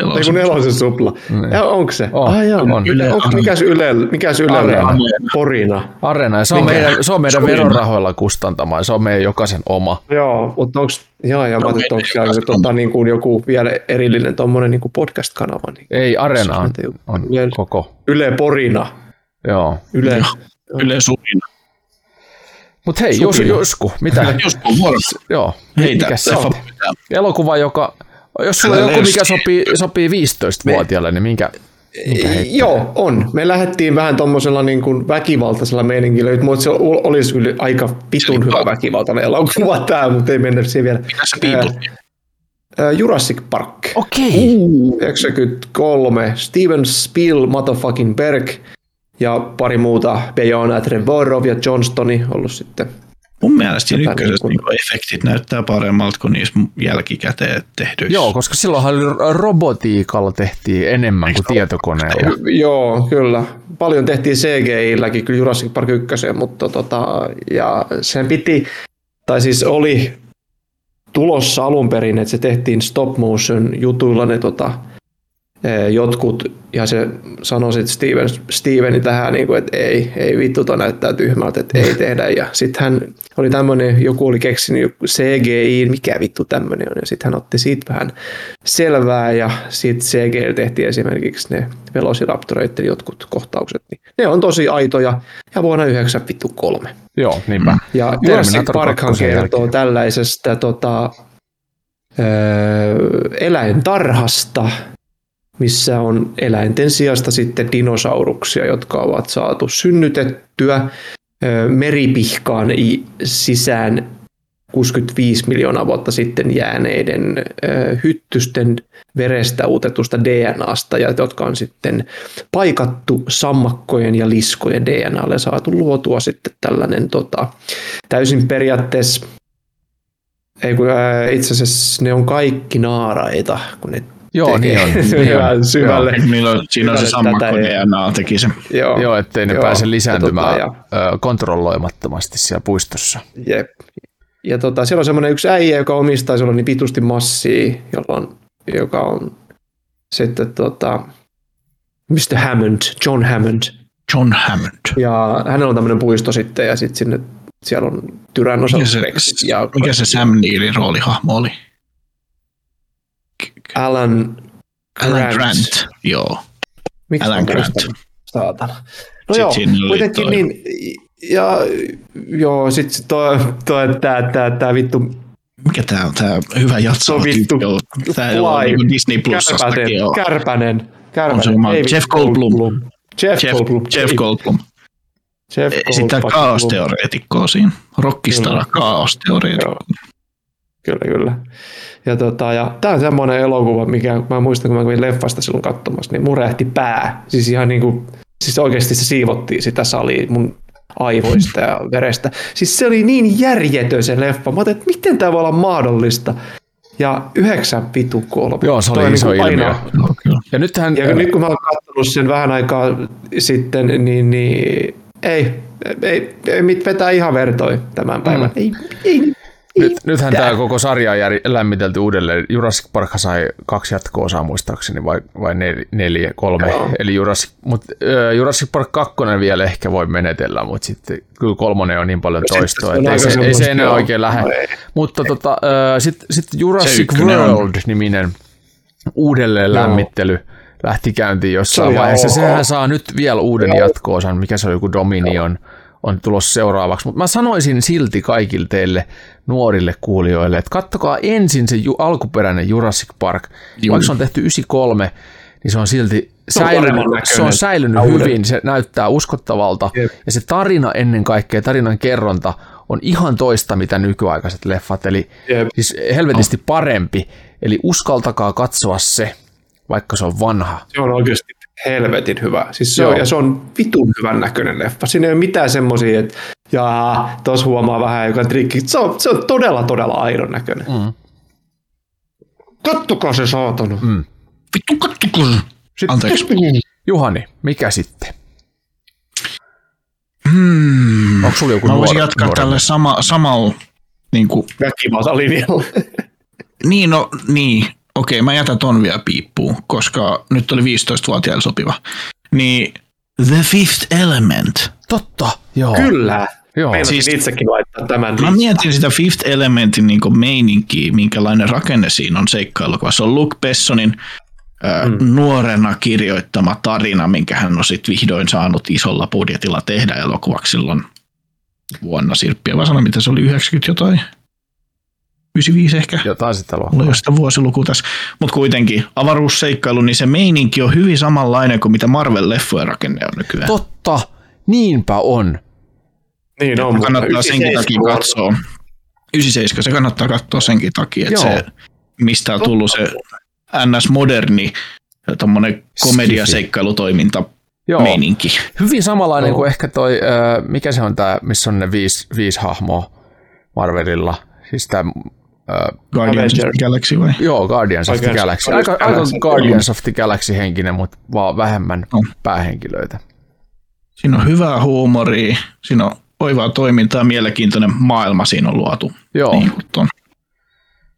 Niin 0.00 0.18
Ei 0.18 0.24
kun 0.24 0.34
nelosen 0.34 0.72
supla. 0.72 1.12
Ja 1.50 1.64
onko 1.64 1.92
se? 1.92 2.08
On, 2.12 2.28
ah, 2.28 2.46
joo. 2.46 2.60
on. 2.60 2.86
Yle, 2.86 3.12
onko, 3.12 3.28
mikäs 3.28 3.62
Yle, 3.62 3.94
mikäs 3.94 4.40
Yle 4.40 4.58
Areena. 4.58 4.96
Porina? 5.32 5.88
Areena, 6.02 6.38
ja 6.38 6.44
se 6.44 6.54
on 6.54 6.64
Mikä? 6.64 6.72
meidän, 6.72 7.04
se 7.04 7.12
on 7.12 7.20
meidän 7.20 7.46
verorahoilla 7.46 8.12
kustantama, 8.14 8.76
ja 8.76 8.82
se 8.84 8.92
on 8.92 9.02
meidän 9.02 9.22
jokaisen 9.22 9.60
oma. 9.68 10.02
Joo, 10.10 10.54
mutta 10.56 10.80
onko, 10.80 10.92
joo, 11.24 11.46
ja 11.46 11.60
mä 11.60 11.66
ajattelin, 11.66 11.84
että 11.84 11.94
onko 11.94 12.06
siellä 12.12 12.34
tota, 12.46 12.72
niin 12.72 12.90
kuin 12.90 13.08
joku 13.08 13.42
vielä 13.46 13.70
erillinen 13.88 14.34
tommonen 14.36 14.70
niin 14.70 14.80
kuin 14.80 14.92
podcast-kanava. 14.92 15.72
Niin. 15.76 15.86
Ei, 15.90 16.16
Areena 16.16 16.58
on, 16.58 16.70
Yle- 16.82 16.98
on 17.06 17.24
Yle- 17.24 17.50
koko. 17.56 17.92
Yle 18.08 18.30
Porina. 18.36 18.86
Joo. 19.48 19.78
Yle. 19.94 20.16
Joo. 20.16 20.26
Yle 20.80 21.00
Surina. 21.00 21.46
Mutta 22.86 23.00
hei, 23.04 23.20
jos, 23.20 23.38
Josku, 23.40 23.92
mitä? 24.00 24.34
Jos 24.44 24.58
on 24.64 24.78
vuorossa, 24.78 25.20
Joo, 25.30 25.54
heitä. 25.78 26.04
mikä 26.04 26.16
se 26.16 26.36
on? 26.36 26.52
Elokuva, 27.10 27.56
joka, 27.56 27.94
jos 28.38 28.58
sulla 28.58 28.76
on 28.76 28.82
joku, 28.82 29.02
mikä 29.02 29.24
sopii, 29.24 29.64
sopii 29.74 30.08
15-vuotiaalle, 30.08 31.12
niin 31.12 31.22
minkä, 31.22 31.50
minkä 32.06 32.28
heittää? 32.28 32.56
Joo, 32.56 32.92
on. 32.94 33.30
Me 33.32 33.48
lähdettiin 33.48 33.94
vähän 33.94 34.16
tuommoisella 34.16 34.62
niin 34.62 34.82
kuin 34.82 35.08
väkivaltaisella 35.08 35.82
meininillä, 35.82 36.42
mutta 36.42 36.62
se 36.62 36.70
ol- 36.70 37.00
olisi 37.04 37.32
kyllä 37.32 37.54
aika 37.58 37.88
vitun 38.12 38.44
hyvä 38.44 38.64
väkivaltainen 38.64 39.24
elokuva 39.24 39.78
tämä, 39.80 40.08
mutta 40.08 40.32
ei 40.32 40.38
mennä 40.38 40.62
siihen 40.62 40.84
vielä. 40.84 41.00
Piiput? 41.40 41.72
Ää, 42.78 42.92
Jurassic 42.92 43.38
Park. 43.50 43.74
Okei. 43.94 44.58
93. 45.00 46.32
Steven 46.36 46.84
Spiel, 46.84 47.46
motherfucking 47.46 48.16
Berg 48.16 48.50
ja 49.20 49.40
pari 49.56 49.78
muuta, 49.78 50.20
Bejana 50.34 50.80
Trevorov 50.80 51.44
ja 51.44 51.56
Johnstoni 51.66 52.24
ollut 52.34 52.52
sitten. 52.52 52.88
Mun 53.42 53.56
mielestä 53.56 53.88
siinä 53.88 54.10
ykkösessä 54.12 54.48
niin 54.48 54.60
niin 54.70 54.80
efektit 54.80 55.24
näyttää 55.24 55.62
paremmalta 55.62 56.18
kuin 56.20 56.32
niissä 56.32 56.54
jälkikäteen 56.80 57.62
tehdyissä. 57.76 58.14
Joo, 58.14 58.32
koska 58.32 58.54
silloinhan 58.54 58.94
oli- 58.94 59.32
robotiikalla 59.32 60.32
tehtiin 60.32 60.88
enemmän 60.88 61.34
kuin 61.34 61.44
tietokoneella. 61.44 62.36
Joo, 62.50 63.06
kyllä. 63.10 63.44
Paljon 63.78 64.04
tehtiin 64.04 64.36
CGI-lläkin 64.36 65.24
kyllä 65.24 65.38
Jurassic 65.38 65.72
Park 65.72 65.88
1, 65.88 66.32
mutta 66.34 66.68
tota, 66.68 67.30
ja 67.50 67.86
sen 68.00 68.26
piti, 68.26 68.66
tai 69.26 69.40
siis 69.40 69.64
oli 69.64 70.12
tulossa 71.12 71.64
alun 71.64 71.88
perin, 71.88 72.18
että 72.18 72.30
se 72.30 72.38
tehtiin 72.38 72.82
stop 72.82 73.18
motion 73.18 73.80
jutuilla 73.80 74.26
ne 74.26 74.38
tota, 74.38 74.72
jotkut, 75.90 76.52
ja 76.72 76.86
se 76.86 77.08
sanoi 77.42 77.72
sitten 77.72 77.88
Steven, 77.88 78.28
Steveni 78.50 79.00
tähän, 79.00 79.32
niin 79.32 79.46
kuin, 79.46 79.58
että 79.58 79.76
ei, 79.76 80.12
ei 80.16 80.38
vittu, 80.38 80.64
toi 80.64 80.78
näyttää 80.78 81.12
tyhmältä, 81.12 81.60
että 81.60 81.78
ei 81.78 81.94
tehdä. 81.94 82.28
Ja 82.28 82.46
sitten 82.52 82.82
hän 82.82 83.14
oli 83.36 83.50
tämmöinen, 83.50 84.02
joku 84.02 84.26
oli 84.26 84.38
keksinyt 84.38 84.96
CGI, 85.06 85.86
mikä 85.90 86.16
vittu 86.20 86.44
tämmöinen 86.44 86.88
on, 86.88 86.96
ja 87.00 87.06
sitten 87.06 87.32
hän 87.32 87.38
otti 87.38 87.58
siitä 87.58 87.92
vähän 87.92 88.12
selvää, 88.64 89.32
ja 89.32 89.50
sitten 89.68 90.06
CGI 90.06 90.54
tehtiin 90.54 90.88
esimerkiksi 90.88 91.54
ne 91.54 91.66
Velociraptoreiden 91.94 92.86
jotkut 92.86 93.26
kohtaukset, 93.30 93.82
niin 93.90 94.00
ne 94.18 94.26
on 94.26 94.40
tosi 94.40 94.68
aitoja, 94.68 95.20
ja 95.54 95.62
vuonna 95.62 95.84
93. 95.84 96.90
Joo, 97.16 97.40
niinpä. 97.46 97.76
Ja 97.94 98.18
Jurassic 98.22 98.72
Parkhan 98.72 99.08
2 99.08 99.24
kertoo 99.24 99.68
tällaisesta 99.68 100.56
tota, 100.56 101.10
öö, 102.18 102.96
eläintarhasta, 103.40 104.70
missä 105.58 106.00
on 106.00 106.34
eläinten 106.38 106.90
sijasta 106.90 107.30
sitten 107.30 107.72
dinosauruksia, 107.72 108.66
jotka 108.66 108.98
ovat 108.98 109.28
saatu 109.28 109.68
synnytettyä 109.68 110.88
meripihkaan 111.68 112.68
sisään 113.24 114.08
65 114.72 115.48
miljoonaa 115.48 115.86
vuotta 115.86 116.10
sitten 116.10 116.54
jääneiden 116.54 117.44
hyttysten 118.04 118.76
verestä 119.16 119.66
uutetusta 119.66 120.24
DNAsta, 120.24 120.98
ja 120.98 121.14
jotka 121.18 121.44
on 121.44 121.56
sitten 121.56 122.04
paikattu 122.52 123.22
sammakkojen 123.28 124.14
ja 124.14 124.28
liskojen 124.28 124.86
DNAlle 124.86 125.38
saatu 125.38 125.70
luotua 125.70 126.20
sitten 126.20 126.52
tällainen 126.60 127.08
tota, 127.08 127.48
täysin 128.08 128.48
periaatteessa 128.48 129.26
ei 130.62 130.74
kun, 130.74 130.90
ää, 130.90 131.28
itse 131.28 131.54
asiassa 131.54 132.04
ne 132.04 132.12
on 132.12 132.26
kaikki 132.26 132.78
naaraita, 132.78 133.58
kun 133.80 133.90
ne 133.90 134.02
Joo, 134.34 134.58
niin 134.58 134.80
on. 134.80 134.88
Niin 134.94 135.36
on. 135.36 135.42
Vähän 135.42 135.64
syvälle. 135.64 136.12
Niillä 136.12 136.50
on, 136.50 136.66
siinä 136.70 136.92
on 136.92 136.98
se 136.98 137.06
sammakko 137.06 137.46
DNA 137.46 138.12
teki 138.12 138.38
se. 138.38 138.48
Joo, 138.70 139.00
Joo, 139.00 139.16
ettei 139.16 139.46
ne 139.46 139.54
Joo, 139.54 139.62
pääse 139.62 139.84
ja 139.84 139.90
lisääntymään 139.90 140.60
tota, 140.60 140.74
ö, 141.14 141.18
kontrolloimattomasti 141.20 142.38
siellä 142.38 142.62
puistossa. 142.64 143.20
Jep. 143.46 143.70
Ja 144.44 144.58
tota, 144.58 144.84
siellä 144.84 145.00
on 145.00 145.04
semmoinen 145.04 145.30
yksi 145.30 145.48
äijä, 145.48 145.76
joka 145.76 145.94
omistaa 145.94 146.36
silloin 146.36 146.56
niin 146.56 146.66
vitusti 146.66 147.00
massia, 147.00 147.74
jolla 147.92 148.16
on, 148.16 148.36
joka 148.74 149.00
on 149.00 149.36
sitten 150.14 150.54
tota, 150.54 151.00
Mr. 152.08 152.36
Hammond, 152.36 152.82
John 153.06 153.24
Hammond. 153.24 153.62
John 154.14 154.32
Hammond. 154.32 154.78
Ja 154.96 155.44
hänellä 155.46 155.68
on 155.68 155.74
tämmöinen 155.74 155.98
puisto 155.98 156.32
sitten 156.32 156.66
ja 156.66 156.76
sitten 156.76 156.96
sinne 156.96 157.20
siellä 157.64 157.88
on 157.88 157.94
Mikä 157.94 158.16
Tyrannosaurus 158.34 158.92
se, 158.92 159.00
Rexit 159.00 159.48
ja 159.48 159.68
mikä 159.74 159.92
se 159.92 160.04
Sam 160.04 160.40
Neilin 160.40 160.74
roolihahmo 160.74 161.36
oli? 161.36 161.52
Alan 163.74 164.36
Alan 165.00 165.20
Grant. 165.20 165.34
Grant. 165.34 165.86
Joo. 166.04 166.38
Miksi 167.10 167.28
Alan? 167.28 167.44
Grant. 167.44 167.74
Saatana. 168.24 168.74
No 169.28 169.34
Sit 169.34 169.40
joo, 169.40 169.52
kuitenkin 169.88 170.24
toi- 170.24 170.30
niin, 170.30 170.62
ja 171.30 171.58
joo, 172.28 172.70
sitten 172.70 173.04
toi, 173.08 173.38
toi 173.64 173.88
tää, 174.00 174.30
tää, 174.32 174.50
tää 174.50 174.74
vittu 174.74 174.98
Mikä 175.64 175.82
tää 175.82 176.06
on? 176.06 176.14
Tää 176.14 176.40
hyvä 176.58 176.74
on 177.14 177.24
vittu 177.24 177.58
Tää 178.14 178.30
ei 178.30 178.38
ole 178.38 178.64
Fly. 178.64 178.76
niin 178.76 178.88
Disney 178.88 179.18
Plusastakin 179.18 179.74
Kärpänen, 179.74 180.04
on. 180.04 180.14
Kärpänen, 180.14 180.88
Kärpänen. 181.12 181.36
On 181.38 181.42
se 181.44 181.50
oma 181.50 181.74
Jeff 181.74 182.06
Goldblum. 182.08 182.80
Jeff, 183.22 183.44
Jeff, 183.44 183.52
Goldblum. 183.58 183.82
Jeff 183.96 184.14
Goldblum. 184.14 184.58
Jeff 185.56 185.76
Esittää 185.88 186.20
Goldblum. 186.20 186.42
kaosteoreetikkoa 186.42 187.46
siinä. 187.46 187.70
Rockistara 187.98 188.64
Kyllä. 188.64 189.76
Kyllä, 190.84 191.12
kyllä. 191.18 191.32
Ja, 192.06 192.16
tota, 192.16 192.52
ja 192.52 192.74
tämä 192.80 192.94
on 192.94 193.00
semmoinen 193.00 193.40
elokuva, 193.40 193.86
mikä 193.86 194.22
mä 194.30 194.40
muistan, 194.40 194.68
kun 194.68 194.76
mä 194.76 194.82
kävin 194.84 195.00
leffasta 195.00 195.42
silloin 195.42 195.62
katsomassa, 195.62 196.12
niin 196.12 196.22
murehti 196.22 196.64
pää. 196.64 197.24
Siis 197.28 197.48
ihan 197.48 197.68
niin 197.68 197.80
kuin, 197.80 198.06
siis 198.44 198.58
oikeasti 198.58 198.94
se 198.94 199.04
siivottiin 199.04 199.62
sitä 199.62 199.84
salia 199.84 200.26
mun 200.28 200.56
aivoista 200.98 201.60
ja 201.60 201.80
verestä. 201.90 202.30
Siis 202.54 202.78
se 202.78 202.86
oli 202.86 203.02
niin 203.02 203.40
järjetön 203.40 204.02
se 204.02 204.20
leffa. 204.20 204.50
Mä 204.50 204.56
ajattelin, 204.56 204.78
että 204.78 204.90
miten 204.90 205.18
tämä 205.18 205.32
voi 205.32 205.40
olla 205.40 205.52
mahdollista. 205.52 206.34
Ja 206.98 207.22
yhdeksän 207.34 207.86
vitu 207.94 208.24
kolme. 208.28 208.58
Joo, 208.62 208.82
se 208.82 208.92
oli 208.92 209.00
Toi 209.00 209.12
iso 209.12 209.30
niinku 209.30 209.46
ilmiö. 209.48 209.66
aina-. 209.66 210.14
Ja 210.52 210.58
nythän, 210.58 210.96
Ja 210.96 211.14
nyt 211.14 211.30
kun 211.30 211.40
mä 211.40 211.46
oon 211.46 211.56
katsonut 211.56 212.08
sen 212.08 212.28
vähän 212.28 212.52
aikaa 212.52 212.98
sitten, 213.38 214.04
niin, 214.04 214.30
niin 214.30 214.94
ei, 215.22 215.54
ei, 216.02 216.36
ei 216.46 216.62
mit 216.62 216.86
vetää 216.86 217.10
ihan 217.10 217.34
vertoi 217.34 217.78
tämän 217.94 218.22
päivän. 218.22 218.50
Mm. 218.56 218.62
Ei, 218.62 218.72
ei, 219.04 219.32
Nyt, 219.78 219.92
nythän 220.04 220.32
tämä 220.32 220.56
koko 220.56 220.78
sarja 220.78 221.12
on 221.12 221.52
lämmitelty 221.52 222.00
uudelleen. 222.00 222.46
Jurassic 222.48 222.86
Park 222.92 223.10
sai 223.16 223.48
kaksi 223.66 223.94
jatko-osaa 223.94 224.42
muistaakseni, 224.42 225.04
vai, 225.04 225.20
vai 225.40 225.54
nel, 225.54 225.84
neljä, 225.90 226.32
kolme. 226.36 226.70
Joo. 226.70 226.88
Eli 226.98 227.14
Jurassic, 227.14 227.50
mut, 227.64 227.84
äh, 227.90 228.34
Jurassic 228.36 228.68
Park 228.72 228.92
2 228.92 229.14
vielä 229.40 229.64
ehkä 229.64 229.92
voi 229.92 230.06
menetellä, 230.06 230.64
mutta 230.64 230.86
sitten 230.86 231.18
kyllä 231.40 231.54
kolmonen 231.56 231.98
on 231.98 232.06
niin 232.06 232.20
paljon 232.20 232.42
toistoa, 232.48 232.94
että 232.94 233.12
ei 233.12 233.18
se, 233.18 233.40
ei 233.40 233.54
se 233.54 233.70
enää 233.70 233.84
joo. 233.84 233.94
oikein 233.94 234.20
lähde. 234.20 234.40
No 234.40 234.50
ei. 234.50 234.66
Mutta 234.94 235.24
tota, 235.24 235.50
äh, 235.50 235.98
sitten 235.98 236.26
sit 236.30 236.46
Jurassic 236.56 237.12
World-niminen 237.18 238.32
uudelleen 239.14 239.74
lämmittely 239.74 240.38
lähti 240.82 241.12
käyntiin 241.12 241.54
jossain 241.54 241.92
Se 241.92 241.98
vaiheessa. 241.98 242.28
Sehän 242.28 242.64
saa 242.64 242.88
nyt 242.88 243.04
vielä 243.16 243.40
uuden 243.40 243.76
jatko-osan, 243.76 244.36
mikä 244.36 244.58
se 244.58 244.66
on 244.66 244.72
joku 244.72 244.92
Dominion, 244.92 245.58
on 246.02 246.20
tulossa 246.20 246.52
seuraavaksi. 246.54 247.06
Mutta 247.08 247.18
mä 247.18 247.26
sanoisin 247.26 247.82
silti 247.82 248.22
kaikille 248.22 248.66
teille 248.70 249.06
nuorille 249.46 249.94
kuulijoille, 250.00 250.58
että 250.58 250.70
kattokaa 250.70 251.18
ensin 251.22 251.68
se 251.68 251.76
ju- 251.76 251.94
alkuperäinen 251.98 252.68
Jurassic 252.68 253.08
Park. 253.18 253.48
Juu. 253.82 253.92
Vaikka 253.92 254.06
se 254.06 254.12
on 254.12 254.18
tehty 254.18 254.40
93, 254.40 255.10
niin 255.64 255.72
se 255.72 255.78
on 255.78 255.86
silti 255.86 256.30
on 256.60 256.66
säilynyt, 256.66 257.04
se 257.24 257.42
on 257.42 257.52
säilynyt 257.52 258.04
hyvin, 258.04 258.44
se 258.44 258.60
näyttää 258.64 259.08
uskottavalta. 259.08 259.90
Jep. 259.96 260.10
Ja 260.26 260.32
se 260.32 260.40
tarina 260.46 260.92
ennen 260.92 261.24
kaikkea, 261.24 261.62
tarinan 261.62 261.98
kerronta 261.98 262.52
on 262.88 262.98
ihan 263.02 263.36
toista, 263.36 263.76
mitä 263.76 263.98
nykyaikaiset 263.98 264.64
leffat. 264.64 265.06
Eli 265.06 265.28
Jep. 265.48 265.68
siis 265.74 265.96
helvetisti 266.14 266.56
parempi. 266.56 267.28
Eli 267.62 267.78
uskaltakaa 267.82 268.52
katsoa 268.52 268.98
se, 268.98 269.34
vaikka 269.88 270.16
se 270.16 270.24
on 270.24 270.40
vanha. 270.40 270.80
Se 270.94 271.00
on 271.00 271.12
oikeasti 271.12 271.52
helvetin 271.86 272.42
hyvä. 272.42 272.66
Siis 272.70 272.96
se 272.96 273.02
Joo. 273.02 273.12
on, 273.12 273.18
ja 273.18 273.26
se 273.26 273.34
on 273.34 273.62
vitun 273.78 274.12
hyvän 274.18 274.40
näköinen 274.40 274.78
leffa. 274.78 275.06
Siinä 275.06 275.26
ei 275.26 275.32
ole 275.32 275.38
mitään 275.38 275.70
semmoisia, 275.70 276.20
että 276.20 276.34
jaa, 276.72 277.40
tos 277.44 277.64
huomaa 277.64 278.00
vähän 278.00 278.28
joka 278.28 278.44
trikki. 278.44 278.80
Se 278.80 278.98
on, 278.98 279.20
se 279.20 279.30
on 279.30 279.46
todella, 279.46 279.82
todella 279.82 280.14
aidon 280.14 280.50
näköinen. 280.50 280.86
Mm. 280.88 281.12
Kattokaa 282.82 283.32
se 283.32 283.46
saatana. 283.46 283.98
Mm. 284.02 284.24
Vittu 284.74 285.08
kattuko 285.08 285.38
se? 285.98 286.06
Anteeksi. 286.08 286.46
Juhani, 287.06 287.44
mikä 287.62 287.90
sitten? 287.90 288.34
Hmm. 290.50 291.44
Onko 291.44 291.56
sulla 291.58 291.72
joku 291.72 291.86
Mä 291.88 291.96
voisin 291.96 292.18
jatkaa 292.18 292.46
nuorempi? 292.46 292.60
tälle 292.60 292.78
sama, 292.78 293.16
samalla, 293.20 293.74
niin 294.32 294.48
kuin, 294.48 294.66
Väkivaltalinjalla. 294.80 295.84
niin 296.84 297.10
no, 297.10 297.28
niin, 297.48 297.86
okei, 298.14 298.42
mä 298.42 298.54
jätän 298.54 298.78
ton 298.78 299.02
vielä 299.02 299.18
piippuun, 299.24 299.76
koska 299.86 300.44
nyt 300.50 300.72
oli 300.72 300.82
15-vuotiaille 300.82 301.62
sopiva. 301.62 301.94
Niin, 302.52 302.94
The 303.46 303.62
Fifth 303.62 304.06
Element. 304.22 304.90
Totta, 305.08 305.48
joo. 305.76 305.94
Kyllä. 305.94 306.46
Joo. 306.76 306.90
Meinasin 306.92 307.22
Siis- 307.22 307.28
itsekin 307.38 307.70
laittaa 307.70 308.06
tämän. 308.06 308.36
Mä 308.40 308.50
mietin 308.50 308.92
sitä 308.92 309.10
Fifth 309.10 309.48
Elementin 309.48 310.06
niin 310.06 310.38
meininkiä, 310.38 311.12
minkälainen 311.12 311.68
rakenne 311.68 312.10
siinä 312.10 312.38
on 312.38 312.48
seikkailukuvassa. 312.48 313.16
Se 313.16 313.22
on 313.22 313.34
Luke 313.34 313.56
Bessonin 313.60 314.16
Mm. 315.04 315.34
nuorena 315.34 315.94
kirjoittama 315.94 316.76
tarina, 316.82 317.28
minkä 317.28 317.56
hän 317.56 317.78
on 317.78 317.84
sitten 317.84 318.12
vihdoin 318.14 318.48
saanut 318.48 318.90
isolla 318.90 319.26
budjetilla 319.26 319.80
tehdä 319.86 320.14
elokuvaksi 320.14 320.70
silloin 320.70 321.02
vuonna 322.02 322.34
Sirppiä. 322.34 322.76
Vai 322.76 322.86
sano, 322.86 323.00
mitä 323.00 323.20
se 323.20 323.30
oli, 323.30 323.40
90 323.40 323.90
jotain? 323.90 324.20
95 325.54 325.96
ehkä? 325.96 326.18
Jotain 326.24 326.54
sitä 326.54 326.76
luokkaa. 326.76 327.02
ole 327.02 327.14
sitä 327.14 327.36
vuosiluku 327.36 327.84
tässä. 327.84 328.04
Mutta 328.40 328.54
kuitenkin 328.54 329.04
avaruusseikkailu, 329.16 330.00
niin 330.00 330.16
se 330.16 330.26
meininki 330.26 330.82
on 330.82 330.94
hyvin 330.94 331.18
samanlainen 331.18 331.80
kuin 331.80 331.92
mitä 331.92 332.06
Marvel-leffojen 332.06 332.86
rakenne 332.86 333.26
on 333.26 333.32
nykyään. 333.36 333.66
Totta, 333.66 334.20
niinpä 334.66 335.18
on. 335.18 335.58
Niin 336.60 336.80
on, 336.80 336.94
mutta 336.94 337.06
kannattaa 337.06 337.42
senkin 337.42 337.72
97 337.72 337.84
takia 337.84 338.16
katsoa. 338.16 338.54
97, 339.34 339.82
se 339.82 339.90
kannattaa 339.90 340.28
katsoa 340.28 340.60
senkin 340.60 340.90
takia, 340.94 341.28
että 341.28 341.48
Joo. 341.48 341.56
se, 341.56 341.64
mistä 342.20 342.54
on 342.54 342.60
tullut 342.60 342.90
se 342.90 343.08
NS-moderni 343.86 344.72
tommonen 345.38 345.84
komediaseikkailutoiminta 346.00 347.42
Joo. 347.88 348.02
meininki. 348.02 348.58
Hyvin 348.80 349.02
samanlainen 349.02 349.48
Joo. 349.48 349.56
kuin 349.56 349.68
ehkä 349.68 349.88
toi, 349.88 350.20
äh, 350.22 350.68
mikä 350.68 350.92
se 350.92 351.02
on 351.02 351.16
tämä, 351.16 351.38
missä 351.42 351.70
on 351.70 351.78
ne 351.78 351.90
viisi, 351.90 352.26
viisi 352.36 352.60
hahmoa 352.60 353.10
Marvelilla. 353.76 354.34
Siis 354.70 354.88
tämä, 354.88 355.12
äh, 355.72 355.98
Guardians 356.12 356.52
of 356.54 356.58
the 356.60 356.70
Galaxy 356.80 357.18
vai? 357.20 357.32
joo, 357.40 357.68
Guardians 357.68 358.08
of 358.08 358.20
the 358.20 358.34
Galaxy. 358.34 358.72
Aika, 358.72 358.92
aika 358.92 359.04
Galaxy. 359.12 359.38
Guardians 359.38 359.90
of 359.90 360.02
the 360.02 360.12
Galaxy 360.12 360.56
henkinen, 360.56 360.94
mutta 360.94 361.18
vaan 361.32 361.56
vähemmän 361.56 362.06
On. 362.12 362.26
päähenkilöitä. 362.42 363.18
Siinä 364.10 364.36
on 364.36 364.46
hyvää 364.46 364.82
huumoria, 364.82 365.56
siinä 365.84 366.06
on 366.06 366.16
oivaa 366.40 366.68
toimintaa 366.68 367.20
ja 367.20 367.24
mielenkiintoinen 367.24 367.90
maailma 367.98 368.44
siinä 368.44 368.68
on 368.68 368.76
luotu. 368.76 369.12
Joo, 369.34 369.52
Niin 369.52 369.70
kuin 369.70 369.82
ton 369.92 370.06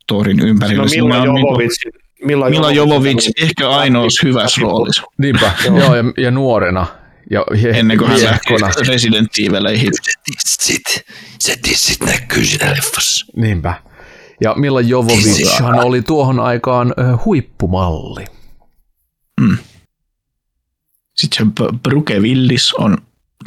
Thorin 0.06 0.40
ympärillä. 0.40 0.82
No 0.82 0.88
Siinä 0.88 1.02
Milla 1.04 1.22
on 1.22 1.34
niinku- 1.34 1.48
Jovovich. 1.48 1.86
Milla, 2.24 2.50
Milla 2.50 2.72
Jovovich 2.72 3.26
on- 3.28 3.44
ehkä 3.48 3.70
ainoassa 3.70 4.26
hyvässä 4.26 4.60
roolissa. 4.60 5.02
niinpä. 5.18 5.50
joo, 5.64 5.94
ja, 5.94 6.04
ja 6.16 6.30
nuorena. 6.30 6.86
Ja 7.30 7.44
he, 7.62 7.70
Ennen 7.70 7.98
kuin 7.98 8.10
hän 8.10 8.20
lähti 8.60 8.82
Resident 8.88 9.28
Evileihin. 9.48 9.90
Sit, 10.38 11.04
se 11.38 11.56
dissit 11.68 12.00
näkyy 12.00 12.44
siinä 12.44 12.70
leffassa. 12.70 13.26
Niinpä. 13.36 13.74
Ja 14.40 14.54
Milla 14.54 14.80
Jovovichan 14.80 15.84
oli 15.84 16.02
tuohon 16.02 16.40
aikaan 16.40 16.94
huippumalli. 17.24 18.24
Sitten 21.16 21.46
se 21.46 21.52
B- 21.64 21.82
Bruce 21.82 22.18
Willis 22.20 22.74
on 22.74 22.98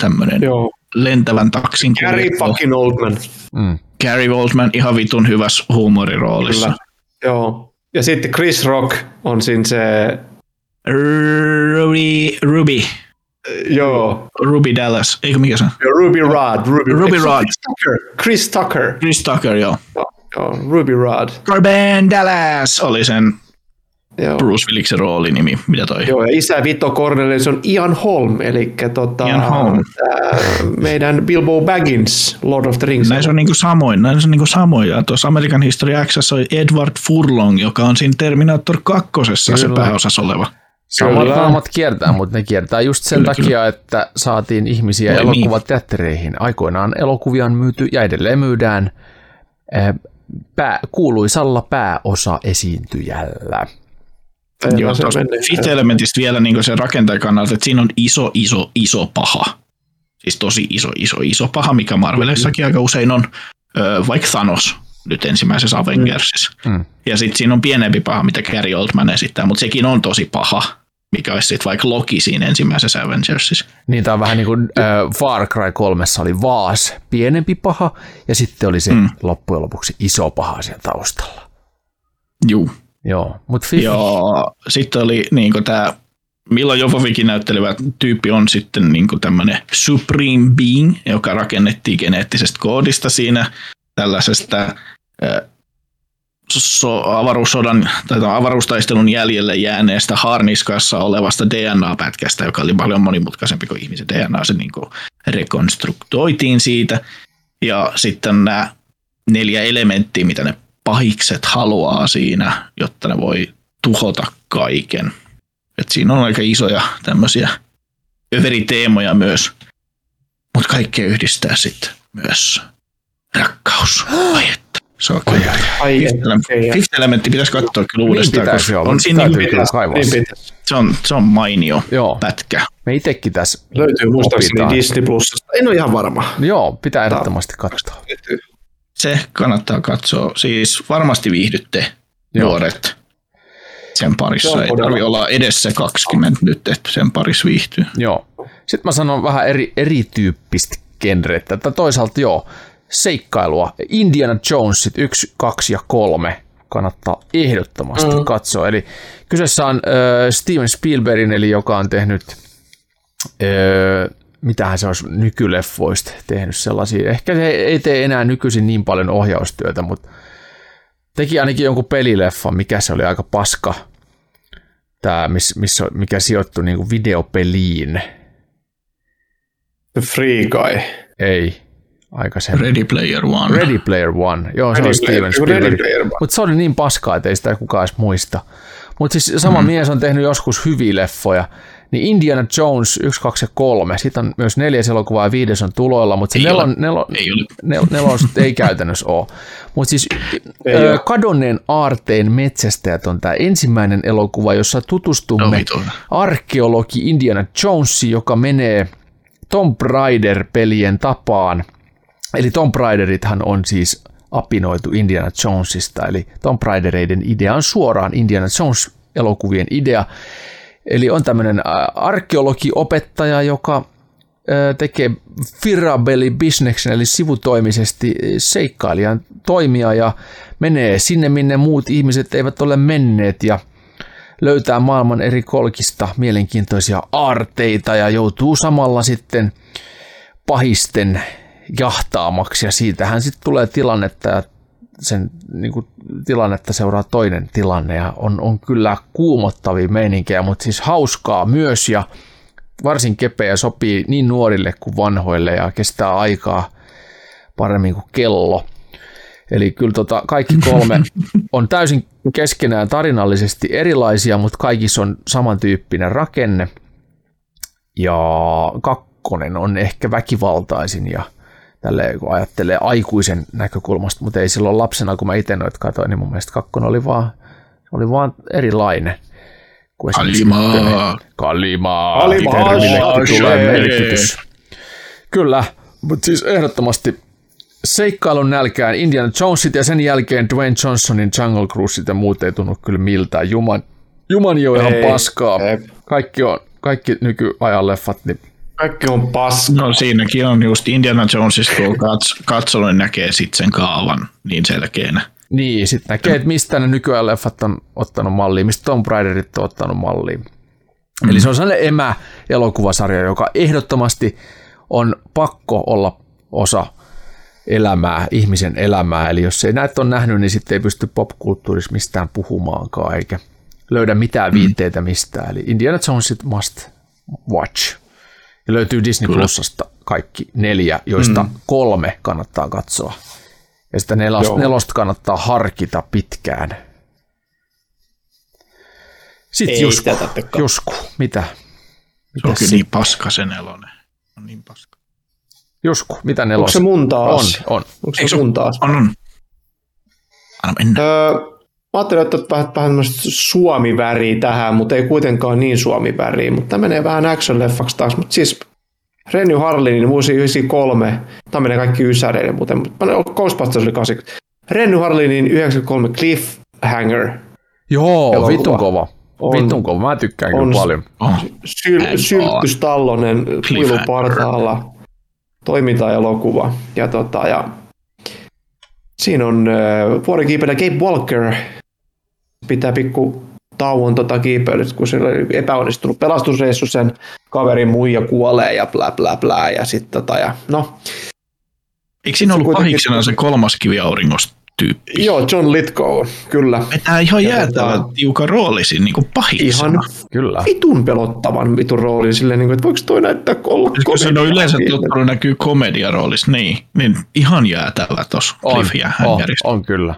tämmöinen 0.01 0.41
Joo. 0.41 0.71
lentävän 0.95 1.51
taksin 1.51 1.93
Gary 1.99 2.17
kuljettaja. 2.17 2.47
fucking 2.47 2.73
Oldman. 2.75 3.17
Mm. 3.53 3.79
Gary 4.01 4.29
Oldman 4.29 4.69
ihan 4.73 4.95
vitun 4.95 5.27
hyvässä 5.27 5.63
huumoriroolissa. 5.69 6.65
Kyllä. 6.65 6.77
Joo. 7.23 7.73
Ja 7.93 8.03
sitten 8.03 8.31
Chris 8.31 8.65
Rock 8.65 8.95
on 9.23 9.41
siinä 9.41 9.63
se, 9.63 9.77
Ruby, 10.87 12.37
Ruby, 12.41 12.81
joo, 13.69 14.27
Ruby 14.41 14.75
Dallas, 14.75 15.19
eikö 15.23 15.39
mikä 15.39 15.57
se 15.57 15.63
on? 15.63 15.69
Ruby 15.97 16.19
Rod. 16.19 16.65
Ruby, 16.67 16.91
Ruby 16.91 17.17
Rod. 17.17 17.43
Chris 17.43 17.59
Tucker. 17.67 18.15
Chris 18.23 18.49
Tucker. 18.49 18.99
Chris 18.99 19.23
Tucker, 19.23 19.55
joo. 19.55 19.77
Joo, 19.95 20.11
joo, 20.37 20.59
Ruby 20.69 20.95
Rod. 20.95 21.29
Corbin 21.45 22.09
Dallas 22.09 22.79
oli 22.79 23.05
sen 23.05 23.33
Joo. 24.17 24.37
Bruce 24.37 24.65
Williksen 24.67 24.99
roolinimi, 24.99 25.59
mitä 25.67 25.85
toi? 25.85 26.07
Joo, 26.07 26.23
ja 26.23 26.37
isä 26.37 26.63
Vito 26.63 26.91
Cornelius 26.91 27.47
on 27.47 27.59
Ian 27.63 27.93
Holm, 27.93 28.41
eli 28.41 28.73
tota, 28.93 29.27
Ian 29.27 29.41
Holm. 29.41 29.83
tää 29.95 30.39
meidän 30.79 31.25
Bilbo 31.25 31.61
Baggins, 31.61 32.37
Lord 32.41 32.65
of 32.65 32.79
the 32.79 32.87
Rings. 32.87 33.09
Näin 33.09 33.23
se 33.23 33.29
on 33.29 33.35
niinku 33.35 33.53
samoin, 33.53 34.01
näin 34.01 34.21
se 34.21 34.27
on 34.27 34.31
niinku 34.31 34.45
samoin. 34.45 34.89
Ja 34.89 35.03
tuossa 35.03 35.27
American 35.27 35.61
History 35.61 35.93
X 36.05 36.31
oli 36.31 36.45
Edward 36.51 36.91
Furlong, 37.07 37.61
joka 37.61 37.83
on 37.83 37.97
siinä 37.97 38.13
Terminator 38.17 38.77
2. 38.83 39.11
se 39.33 39.53
Kyllä. 39.53 39.75
pääosassa 39.75 40.21
oleva. 40.21 40.47
Samat 40.87 41.23
Kyllä. 41.23 41.35
naamat 41.35 41.69
kiertää, 41.75 42.11
mutta 42.11 42.37
ne 42.37 42.43
kiertää 42.43 42.81
just 42.81 43.03
sen 43.03 43.19
Kyllä, 43.19 43.33
takia, 43.33 43.67
että 43.67 44.09
saatiin 44.15 44.67
ihmisiä 44.67 45.11
niin. 45.11 45.21
elokuvateattereihin. 45.21 46.41
Aikoinaan 46.41 46.93
elokuvia 46.99 47.45
on 47.45 47.53
myyty 47.53 47.87
ja 47.91 48.03
edelleen 48.03 48.39
myydään 48.39 48.91
eh, 49.71 49.93
pää, 50.55 50.79
kuuluisalla 50.91 51.61
pääosa-esiintyjällä. 51.61 53.65
Joo, 54.77 54.95
se 54.95 55.01
tuosta. 55.01 55.19
Fifth 55.49 55.67
Elementistä 55.67 56.21
vielä 56.21 56.39
niin 56.39 56.63
sen 56.63 56.79
rakentajan 56.79 57.21
kannalta, 57.21 57.53
että 57.53 57.63
siinä 57.63 57.81
on 57.81 57.89
iso, 57.97 58.31
iso, 58.33 58.71
iso 58.75 59.11
paha. 59.13 59.43
Siis 60.17 60.37
tosi 60.37 60.67
iso, 60.69 60.89
iso, 60.95 61.17
iso 61.23 61.47
paha, 61.47 61.73
mikä 61.73 61.97
Marvelissakin 61.97 62.65
aika 62.65 62.79
usein 62.79 63.11
on, 63.11 63.23
vaikka 64.07 64.27
Thanos 64.27 64.75
nyt 65.05 65.25
ensimmäisessä 65.25 65.77
Avengersissa. 65.77 66.53
Mm. 66.65 66.85
Ja 67.05 67.17
sitten 67.17 67.37
siinä 67.37 67.53
on 67.53 67.61
pienempi 67.61 67.99
paha, 67.99 68.23
mitä 68.23 68.41
Gary 68.41 68.73
Oldman 68.73 69.09
esittää, 69.09 69.45
mutta 69.45 69.59
sekin 69.59 69.85
on 69.85 70.01
tosi 70.01 70.25
paha, 70.25 70.63
mikä 71.11 71.33
olisi 71.33 71.47
sitten 71.47 71.65
vaikka 71.65 71.89
Loki 71.89 72.19
siinä 72.19 72.47
ensimmäisessä 72.47 73.03
Avengersissa. 73.03 73.65
Niin 73.87 74.03
tämä 74.03 74.13
on 74.13 74.19
vähän 74.19 74.37
niin 74.37 74.45
kuin 74.47 74.69
äh, 74.79 74.85
Far 75.19 75.47
Cry 75.47 75.71
3 75.71 76.03
oli 76.19 76.41
Vaas, 76.41 76.93
pienempi 77.09 77.55
paha, 77.55 77.93
ja 78.27 78.35
sitten 78.35 78.69
oli 78.69 78.79
se 78.79 78.93
mm. 78.93 79.09
Loppujen 79.23 79.61
lopuksi 79.61 79.95
iso 79.99 80.29
paha 80.29 80.61
siellä 80.61 80.81
taustalla. 80.83 81.49
Juu. 82.49 82.71
Joo, 83.05 83.35
mutta 83.47 83.67
Fifi, 83.67 83.83
Ja 83.83 83.97
sitten 84.67 85.01
oli 85.01 85.25
niin 85.31 85.53
tämä 85.63 85.93
Milla 86.49 86.75
Jovovikin 86.75 87.27
näyttelevä 87.27 87.75
tyyppi 87.99 88.31
on 88.31 88.47
sitten 88.47 88.91
niin 88.91 89.07
tämmöinen 89.21 89.61
Supreme 89.71 90.49
Being, 90.55 90.95
joka 91.05 91.33
rakennettiin 91.33 91.99
geneettisestä 91.99 92.59
koodista 92.61 93.09
siinä 93.09 93.51
tällaisesta 93.95 94.61
äh, 94.61 95.41
so, 96.49 97.03
avaruussodan 97.03 97.89
tai 98.07 98.19
avaruustaistelun 98.23 99.09
jäljelle 99.09 99.55
jääneestä 99.55 100.15
harniskassa 100.15 100.99
olevasta 100.99 101.49
DNA-pätkästä, 101.49 102.45
joka 102.45 102.61
oli 102.61 102.73
paljon 102.73 103.01
monimutkaisempi 103.01 103.67
kuin 103.67 103.83
ihmisen 103.83 104.07
DNA. 104.07 104.43
Se 104.43 104.53
niin 104.53 104.71
rekonstruktoitiin 105.27 106.59
siitä. 106.59 107.01
Ja 107.61 107.91
sitten 107.95 108.45
nämä 108.45 108.71
neljä 109.31 109.63
elementtiä, 109.63 110.25
mitä 110.25 110.43
ne 110.43 110.57
pahikset 110.83 111.45
haluaa 111.45 112.07
siinä, 112.07 112.71
jotta 112.79 113.07
ne 113.07 113.17
voi 113.17 113.53
tuhota 113.81 114.23
kaiken. 114.47 115.11
Et 115.77 115.89
siinä 115.89 116.13
on 116.13 116.23
aika 116.23 116.41
isoja 116.41 116.81
tämmöisiä 117.03 117.49
överiteemoja 118.35 119.13
myös, 119.13 119.51
mutta 120.55 120.69
kaikkea 120.69 121.05
yhdistää 121.05 121.55
sitten 121.55 121.89
myös 122.13 122.61
rakkaus. 123.35 124.05
Ai 124.33 124.49
että. 124.49 124.79
Se 124.99 125.13
on 125.13 125.21
kyllä. 125.31 125.51
Ai, 125.79 125.99
Fifth 125.99 126.15
Element-. 126.27 126.73
Fifth 126.73 126.97
Elementti 126.97 127.29
pitäisi 127.29 127.51
katsoa 127.51 127.85
kyllä 127.95 128.07
uudestaan, 128.09 128.41
pitäisi 128.45 128.73
koska 128.73 128.89
on 128.89 128.99
siinä 128.99 129.19
täytyy 129.19 129.37
niinku, 129.37 129.49
kyllä 129.51 129.65
kaivaa 129.71 129.93
Niin 129.93 130.05
se. 130.11 130.19
pitäisi. 130.19 130.53
se, 130.65 130.75
on, 130.75 130.95
se 131.05 131.15
on 131.15 131.23
mainio 131.23 131.83
Joo. 131.91 132.15
pätkä. 132.19 132.65
Me 132.85 132.95
itsekin 132.95 133.33
tässä 133.33 133.59
Löytyy 133.75 134.09
muistaakseni. 134.09 134.75
Disney 134.75 135.01
Plusasta. 135.05 135.51
En 135.59 135.67
ole 135.67 135.75
ihan 135.75 135.91
varma. 135.93 136.33
Joo, 136.39 136.71
pitää 136.81 137.05
ehdottomasti 137.05 137.53
katsoa. 137.57 138.01
Se 138.93 139.19
kannattaa 139.33 139.81
katsoa. 139.81 140.31
Siis 140.35 140.83
varmasti 140.89 141.31
viihdytte 141.31 141.85
Joo. 142.33 142.49
nuoret 142.49 142.95
sen 143.95 144.11
Se 144.11 144.15
parissa. 144.17 144.49
Ei 144.63 144.67
todella- 144.67 144.83
tarvi 144.89 145.01
olla 145.01 145.27
edessä 145.27 145.71
20 145.75 146.39
nyt, 146.41 146.67
että 146.67 146.91
sen 146.91 147.11
parissa 147.11 147.45
viihtyy. 147.45 147.85
Joo. 147.97 148.27
Sitten 148.65 148.81
mä 148.83 148.91
sanon 148.91 149.23
vähän 149.23 149.47
eri, 149.47 149.73
erityyppistä 149.77 150.75
genrettä. 151.01 151.57
Tai 151.57 151.71
toisaalta 151.71 152.21
joo, 152.21 152.47
seikkailua. 152.89 153.73
Indiana 153.89 154.39
Jonesit 154.51 154.97
1, 154.97 155.33
2 155.37 155.73
ja 155.73 155.79
3 155.87 156.43
kannattaa 156.69 157.19
ehdottomasti 157.33 158.15
mm. 158.15 158.25
katsoa. 158.25 158.67
Eli 158.67 158.85
kyseessä 159.29 159.65
on 159.65 159.75
äh, 159.75 160.29
Steven 160.29 160.69
Spielbergin, 160.69 161.31
eli 161.31 161.49
joka 161.49 161.77
on 161.77 161.89
tehnyt, 161.89 162.23
äh, 163.43 164.17
mitähän 164.41 164.77
se 164.77 164.87
olisi 164.87 165.09
nykyleffoista 165.09 166.11
tehnyt 166.27 166.55
sellaisia. 166.55 167.09
Ehkä 167.09 167.35
se 167.35 167.47
ei 167.47 167.79
tee 167.79 168.03
enää 168.03 168.23
nykyisin 168.23 168.67
niin 168.67 168.85
paljon 168.85 169.09
ohjaustyötä, 169.09 169.81
mutta 169.81 170.09
teki 171.15 171.39
ainakin 171.39 171.65
jonkun 171.65 171.85
pelileffan, 171.85 172.55
mikä 172.55 172.81
se 172.81 172.93
oli 172.93 173.03
aika 173.03 173.23
paska. 173.23 173.73
Tämä, 175.01 175.27
miss, 175.27 175.55
missä, 175.55 175.87
mikä 175.93 176.19
sijoittui 176.19 176.65
niin 176.65 176.77
kuin 176.77 176.89
videopeliin. 176.89 178.01
The 179.93 180.01
Free 180.01 180.45
Guy. 180.45 180.81
Ei, 181.19 181.61
aikaisemmin. 182.11 182.65
Ready 182.65 182.83
Player 182.83 183.25
One. 183.25 183.57
Ready 183.57 183.79
Player 183.79 184.09
One. 184.09 184.51
Joo, 184.55 184.75
se 184.75 184.79
Ready 184.81 184.89
on 184.89 184.95
Steven 184.95 185.33
Spielberg. 185.33 186.11
Mutta 186.19 186.35
se 186.35 186.41
oli 186.41 186.55
niin 186.55 186.75
paskaa, 186.75 187.15
että 187.15 187.29
ei 187.29 187.35
sitä 187.35 187.55
kukaan 187.55 187.81
edes 187.83 187.97
muista. 187.97 188.39
Mutta 188.99 189.19
siis 189.19 189.41
sama 189.41 189.61
mm. 189.61 189.65
mies 189.67 189.89
on 189.89 189.99
tehnyt 189.99 190.23
joskus 190.23 190.65
hyviä 190.65 190.95
leffoja. 190.95 191.49
Niin 191.91 192.05
Indiana 192.05 192.45
Jones 192.57 192.99
1, 193.03 193.21
2 193.21 193.45
ja 193.45 193.49
3. 193.53 193.97
Siitä 193.97 194.19
on 194.19 194.33
myös 194.37 194.57
neljäs 194.57 194.89
elokuvaa 194.89 195.25
ja 195.25 195.31
viides 195.31 195.61
on 195.61 195.69
tuloilla, 195.75 196.15
mutta 196.15 196.33
se 196.33 196.39
Ei 196.39 196.45
nelon, 196.45 196.69
ole. 196.69 196.75
nelon, 196.77 197.05
Ei 197.15 197.31
ole. 197.31 197.45
nel, 197.63 197.85
nelon 197.91 198.19
ei 198.43 198.53
käytännössä 198.53 199.05
ole. 199.07 199.27
Mutta 199.75 199.89
siis 199.89 200.07
Ei 200.65 200.75
ö, 200.75 200.91
ole. 200.91 200.99
Kadonneen 200.99 201.59
aarteen 201.67 202.31
metsästäjät 202.31 203.07
on 203.07 203.21
tämä 203.21 203.33
ensimmäinen 203.33 203.99
elokuva, 204.03 204.53
jossa 204.53 204.77
No 204.77 204.83
tutustumme 204.87 205.57
vitun. 205.57 205.83
arkeologi 206.11 207.09
Indiana 207.09 207.45
Jonesi, 207.63 208.11
joka 208.11 208.35
menee 208.35 208.87
Tomb 209.49 209.81
Raider-pelien 209.81 210.99
tapaan. 210.99 211.63
Eli 212.37 212.51
Tomb 212.51 212.75
Raiderithan 212.75 213.45
on 213.45 213.65
siis 213.65 214.03
apinoitu 214.31 214.91
Indiana 214.91 215.31
Jonesista, 215.43 216.07
eli 216.07 216.27
Tomb 216.41 216.63
Raidereiden 216.63 217.21
idea 217.25 217.53
on 217.53 217.63
suoraan 217.63 218.13
Indiana 218.13 218.47
Jones-elokuvien 218.59 219.67
idea. 219.71 220.05
Eli 220.85 221.09
on 221.09 221.23
tämmöinen 221.23 221.61
arkeologiopettaja, 221.95 223.41
joka 223.41 223.85
tekee 224.77 225.11
firabeli 225.61 226.31
bisneksen, 226.31 226.93
eli 226.93 227.05
sivutoimisesti 227.05 228.15
seikkailijan 228.37 229.21
toimia 229.45 229.93
ja 229.93 230.11
menee 230.59 230.99
sinne, 230.99 231.29
minne 231.29 231.57
muut 231.57 231.89
ihmiset 231.89 232.35
eivät 232.35 232.61
ole 232.61 232.77
menneet 232.77 233.43
ja 233.43 233.59
löytää 234.41 234.79
maailman 234.79 235.21
eri 235.21 235.43
kolkista 235.43 236.07
mielenkiintoisia 236.17 237.03
aarteita 237.11 237.95
ja 237.95 238.09
joutuu 238.09 238.55
samalla 238.55 239.03
sitten 239.03 239.51
pahisten 240.47 241.21
jahtaamaksi 241.79 242.65
ja 242.65 242.71
siitähän 242.71 243.21
sitten 243.21 243.41
tulee 243.43 243.67
tilannetta 243.67 244.29
ja 244.29 244.43
sen 244.99 245.31
niin 245.53 245.73
kuin, 245.73 245.87
tilannetta 246.25 246.73
seuraa 246.73 247.03
toinen 247.03 247.49
tilanne 247.53 247.95
ja 247.95 248.13
on, 248.15 248.41
on 248.41 248.59
kyllä 248.59 248.97
kuumottavia 249.13 249.87
meininkejä, 249.87 250.41
mutta 250.41 250.63
siis 250.63 250.81
hauskaa 250.81 251.45
myös 251.45 251.89
ja 251.89 252.03
varsin 252.83 253.17
kepeä 253.17 253.57
sopii 253.57 254.05
niin 254.07 254.27
nuorille 254.27 254.73
kuin 254.79 254.97
vanhoille 254.97 255.55
ja 255.55 255.71
kestää 255.71 256.17
aikaa 256.17 256.69
paremmin 257.57 257.93
kuin 257.93 258.05
kello. 258.11 258.65
Eli 259.51 259.71
kyllä 259.71 259.91
tota, 259.91 260.23
kaikki 260.27 260.57
kolme 260.57 261.01
on 261.51 261.67
täysin 261.67 262.07
keskenään 262.33 262.87
tarinallisesti 262.87 263.67
erilaisia, 263.71 264.37
mutta 264.37 264.57
kaikissa 264.57 265.01
on 265.01 265.17
samantyyppinen 265.27 266.11
rakenne. 266.11 266.67
Ja 267.99 268.17
kakkonen 268.81 269.57
on 269.57 269.77
ehkä 269.77 270.11
väkivaltaisin 270.11 271.11
ja 271.11 271.23
tälle 271.81 272.15
kun 272.19 272.33
ajattelee 272.33 272.77
aikuisen 272.81 273.45
näkökulmasta, 273.53 274.23
mutta 274.23 274.39
ei 274.39 274.49
silloin 274.49 274.77
lapsena, 274.77 275.15
kun 275.17 275.27
mä 275.27 275.35
itse 275.35 275.55
noita 275.55 275.77
katsoin, 275.79 276.09
niin 276.09 276.19
mun 276.19 276.29
mielestä 276.29 276.51
kakkonen 276.53 276.89
oli 276.89 277.05
vaan, 277.05 277.31
oli 277.91 278.09
vaan 278.09 278.33
erilainen. 278.53 279.15
kuin 279.97 280.13
Kalimaa. 280.13 281.17
Kalimaa. 281.35 282.21
Kalimaa. 282.21 283.13
Tulee 283.13 283.25
Shee. 283.27 283.71
merkitys. 283.71 284.37
Kyllä, 285.31 285.63
mutta 286.01 286.25
siis 286.25 286.43
ehdottomasti 286.43 287.19
seikkailun 287.85 288.49
nälkään 288.49 288.95
Indiana 288.95 289.31
Jonesit 289.39 289.75
ja 289.75 289.83
sen 289.83 289.99
jälkeen 289.99 290.49
Dwayne 290.49 290.75
Johnsonin 290.83 291.31
Jungle 291.37 291.67
Cruiseit 291.67 292.07
ja 292.07 292.13
muut 292.13 292.43
ei 292.43 292.51
tunnu 292.51 292.75
kyllä 292.85 292.99
miltään. 292.99 293.49
Juman, 293.49 293.83
Juman 294.29 294.57
jo 294.57 294.75
ihan 294.75 294.93
Ei, 294.93 295.03
paskaa. 295.11 295.59
ei. 295.59 295.77
Kaikki, 296.05 296.43
on, 296.43 296.59
kaikki 296.81 297.15
nykyajan 297.21 297.87
leffat, 297.87 298.17
niin 298.25 298.39
Kaikki 298.77 299.07
on 299.07 299.27
paska. 299.27 299.73
No 299.75 299.93
siinäkin 299.93 300.47
on 300.47 300.63
just 300.63 300.87
Indiana 300.87 301.27
Jonesista, 301.33 301.75
kun 301.75 301.95
kats- 301.95 302.43
katsonut, 302.45 302.89
niin 302.89 302.97
näkee 302.97 303.31
sitten 303.31 303.57
sen 303.57 303.71
kaavan 303.71 304.27
niin 304.43 304.65
selkeänä. 304.65 305.21
Niin, 305.49 305.87
sitten 305.87 306.13
näkee, 306.13 306.35
että 306.35 306.47
mistä 306.47 306.79
ne 306.79 306.87
nykyään 306.87 307.25
leffat 307.25 307.63
on 307.63 307.77
ottanut 307.95 308.33
malliin, 308.33 308.65
mistä 308.65 308.85
Tomb 308.85 309.07
Raiderit 309.07 309.57
on 309.57 309.63
ottanut 309.63 309.97
malliin. 309.97 310.45
Mm. 311.23 311.29
Eli 311.29 311.39
se 311.39 311.49
on 311.49 311.55
sellainen 311.55 311.87
emä-elokuvasarja, 311.87 313.19
joka 313.19 313.47
ehdottomasti 313.55 314.37
on 314.89 315.15
pakko 315.33 315.83
olla 315.87 316.19
osa 316.51 316.85
elämää, 317.67 318.27
ihmisen 318.31 318.77
elämää. 318.77 319.29
Eli 319.29 319.41
jos 319.41 319.63
ei 319.65 319.73
näitä 319.73 320.01
ole 320.01 320.09
nähnyt, 320.09 320.41
niin 320.41 320.49
sitten 320.49 320.75
ei 320.75 320.79
pysty 320.79 321.07
popkulttuurissa 321.07 321.91
mistään 321.91 322.29
puhumaankaan, 322.29 323.15
eikä 323.15 323.39
löydä 323.89 324.15
mitään 324.15 324.53
viitteitä 324.53 325.01
mistään. 325.01 325.51
Eli 325.51 325.63
Indiana 325.67 325.99
Jones 326.07 326.35
must 326.43 326.89
watch. 327.51 327.97
Ja 328.67 328.73
löytyy 328.73 329.03
Disney 329.03 329.27
Plusasta 329.27 329.85
kaikki 330.05 330.47
neljä, 330.53 330.99
joista 331.05 331.43
mm. 331.43 331.49
kolme 331.65 332.19
kannattaa 332.21 332.69
katsoa. 332.69 333.13
Ja 333.93 333.99
sitä 333.99 334.15
nelosta, 334.15 334.47
Joo. 334.47 334.57
nelosta 334.57 334.93
kannattaa 334.93 335.37
harkita 335.37 336.03
pitkään. 336.11 336.77
Sitten 339.51 339.75
Ei 339.75 339.81
Jusku. 339.81 340.09
Jusku, 340.57 340.93
mitä? 341.17 341.43
Se 342.41 342.47
on 342.47 342.55
kyllä 342.55 342.71
niin 342.71 342.85
paska 342.85 343.29
se 343.29 343.45
nelonen. 343.45 343.91
On 344.37 344.45
niin 344.45 344.63
paska. 344.63 344.97
Jusku, 345.83 346.19
mitä 346.23 346.45
nelos? 346.45 346.61
Onko 346.61 346.71
se 346.71 346.79
mun 346.79 347.09
taas? 347.09 347.61
On, 347.65 347.75
on. 347.75 347.81
Onko 348.03 348.17
Eikö 348.17 348.21
se 348.21 348.27
se 348.27 348.35
mun 348.35 348.53
taas? 348.53 348.77
On, 348.81 348.95
on. 348.95 349.13
Anna 350.63 350.75
mennä. 350.79 351.01
Öö, 351.01 351.56
mä 351.97 352.01
ajattelin, 352.01 352.23
että 352.23 352.37
vähän, 352.51 352.67
vähän 352.75 352.89
tämmöistä 352.89 353.21
suomi-väriä 353.25 354.39
tähän, 354.39 354.75
mutta 354.75 354.95
ei 354.95 355.03
kuitenkaan 355.07 355.59
niin 355.59 355.77
suomi-väriä, 355.77 356.51
mutta 356.51 356.69
tämä 356.69 356.81
menee 356.81 357.03
vähän 357.03 357.23
action-leffaksi 357.25 357.97
taas, 357.97 358.17
mutta 358.17 358.33
siis 358.33 358.59
Renny 359.33 359.55
Harlinin 359.55 360.09
vuosi 360.09 360.33
93, 360.33 361.19
tämä 361.51 361.63
menee 361.63 361.77
kaikki 361.77 362.03
ysäreille 362.03 362.51
muuten, 362.51 362.77
mutta 362.77 363.05
Ghostbusters 363.35 363.83
oli 363.85 363.91
80. 363.91 364.37
Renny 364.71 364.97
Harlinin 364.97 365.47
93 365.47 366.09
Cliffhanger 366.09 367.29
Joo, 367.89 368.33
Elokuva. 368.33 368.47
vitun 368.57 368.77
kova. 368.77 369.07
On- 369.39 369.63
vitun 369.63 369.83
kova, 369.83 369.99
mä 370.09 370.15
tykkään 370.15 370.53
on- 370.55 370.67
kyllä 370.67 370.79
paljon. 370.81 371.03
Oh. 371.19 371.31
Syl- 371.65 372.17
Sylppystallonen 372.17 373.45
kuilupartaalla 373.69 374.85
toimintaelokuva. 375.65 376.73
Ja, 376.95 377.07
tota, 377.07 377.47
ja 377.47 377.63
siinä 379.21 379.45
on 379.47 379.67
äh, 379.67 379.75
vuorikiipeilijä 380.27 380.89
Gabe 380.89 381.05
Walker 381.05 381.53
pitää 382.67 382.91
pikku 382.91 383.43
tauon 383.77 384.15
tota 384.15 384.39
kiipeilystä, 384.39 384.95
kun 384.97 385.07
sillä 385.07 385.29
oli 385.29 385.45
epäonnistunut 385.53 386.19
pelastusreissu, 386.19 386.85
sen 386.87 387.13
kaverin 387.49 387.87
muija 387.87 388.21
kuolee 388.21 388.73
ja 388.73 388.85
blä 388.85 389.11
blä 389.11 389.37
blä. 389.37 389.69
Ja 389.69 389.85
sit 389.85 390.11
tota, 390.11 390.37
ja 390.37 390.55
no, 390.67 390.93
Eikö 392.25 392.37
siinä 392.37 392.53
ollut 392.53 392.65
kuitenkin- 392.65 392.91
pahiksena 392.91 393.21
se 393.21 393.33
kolmas 393.33 393.75
kivi 393.75 393.99
auringosta 393.99 394.57
tyyppi? 394.77 395.25
joo, 395.25 395.47
John 395.51 395.71
Lithgow, 395.71 396.27
kyllä. 396.49 396.83
Vetää 396.93 397.19
ihan 397.19 397.43
jäätävä 397.43 398.03
tiukan 398.13 398.49
rooli 398.49 398.83
siinä 398.83 399.05
niin 399.05 399.13
kuin 399.13 399.29
pahiksena. 399.33 399.89
Ihan 399.89 400.03
Kyllä. 400.31 400.63
vitun 400.65 401.05
pelottavan 401.05 401.77
vitun 401.77 401.99
roolin 401.99 402.33
silleen, 402.33 402.59
niin 402.59 402.67
kuin, 402.67 402.73
että 402.73 402.83
voiko 402.83 402.99
toi 403.05 403.21
näyttää 403.21 403.55
olla 403.63 403.89
Koska 403.89 404.17
siinä 404.17 404.41
on 404.41 404.47
yleensä 404.47 404.77
tottunut 404.89 405.25
näkyy 405.27 405.55
komediaroolissa, 405.55 406.51
niin, 406.51 406.77
niin 406.97 407.17
ihan 407.35 407.65
jäätävä 407.65 408.25
tuossa 408.29 408.55
On, 408.63 408.85
on, 409.25 409.41
on 409.63 409.85
kyllä. 409.85 410.15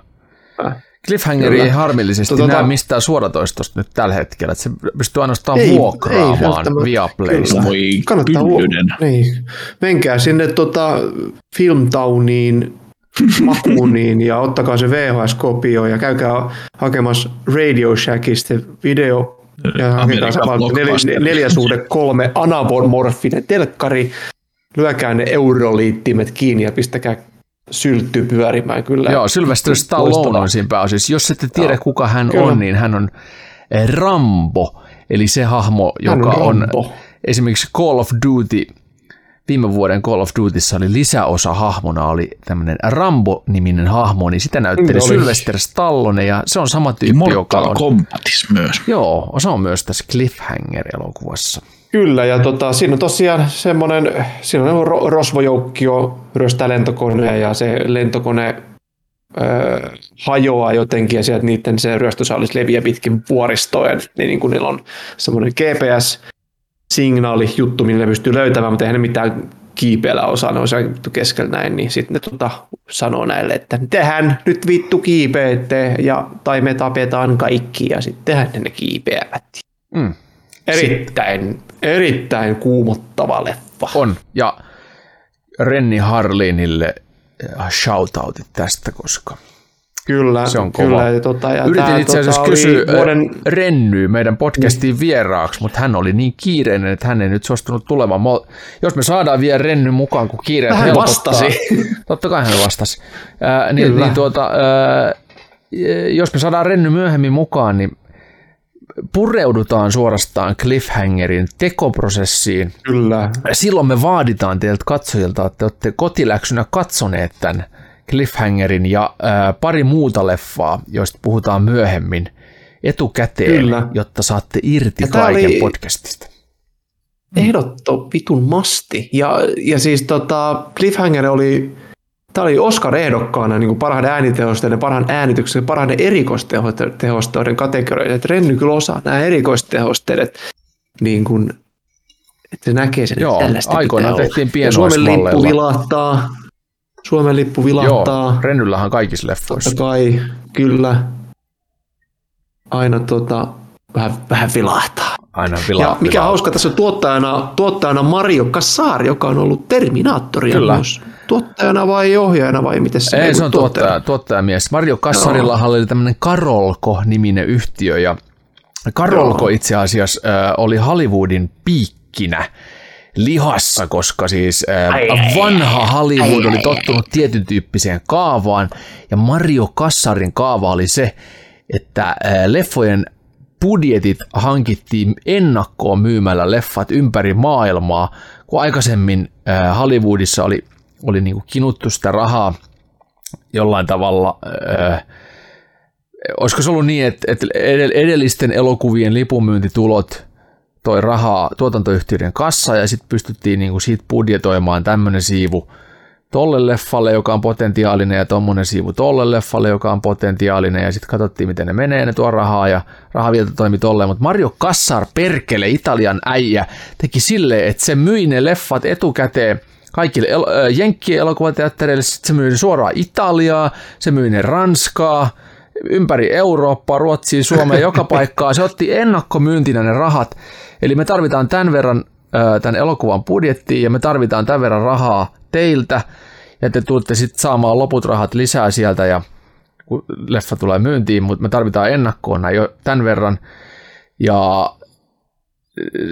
Äh. 0.65 0.76
Cliffhangeri 1.07 1.51
Kyllä. 1.51 1.63
ei 1.63 1.69
harmillisesti 1.69 2.35
Tota- 2.35 2.47
näe 2.47 2.63
mistään 2.63 3.01
suoratoistosta 3.01 3.80
nyt 3.80 3.88
tällä 3.93 4.13
hetkellä. 4.15 4.51
Että 4.51 4.63
se 4.63 4.69
pystyy 4.97 5.21
ainoastaan 5.23 5.59
Ei, 5.59 5.69
ei 5.69 5.77
vuokraamaan 5.77 6.39
välttämättä. 6.41 6.84
Viaplaysta. 6.85 7.63
Voi 7.63 8.01
Kannattaa 8.05 8.41
huo- 8.43 8.59
pyllynen. 8.61 8.88
niin. 9.01 9.45
Menkää 9.81 10.17
sinne 10.19 10.47
tota, 10.47 10.99
Filmtowniin 11.55 12.73
makuuniin 13.41 14.21
ja 14.21 14.39
ottakaa 14.39 14.77
se 14.77 14.89
VHS-kopio 14.89 15.85
ja 15.85 15.97
käykää 15.97 16.49
hakemassa 16.77 17.30
Radio 17.55 17.95
Shackista 17.95 18.53
video 18.84 19.41
ja 19.77 19.91
hakekaa 19.91 20.31
se 20.31 20.39
Amerikan 20.41 20.99
nel, 21.05 21.23
neljä 21.23 21.49
suhde 21.49 21.77
kolme 21.89 22.31
anamorfinen 22.35 23.43
telkkari, 23.47 24.11
lyökää 24.77 25.13
ne 25.13 25.23
euroliittimet 25.27 26.31
kiinni 26.31 26.63
ja 26.63 26.71
pistäkää 26.71 27.17
syltty 27.72 28.24
pyörimään 28.24 28.84
kyllä. 28.84 29.12
Joo, 29.12 29.28
Sylvester 29.28 29.76
Stallone 29.76 30.40
on 30.40 30.50
siinä 30.50 30.68
pääosissa. 30.70 31.14
Jos 31.14 31.32
ette 31.32 31.48
tiedä, 31.54 31.74
Joo, 31.74 31.84
kuka 31.84 32.08
hän 32.08 32.30
kyllä. 32.30 32.46
on, 32.46 32.60
niin 32.60 32.76
hän 32.76 32.96
on 32.96 33.10
eh, 33.72 33.90
Rambo, 33.90 34.84
eli 35.10 35.28
se 35.28 35.44
hahmo, 35.44 35.94
Hän 36.08 36.20
joka 36.20 36.30
on 36.30 36.41
on, 36.41 36.60
Rambo. 36.60 36.94
esimerkiksi 37.28 37.68
Call 37.78 38.00
of 38.00 38.10
Duty, 38.26 38.66
viime 39.48 39.74
vuoden 39.74 40.02
Call 40.02 40.22
of 40.22 40.30
Dutyssa 40.40 40.78
oli 40.78 40.94
lisäosa 40.94 41.54
hahmona, 41.54 42.06
oli 42.06 42.30
tämmöinen 42.46 42.78
Rambo-niminen 42.84 43.88
hahmo, 43.88 44.30
niin 44.30 44.41
sitä 44.41 44.60
näytteli. 44.60 45.02
Sylvester 45.02 45.60
Stallone, 45.60 46.26
ja 46.26 46.44
se 46.46 46.60
on 46.60 46.70
sama 46.70 46.94
tyyppi, 46.94 47.32
joka 47.32 47.60
on... 47.60 47.76
Kombatis 47.76 48.48
myös. 48.54 48.82
Joo, 48.88 49.36
se 49.40 49.50
on 49.50 49.62
myös 49.62 49.84
tässä 49.84 50.04
Cliffhanger-elokuvassa. 50.12 51.62
Kyllä, 51.91 52.26
ja 52.26 52.40
tota, 52.40 52.74
siinä 52.74 52.94
on 52.94 52.99
tosiaan 52.99 53.49
semmoinen, 53.49 54.26
siinä 54.41 54.74
on 54.74 54.88
ro- 54.88 55.10
rosvojoukkio 55.10 56.20
ryöstää 56.36 56.70
lentokoneen 56.70 57.41
ja 57.41 57.53
se 57.53 57.80
lentokone 57.86 58.56
öö, 59.41 59.90
hajoaa 60.26 60.74
jotenkin 60.74 61.18
ja 61.18 61.24
sieltä 61.24 61.45
niiden 61.45 61.80
se 61.80 61.98
ryöstösaalis 61.98 62.56
leviää 62.56 62.82
pitkin 62.82 63.22
vuoristoa 63.30 63.88
ja 63.88 63.95
niin, 63.95 64.28
niin 64.28 64.40
kuin 64.40 64.52
niillä 64.52 64.68
on 64.68 64.80
semmoinen 65.18 65.52
GPS-signaali 65.52 67.49
juttu, 67.57 67.84
millä 67.84 67.99
ne 67.99 68.10
pystyy 68.10 68.34
löytämään, 68.34 68.74
mutta 68.74 68.86
eihän 68.86 69.02
ne 69.02 69.07
mitään 69.07 69.49
kiipeillä 69.76 70.26
osaa, 70.26 70.52
ne 70.52 70.60
on 70.60 70.68
keskellä 71.14 71.52
näin, 71.52 71.76
niin 71.76 71.91
sitten 71.91 72.14
ne 72.14 72.20
tota, 72.20 72.49
sanoo 72.90 73.26
näille, 73.26 73.53
että 73.53 73.80
tehän 73.90 74.40
nyt 74.45 74.68
vittu 74.68 74.99
kiipeette 74.99 75.95
ja, 75.99 76.28
tai 76.44 76.61
me 76.61 76.74
tapetaan 76.74 77.38
kaikki 77.38 77.88
ja 77.90 78.02
sittenhän 78.02 78.49
ne 78.60 78.70
kiipeävät. 78.70 79.44
Mm. 79.95 80.14
Erittäin, 80.78 81.60
erittäin 81.82 82.56
kuumottava 82.56 83.44
leffa. 83.46 83.88
On, 83.96 84.16
ja 84.34 84.58
Renni 85.60 85.98
Harlinille 85.98 86.96
eh, 87.44 87.70
shoutoutit 87.70 88.46
tästä, 88.54 88.91
koska 88.91 89.38
Kyllä, 90.06 90.46
Se 90.50 90.60
on 90.60 90.72
kova. 90.72 90.88
kyllä. 90.88 91.10
Ja 91.10 91.20
tota, 91.20 91.50
ja 91.52 91.64
Yritin 91.64 91.86
tää, 91.86 91.98
itse 91.98 92.20
asiassa 92.20 92.41
tota, 92.41 92.52
kysyä 92.52 92.84
oli 92.88 92.96
vuoden... 92.98 93.30
Rennyä 93.46 94.08
meidän 94.08 94.38
podcastiin 94.38 95.00
vieraaksi, 95.00 95.62
mutta 95.62 95.80
hän 95.80 95.96
oli 95.96 96.14
niin 96.14 96.34
kiireinen, 96.38 96.91
että 96.91 97.08
hän 97.08 97.22
ei 97.22 97.30
nyt 97.30 97.44
suostunut 97.44 97.86
tulemaan. 97.88 98.22
Mä- 98.22 98.54
Jos 98.82 98.96
me 98.96 99.04
saadaan 99.04 99.40
vielä 99.40 99.58
Renny 99.58 99.91
mukaan, 99.91 100.28
kun 100.28 100.40
kiireet 100.46 100.76
Hän 100.76 100.84
helpottaa. 100.86 101.34
vastasi. 101.34 101.60
Totta 102.08 102.30
kai 102.30 102.44
hän 102.46 102.54
vastasi. 102.66 103.02
Ää, 103.41 103.74
niin, 103.74 103.88
Kyllä. 103.88 104.06
niin 104.06 104.14
tuota, 104.14 104.46
ää, 104.46 105.14
jos 106.12 106.34
me 106.34 106.40
saadaan 106.40 106.66
Renny 106.66 106.90
myöhemmin 106.90 107.34
mukaan, 107.34 107.78
niin 107.78 107.98
pureudutaan 109.13 109.91
suorastaan 109.91 110.55
Cliffhangerin 110.55 111.47
tekoprosessiin. 111.57 112.73
Kyllä. 112.84 113.30
Silloin 113.51 113.88
me 113.88 114.01
vaaditaan 114.01 114.59
teiltä 114.59 114.84
katsojilta, 114.85 115.45
että 115.45 115.65
olette 115.65 115.91
kotiläksynä 115.91 116.65
katsoneet 116.71 117.31
tämän 117.39 117.65
Cliffhangerin 118.09 118.85
ja 118.85 119.15
ää, 119.21 119.53
pari 119.53 119.84
muuta 119.84 120.27
leffaa, 120.27 120.81
joista 120.88 121.19
puhutaan 121.21 121.61
myöhemmin 121.63 122.30
etukäteen, 122.84 123.51
Kyllä. 123.51 123.88
jotta 123.93 124.23
saatte 124.23 124.59
irti 124.63 125.03
Ja 125.03 125.07
kaiken 125.07 125.45
oli- 125.45 125.59
podcastista. 125.59 126.27
Ehdotto 127.35 128.09
vitun 128.13 128.43
masti. 128.43 129.09
Ja, 129.13 129.39
ja 129.57 129.80
siis 129.80 130.03
tota, 130.03 130.65
Cliffhanger 130.77 131.26
oli, 131.26 131.76
tämä 132.40 132.48
oli 132.48 132.60
Oscar-ehdokkaana 132.60 133.60
niin 133.60 133.68
kuin 133.68 133.80
parhaiden 133.80 134.11
äänitehosteiden, 134.11 134.80
parhaan 134.80 135.06
äänityksen, 135.07 135.66
parhaiden 135.66 135.99
erikoistehosteiden 135.99 137.56
kategorioita. 137.56 138.16
Että 138.16 138.28
Renny 138.28 138.56
kyllä 138.56 138.74
osaa 138.74 139.02
nämä 139.06 139.20
erikoistehosteet, 139.20 140.40
niin 141.02 141.24
kuin, 141.24 141.49
että 142.53 142.66
se 142.66 142.74
näkee 142.74 143.07
sen, 143.07 143.18
Joo, 143.20 143.34
että 143.34 143.45
tällaista 143.45 143.78
aikoinaan 143.78 144.14
olla. 144.14 144.28
tehtiin 144.36 144.64
Ja 144.64 144.72
Suomen 144.72 145.03
lippu 145.03 145.44
vilahtaa. 145.44 146.30
Suomen 147.07 147.36
lippu 147.36 147.66
vilahtaa. 147.66 148.32
Joo, 148.34 148.41
Rennyllähän 148.41 148.90
kaikissa 148.90 149.28
leffoissa. 149.28 149.70
Totta 149.70 149.84
kai, 149.84 150.22
kyllä. 150.53 151.03
Aina 152.72 152.99
tota, 152.99 153.48
vähän, 153.95 154.14
vähän 154.30 154.49
vilahtaa. 154.56 155.16
Aina 155.34 155.57
Ja 155.57 155.64
vilaa. 155.70 155.98
mikä 156.02 156.11
vilaa. 156.14 156.26
hauska, 156.26 156.52
tässä 156.52 156.70
on 156.70 156.76
tuottajana, 156.76 157.52
tuottajana 157.56 158.03
Mario 158.03 158.45
Kassar, 158.45 159.06
joka 159.06 159.28
on 159.28 159.38
ollut 159.38 159.68
Terminaattoria 159.68 160.53
Kyllä. 160.53 160.76
myös. 160.76 161.02
Tuottajana 161.30 161.88
vai 161.88 162.18
ohjaajana 162.18 162.64
vai 162.64 162.80
miten 162.80 163.01
se 163.01 163.18
Ei, 163.18 163.34
se 163.34 163.43
on 163.43 163.51
tuottaja, 163.51 163.99
tuottajamies. 163.99 164.72
Mario 164.72 164.97
Kassarilla 164.97 165.64
oli 165.64 165.85
tämmöinen 165.85 166.15
Karolko-niminen 166.19 167.45
yhtiö 167.45 167.97
ja 167.99 168.15
Karolko 168.93 169.47
itse 169.47 169.76
asiassa 169.76 170.22
äh, 170.30 170.53
oli 170.57 170.77
Hollywoodin 170.77 171.51
piikkinä 171.65 172.49
lihassa, 173.15 173.88
koska 173.88 174.27
siis 174.27 174.65
äh, 174.69 174.93
vanha 175.38 175.88
Hollywood 175.88 176.45
oli 176.45 176.57
tottunut 176.57 177.06
tietyn 177.11 177.45
tyyppiseen 177.45 178.01
kaavaan 178.07 178.69
ja 179.11 179.18
Mario 179.18 179.68
Kassarin 179.73 180.34
kaava 180.34 180.72
oli 180.72 180.88
se, 180.88 181.15
että 181.73 182.03
äh, 182.03 182.15
leffojen 182.45 183.06
budjetit 183.61 184.18
hankittiin 184.34 185.15
ennakkoon 185.26 185.99
myymällä 185.99 186.51
leffat 186.51 186.91
ympäri 186.91 187.34
maailmaa, 187.34 188.15
kun 188.47 188.61
aikaisemmin 188.61 189.31
äh, 189.49 189.77
Hollywoodissa 189.77 190.43
oli, 190.43 190.64
oli 191.03 191.21
niin 191.21 191.43
kinuttu 191.45 191.89
sitä 191.89 192.11
rahaa 192.11 192.53
jollain 193.53 193.85
tavalla, 193.85 194.39
äh, 194.80 195.05
olisiko 196.39 196.61
se 196.61 196.69
ollut 196.69 196.85
niin, 196.85 197.05
että, 197.05 197.31
että 197.31 197.45
edell- 197.55 197.97
edellisten 197.97 198.51
elokuvien 198.51 199.13
lipunmyyntitulot 199.13 200.26
toi 200.84 201.01
rahaa 201.01 201.49
tuotantoyhtiöiden 201.57 202.34
kassa 202.34 202.76
ja 202.76 202.88
sitten 202.88 203.09
pystyttiin 203.09 203.59
niin 203.59 203.71
kuin 203.71 203.81
siitä 203.81 204.03
budjetoimaan 204.09 204.84
tämmöinen 204.84 205.21
siivu 205.21 205.71
tolle 206.31 206.65
leffalle, 206.65 207.11
joka 207.11 207.34
on 207.34 207.41
potentiaalinen 207.41 208.17
ja 208.17 208.26
tommonen 208.26 208.65
siivu 208.65 208.93
tolle 208.93 209.31
leffalle, 209.31 209.69
joka 209.69 209.91
on 209.91 210.01
potentiaalinen 210.01 210.84
ja 210.84 210.91
sitten 210.91 211.09
katsottiin, 211.09 211.47
miten 211.47 211.67
ne 211.67 211.73
menee, 211.73 212.05
ne 212.05 212.13
tuo 212.13 212.31
rahaa 212.31 212.67
ja 212.67 212.81
rahavielto 213.11 213.51
toimi 213.55 213.77
tolleen, 213.77 214.09
mutta 214.09 214.23
Mario 214.23 214.55
Kassar 214.57 215.05
perkele, 215.13 215.69
Italian 215.69 216.19
äijä, 216.26 216.65
teki 216.97 217.19
silleen, 217.19 217.67
että 217.67 217.85
se 217.85 217.95
myi 217.95 218.27
ne 218.27 218.43
leffat 218.43 218.85
etukäteen 218.85 219.61
kaikille 219.91 220.28
el- 220.28 220.45
Jenkkien 220.78 221.20
elokuvateattereille, 221.20 222.02
sitten 222.03 222.28
se 222.28 222.34
myi 222.34 222.57
suoraan 222.57 222.94
Italiaa, 222.95 223.72
se 223.99 224.11
myi 224.11 224.30
ne 224.30 224.41
Ranskaa, 224.41 225.30
ympäri 225.90 226.34
Eurooppaa, 226.34 226.98
Ruotsia, 226.98 227.44
Suomea, 227.44 227.80
joka 227.80 228.03
paikkaa. 228.14 228.53
Se 228.53 228.64
otti 228.64 228.94
ennakkomyyntinä 228.94 229.84
ne 229.84 229.94
rahat. 229.94 230.38
Eli 230.82 230.95
me 230.95 231.06
tarvitaan 231.06 231.48
tämän 231.48 231.72
verran 231.72 232.03
tämän 232.61 232.76
elokuvan 232.76 233.24
budjettiin 233.24 233.84
ja 233.84 233.90
me 233.90 233.99
tarvitaan 233.99 234.45
tämän 234.45 234.61
verran 234.61 234.82
rahaa 234.82 235.34
teiltä. 235.52 236.02
Ja 236.61 236.70
te 236.70 236.82
tulette 236.82 237.16
sitten 237.16 237.40
saamaan 237.40 237.80
loput 237.80 238.06
rahat 238.06 238.34
lisää 238.34 238.72
sieltä 238.72 239.06
ja 239.06 239.22
kun 239.86 240.06
leffa 240.28 240.56
tulee 240.56 240.80
myyntiin, 240.80 241.24
mutta 241.24 241.41
me 241.41 241.49
tarvitaan 241.49 241.91
ennakkoon 241.91 242.41
näin 242.41 242.56
jo 242.56 242.74
tämän 242.84 243.03
verran. 243.06 243.40
Ja 244.20 244.72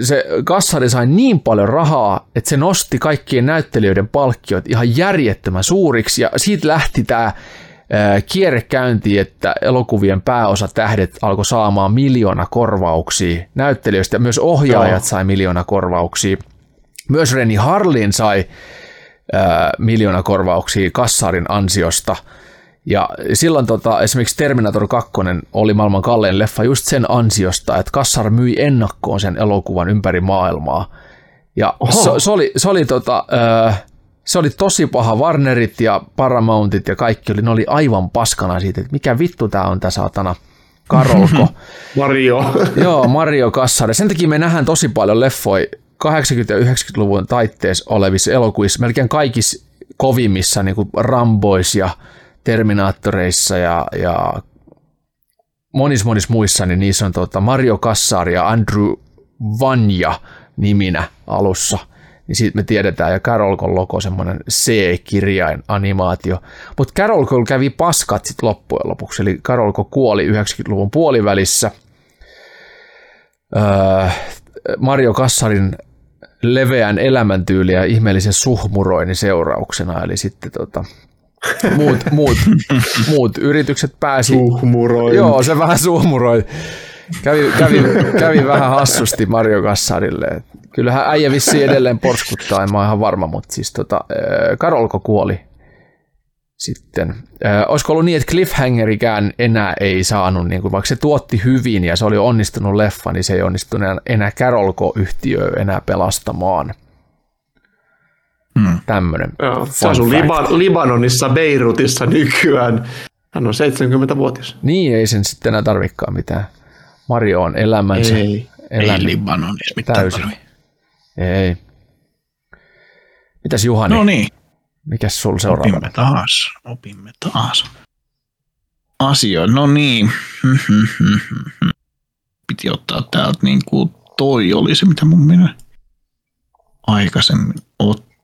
se 0.02 0.26
kassari 0.44 0.90
sai 0.90 1.08
niin 1.08 1.40
paljon 1.40 1.70
rahaa, 1.70 2.28
että 2.36 2.50
se 2.50 2.58
nosti 2.58 3.00
kaikkien 3.00 3.46
näyttelijöiden 3.46 4.08
palkkiot 4.08 4.68
ihan 4.68 4.98
järjettömän 4.98 5.64
suuriksi 5.64 6.22
ja 6.22 6.32
siitä 6.38 6.68
lähti 6.68 7.04
tämä 7.04 7.32
kierrekäynti, 8.26 9.20
että 9.20 9.56
elokuvien 9.62 10.22
pääosatähdet 10.22 11.18
alkoi 11.22 11.46
saamaan 11.46 11.94
miljoona 11.94 12.46
korvauksia 12.52 13.44
näyttelijöistä 13.56 14.16
ja 14.16 14.20
myös 14.20 14.40
ohjaajat 14.40 15.04
sai 15.04 15.24
miljoona 15.24 15.64
korvauksia. 15.64 16.38
Myös 17.10 17.34
Reni 17.34 17.56
Harlin 17.56 18.14
sai 18.14 18.46
miljoona 19.78 20.24
korvauksia 20.24 20.90
kassarin 20.94 21.46
ansiosta. 21.50 22.16
Ja 22.90 23.10
silloin 23.34 23.66
tota, 23.66 24.02
esimerkiksi 24.02 24.38
Terminator 24.38 24.88
2 24.88 25.12
oli 25.54 25.74
maailman 25.74 26.02
kallein 26.02 26.40
leffa 26.40 26.64
just 26.64 26.86
sen 26.86 27.12
ansiosta, 27.12 27.78
että 27.78 27.92
Kassar 27.92 28.30
myi 28.30 28.56
ennakkoon 28.62 29.20
sen 29.20 29.38
elokuvan 29.38 29.90
ympäri 29.90 30.22
maailmaa. 30.22 30.92
Ja 31.56 31.74
se, 31.90 32.10
se, 32.18 32.32
oli, 32.32 32.52
se, 32.58 32.70
oli 32.70 32.86
tota, 32.86 33.26
ö, 33.70 33.74
se 34.26 34.40
oli 34.40 34.50
tosi 34.50 34.88
paha. 34.88 35.16
Warnerit 35.16 35.82
ja 35.82 36.02
Paramountit 36.16 36.88
ja 36.88 36.96
kaikki 36.96 37.32
oli, 37.32 37.42
ne 37.42 37.50
oli 37.50 37.66
aivan 37.68 38.10
paskana 38.10 38.60
siitä, 38.60 38.82
että 38.82 38.92
mikä 38.92 39.20
vittu 39.20 39.48
tää 39.48 39.68
on 39.68 39.80
tää 39.80 39.92
saatana 39.92 40.36
Karolko. 40.88 41.48
Mario. 41.98 42.46
Joo, 42.84 43.08
Mario 43.08 43.52
Kassari. 43.52 43.94
Sen 43.94 44.08
takia 44.08 44.28
me 44.28 44.40
nähdään 44.40 44.66
tosi 44.66 44.90
paljon 44.90 45.20
leffoja 45.20 45.66
80- 46.06 46.08
ja 46.50 46.60
90-luvun 46.60 47.28
taitteessa 47.28 47.86
olevissa 47.94 48.32
elokuvissa, 48.32 48.80
melkein 48.80 49.10
kaikissa 49.10 49.66
kovimmissa, 49.98 50.64
niin 50.64 50.76
kuin 50.76 50.90
Rambois 50.94 51.76
ja 51.76 51.90
Terminaattoreissa 52.48 53.58
ja, 53.58 53.86
ja 54.00 54.34
monissa 55.74 56.06
monissa 56.06 56.34
muissa, 56.34 56.66
niin 56.66 56.80
niissä 56.80 57.06
on 57.06 57.12
tuota 57.12 57.42
Mario 57.42 57.78
Kassar 57.78 58.30
ja 58.30 58.50
Andrew 58.50 58.94
Vanja 59.60 60.20
niminä 60.58 61.04
alussa. 61.28 61.78
niin 62.28 62.36
siitä 62.36 62.56
me 62.56 62.64
tiedetään, 62.64 63.12
ja 63.12 63.20
Carol 63.20 63.58
logo 63.62 64.02
semmoinen 64.02 64.40
C-kirjain 64.52 65.64
animaatio. 65.68 66.42
Mutta 66.78 66.94
Carol 66.94 67.26
kävi 67.48 67.70
paskat 67.70 68.26
sitten 68.26 68.48
loppujen 68.50 68.90
lopuksi, 68.90 69.22
eli 69.22 69.40
Carol 69.44 69.72
kuoli 69.72 70.30
90-luvun 70.30 70.92
puolivälissä. 70.92 71.72
Öö, 73.56 74.08
Mario 74.78 75.14
Kassarin 75.14 75.76
leveän 76.42 77.00
elämäntyyli 77.00 77.72
ja 77.72 77.84
ihmeellisen 77.84 78.34
suhmuroinnin 78.34 79.16
seurauksena, 79.16 80.04
eli 80.04 80.18
sitten 80.18 80.52
tota, 80.52 80.84
muut, 81.76 81.98
muut, 82.12 82.38
muut 83.10 83.38
yritykset 83.38 83.94
pääsi... 84.00 84.34
Suhmuroi. 84.34 85.16
Joo, 85.16 85.44
se 85.44 85.60
vähän 85.60 85.80
suhmuroi. 85.80 86.46
Kävi, 87.24 87.52
kävi, 87.58 87.84
kävi 88.20 88.48
vähän 88.48 88.70
hassusti 88.70 89.26
Mario 89.26 89.62
Kassarille. 89.62 90.44
Kyllähän 90.74 91.04
äijä 91.08 91.32
vissi 91.32 91.64
edelleen 91.64 92.00
porskuttaa, 92.00 92.64
en 92.64 92.72
mä 92.72 92.86
ihan 92.86 93.00
varma, 93.00 93.28
mutta 93.28 93.54
siis 93.54 93.74
tota, 93.74 94.02
Karolko 94.58 95.00
kuoli 95.00 95.40
sitten. 96.58 97.16
Äh, 97.46 97.66
olisiko 97.68 97.94
ollut 97.94 98.06
niin, 98.06 98.18
että 98.18 98.32
Cliffhangerikään 98.32 99.34
enää 99.40 99.74
ei 99.80 100.04
saanut, 100.04 100.48
niin 100.48 100.62
kuin, 100.62 100.72
vaikka 100.72 100.88
se 100.88 100.96
tuotti 100.96 101.42
hyvin 101.44 101.84
ja 101.84 101.96
se 101.96 102.06
oli 102.06 102.18
onnistunut 102.18 102.76
leffa, 102.76 103.14
niin 103.14 103.24
se 103.24 103.34
ei 103.34 103.42
onnistunut 103.42 103.90
enää 104.06 104.32
Carolko-yhtiö 104.32 105.52
enää 105.60 105.82
pelastamaan. 105.86 106.74
Hmm. 108.60 108.80
Tämmöinen. 108.86 109.30
Joo, 109.42 109.66
se 109.66 109.88
asuu. 109.88 110.10
Liban, 110.10 110.58
Libanonissa, 110.60 111.30
Beirutissa 111.30 112.06
nykyään. 112.06 112.90
Hän 113.34 113.48
on 113.48 113.54
70-vuotias. 114.14 114.58
Niin, 114.62 114.96
ei 114.96 115.08
sen 115.08 115.26
sitten 115.26 115.50
enää 115.50 115.62
tarvikaan 115.64 116.14
mitään. 116.14 116.48
Mario 117.10 117.42
on 117.42 117.58
elämänsä. 117.58 118.16
Ei. 118.18 118.50
Ei 118.72 118.84
elänyt 118.86 119.04
Libanonissa 119.04 119.74
mitään 119.76 120.00
täysin. 120.00 120.22
tarvii. 120.22 120.38
Ei. 121.18 121.58
Mitäs 123.44 123.66
Juhani? 123.66 123.96
No 123.96 124.04
niin, 124.04 124.28
Mikäs 124.86 125.22
sul 125.22 125.30
opimme 125.32 125.42
seuraavana? 125.42 125.90
taas. 125.94 126.50
Opimme 126.66 127.12
taas. 127.20 127.66
Asioita, 129.00 129.54
no 129.54 129.68
niin. 129.68 130.12
Piti 132.48 132.70
ottaa 132.70 133.08
täältä 133.12 133.40
niin 133.42 133.62
kuin 133.66 133.90
toi 134.18 134.54
oli 134.54 134.76
se, 134.76 134.86
mitä 134.86 135.06
mun 135.06 135.20
minä 135.28 135.56
aikaisemmin 136.88 137.54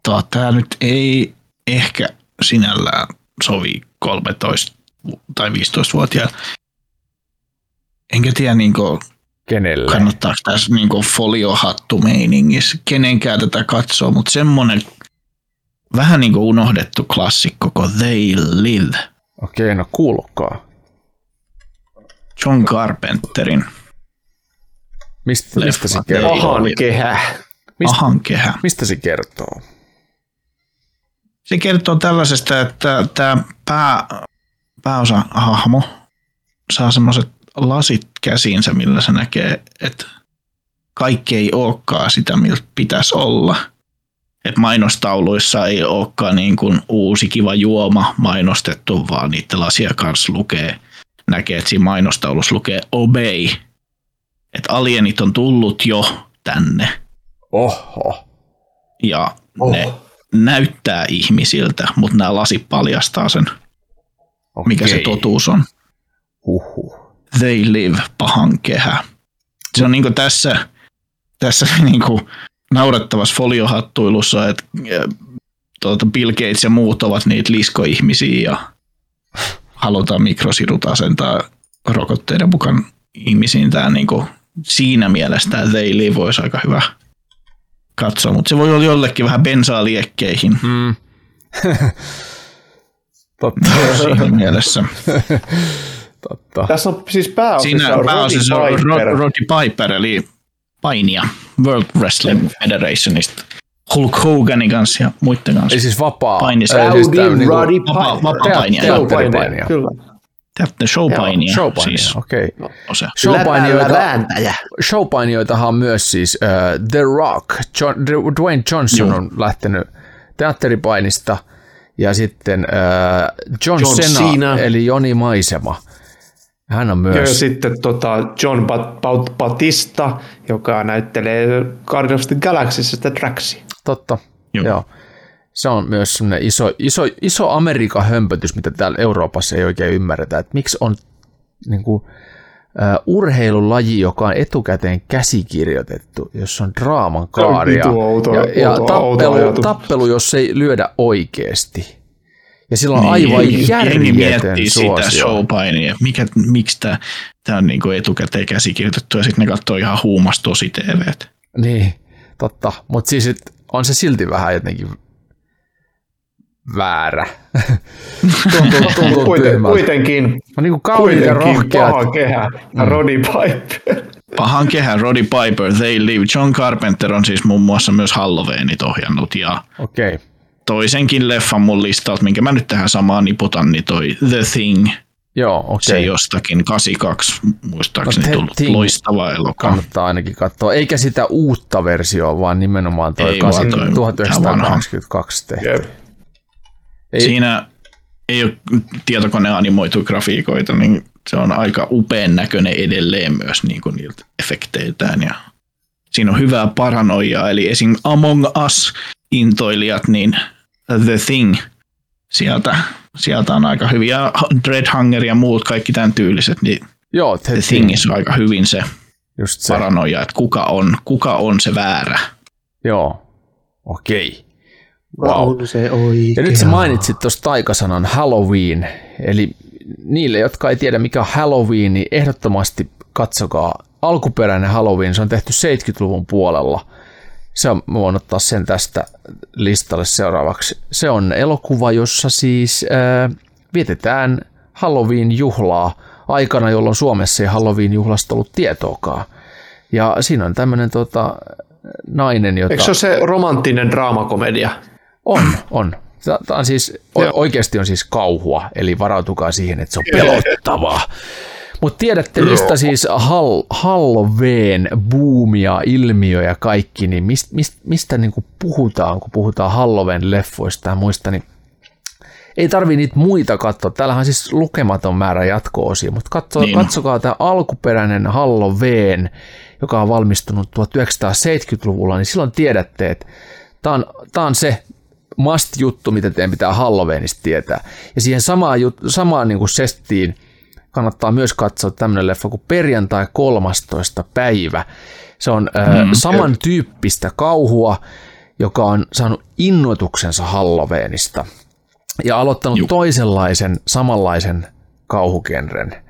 ottaa. 0.07 0.41
Tää 0.41 0.51
nyt 0.51 0.77
ei 0.81 1.33
ehkä 1.67 2.07
sinällään 2.41 3.07
sovi 3.43 3.81
13 3.99 4.77
tai 5.35 5.49
15-vuotiaille. 5.49 6.33
Enkä 8.13 8.31
tiedä, 8.35 8.55
niin 8.55 8.73
kuin, 8.73 8.99
Kenelle? 9.49 9.91
kannattaako 9.91 10.35
tässä 10.43 10.75
niin 10.75 10.89
foliohattu 11.15 11.97
meiningissä 11.97 12.77
kenenkään 12.85 13.39
tätä 13.39 13.63
katsoa, 13.63 14.11
mutta 14.11 14.31
semmonen 14.31 14.81
vähän 15.95 16.19
niin 16.19 16.33
kuin 16.33 16.43
unohdettu 16.43 17.03
klassikko 17.03 17.71
kuin 17.73 17.91
They 17.97 18.35
Live. 18.51 18.97
Okei, 19.41 19.75
no 19.75 19.85
kuulkaa. 19.91 20.65
John 22.45 22.65
Carpenterin 22.65 23.65
Mistä, 25.25 25.59
mistä 25.59 25.87
se 25.87 25.99
kertoo? 26.07 26.51
Ahan 26.51 26.63
kehä. 26.77 27.19
Mistä- 27.79 27.95
Ahan 27.97 28.19
kehä. 28.19 28.53
Mistä 28.63 28.85
se 28.85 28.95
kertoo? 28.95 29.61
Se 31.43 31.57
kertoo 31.57 31.95
tällaisesta, 31.95 32.61
että 32.61 33.07
tämä 33.13 33.43
pää, 33.65 34.07
pääosa 34.83 35.25
hahmo 35.31 35.83
saa 36.73 36.91
semmoiset 36.91 37.29
lasit 37.55 38.07
käsiinsä, 38.21 38.73
millä 38.73 39.01
se 39.01 39.11
näkee, 39.11 39.61
että 39.81 40.05
kaikki 40.93 41.35
ei 41.35 41.51
olekaan 41.53 42.11
sitä, 42.11 42.37
miltä 42.37 42.63
pitäisi 42.75 43.15
olla. 43.15 43.55
Että 44.45 44.61
mainostauluissa 44.61 45.67
ei 45.67 45.83
olekaan 45.83 46.35
niin 46.35 46.55
kuin 46.55 46.81
uusi 46.89 47.29
kiva 47.29 47.55
juoma 47.55 48.15
mainostettu, 48.17 49.07
vaan 49.09 49.31
niiden 49.31 49.59
lasia 49.59 49.91
kanssa 49.95 50.33
lukee, 50.33 50.79
näkee, 51.27 51.57
että 51.57 51.69
siinä 51.69 51.83
mainostaulussa 51.83 52.55
lukee 52.55 52.81
obey. 52.91 53.47
Että 54.53 54.73
alienit 54.73 55.21
on 55.21 55.33
tullut 55.33 55.85
jo 55.85 56.25
tänne 56.43 57.01
Oho. 57.51 58.27
ja 59.03 59.35
oh. 59.59 59.71
ne 59.71 59.93
näyttää 60.33 61.05
ihmisiltä, 61.09 61.87
mutta 61.95 62.17
nämä 62.17 62.35
lasit 62.35 62.69
paljastaa 62.69 63.29
sen, 63.29 63.45
Okei. 64.55 64.67
mikä 64.67 64.87
se 64.87 64.97
totuus 64.99 65.47
on. 65.49 65.63
Huhhuh. 66.45 67.03
They 67.39 67.63
live, 67.73 67.97
pahan 68.17 68.59
kehä. 68.59 69.03
Se 69.77 69.85
on 69.85 69.91
niinku 69.91 70.11
tässä, 70.11 70.67
tässä 71.39 71.67
niinku 71.91 72.29
naurettavassa 72.73 73.35
foliohattuilussa, 73.35 74.49
että 74.49 74.63
tuota 75.81 76.05
Bill 76.05 76.31
Gates 76.31 76.63
ja 76.63 76.69
muut 76.69 77.03
ovat 77.03 77.25
niitä 77.25 77.53
liskoihmisiä 77.53 78.51
ja 78.51 78.67
halutaan 79.75 80.21
mikrosirut 80.21 80.85
asentaa 80.85 81.41
rokotteiden 81.85 82.49
mukaan 82.49 82.85
ihmisiin. 83.13 83.69
Tämä 83.69 83.89
niinku, 83.89 84.25
siinä 84.63 85.09
mielessä 85.09 85.49
tämä 85.49 85.67
They 85.71 85.97
live 85.97 86.21
olisi 86.21 86.41
aika 86.41 86.59
hyvä 86.63 86.81
katsoa, 87.95 88.33
mutta 88.33 88.49
se 88.49 88.57
voi 88.57 88.73
olla 88.75 88.83
jollekin 88.85 89.25
vähän 89.25 89.43
bensaa 89.43 89.83
liekkeihin 89.83 90.59
Mm. 90.63 90.95
Totta. 93.39 93.69
siinä 93.97 94.25
mielessä. 94.25 94.83
Totta. 96.29 96.65
Tässä 96.67 96.89
on 96.89 97.03
siis 97.09 97.27
pääosassa 97.27 97.63
Siinä 97.69 97.95
on 97.95 98.05
pääosassa 98.05 98.55
on 98.55 98.61
Roddy 98.61 98.77
Piper. 98.83 99.07
Rod- 99.07 99.17
Roddy 99.19 99.45
Piper, 99.63 99.91
eli 99.91 100.27
painija 100.81 101.23
World 101.65 101.85
Wrestling 101.99 102.49
Federationista. 102.63 103.43
Hulk 103.95 104.23
Hoganin 104.23 104.69
kanssa 104.69 105.03
ja 105.03 105.11
muiden 105.21 105.55
kanssa. 105.55 105.73
Ei 105.75 105.79
siis 105.79 105.99
vapaa. 105.99 106.39
Painis- 106.39 106.75
ei, 106.75 106.91
siis 106.91 107.07
Rowdy 107.07 107.35
niinku 107.37 107.55
Roddy 107.55 107.79
vapaa- 107.79 108.15
Piper. 108.15 108.31
Teat- 108.31 108.43
Teatteripainija. 108.43 108.81
teatteripainija, 108.83 109.65
Kyllä. 109.65 110.12
Täyttä 110.57 110.87
showpainia. 110.87 111.53
Showpainia, 111.53 111.97
Siis, 111.97 112.15
okei. 112.15 112.49
Showpainijoita, 113.21 113.83
Läpällä 113.83 113.99
vääntäjä. 113.99 114.53
showpainijoitahan 114.83 115.67
on 115.67 115.75
myös 115.75 116.11
siis 116.11 116.37
uh, 116.41 116.87
The 116.91 117.01
Rock, 117.17 117.45
John, 117.81 117.95
Dwayne 118.41 118.63
Johnson 118.71 119.07
Joo. 119.07 119.17
on 119.17 119.29
lähtenyt 119.37 119.87
teatteripainista 120.37 121.37
ja 121.97 122.13
sitten 122.13 122.59
uh, 122.59 123.55
John, 123.67 123.81
John 123.81 123.95
Cena, 123.95 124.31
Cena. 124.31 124.59
eli 124.59 124.85
Joni 124.85 125.13
Maisema. 125.13 125.75
Hän 126.69 126.91
on 126.91 127.05
Ja 127.05 127.11
myös, 127.13 127.39
sitten 127.39 127.81
tota 127.81 128.17
John 128.43 128.59
Bat- 128.59 128.95
Bat- 129.01 129.33
Batista, 129.37 130.17
joka 130.49 130.83
näyttelee 130.83 131.47
Guardians 131.85 132.21
of 132.21 132.27
the 132.27 132.35
Galaxyssa 132.35 132.95
sitä 132.95 133.15
Draxia. 133.15 133.61
totta, 133.85 134.17
Joo. 134.53 134.65
joo. 134.65 134.85
Se 135.53 135.69
on 135.69 135.89
myös 135.89 136.13
semmoinen 136.13 136.47
iso, 136.47 136.71
iso, 136.79 137.01
iso 137.21 137.49
Amerikan 137.49 138.05
hömpötys, 138.05 138.55
mitä 138.55 138.71
täällä 138.71 138.97
Euroopassa 139.01 139.55
ei 139.55 139.63
oikein 139.63 139.93
ymmärretä, 139.93 140.39
että 140.39 140.51
miksi 140.53 140.77
on 140.81 140.95
niin 141.67 141.83
kuin, 141.83 142.01
uh, 142.03 143.03
urheilulaji, 143.15 143.99
joka 143.99 144.27
on 144.27 144.33
etukäteen 144.33 145.01
käsikirjoitettu, 145.07 146.31
jossa 146.33 146.63
on 146.63 146.71
draaman 146.79 147.27
kaari 147.27 147.77
ja, 147.77 147.85
outo- 147.85 148.33
ja, 148.35 148.61
ja 148.61 148.71
outo- 148.71 148.93
outo 148.93 149.17
tappelu, 149.17 149.33
ajatus. 149.33 149.61
tappelu, 149.63 150.05
jos 150.07 150.33
ei 150.33 150.51
lyödä 150.59 150.89
oikeasti. 150.97 151.97
Ja 152.71 152.77
sillä 152.77 152.95
on 152.97 153.01
Niin, 153.01 153.11
aivan 153.13 153.67
järjetön 153.67 154.15
miettii 154.15 154.69
sitä 154.69 154.85
suosio. 154.85 155.09
showpainia. 155.27 155.95
Mikä, 156.01 156.25
miksi 156.35 156.79
tämä 156.79 156.99
tää 157.43 157.57
on 157.57 157.67
niinku 157.67 157.89
etukäteen 157.89 158.45
käsikirjoitettu 158.45 159.17
ja 159.17 159.23
sitten 159.23 159.45
ne 159.45 159.51
katsoo 159.51 159.77
ihan 159.77 159.97
huumas 160.03 160.39
tosi 160.41 160.69
TVt. 160.69 161.29
Niin, 161.57 161.93
totta. 162.37 162.71
Mutta 162.87 163.09
siis 163.09 163.27
et, 163.27 163.53
on 163.73 163.85
se 163.85 163.93
silti 163.93 164.29
vähän 164.29 164.53
jotenkin 164.53 164.87
väärä. 166.77 167.25
tuntuu 168.51 168.79
tuntuu 168.95 169.25
Kuiten, 169.25 169.61
kuitenkin, 169.61 170.39
On 170.57 170.63
niin 170.63 170.71
kuin 170.71 170.81
kauniit 170.81 171.25
ja 171.25 171.35
kuitenkin 171.35 171.55
rohkeat. 171.55 171.91
paha 171.91 172.11
kehä. 172.11 172.49
Mm. 172.75 172.87
Roddy 172.87 173.19
Piper. 173.19 174.03
Pahan 174.35 174.67
kehä, 174.67 174.97
Roddy 174.97 175.23
Piper, 175.23 175.73
They 175.77 176.05
Live. 176.05 176.25
John 176.35 176.53
Carpenter 176.53 177.13
on 177.13 177.25
siis 177.25 177.43
muun 177.43 177.61
muassa 177.61 177.91
myös 177.91 178.11
Halloweenit 178.11 178.81
ohjannut 178.81 179.35
ja 179.35 179.63
Okei. 179.79 180.19
toisenkin 180.65 181.27
leffan 181.27 181.61
mun 181.61 181.83
listalta, 181.83 182.23
minkä 182.23 182.41
mä 182.41 182.51
nyt 182.51 182.67
tähän 182.67 182.89
samaan 182.89 183.25
niputan, 183.25 183.71
niin 183.71 183.83
toi 183.83 184.17
The 184.29 184.39
Thing, 184.53 184.87
Joo, 185.35 185.57
okei. 185.67 185.79
se 185.85 185.99
jostakin 185.99 186.65
82 186.65 187.33
muistaakseni 187.61 188.27
No, 188.27 188.33
tullut 188.33 188.55
Thing 188.55 188.75
loistava 188.75 189.31
elokuva. 189.31 189.53
Kannattaa 189.53 190.05
ainakin 190.05 190.35
katsoa. 190.35 190.73
Eikä 190.73 190.97
sitä 190.97 191.25
uutta 191.25 191.83
versiota, 191.83 192.39
vaan 192.39 192.59
nimenomaan 192.59 193.13
toi 193.15 193.33
Ei 193.33 193.41
vaan 193.41 193.53
8, 193.53 193.71
toi 193.71 193.91
1982 193.93 195.47
tehty. 195.47 195.67
Jep. 195.69 195.85
Ei, 197.13 197.21
Siinä 197.21 197.65
ei 198.29 198.43
ole 198.43 198.57
tietokoneanimoitu 199.05 200.03
grafiikoita, 200.03 200.73
niin 200.73 201.05
se 201.29 201.35
on 201.35 201.51
aika 201.51 201.87
upean 201.91 202.35
näköinen 202.35 202.73
edelleen 202.73 203.37
myös 203.37 203.63
niin 203.63 203.81
kuin 203.81 203.95
niiltä 203.95 204.25
efekteiltään. 204.43 205.21
Ja 205.21 205.33
siinä 206.11 206.31
on 206.31 206.39
hyvää 206.39 206.67
paranoiaa, 206.67 207.49
eli 207.49 207.69
esim. 207.69 207.95
Among 208.03 208.45
Us-intoilijat, 208.65 210.07
niin 210.07 210.35
The 211.05 211.17
Thing, 211.25 211.55
sieltä, 212.31 212.77
sieltä 213.17 213.55
on 213.55 213.65
aika 213.65 213.87
hyviä, 213.87 214.31
Dreadhanger 214.67 215.25
ja 215.25 215.35
muut, 215.35 215.63
kaikki 215.63 215.93
tämän 215.93 216.13
tyyliset, 216.13 216.61
niin 216.61 216.79
Joo, 217.13 217.37
The 217.37 217.53
The 217.53 217.61
Thingissä 217.61 218.09
on 218.09 218.15
aika 218.17 218.33
hyvin 218.33 218.65
se 218.65 218.83
Just 219.37 219.61
se. 219.61 219.73
paranoia, 219.73 220.21
että 220.21 220.33
kuka 220.33 220.63
on, 220.63 220.97
kuka 221.05 221.35
on 221.35 221.59
se 221.59 221.75
väärä. 221.75 222.19
Joo. 222.83 223.27
Okei. 223.85 224.45
On 225.17 225.67
se 225.67 225.91
oikea. 225.91 226.33
Ja 226.35 226.43
nyt 226.43 226.55
sä 226.55 226.65
mainitsit 226.65 227.19
tuossa 227.19 227.43
taikasanan 227.43 228.05
Halloween, 228.05 228.87
eli 229.19 229.51
niille, 230.05 230.39
jotka 230.39 230.69
ei 230.69 230.75
tiedä 230.75 230.99
mikä 230.99 231.19
on 231.19 231.27
Halloween, 231.29 231.93
niin 231.93 232.07
ehdottomasti 232.11 232.89
katsokaa 233.13 233.83
alkuperäinen 234.01 234.69
Halloween, 234.69 235.15
se 235.15 235.21
on 235.21 235.29
tehty 235.29 235.53
70-luvun 235.53 236.25
puolella. 236.25 236.85
Se 237.53 237.69
on, 237.69 237.83
mä 237.85 237.99
voin 237.99 238.15
ottaa 238.15 238.39
sen 238.39 238.65
tästä 238.65 239.03
listalle 239.55 240.05
seuraavaksi. 240.05 240.77
Se 240.91 241.09
on 241.09 241.33
elokuva, 241.33 241.91
jossa 241.91 242.29
siis 242.29 242.85
ää, 242.89 243.29
vietetään 243.73 244.39
Halloween-juhlaa 244.73 245.91
aikana, 246.27 246.69
jolloin 246.69 246.95
Suomessa 246.95 247.43
ei 247.43 247.49
Halloween-juhlasta 247.49 248.33
ollut 248.33 248.51
tietoakaan. 248.51 249.25
Ja 249.91 250.17
siinä 250.19 250.45
on 250.45 250.53
tämmöinen 250.53 250.89
tota, 250.89 251.35
nainen, 252.07 252.57
jota... 252.57 252.73
Eikö 252.73 252.83
se 252.83 252.89
ole 252.89 252.95
se 252.95 253.19
romanttinen 253.25 253.91
draamakomedia? 253.91 254.69
On, 255.25 255.43
on. 255.71 255.95
Tämä 256.47 256.57
on 256.57 256.65
siis, 256.65 256.97
oikeasti 257.33 257.79
on 257.79 257.85
siis 257.85 258.03
kauhua, 258.03 258.69
eli 258.75 258.99
varautukaa 258.99 259.51
siihen, 259.51 259.79
että 259.79 259.93
se 259.93 259.99
on 259.99 260.05
pelottavaa. 260.11 261.01
Mutta 261.81 261.97
tiedätte, 261.97 262.41
mistä 262.41 262.75
siis 262.75 263.07
hall, 263.15 263.61
Halloween 263.69 264.89
buumia, 265.09 265.81
ilmiö 265.85 266.43
ja 266.43 266.55
kaikki, 266.59 267.07
niin 267.07 267.23
mist, 267.23 267.51
mist, 267.51 267.73
mistä 267.83 268.17
niinku 268.17 268.43
puhutaan, 268.59 269.19
kun 269.19 269.31
puhutaan 269.31 269.71
Halloween-leffoista 269.71 270.89
ja 270.89 270.95
muista, 270.95 271.31
niin 271.31 271.43
ei 272.57 272.69
tarvii 272.69 272.97
niitä 272.97 273.19
muita 273.19 273.57
katsoa. 273.57 273.91
Täällähän 273.91 274.19
on 274.19 274.25
siis 274.25 274.53
lukematon 274.53 275.15
määrä 275.15 275.45
jatko-osia, 275.45 276.11
mutta 276.11 276.29
katso, 276.31 276.59
Niin 276.59 276.77
katsokaa 276.77 277.19
tämä 277.19 277.35
alkuperäinen 277.39 278.27
Halloween, 278.27 279.29
joka 279.81 280.01
on 280.01 280.09
valmistunut 280.09 280.69
1970-luvulla, 280.79 282.17
niin 282.17 282.25
silloin 282.25 282.51
tiedätte, 282.51 283.11
että 283.11 283.25
tämä 283.81 283.95
on, 283.95 284.05
on 284.37 284.55
se 284.55 284.83
must-juttu, 285.37 286.11
mitä 286.11 286.29
teidän 286.29 286.51
pitää 286.51 286.73
Halloweenista 286.73 287.39
tietää. 287.43 287.83
Ja 288.15 288.21
siihen 288.21 288.41
samaan, 288.41 288.81
jut, 288.81 288.97
samaan 289.07 289.47
niin 289.47 289.57
kuin 289.57 289.69
settiin 289.69 290.35
kannattaa 290.91 291.31
myös 291.31 291.53
katsoa 291.53 291.91
tämmöinen 291.91 292.27
leffa 292.27 292.49
kuin 292.49 292.61
Perjantai 292.67 293.27
13. 293.33 294.23
päivä. 294.33 294.85
Se 295.39 295.51
on 295.51 295.69
mm, 295.75 296.13
samantyyppistä 296.13 297.31
kauhua, 297.35 297.97
joka 298.59 298.83
on 298.83 299.05
saanut 299.13 299.43
innoituksensa 299.57 300.43
Halloweenista 300.43 301.45
ja 302.23 302.39
aloittanut 302.39 302.79
Juh. 302.79 302.87
toisenlaisen, 302.87 303.75
samanlaisen 303.87 304.67
kauhugenren. 305.07 306.03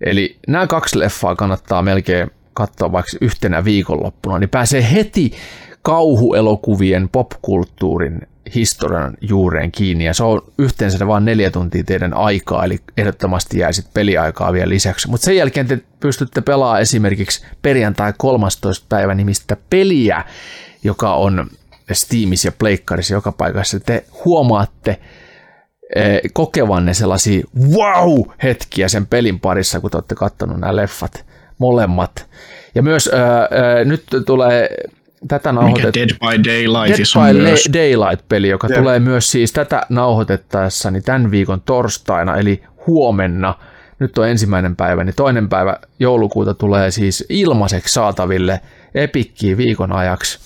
Eli 0.00 0.38
nämä 0.48 0.66
kaksi 0.66 0.98
leffaa 0.98 1.36
kannattaa 1.36 1.82
melkein 1.82 2.30
katsoa 2.54 2.92
vaikka 2.92 3.16
yhtenä 3.20 3.64
viikonloppuna, 3.64 4.38
niin 4.38 4.50
pääsee 4.50 4.92
heti 4.92 5.32
kauhuelokuvien 5.82 7.08
popkulttuurin 7.08 8.28
historian 8.54 9.16
juureen 9.20 9.72
kiinni, 9.72 10.04
ja 10.04 10.14
se 10.14 10.24
on 10.24 10.42
yhteensä 10.58 11.06
vain 11.06 11.24
neljä 11.24 11.50
tuntia 11.50 11.84
teidän 11.84 12.14
aikaa, 12.14 12.64
eli 12.64 12.78
ehdottomasti 12.96 13.58
jää 13.58 13.72
sitten 13.72 13.94
peliaikaa 13.94 14.52
vielä 14.52 14.68
lisäksi. 14.68 15.08
Mutta 15.08 15.24
sen 15.24 15.36
jälkeen 15.36 15.66
te 15.66 15.78
pystytte 16.00 16.40
pelaamaan 16.40 16.80
esimerkiksi 16.80 17.46
perjantai 17.62 18.12
13. 18.18 18.86
päivä 18.88 19.14
nimistä 19.14 19.56
peliä, 19.70 20.24
joka 20.82 21.14
on 21.14 21.46
Steamissa 21.92 22.48
ja 22.48 22.52
Pleikkarissa 22.58 23.14
joka 23.14 23.32
paikassa. 23.32 23.80
Te 23.80 24.04
huomaatte 24.24 25.00
eh, 25.96 26.20
kokevanne 26.32 26.94
sellaisia 26.94 27.44
wow-hetkiä 27.70 28.88
sen 28.88 29.06
pelin 29.06 29.40
parissa, 29.40 29.80
kun 29.80 29.90
te 29.90 29.96
olette 29.96 30.14
katsonut 30.14 30.60
nämä 30.60 30.76
leffat 30.76 31.24
molemmat. 31.58 32.26
Ja 32.74 32.82
myös 32.82 33.10
ää, 33.12 33.38
ää, 33.38 33.84
nyt 33.84 34.04
tulee 34.26 34.68
tätä 35.28 35.52
Mikä 35.52 35.62
nauhoitettu... 35.62 35.98
Dead 35.98 36.08
by 36.08 36.44
Daylight 36.44 36.98
Dead 36.98 37.28
on 37.28 37.36
by 37.36 37.42
myös. 37.42 37.68
Daylight-peli, 37.72 38.48
joka 38.48 38.66
Jep. 38.70 38.78
tulee 38.78 38.98
myös 38.98 39.30
siis 39.30 39.52
tätä 39.52 39.82
nauhoitettaessa 39.88 40.90
niin 40.90 41.02
tämän 41.02 41.30
viikon 41.30 41.60
torstaina, 41.60 42.36
eli 42.36 42.62
huomenna, 42.86 43.54
nyt 43.98 44.18
on 44.18 44.28
ensimmäinen 44.28 44.76
päivä, 44.76 45.04
niin 45.04 45.14
toinen 45.14 45.48
päivä 45.48 45.76
joulukuuta 45.98 46.54
tulee 46.54 46.90
siis 46.90 47.26
ilmaiseksi 47.28 47.94
saataville 47.94 48.60
Epikkiin 48.94 49.56
viikon 49.56 49.92
ajaksi. 49.92 50.38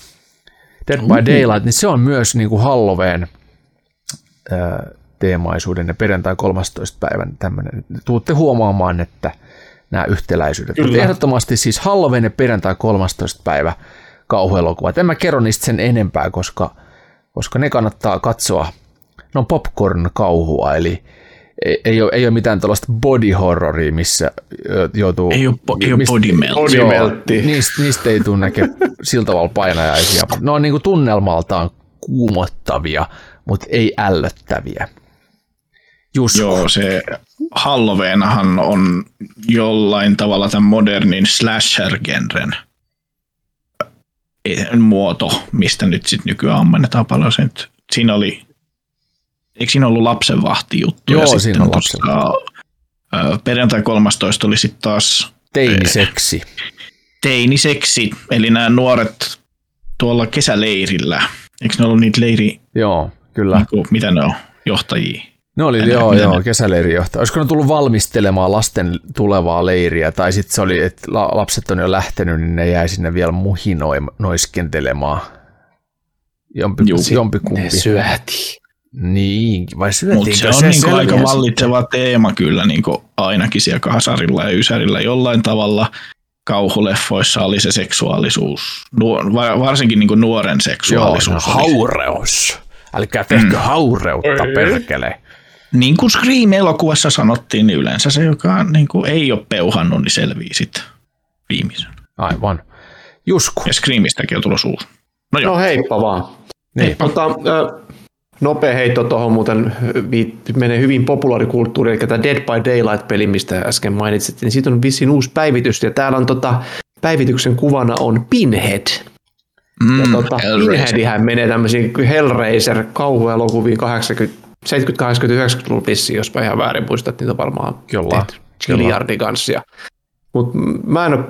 Dead 0.87 0.99
by 0.99 1.31
Daylight, 1.31 1.65
niin 1.65 1.73
se 1.73 1.87
on 1.87 1.99
myös 1.99 2.35
niin 2.35 2.49
kuin 2.49 2.61
Halloween 2.61 3.27
teemaisuuden 5.19 5.87
ja 5.87 5.93
perjantai 5.93 6.35
13. 6.37 6.97
päivän 6.99 7.37
tämmöinen. 7.39 7.85
Tuutte 8.05 8.33
huomaamaan, 8.33 8.99
että 8.99 9.31
nämä 9.91 10.05
yhtäläisyydet. 10.05 10.77
Mutta 10.77 10.97
ehdottomasti 10.97 11.57
siis 11.57 11.79
Halloween 11.79 12.23
ja 12.23 12.29
perjantai 12.29 12.75
13. 12.79 13.41
päivä 13.43 13.73
kauhuelokuvat. 14.27 14.97
En 14.97 15.05
mä 15.05 15.15
kerro 15.15 15.39
niistä 15.39 15.65
sen 15.65 15.79
enempää, 15.79 16.29
koska, 16.29 16.75
koska 17.31 17.59
ne 17.59 17.69
kannattaa 17.69 18.19
katsoa. 18.19 18.67
Ne 19.17 19.39
on 19.39 19.45
popcorn-kauhua, 19.45 20.75
eli 20.75 21.03
ei, 21.65 21.81
ei, 21.85 22.01
ole, 22.01 22.11
ei 22.13 22.25
ole 22.25 22.31
mitään 22.31 22.59
tällaista 22.59 22.87
body 22.91 23.31
horroria, 23.31 23.91
missä 23.91 24.31
joutuu... 24.93 25.31
Ei 25.31 25.47
ole, 25.47 25.55
bo- 25.71 25.77
ei 25.85 25.93
ole 25.93 26.03
body 26.07 26.31
melt. 26.31 26.55
Body 26.55 26.83
meltti. 26.83 27.41
niistä, 27.41 27.81
niistä 27.81 28.09
ei 28.09 28.19
tule 28.19 28.37
näke 28.37 28.61
sillä 29.03 29.25
tavalla 29.25 29.51
painajaisia. 29.53 30.23
Ne 30.39 30.51
on 30.51 30.61
niinku 30.61 30.79
tunnelmaltaan 30.79 31.69
kuumottavia, 32.01 33.05
mutta 33.45 33.65
ei 33.69 33.93
ällöttäviä. 33.97 34.87
Jusko. 36.15 36.41
Joo, 36.41 36.69
se 36.69 37.03
Halloweenahan 37.51 38.59
on 38.59 39.03
jollain 39.47 40.17
tavalla 40.17 40.49
tämän 40.49 40.63
modernin 40.63 41.25
slasher-genren 41.25 42.55
muoto, 44.79 45.43
mistä 45.51 45.85
nyt 45.85 46.05
sitten 46.05 46.29
nykyään 46.31 46.59
ammennetaan 46.59 47.05
paljon. 47.05 47.31
Se 47.31 47.41
nyt, 47.41 47.69
siinä 47.91 48.13
oli, 48.15 48.41
eikö 49.59 49.71
siinä 49.71 49.87
ollut 49.87 50.03
lapsenvahti 50.03 50.79
juttu? 50.79 51.13
Joo, 51.13 51.33
ja 51.33 51.39
siinä 51.39 51.63
on 51.63 51.71
tuossa, 51.71 51.97
ö, 53.15 53.37
perjantai 53.43 53.81
13 53.81 54.47
oli 54.47 54.57
sitten 54.57 54.81
taas 54.81 55.33
Teiniseksi. 55.53 56.41
teiniseksi, 57.21 58.09
eli 58.31 58.49
nämä 58.49 58.69
nuoret 58.69 59.39
tuolla 59.99 60.27
kesäleirillä. 60.27 61.23
Eikö 61.61 61.75
ne 61.79 61.85
ollut 61.85 61.99
niitä 61.99 62.21
leiri, 62.21 62.59
Joo, 62.75 63.11
kyllä. 63.33 63.55
niinku, 63.55 63.85
mitä 63.91 64.11
ne 64.11 64.21
on, 64.21 64.33
johtajia? 64.65 65.21
Ne 65.55 65.63
oli, 65.63 65.79
En 65.79 65.89
joo, 65.89 66.09
tiedä, 66.09 66.23
joo, 66.23 66.29
miten 66.31 66.43
kesäleirijohtaja. 66.43 67.19
Olisiko 67.21 67.39
ne 67.39 67.45
tullut 67.45 67.67
valmistelemaan 67.67 68.51
lasten 68.51 68.99
tulevaa 69.15 69.65
leiriä, 69.65 70.11
tai 70.11 70.33
sitten 70.33 70.55
se 70.55 70.61
oli, 70.61 70.79
että 70.79 71.01
la- 71.07 71.29
lapset 71.33 71.71
on 71.71 71.79
jo 71.79 71.91
lähtenyt, 71.91 72.41
niin 72.41 72.55
ne 72.55 72.69
jäi 72.69 72.89
sinne 72.89 73.13
vielä 73.13 73.31
muhinoiskentelemaan. 73.31 75.21
Jompi, 76.55 76.83
Juu. 76.87 76.99
jompikumpi. 77.11 77.61
Ne 77.61 77.69
syötiin. 77.69 78.55
Niin, 78.93 79.67
vai 79.79 79.87
Mutta 79.89 79.99
syötiinkö 79.99 80.35
se 80.35 80.47
on 80.47 80.53
se 80.53 80.69
niinku 80.69 80.95
aika 80.95 81.15
vallitseva 81.23 81.83
teema 81.83 82.33
kyllä 82.33 82.65
niinku 82.65 83.03
ainakin 83.17 83.61
siellä 83.61 83.79
Kasarilla 83.79 84.43
ja 84.43 84.49
Ysärillä 84.57 85.01
jollain 85.01 85.43
tavalla. 85.43 85.91
Kauhuleffoissa 86.43 87.41
oli 87.41 87.59
se 87.59 87.71
seksuaalisuus, 87.71 88.61
nuor, 88.99 89.33
va- 89.33 89.59
varsinkin 89.59 89.99
niinku 89.99 90.15
nuoren 90.15 90.51
Joo, 90.51 90.59
seksuaalisuus. 90.59 91.47
no, 91.47 91.53
oli 91.53 91.63
se. 91.69 91.71
haureus. 91.75 92.59
Älkää 92.93 93.23
tehkö 93.23 93.45
mm. 93.55 93.55
haureutta, 93.55 94.43
perkele. 94.55 95.21
Niin 95.75 95.97
kuin 95.97 96.11
Scream-elokuvassa 96.11 97.09
sanottiin, 97.09 97.67
niin 97.67 97.79
yleensä 97.79 98.09
se, 98.09 98.23
joka 98.23 98.63
niinku 98.63 99.03
ei 99.03 99.31
ole 99.31 99.45
peuhannut, 99.49 100.01
niin 100.01 100.11
selvii 100.11 100.53
sitten 100.53 100.83
viimeisen. 101.49 101.89
Aivan. 102.17 102.61
Jusku. 103.25 103.63
Ja 103.67 103.73
Screamistäkin 103.73 104.37
on 104.37 104.43
tulossa 104.43 104.67
uusi. 104.67 104.87
No 105.33 105.39
joo, 105.39 105.53
No 105.53 105.59
heippa 105.59 106.01
vaan. 106.01 106.23
Niin. 106.75 106.95
Tota, 106.97 107.25
ö, 107.25 107.79
nopea 108.41 108.73
heitto 108.73 109.03
tuohon 109.03 109.31
muuten 109.31 109.75
menee 110.55 110.79
hyvin 110.79 111.05
populaarikulttuuriin, 111.05 111.99
eli 111.99 112.07
tämä 112.07 112.23
Dead 112.23 112.35
by 112.39 112.69
Daylight-peli, 112.71 113.27
mistä 113.27 113.59
äsken 113.59 113.93
mainitsit, 113.93 114.41
niin 114.41 114.51
siitä 114.51 114.69
on 114.69 114.81
vissiin 114.81 115.09
uusi 115.09 115.31
päivitys, 115.33 115.83
ja 115.83 115.91
täällä 115.91 116.17
on 116.17 116.25
tota, 116.25 116.63
päivityksen 117.01 117.55
kuvana 117.55 117.95
on 117.99 118.25
Pinhead. 118.29 118.87
mm, 119.83 119.99
Ja 119.99 120.05
tota, 120.11 120.37
Hellraiser. 120.37 120.71
Pinheadihän 120.71 121.25
menee 121.25 121.47
tämmöisiin 121.47 121.93
Hellraiser 122.07 122.83
kauhuelokuviin 122.93 123.77
80, 123.77 124.44
70, 124.65 124.99
80, 124.99 125.57
90-luvun 125.57 125.85
vissiin, 125.87 126.17
jos 126.17 126.33
mä 126.33 126.43
ihan 126.43 126.57
väärin 126.57 126.85
muistan, 126.89 127.11
että 127.11 127.23
niitä 127.23 127.31
on 127.31 127.37
varmaan 127.37 127.75
Gilliardin 128.65 129.19
kanssa. 129.19 129.61
Mutta 130.33 130.57
mä 130.87 131.05
en 131.05 131.13
ole 131.13 131.25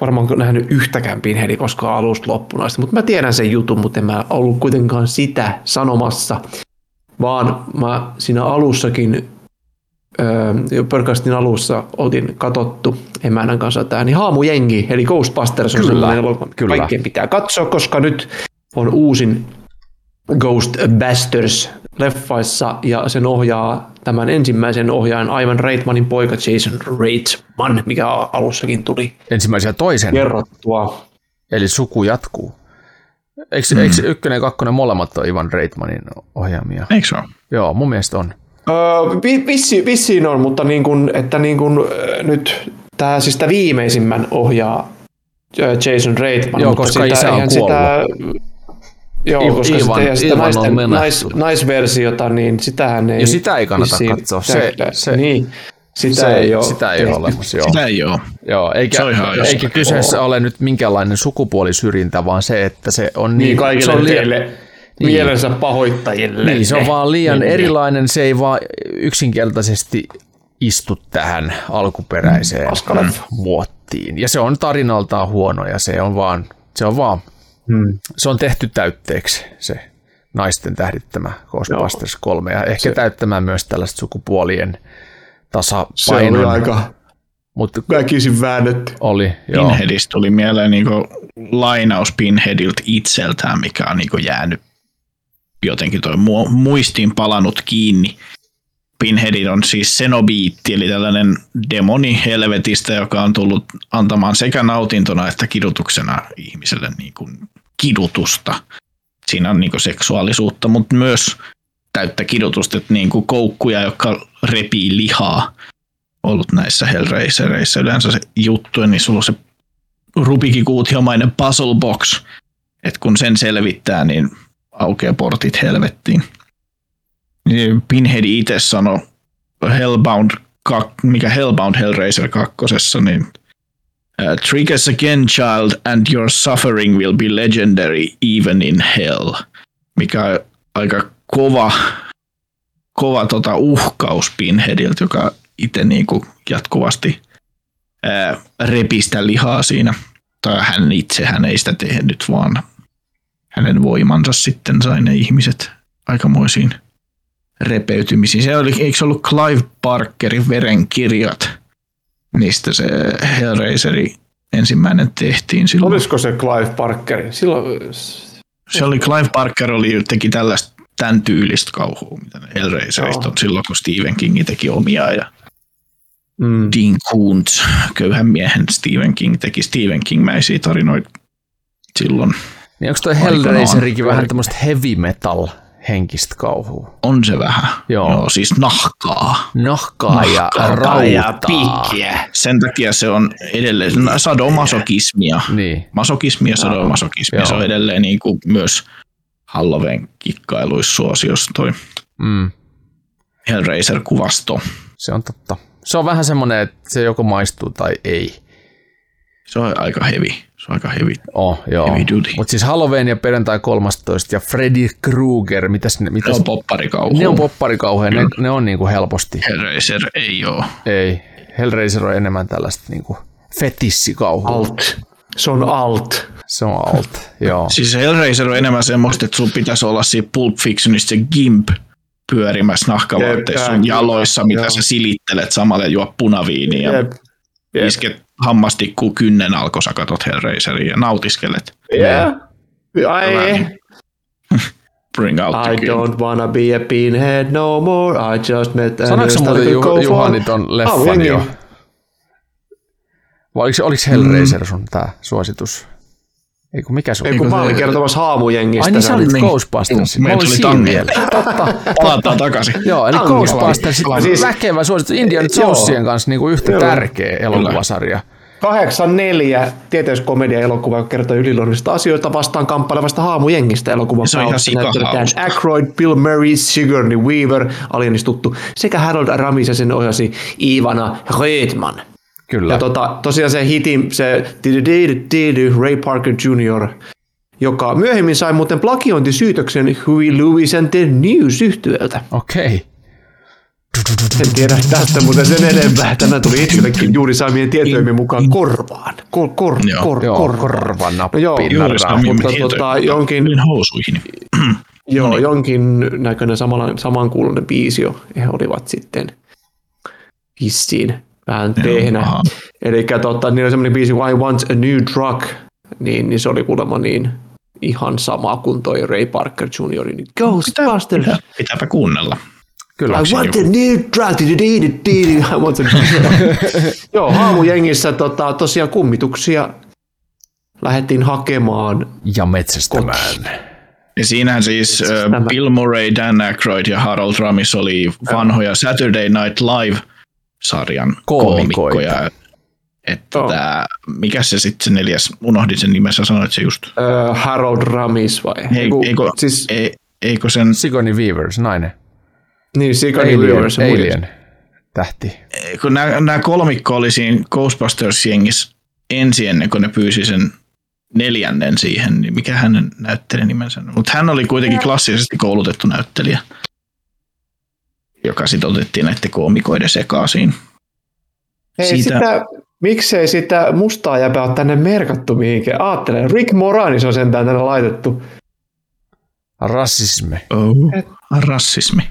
varmaan 0.00 0.26
nähnyt 0.36 0.66
yhtäkään 0.70 1.20
Pinheadia 1.20 1.56
koskaan 1.56 1.96
alusta 1.96 2.32
loppuun 2.32 2.62
asti, 2.62 2.80
mutta 2.80 2.96
mä 2.96 3.02
tiedän 3.02 3.32
sen 3.32 3.50
jutun, 3.50 3.80
mutta 3.80 4.00
en 4.00 4.06
mä 4.06 4.24
ollut 4.30 4.58
kuitenkaan 4.60 5.08
sitä 5.08 5.58
sanomassa, 5.64 6.40
vaan 7.20 7.64
mä 7.76 8.12
siinä 8.18 8.44
alussakin, 8.44 9.28
öö, 10.20 10.54
podcastin 10.88 11.32
alussa 11.32 11.84
otin 11.96 12.34
katottu 12.38 12.96
emännän 13.24 13.58
kanssa 13.58 13.84
tämä, 13.84 14.04
niin 14.04 14.16
Haamujengi, 14.16 14.86
eli 14.90 15.04
Ghostbusters 15.04 15.74
on 15.74 15.80
Kyllä, 15.80 15.92
sellainen 15.92 16.18
elokuva, 16.18 16.48
kyllä. 16.56 16.76
kaikkien 16.76 17.02
pitää 17.02 17.26
katsoa, 17.26 17.66
koska 17.66 18.00
nyt 18.00 18.28
on 18.76 18.88
uusin 18.88 19.46
Ghostbusters 20.38 21.70
leffaissa 21.98 22.78
ja 22.82 23.08
sen 23.08 23.26
ohjaa 23.26 23.90
tämän 24.04 24.28
ensimmäisen 24.28 24.90
ohjaajan 24.90 25.42
Ivan 25.42 25.60
Reitmanin 25.60 26.06
poika 26.06 26.34
Jason 26.34 26.98
Reitman, 27.00 27.82
mikä 27.86 28.08
alussakin 28.08 28.84
tuli 28.84 29.12
Ensimmäisen 29.30 29.68
ja 29.68 29.72
toisen, 29.72 30.14
kerrottua. 30.14 31.06
eli 31.52 31.68
suku 31.68 32.02
jatkuu. 32.02 32.52
Eikö, 33.52 33.66
mm. 33.74 33.80
eikö 33.80 33.94
ykkönen 34.04 34.36
ja 34.36 34.40
kakkonen 34.40 34.74
molemmat 34.74 35.18
ole 35.18 35.28
Ivan 35.28 35.52
Reitmanin 35.52 36.02
ohjaamia? 36.34 36.86
Eikö 36.90 37.06
se 37.06 37.16
ole? 37.16 37.24
Joo, 37.50 37.74
mun 37.74 37.88
mielestä 37.88 38.18
on. 38.18 38.34
Öö, 38.68 38.74
vi, 39.22 39.46
vissi, 39.46 39.84
vissiin 39.84 40.26
on, 40.26 40.40
mutta 40.40 40.64
niin 40.64 40.82
kuin, 40.82 41.10
että 41.14 41.38
niin 41.38 41.58
kuin, 41.58 41.78
äh, 41.78 42.22
nyt 42.22 42.72
tämä 42.96 43.20
siis 43.20 43.36
tämä 43.36 43.48
viimeisimmän 43.48 44.28
ohjaa 44.30 44.92
Jason 45.58 46.18
Reitman. 46.18 46.60
Joo, 46.60 46.70
mutta 46.70 46.82
koska 46.82 47.04
isä 47.04 47.28
on 47.28 47.34
eihän 47.34 47.50
Sitä, 47.50 48.04
joo, 49.26 49.54
koska 49.54 49.76
Ivan- 49.76 49.80
sitä, 49.82 50.00
eihän 50.00 50.16
sitä 50.16 50.34
Ivan 50.34 50.38
naisten, 50.38 50.74
menehtynyt. 50.74 50.98
nais, 51.00 51.26
naisversiota, 51.34 52.28
niin 52.28 52.60
sitähän 52.60 53.10
ei 53.10 53.20
Ja 53.20 53.26
sitä 53.26 53.56
ei 53.56 53.66
kannata 53.66 53.90
vissiin 53.92 54.10
katsoa. 54.16 54.42
Se- 54.42 54.60
tehdä. 54.60 54.88
se- 54.92 55.16
niin, 55.16 55.46
sitä 55.94 56.20
se, 56.20 56.34
ei 56.34 56.54
ole 56.54 56.64
sitä 56.64 56.92
ei 56.92 57.06
ole 57.06 57.14
olemassa, 57.14 57.56
joo. 57.56 57.66
Sitä 57.66 57.86
ei 57.86 58.02
ole. 58.02 58.18
Joo, 58.48 58.72
eikä, 58.74 58.96
Se 58.96 59.02
on 59.04 59.12
ihan 59.12 59.28
eikä 59.28 59.40
jossain. 59.40 59.70
kyseessä 59.72 60.20
ole 60.20 60.40
nyt 60.40 60.54
minkäänlainen 60.60 61.16
sukupuolisyrjintä, 61.16 62.24
vaan 62.24 62.42
se, 62.42 62.64
että 62.64 62.90
se 62.90 63.10
on 63.16 63.38
niin, 63.38 63.46
Niin 63.48 63.56
kaikille 63.56 63.92
se 63.92 63.98
on 63.98 64.04
liian, 64.04 64.16
teille 64.16 64.38
Niin. 65.00 65.12
mielensä 65.12 65.50
pahoittajille. 65.50 66.44
niin, 66.54 66.66
se 66.66 66.76
on 66.76 66.86
vaan 66.86 67.12
liian 67.12 67.38
Niin. 67.40 67.52
erilainen, 67.52 68.08
se 68.08 68.22
ei 68.22 68.38
vaan 68.38 68.58
yksinkertaisesti 68.92 70.08
istu 70.60 70.98
tähän 71.10 71.54
alkuperäiseen 71.70 72.68
Paskaleffa. 72.68 73.22
muottiin. 73.30 74.18
Ja 74.18 74.28
se 74.28 74.40
on 74.40 74.58
tarinaltaan 74.58 75.28
huono 75.28 75.66
ja 75.66 75.78
se 75.78 76.02
on 76.02 76.14
vaan, 76.14 76.44
se 76.76 76.86
on 76.86 76.96
vaan, 76.96 77.18
Hmm. 77.68 77.98
se 78.16 78.28
on 78.28 78.36
tehty 78.38 78.68
täytteeksi 78.68 79.44
se 79.58 79.90
naisten 80.34 80.74
tähdittämä 80.76 81.32
Ghostbusters 81.50 82.16
3 82.20 82.52
ja 82.52 82.64
ehkä 82.64 82.92
täyttämään 82.92 83.44
myös 83.44 83.64
tällaista 83.64 83.98
sukupuolien 83.98 84.72
Se 84.72 84.78
oli 84.78 84.82
tasapainon. 85.50 86.46
aika 86.50 86.94
Mutta 87.54 87.82
väkisin 87.90 88.40
väännetty. 88.40 88.92
oli, 89.00 89.32
joo. 89.48 89.68
Pinheadista 89.68 90.10
tuli 90.10 90.30
mieleen 90.30 90.70
niinku 90.70 90.92
lainaus 91.50 92.12
Pinheadilta 92.16 92.82
itseltään, 92.86 93.60
mikä 93.60 93.84
on 93.90 93.96
niinku 93.96 94.16
jäänyt 94.16 94.60
jotenkin 95.64 96.00
toi 96.00 96.14
mu- 96.14 96.48
muistiin 96.50 97.14
palannut 97.14 97.62
kiinni. 97.64 98.16
Pinheadin 99.04 99.50
on 99.50 99.62
siis 99.62 99.98
Cenobiitti, 99.98 100.74
eli 100.74 100.88
tällainen 100.88 101.36
demoni 101.70 102.22
helvetistä, 102.24 102.92
joka 102.92 103.22
on 103.22 103.32
tullut 103.32 103.64
antamaan 103.90 104.36
sekä 104.36 104.62
nautintona 104.62 105.28
että 105.28 105.46
kidutuksena 105.46 106.22
ihmiselle 106.36 106.90
niin 106.98 107.12
kuin 107.14 107.38
kidutusta. 107.76 108.62
Siinä 109.26 109.50
on 109.50 109.60
niin 109.60 109.70
kuin 109.70 109.80
seksuaalisuutta, 109.80 110.68
mutta 110.68 110.96
myös 110.96 111.36
täyttä 111.92 112.24
kidutusta, 112.24 112.78
että 112.78 112.92
niin 112.92 113.10
kuin 113.10 113.26
koukkuja, 113.26 113.80
jotka 113.80 114.26
repii 114.42 114.96
lihaa 114.96 115.54
ollut 116.22 116.52
näissä 116.52 116.86
Hellraisereissa. 116.86 117.80
Yleensä 117.80 118.12
se 118.12 118.20
juttu, 118.36 118.86
niin 118.86 119.00
sulla 119.00 119.18
on 119.18 119.22
se 119.22 119.34
rubikikuutiomainen 120.16 121.30
puzzle 121.30 121.74
box, 121.74 122.22
että 122.84 123.00
kun 123.00 123.16
sen 123.16 123.36
selvittää, 123.36 124.04
niin 124.04 124.30
aukeaa 124.72 125.14
portit 125.14 125.62
helvettiin. 125.62 126.24
Niin 127.48 127.82
Pinhead 127.88 128.24
itse 128.24 128.58
sanoi 128.58 128.98
Hellbound, 129.78 130.30
mikä 131.02 131.28
Hellbound 131.28 131.78
Hellraiser 131.78 132.28
kakkosessa, 132.28 133.00
niin 133.00 133.26
uh, 134.22 134.36
Trick 134.48 134.70
us 134.74 134.88
again, 134.88 135.26
child, 135.26 135.72
and 135.84 136.06
your 136.12 136.30
suffering 136.30 136.98
will 136.98 137.12
be 137.12 137.34
legendary 137.34 138.06
even 138.22 138.62
in 138.62 138.84
hell. 138.96 139.32
Mikä 139.96 140.40
aika 140.74 141.10
kova, 141.26 141.72
kova 142.92 143.26
tota 143.26 143.56
uhkaus 143.56 144.32
Pinheadilta, 144.36 145.04
joka 145.04 145.32
itse 145.58 145.84
niinku 145.84 146.26
jatkuvasti 146.50 147.22
ää, 148.02 148.40
repistä 148.60 149.26
lihaa 149.26 149.62
siinä. 149.62 149.94
Tai 150.42 150.60
hän 150.60 150.92
itse, 150.92 151.24
hän 151.24 151.44
ei 151.44 151.58
sitä 151.58 151.72
tehnyt, 151.72 152.24
vaan 152.30 152.62
hänen 153.48 153.82
voimansa 153.82 154.32
sitten 154.32 154.82
sai 154.82 155.00
ne 155.00 155.14
ihmiset 155.14 155.70
aikamoisiin 156.06 156.74
repeytymisiin. 157.60 158.44
Se 158.44 158.56
oli, 158.56 158.82
eikö 158.82 158.98
se 158.98 159.04
ollut 159.04 159.22
Clive 159.22 159.62
Parkerin 159.82 160.48
verenkirjat, 160.48 161.50
mistä 162.36 162.72
se 162.72 162.84
Hellraiseri 163.40 164.14
ensimmäinen 164.52 165.10
tehtiin 165.18 165.68
silloin. 165.68 165.92
Olisiko 165.92 166.18
se 166.18 166.32
Clive 166.32 166.74
Parker? 166.76 167.32
Silloin, 167.32 167.80
Se 168.70 168.84
oli 168.84 168.98
Clive 168.98 169.28
Parker 169.32 169.72
oli, 169.72 170.02
teki 170.08 170.28
tällaista 170.28 170.74
tämän 170.96 171.22
tyylistä 171.22 171.70
kauhua, 171.74 172.18
mitä 172.24 172.38
ne 172.38 172.46
Hellraiserista 172.54 173.24
Joo. 173.24 173.30
on 173.30 173.38
silloin, 173.38 173.64
kun 173.66 173.76
Stephen 173.76 174.16
King 174.16 174.44
teki 174.46 174.68
omia 174.68 175.12
ja 175.12 175.32
mm, 176.36 176.68
Dean 176.76 176.96
Koontz, 177.10 177.62
köyhän 177.94 178.26
miehen 178.26 178.64
Stephen 178.70 179.14
King, 179.14 179.36
teki 179.40 179.62
Stephen 179.62 180.00
King-mäisiä 180.04 180.58
tarinoita 180.58 181.10
silloin. 181.98 182.34
Niin 182.80 182.90
onko 182.90 183.00
toi. 183.02 183.20
Hellraiserikin 183.20 184.04
vähän 184.04 184.28
tämmöistä 184.28 184.54
heavy 184.64 184.96
metal 184.96 185.48
henkistä 185.88 186.34
kauhua? 186.38 186.94
On 187.02 187.24
se 187.24 187.38
vähän. 187.38 187.70
Joo. 187.88 188.10
Joo 188.10 188.28
siis 188.28 188.58
nahkaa. 188.58 189.50
Nahkaa 189.54 190.24
ja 190.24 190.50
Nahkaa 190.58 191.04
ja 191.04 191.22
rautaa. 191.22 191.90
Sen 192.32 192.60
takia 192.60 192.92
se 192.92 193.08
on 193.08 193.30
edelleen 193.52 193.92
sadomasokismia. 194.16 195.40
Niin. 195.48 195.86
Masokismi 195.92 196.50
ja 196.50 196.56
sadomasokismi. 196.56 197.38
Joo. 197.38 197.46
Se 197.46 197.54
on 197.54 197.62
edelleen 197.62 198.02
niin 198.02 198.18
kuin 198.18 198.38
myös 198.46 198.84
Halloween 199.48 200.08
kikkailuissuosiossa 200.18 201.50
toi 201.54 201.72
Mm, 202.18 202.50
Hellraiser-kuvasto. 203.50 204.60
se 204.98 205.12
on 205.12 205.22
totta. 205.22 205.56
Se 205.84 205.98
on 205.98 206.04
vähän 206.04 206.24
semmoinen, 206.24 206.60
että 206.60 206.76
se 206.88 207.02
joko 207.02 207.22
maistuu 207.22 207.70
tai 207.70 207.94
ei. 208.04 208.34
Se 209.46 209.58
on 209.58 209.80
aika 209.80 210.04
heavy. 210.04 210.28
Se 210.64 210.72
on 210.72 210.74
aika 210.74 210.88
heavy. 210.88 211.12
Oh, 211.34 211.62
joo. 211.66 211.86
Heavy 211.86 212.04
duty. 212.12 212.30
Mutta 212.36 212.50
siis 212.50 212.62
Halloween 212.62 213.08
ja 213.08 213.16
perjantai 213.16 213.58
13 213.58 214.34
ja 214.34 214.40
Freddy 214.40 214.88
Krueger, 215.02 215.68
mitäs 215.68 216.00
ne, 216.00 216.10
mitäs, 216.10 216.36
on 216.36 216.44
popparikauhu. 216.44 217.18
ne 217.18 217.28
on 217.28 217.34
popparikauheja, 217.34 218.10
ne, 218.10 218.26
ne 218.38 218.50
on 218.50 218.64
niinku 218.64 218.86
helposti. 218.86 219.40
Hellraiser 219.48 220.00
ei 220.14 220.44
ole. 220.44 220.64
Ei. 220.86 221.20
Hellraiser 221.58 222.04
on 222.04 222.16
enemmän 222.16 222.48
tällaista 222.48 222.84
niinku 222.88 223.18
fetissikauhua. 223.60 224.48
alt. 224.50 224.98
Se 225.36 225.50
on 225.50 225.68
alt. 225.68 226.28
Se 226.46 226.64
on 226.64 226.96
alt, 226.96 227.30
joo. 227.40 227.70
Siis 227.70 227.94
Hellraiser 227.94 228.48
on 228.48 228.56
enemmän 228.56 228.82
semmoista, 228.82 229.24
että 229.24 229.36
sun 229.36 229.50
pitäisi 229.50 229.86
olla 229.86 230.02
siinä 230.02 230.28
Pulp 230.32 230.56
Fictionista 230.58 231.08
se 231.08 231.16
gimp 231.16 231.68
pyörimässä 232.32 232.92
nahkavaatteissa 232.92 233.66
sun 233.66 233.86
jaloissa, 233.86 234.44
mitä 234.44 234.60
joo. 234.60 234.70
sä 234.70 234.82
silittelet 234.82 235.52
samalla 235.52 235.84
ja 235.84 235.90
juo 235.90 236.14
punaviiniä 236.18 236.90
ja 236.90 236.98
Jep. 236.98 237.12
Jep. 237.74 237.86
isket 237.86 238.23
hammastikku 238.38 239.10
kynnen 239.14 239.54
alko, 239.54 239.80
sä 239.80 239.90
katot 239.94 240.26
Hellraiseria 240.26 240.90
ja 240.90 240.96
nautiskelet. 240.96 241.74
Yeah. 241.94 242.34
I, 242.98 243.64
Bring 245.16 245.40
out 245.40 245.62
the 245.62 245.72
I 245.72 245.76
gimp. 245.76 245.92
don't 245.92 246.18
wanna 246.20 246.48
be 246.48 246.74
a 246.76 246.80
pinhead 246.88 247.46
no 247.52 247.80
more. 247.80 248.18
I 248.18 248.38
just 248.52 248.74
met 248.74 249.00
a 249.00 249.06
Sanoiko 249.06 249.42
muuten 249.44 249.72
Ju- 249.72 250.00
Juhani 250.02 250.40
ton 250.40 250.76
leffan 250.76 251.24
jo? 251.26 251.36
Vai 253.54 253.62
oliko, 253.64 253.84
oliko 253.84 254.02
Hellraiser 254.06 254.66
sun 254.66 254.84
tää 254.84 255.12
suositus? 255.20 255.86
Ei 256.74 256.82
kun 256.82 256.94
mikä 256.94 257.14
sun? 257.14 257.26
Ei 257.26 257.38
kun 257.38 257.50
mä 257.50 257.62
olin 257.62 257.76
kertomassa 257.76 258.18
haamujengistä. 258.18 258.84
Ai 258.84 258.90
niin 258.90 259.02
sä 259.02 259.14
olit 259.14 259.32
niin. 259.32 259.44
Ghostbusters. 259.44 260.18
Mä 260.18 260.28
meillä 260.28 260.40
olin 260.40 260.60
tuli 260.60 260.72
siinä 260.72 260.84
vielä. 260.84 261.26
Totta. 261.30 261.74
Palataan 262.02 262.36
takaisin. 262.36 262.74
Joo, 262.84 263.06
eli. 263.08 263.16
Ghostbusters, 263.18 263.96
Siis- 263.96 264.22
siis 264.22 264.42
väkevä 264.42 264.84
suositus. 264.84 265.16
Indiana 265.16 265.48
Jonesien 265.60 266.04
kanssa 266.04 266.30
niin 266.30 266.40
kuin 266.40 266.52
yhtä 266.52 266.72
Joo. 266.72 266.80
tärkeä 266.80 267.36
elokuvasarja. 267.36 268.20
84 268.60 269.72
tieteiskomedian 269.90 270.62
elokuva, 270.62 270.96
joka 270.96 271.08
kertoo 271.08 271.36
yliluonnollisista 271.36 271.92
asioista 271.92 272.32
vastaan 272.32 272.66
kamppailevasta 272.66 273.22
haamujengistä 273.22 273.92
elokuvan 273.92 274.28
Se 274.28 274.38
on 274.38 274.42
ihan 274.46 274.60
näyttelevät 274.74 275.12
Dan 275.14 275.28
sikahauska. 275.28 275.40
Aykroyd, 275.42 275.86
Bill 275.96 276.14
Murray, 276.14 276.56
Sigourney 276.56 277.18
Weaver, 277.18 277.68
alienista 277.92 278.24
tuttu, 278.24 278.56
sekä 278.76 278.98
Harold 278.98 279.28
Ramis 279.36 279.68
ja 279.68 279.74
sen 279.74 279.92
ohjasi 279.92 280.32
Ivana 280.62 281.16
Reitman. 281.40 281.94
Kyllä. 282.50 282.72
Ja 282.72 282.78
tota, 282.78 283.18
tosiaan 283.22 283.50
se 283.50 283.66
hitin, 283.66 284.10
se 284.12 284.54
Ray 285.80 285.96
Parker 285.96 286.34
Jr., 286.44 286.88
joka 287.60 287.94
myöhemmin 287.94 288.36
sai 288.36 288.52
muuten 288.52 288.80
plagiointisyytöksen 288.80 289.96
Huey 290.06 290.38
Lewis 290.38 290.74
and 290.74 290.88
the 290.88 291.06
News 291.06 291.62
yhtyöltä. 291.62 292.20
Okei. 292.30 292.84
En 294.40 294.54
tiedä 294.54 294.76
tästä, 294.90 295.20
mutta 295.20 295.44
sen 295.44 295.64
enempää. 295.78 296.16
Tämä 296.16 296.40
tuli 296.40 296.62
itsellekin 296.62 297.14
juuri 297.14 297.34
saamien 297.34 297.70
tietojen 297.70 298.14
mukaan 298.14 298.48
korvaan. 298.50 299.14
Kor, 299.30 299.48
kor, 299.54 299.78
Joo. 299.84 300.02
kor, 300.02 300.24
Joo, 300.24 300.36
korvaan. 300.36 300.60
korvanappi. 300.60 301.36
No 301.38 301.42
joo, 301.42 301.58
Juuri 301.60 301.78
mutta 302.24 302.48
tietojen 302.48 302.60
tota, 302.60 302.76
mukaan 302.76 303.04
jonkin- 303.04 303.66
housuihin. 303.66 304.22
Joo, 305.08 305.38
jonkin 305.38 305.98
näköinen 306.18 306.56
samalla, 306.56 306.92
samankuulunen 306.96 307.66
biisio 307.66 308.20
he 308.36 308.48
olivat 308.52 308.88
sitten 308.88 309.26
vissiin 310.60 311.14
vähän 311.46 311.74
tehnä. 311.74 312.20
aha. 312.20 312.42
Eli 312.82 313.06
tota, 313.22 313.50
niillä 313.50 313.64
oli 313.64 313.70
semmoinen 313.70 313.92
biisi 313.92 314.12
I 314.12 314.34
Want 314.34 314.62
a 314.70 314.74
New 314.74 314.98
Drug, 315.14 315.42
niin, 315.98 316.28
niin 316.28 316.40
se 316.40 316.48
oli 316.48 316.64
kuulemma 316.64 316.98
niin 316.98 317.30
ihan 317.82 318.18
sama 318.18 318.56
kuin 318.56 318.82
toi 318.82 319.06
Ray 319.06 319.26
Parker 319.26 319.68
Jr. 319.78 320.06
Niin 320.06 320.26
Ghostbusters. 320.36 321.24
Pitää, 321.24 321.38
pitääpä 321.56 321.86
kuunnella. 321.86 322.36
Kyllä. 322.98 323.18
I 323.18 323.34
want 323.34 323.56
a 323.56 323.58
new 323.58 323.98
drug. 324.16 324.40
I 324.40 325.56
want 325.56 325.80
a 325.80 325.82
new 325.82 326.22
drug. 326.22 326.54
Joo, 327.14 327.32
haamujengissä 327.32 328.12
tota, 328.12 328.52
tosiaan 328.52 328.88
kummituksia 328.90 329.68
lähdettiin 330.82 331.22
hakemaan 331.22 332.06
Ja 332.36 332.46
metsästämään. 332.46 333.48
Ja 334.16 334.26
siinähän 334.26 334.62
siis 334.62 335.04
Tämä- 335.22 335.40
Bill 335.40 335.68
Murray, 335.68 336.14
Dan 336.16 336.40
Aykroyd 336.40 336.86
ja 336.86 337.00
Harold 337.00 337.34
Ramis 337.38 337.74
oli 337.74 338.12
vanhoja 338.32 338.74
Saturday 338.74 339.28
Night 339.28 339.60
Live-sarjan 339.60 340.13
Koomikoita. 341.24 341.24
koomikkoja. 341.74 342.30
Että 343.06 343.38
Joo. 343.38 343.48
tää, 343.48 343.86
mikä 344.18 344.42
se 344.42 344.58
sitten 344.58 344.84
se 344.84 344.90
neljäs, 344.90 345.30
unohdin 345.40 345.78
sen 345.78 345.92
nimessä, 345.92 346.24
sanoit 346.24 346.52
se 346.52 346.62
just. 346.62 346.86
Ö, 346.86 347.34
Harold 347.34 347.82
Ramis 347.82 348.44
vai? 348.44 348.54
Ei, 348.76 348.84
Joku- 348.88 349.04
eikö, 349.06 349.22
siis, 349.36 349.66
ei, 349.68 349.92
eikö 350.22 350.50
sen, 350.50 350.74
Sigourney 350.74 351.14
Weavers, 351.14 351.58
nainen. 351.58 351.92
niin, 352.76 352.94
Sigourney 352.94 353.34
Alien, 353.34 353.52
Weaver, 353.52 353.70
se 353.70 353.82
muiden- 353.82 354.00
Alien 354.02 354.28
tähti. 354.94 355.36
kun 355.82 355.94
nämä, 355.94 356.20
nämä 356.20 356.38
kolmikko 356.38 356.96
oli 356.96 357.10
siinä 357.10 357.44
Ghostbusters-jengissä 357.54 358.74
ensin 359.10 359.48
ennen 359.50 359.70
kuin 359.70 359.82
ne 359.82 359.88
pyysi 359.88 360.24
sen 360.24 360.52
neljännen 361.14 361.78
siihen, 361.78 362.20
niin 362.20 362.34
mikä 362.34 362.54
hänen 362.54 362.90
näyttelijän 362.98 363.48
nimensä 363.48 363.80
on. 363.80 363.92
Mutta 363.96 364.12
hän 364.14 364.30
oli 364.30 364.44
kuitenkin 364.44 364.80
klassisesti 364.80 365.36
koulutettu 365.36 365.86
näyttelijä, 365.86 366.38
joka 368.24 368.46
sitten 368.46 368.70
otettiin 368.70 369.06
näiden 369.06 369.30
koomikoiden 369.30 369.88
sekaisin. 369.88 370.54
Ei 371.78 371.86
Siitä- 371.86 372.02
sitä, 372.02 372.44
miksei 372.80 373.28
sitä 373.28 373.72
mustaa 373.72 374.18
jäpää 374.18 374.42
ole 374.42 374.54
tänne 374.54 374.76
merkattu 374.76 375.34
mihinkään? 375.34 375.80
Aattelen, 375.80 376.30
Rick 376.30 376.52
Moranis 376.52 377.04
on 377.04 377.14
sentään 377.14 377.46
tänne 377.46 377.62
laitettu. 377.62 378.22
Rasismi. 379.60 380.36
Oh. 380.50 381.04
Rassismi. 381.46 382.02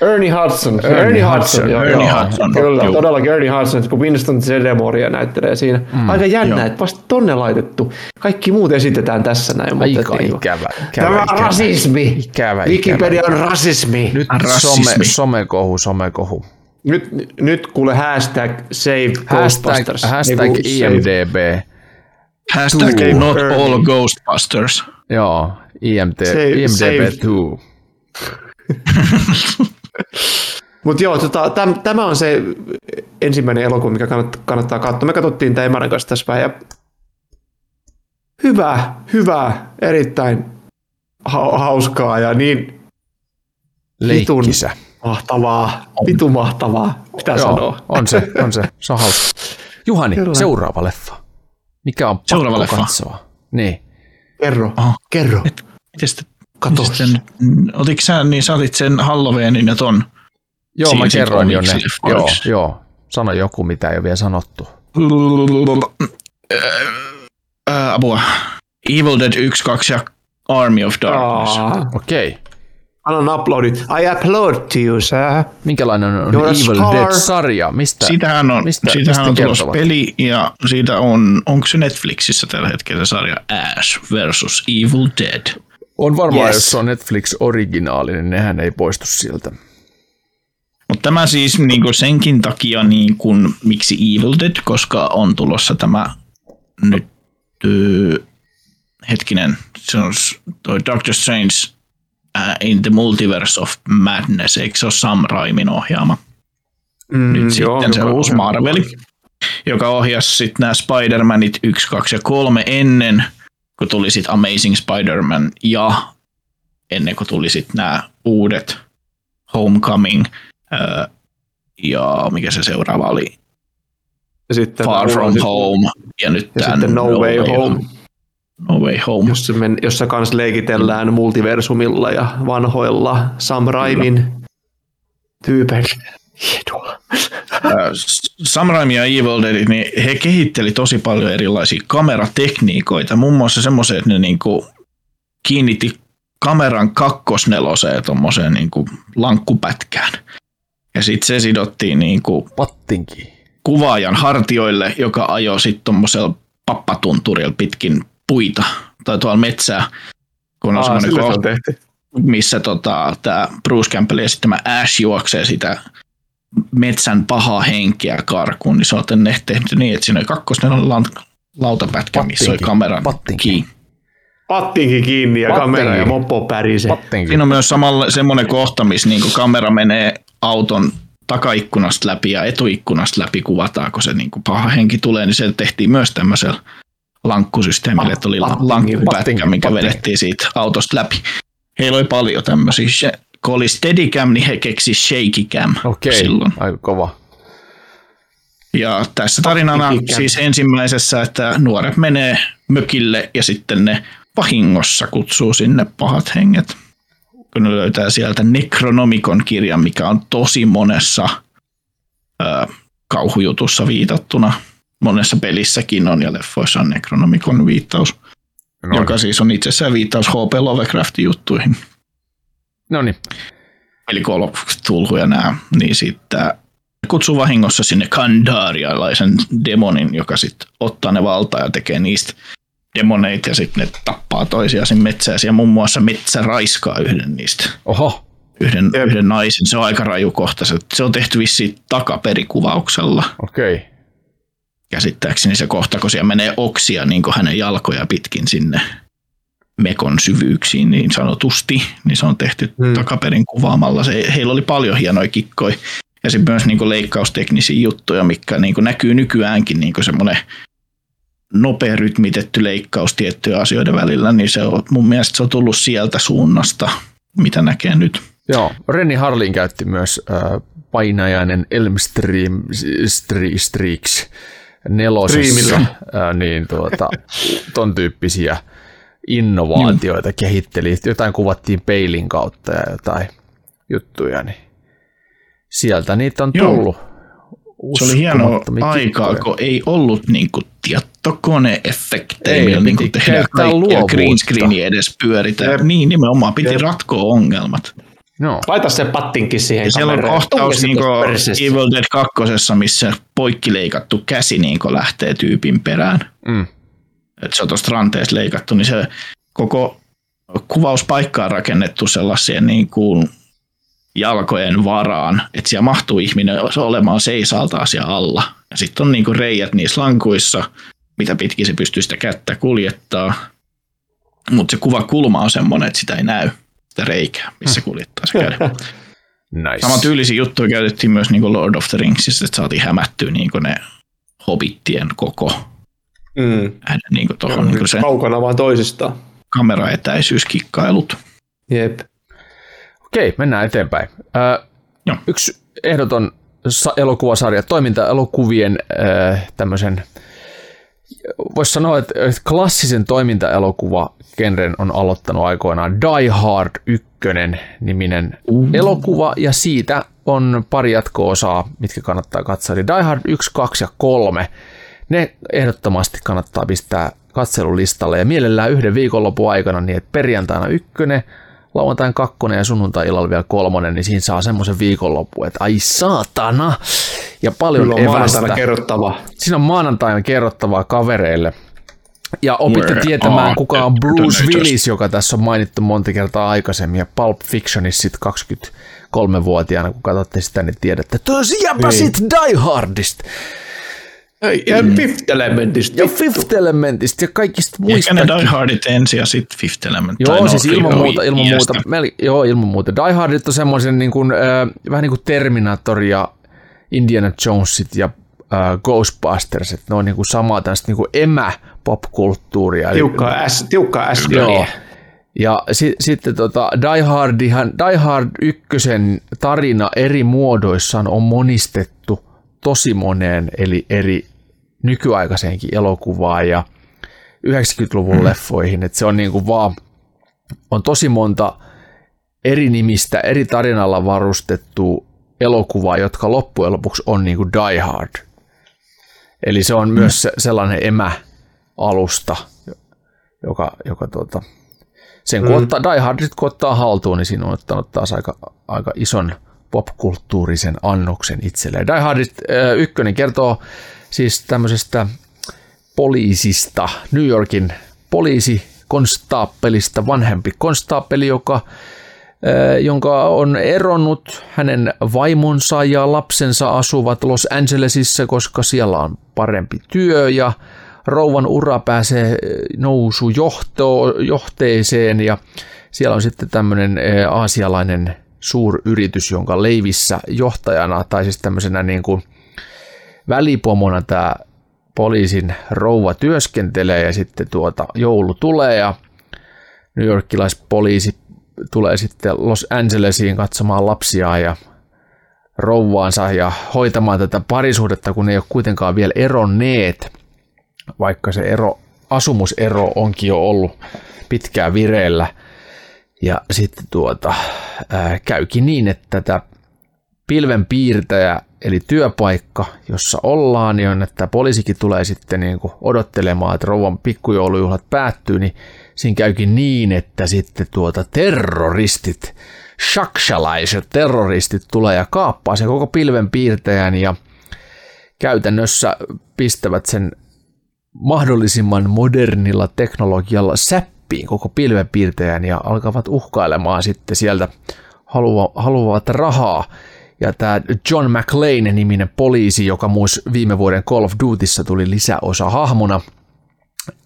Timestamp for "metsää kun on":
159.36-160.76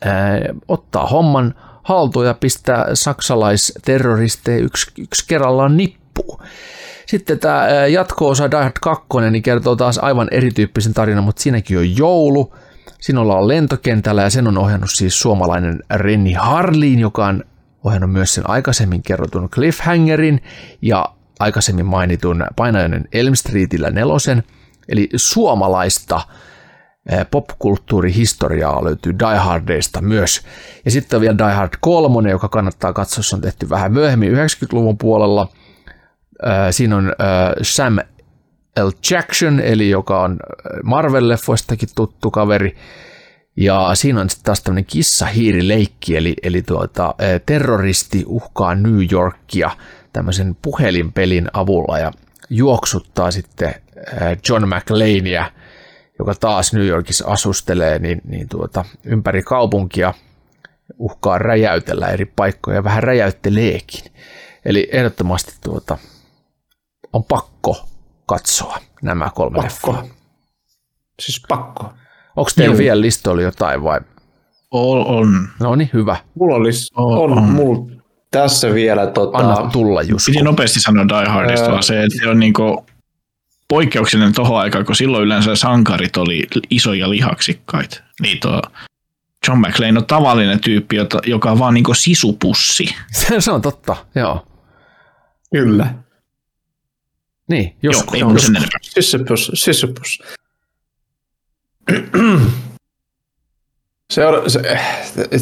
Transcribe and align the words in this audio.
ää, 0.03 0.41
ottaa 0.69 1.07
homman 1.07 1.55
haltuun 1.83 2.27
ja 2.27 2.35
pistää 2.35 2.87
saksalaisterroristeja 2.95 4.59
yksi, 4.59 4.91
yksi 4.99 5.25
kerrallaan 5.29 5.77
nippuun. 5.77 6.43
Sitten 7.07 7.39
tämä 7.39 7.67
jatko-osa 7.87 8.51
Die 8.51 8.63
Hard 8.63 8.77
2 8.83 9.07
niin 9.31 9.43
kertoo 9.43 9.77
taas 9.77 9.99
aivan 9.99 10.29
erityyppisen 10.31 10.95
tarinan, 10.95 11.25
mutta 11.25 11.43
siinäkin 11.43 11.79
on 11.79 11.97
joulu. 11.97 12.55
Siinä 13.01 13.21
ollaan 13.21 13.49
lentokentällä 13.49 14.23
ja 14.23 14.31
sen 14.31 14.49
on 14.49 14.59
ohjannut 14.59 14.91
siis 14.93 15.21
suomalainen 15.21 15.83
Renni 15.91 16.33
Harlin, 16.33 16.99
joka 16.99 17.27
on 17.27 17.45
ohjannut 17.85 18.13
myös 18.13 18.35
sen 18.35 18.51
aikaisemmin 18.51 19.03
kerrotun 19.03 19.51
Cliffhangerin 19.51 20.43
ja 20.83 21.14
aikaisemmin 21.39 21.87
mainitun 21.87 22.47
painajainen 22.57 23.09
Elm 23.13 23.35
Streetillä 23.35 23.91
nelosen. 23.91 24.43
Eli 24.89 25.09
suomalaista 25.17 26.21
popkulttuurihistoriaa 27.31 28.85
löytyy 28.85 29.19
Die 29.19 29.37
Hardista 29.37 30.01
myös. 30.01 30.43
Ja 30.85 30.91
sitten 30.91 31.17
on 31.17 31.21
vielä 31.21 31.39
Die 31.39 31.53
Hard 31.53 31.73
3, 31.81 32.31
joka 32.31 32.49
kannattaa 32.49 32.93
katsoa, 32.93 33.23
se 33.23 33.37
on 33.37 33.43
tehty 33.43 33.71
vähän 33.71 33.93
myöhemmin 33.93 34.33
90-luvun 34.33 34.99
puolella. 34.99 35.49
Siinä 36.71 36.97
on 36.97 37.13
Sam 37.63 37.99
L. 38.81 38.89
Jackson, 39.11 39.61
eli 39.61 39.91
joka 39.91 40.23
on 40.23 40.39
Marvel-leffoistakin 40.85 41.89
tuttu 41.95 42.31
kaveri. 42.31 42.77
Ja 43.57 43.91
siinä 43.95 44.21
on 44.21 44.31
sitten 44.31 44.45
taas 44.45 44.63
tämmöinen 44.63 44.85
kissa-hiiri-leikki, 44.85 46.17
eli, 46.17 46.35
eli 46.43 46.63
tuota, 46.63 47.15
terroristi 47.47 48.25
uhkaa 48.27 48.75
New 48.75 49.13
Yorkia 49.13 49.71
tämmöisen 50.15 50.57
puhelinpelin 50.63 51.49
avulla 51.53 51.99
ja 51.99 52.13
juoksuttaa 52.51 53.31
sitten 53.31 53.75
John 54.49 54.65
McLeania, 54.69 55.51
joka 56.19 56.35
taas 56.35 56.73
New 56.73 56.87
Yorkissa 56.87 57.27
asustelee, 57.27 57.99
niin, 57.99 58.21
niin 58.25 58.49
tuota, 58.49 58.85
ympäri 59.05 59.43
kaupunkia 59.43 60.15
uhkaa 60.99 61.39
räjäytellä 61.39 62.09
eri 62.09 62.25
paikkoja 62.25 62.77
ja 62.77 62.85
vähän 62.85 63.03
räjäytteleekin. 63.03 64.05
Eli 64.65 64.89
ehdottomasti 64.93 65.53
tuota, 65.65 65.99
on 67.13 67.25
pakko 67.25 67.89
katsoa 68.27 68.79
nämä 69.03 69.31
kolme 69.35 69.57
Pakko. 69.57 69.93
leffaa. 69.93 70.15
Siis 71.23 71.43
pakko. 71.49 71.93
Onko 72.37 72.51
teillä 72.57 72.79
vielä 72.79 73.01
listoilla 73.01 73.43
jotain 73.43 73.83
vai? 73.85 74.01
On, 74.71 75.07
on. 75.07 75.49
No 75.61 75.75
niin, 75.75 75.91
hyvä. 75.93 76.17
Mulla 76.35 76.55
olisi, 76.55 76.93
On, 76.97 77.19
on, 77.19 77.39
on. 77.39 77.45
mulla 77.45 77.94
tässä 78.35 78.75
vielä 78.75 79.07
tota, 79.07 79.39
Anna 79.39 79.71
tulla 79.71 80.03
Jusku. 80.03 80.33
Piti 80.33 80.45
nopeasti 80.45 80.81
sanoa 80.81 81.09
Die 81.09 81.33
Hardista, 81.33 81.71
vaan 81.71 81.83
se, 81.83 82.05
että 82.05 82.19
se 82.19 82.29
on 82.29 82.39
niinku 82.41 82.87
poikkeuksellinen 83.69 84.35
tohon 84.35 84.61
aikaan, 84.61 84.85
kun 84.85 84.97
silloin 84.97 85.25
yleensä 85.25 85.57
sankarit 85.57 86.17
oli 86.17 86.47
isoja 86.71 87.11
lihaksikkaita. 87.11 88.03
Niin 88.23 88.41
tuo 88.41 88.63
John 89.49 89.61
McClane 89.61 89.99
on 89.99 90.07
tavallinen 90.07 90.61
tyyppi, 90.61 90.97
jota, 90.97 91.21
joka 91.27 91.51
on 91.51 91.59
vaan 91.59 91.75
niinku 91.75 91.95
sisupussi. 91.95 92.95
Se, 93.39 93.53
on 93.53 93.63
totta, 93.63 93.97
joo. 94.15 94.47
Kyllä. 95.53 95.95
Niin, 97.49 97.77
Joo, 97.83 97.93
Jusku. 97.93 98.17
ei 98.17 98.25
mun 98.25 98.41
sen 98.41 98.57
enempää. 98.57 98.79
Sisypus, 98.83 99.51
Sisypus. 99.55 100.23
Se 104.15 104.27
on 104.27 104.51
se, 104.51 104.79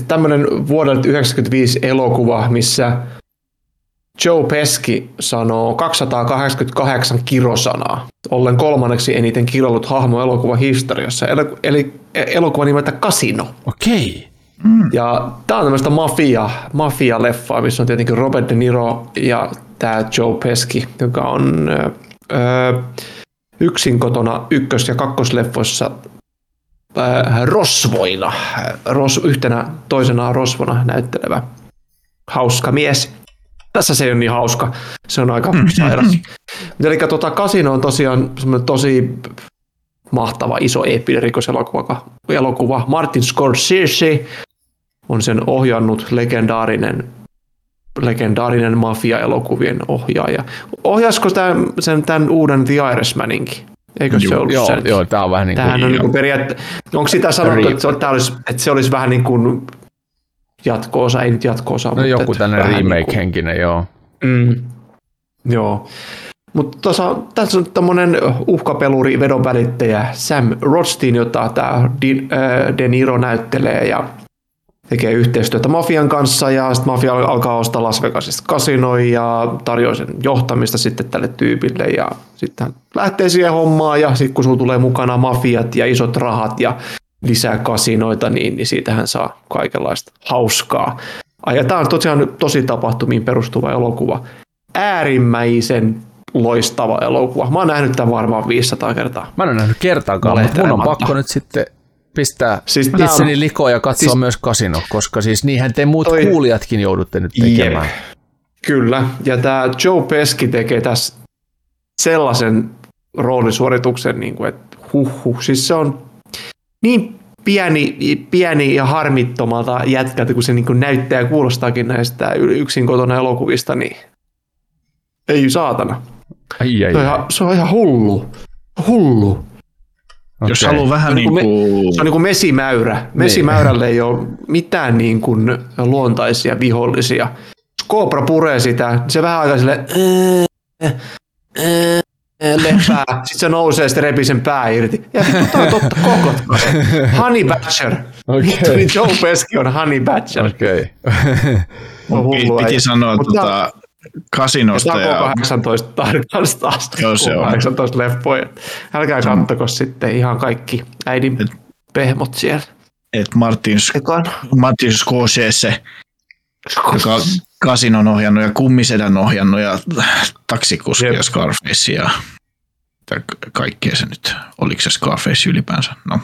tämmöinen 0.09 0.41
vuodelta 0.69 1.03
1995 1.03 1.79
elokuva, 1.83 2.49
missä 2.49 2.97
Joe 4.25 4.45
Pesci 4.45 5.11
sanoo 5.21 5.75
288 5.75 7.19
kirosanaa, 7.25 8.07
ollen 8.31 8.57
kolmanneksi 8.57 9.17
eniten 9.17 9.47
kirollut 9.47 9.87
hahmo 9.87 10.21
elokuvan 10.23 10.59
historiassa, 10.59 11.27
eli, 11.27 11.43
eli 11.63 12.01
elokuva 12.15 12.65
nimeltä 12.65 12.93
Casino. 12.93 13.47
Okei. 13.67 14.29
Ja 14.93 15.31
tää 15.47 15.57
on 15.57 15.65
tämmöistä 15.65 15.91
mafia, 15.91 16.51
mafia-leffaa, 16.73 17.61
missä 17.61 17.83
on 17.83 17.87
tietenkin 17.87 18.19
Robert 18.19 18.49
De 18.49 18.55
Niro 18.55 19.07
ja 19.17 19.51
tämä 19.79 20.05
Joe 20.19 20.37
Pesci, 20.43 20.89
joka 21.01 21.21
on 21.21 21.69
ö, 21.69 21.91
ö, 22.33 22.83
yksin 23.61 23.99
kotona 23.99 24.47
ykkös- 24.51 24.89
ja 24.89 24.95
kakkosleffoissa 24.95 25.91
rosvoina, 27.45 28.33
ros, 28.85 29.21
yhtenä 29.25 29.67
toisena 29.89 30.33
rosvona 30.33 30.85
näyttelevä 30.85 31.43
hauska 32.27 32.73
mies. 32.73 33.13
Tässä 33.73 33.95
se 33.95 34.05
ei 34.05 34.11
ole 34.11 34.19
niin 34.19 34.31
hauska, 34.31 34.73
se 35.09 35.21
on 35.21 35.31
aika 35.31 35.53
sairas. 35.77 36.07
Mutta 36.07 36.89
Eli 36.89 36.97
tota, 36.97 37.31
Casino 37.31 37.73
on 37.73 37.81
tosiaan 37.81 38.31
tosi 38.67 39.19
mahtava, 40.11 40.59
iso, 40.61 40.85
eeppinen 40.85 41.23
rikoselokuva. 41.23 42.05
Elokuva. 42.29 42.85
Martin 42.89 43.23
Scorsese 43.23 44.27
on 45.09 45.23
sen 45.23 45.41
ohjannut 45.47 46.07
legendaarinen 46.11 47.09
legendaarinen 48.01 48.79
mafia-elokuvien 48.79 49.79
ohjaaja. 49.89 50.45
Ohjasko 50.85 51.31
tämän, 51.31 51.67
sen 51.79 52.03
tämän 52.03 52.31
uuden 52.31 52.65
The 52.65 52.75
Irishmaninkin? 52.93 53.72
Eikö 54.01 54.21
se 54.21 54.37
ollut 54.37 54.53
Joo, 54.53 54.67
sen? 54.67 54.83
joo, 54.85 55.05
tää 55.05 55.25
on 55.25 55.31
vähän 55.31 55.47
niin 55.47 55.57
kuin... 55.57 55.65
Tämähän 55.65 55.85
on 55.85 55.93
niin 55.93 56.13
periaatte... 56.13 56.57
Onko 56.95 57.09
sitä 57.09 57.33
sanottu, 57.33 57.69
että 57.69 57.81
se, 57.81 57.89
on, 57.89 57.99
olisi, 58.11 58.33
että 58.51 58.63
se 58.63 58.71
olisi 58.71 58.91
vähän 58.91 59.11
niin 59.11 59.25
kuin 59.25 59.63
jatko-osa, 60.65 61.23
ei 61.23 61.31
nyt 61.31 61.45
jatko-osa, 61.45 61.89
No 61.89 61.95
mutta 61.95 62.09
joku 62.09 62.35
tämmöinen 62.35 62.67
vähän 62.67 62.85
niin 62.85 62.85
kuin- 62.85 62.93
remake-henkinen, 62.97 63.61
joo. 63.61 63.85
Mm. 64.25 64.63
Joo. 65.45 65.89
Mutta 66.53 66.79
tuossa, 66.81 67.17
tässä 67.35 67.59
on 67.59 67.67
tämmöinen 67.75 68.17
uhkapeluri 68.47 69.21
vedonvälittäjä 69.21 70.07
Sam 70.13 70.57
Rothstein, 70.61 71.15
jota 71.15 71.51
tämä 71.55 71.71
äh, 71.71 71.91
De 72.79 72.89
Niro 72.89 73.19
näyttelee 73.19 73.89
ja 73.89 74.05
tekee 74.89 75.13
yhteistyötä 75.13 75.69
mafian 75.69 76.09
kanssa 76.09 76.51
ja 76.51 76.75
sitten 76.75 76.93
mafia 76.93 77.15
alkaa 77.15 77.59
ostaa 77.59 77.83
Las 77.83 78.03
Vegasista 78.03 78.43
kasinoja 78.47 79.05
ja 79.05 79.55
tarjoaa 79.65 79.95
sen 79.95 80.07
johtamista 80.23 80.79
sitten 80.79 81.09
tälle 81.09 81.29
tyypille 81.29 81.85
ja 81.85 82.11
sitten 82.37 82.67
hän 82.67 82.75
lähtee 82.95 83.29
siihen 83.29 83.53
hommaan 83.53 84.01
ja 84.01 84.15
sitten 84.15 84.35
kun 84.35 84.45
sulla 84.45 84.57
tulee 84.57 84.79
mukana 84.79 85.17
mafiat 85.17 85.77
ja 85.77 85.87
isot 85.87 86.17
rahat 86.17 86.61
ja 86.61 86.77
lisää 87.23 87.59
kasinoita, 87.59 88.31
niin, 88.31 88.57
niin 88.57 88.67
siitähän 88.67 89.09
saa 89.09 89.41
kaikenlaista 89.49 90.13
hauskaa. 90.25 90.99
Ja 91.55 91.65
tämä 91.65 91.81
on 91.81 91.89
tosiaan 91.89 92.29
tosi 92.39 92.63
tapahtumiin 92.63 93.25
perustuva 93.25 93.73
elokuva. 93.73 94.23
Äärimmäisen 94.75 96.03
loistava 96.35 96.99
elokuva. 96.99 97.51
Mä 97.51 97.59
oon 97.59 97.69
nähnyt 97.69 97.93
tämän 97.93 98.11
varmaan 98.11 98.49
500 98.49 98.95
kertaa. 98.95 99.33
Mä 99.37 99.45
en 99.45 99.51
ole 99.51 99.57
nähnyt 99.59 99.77
kertaakaan, 99.81 100.43
mutta 100.43 100.61
mun 100.61 100.73
on 100.73 100.83
pakko 100.83 101.15
nyt 101.15 101.29
sitten 101.29 101.67
pistää 102.15 102.63
Siis 102.67 102.89
tää 102.89 102.99
on- 103.01 103.05
itseni 103.05 103.41
likoon 103.41 103.73
ja 103.73 103.81
katsoa 103.81 104.09
siis- 104.09 104.19
myös 104.19 104.37
kasino, 104.37 104.83
koska 104.89 105.21
siis 105.21 105.45
niinhän 105.45 105.73
te 105.73 105.87
muut 105.87 106.07
Toi- 106.09 106.27
kuulijatkin 106.27 106.81
joudutte 106.81 107.21
nyt 107.21 107.33
tekemään. 107.41 107.87
Jep. 107.87 107.95
Kyllä, 108.67 109.05
ja 109.25 109.37
tämä 109.39 109.69
Joe 109.85 110.03
Pesci 110.03 110.49
tekee 110.49 110.81
tässä 110.81 111.15
sellaisen 112.03 112.71
roolisuorituksen, 113.17 114.21
niin 114.21 114.35
kuin, 114.35 114.49
että 114.49 114.77
huh, 114.93 115.25
huh. 115.25 115.41
Siis 115.43 115.67
se 115.69 115.75
on 115.75 116.03
niin 116.83 117.19
pieni, 117.45 117.97
pieni 118.31 118.75
ja 118.75 118.87
harmittomalta 118.87 119.81
jätkältä, 119.87 120.35
kun 120.35 120.43
se 120.43 120.53
niin 120.53 120.65
kuin 120.65 120.81
näyttää 120.81 121.21
ja 121.21 121.29
kuulostaakin 121.29 121.89
näistä 121.89 122.33
yksin 122.33 122.87
kotona 122.87 123.17
elokuvista, 123.17 123.75
niin 123.75 123.97
ei 125.29 125.51
saatana. 125.51 126.03
Ai, 126.61 126.85
ai, 126.85 126.93
Se 126.93 126.99
on 126.99 127.05
ihan, 127.05 127.25
se 127.31 127.45
on 127.45 127.55
ihan 127.55 127.71
hullu. 127.71 128.27
Hullu. 128.87 129.45
Jos 130.49 130.63
Okei. 130.63 130.77
haluaa 130.77 130.91
vähän 130.91 131.07
Se 131.07 131.11
on 131.11 131.15
niin 131.17 131.29
kuin... 131.29 131.95
Se 131.95 132.01
on 132.01 132.05
niin 132.05 132.13
kuin 132.13 132.23
mesimäyrä. 132.23 133.07
Mesimäyrälle 133.15 133.89
ei 133.89 134.01
ole 134.01 134.27
mitään 134.49 134.99
niin 134.99 135.21
kuin 135.21 135.59
luontaisia 135.79 136.61
vihollisia. 136.61 137.25
Jos 137.25 137.89
Cobra 137.89 138.23
puree 138.23 138.61
sitä, 138.61 138.91
niin 138.91 139.11
se 139.11 139.23
vähän 139.23 139.41
aikaa 139.41 139.59
sille 139.59 139.85
lepää. 142.57 143.05
Sitten 143.25 143.39
se 143.39 143.49
nousee 143.49 143.85
ja 143.85 143.89
sitten 143.89 144.05
repii 144.05 144.25
sen 144.25 144.41
pää 144.41 144.69
irti. 144.69 145.05
Ja 145.13 145.25
vittu, 145.41 145.59
on 145.59 145.69
totta 145.69 145.97
kokot. 146.05 146.43
Honey 147.19 147.45
Badger. 147.45 147.95
Okei. 148.27 148.43
Vittu, 148.51 148.73
niin 148.77 148.89
Joe 148.95 149.09
Pesci 149.21 149.59
on 149.59 149.73
Honey 149.73 150.01
Badger. 150.01 150.47
Okei. 150.47 150.91
On 152.11 152.25
hullu 152.25 152.59
Piti 152.59 152.81
sanoa 152.81 153.17
Mut 153.17 153.27
tää- 153.35 153.43
tota, 153.43 153.71
kasinosta 154.37 155.01
ja 155.01 155.19
on 155.21 155.33
18 155.35 155.89
tarkasti 155.93 156.61
taas. 156.61 156.91
Joo, 156.99 157.17
se 157.17 157.37
on. 157.37 157.45
18 157.45 157.99
leffoja. 157.99 158.47
Älkää 158.95 159.21
kattoko 159.23 159.67
sitten 159.67 160.17
ihan 160.17 160.39
kaikki 160.39 160.85
äidin 161.07 161.39
pehmot 161.93 162.35
siellä. 162.35 162.63
että 163.13 163.39
Martin, 163.39 163.79
Ekan. 163.95 164.25
Martin 164.57 164.93
Scorsese, 164.93 165.83
joka 166.93 167.15
on 167.15 167.23
Kasinon 167.63 168.09
ohjannut 168.09 168.45
ja 168.45 168.51
Kummisedän 168.51 169.17
ohjannut 169.17 169.61
ja 169.61 169.79
taksikuski 170.47 171.07
ja 171.07 171.23
Scarface 171.23 171.93
ja 171.93 172.11
ja 173.11 173.21
ka- 173.21 173.37
kaikkea 173.53 173.97
se 173.97 174.07
nyt. 174.07 174.35
Oliko 174.59 174.81
se 174.83 174.91
Scarface 174.91 175.51
ylipäänsä? 175.51 175.93
No 176.05 176.21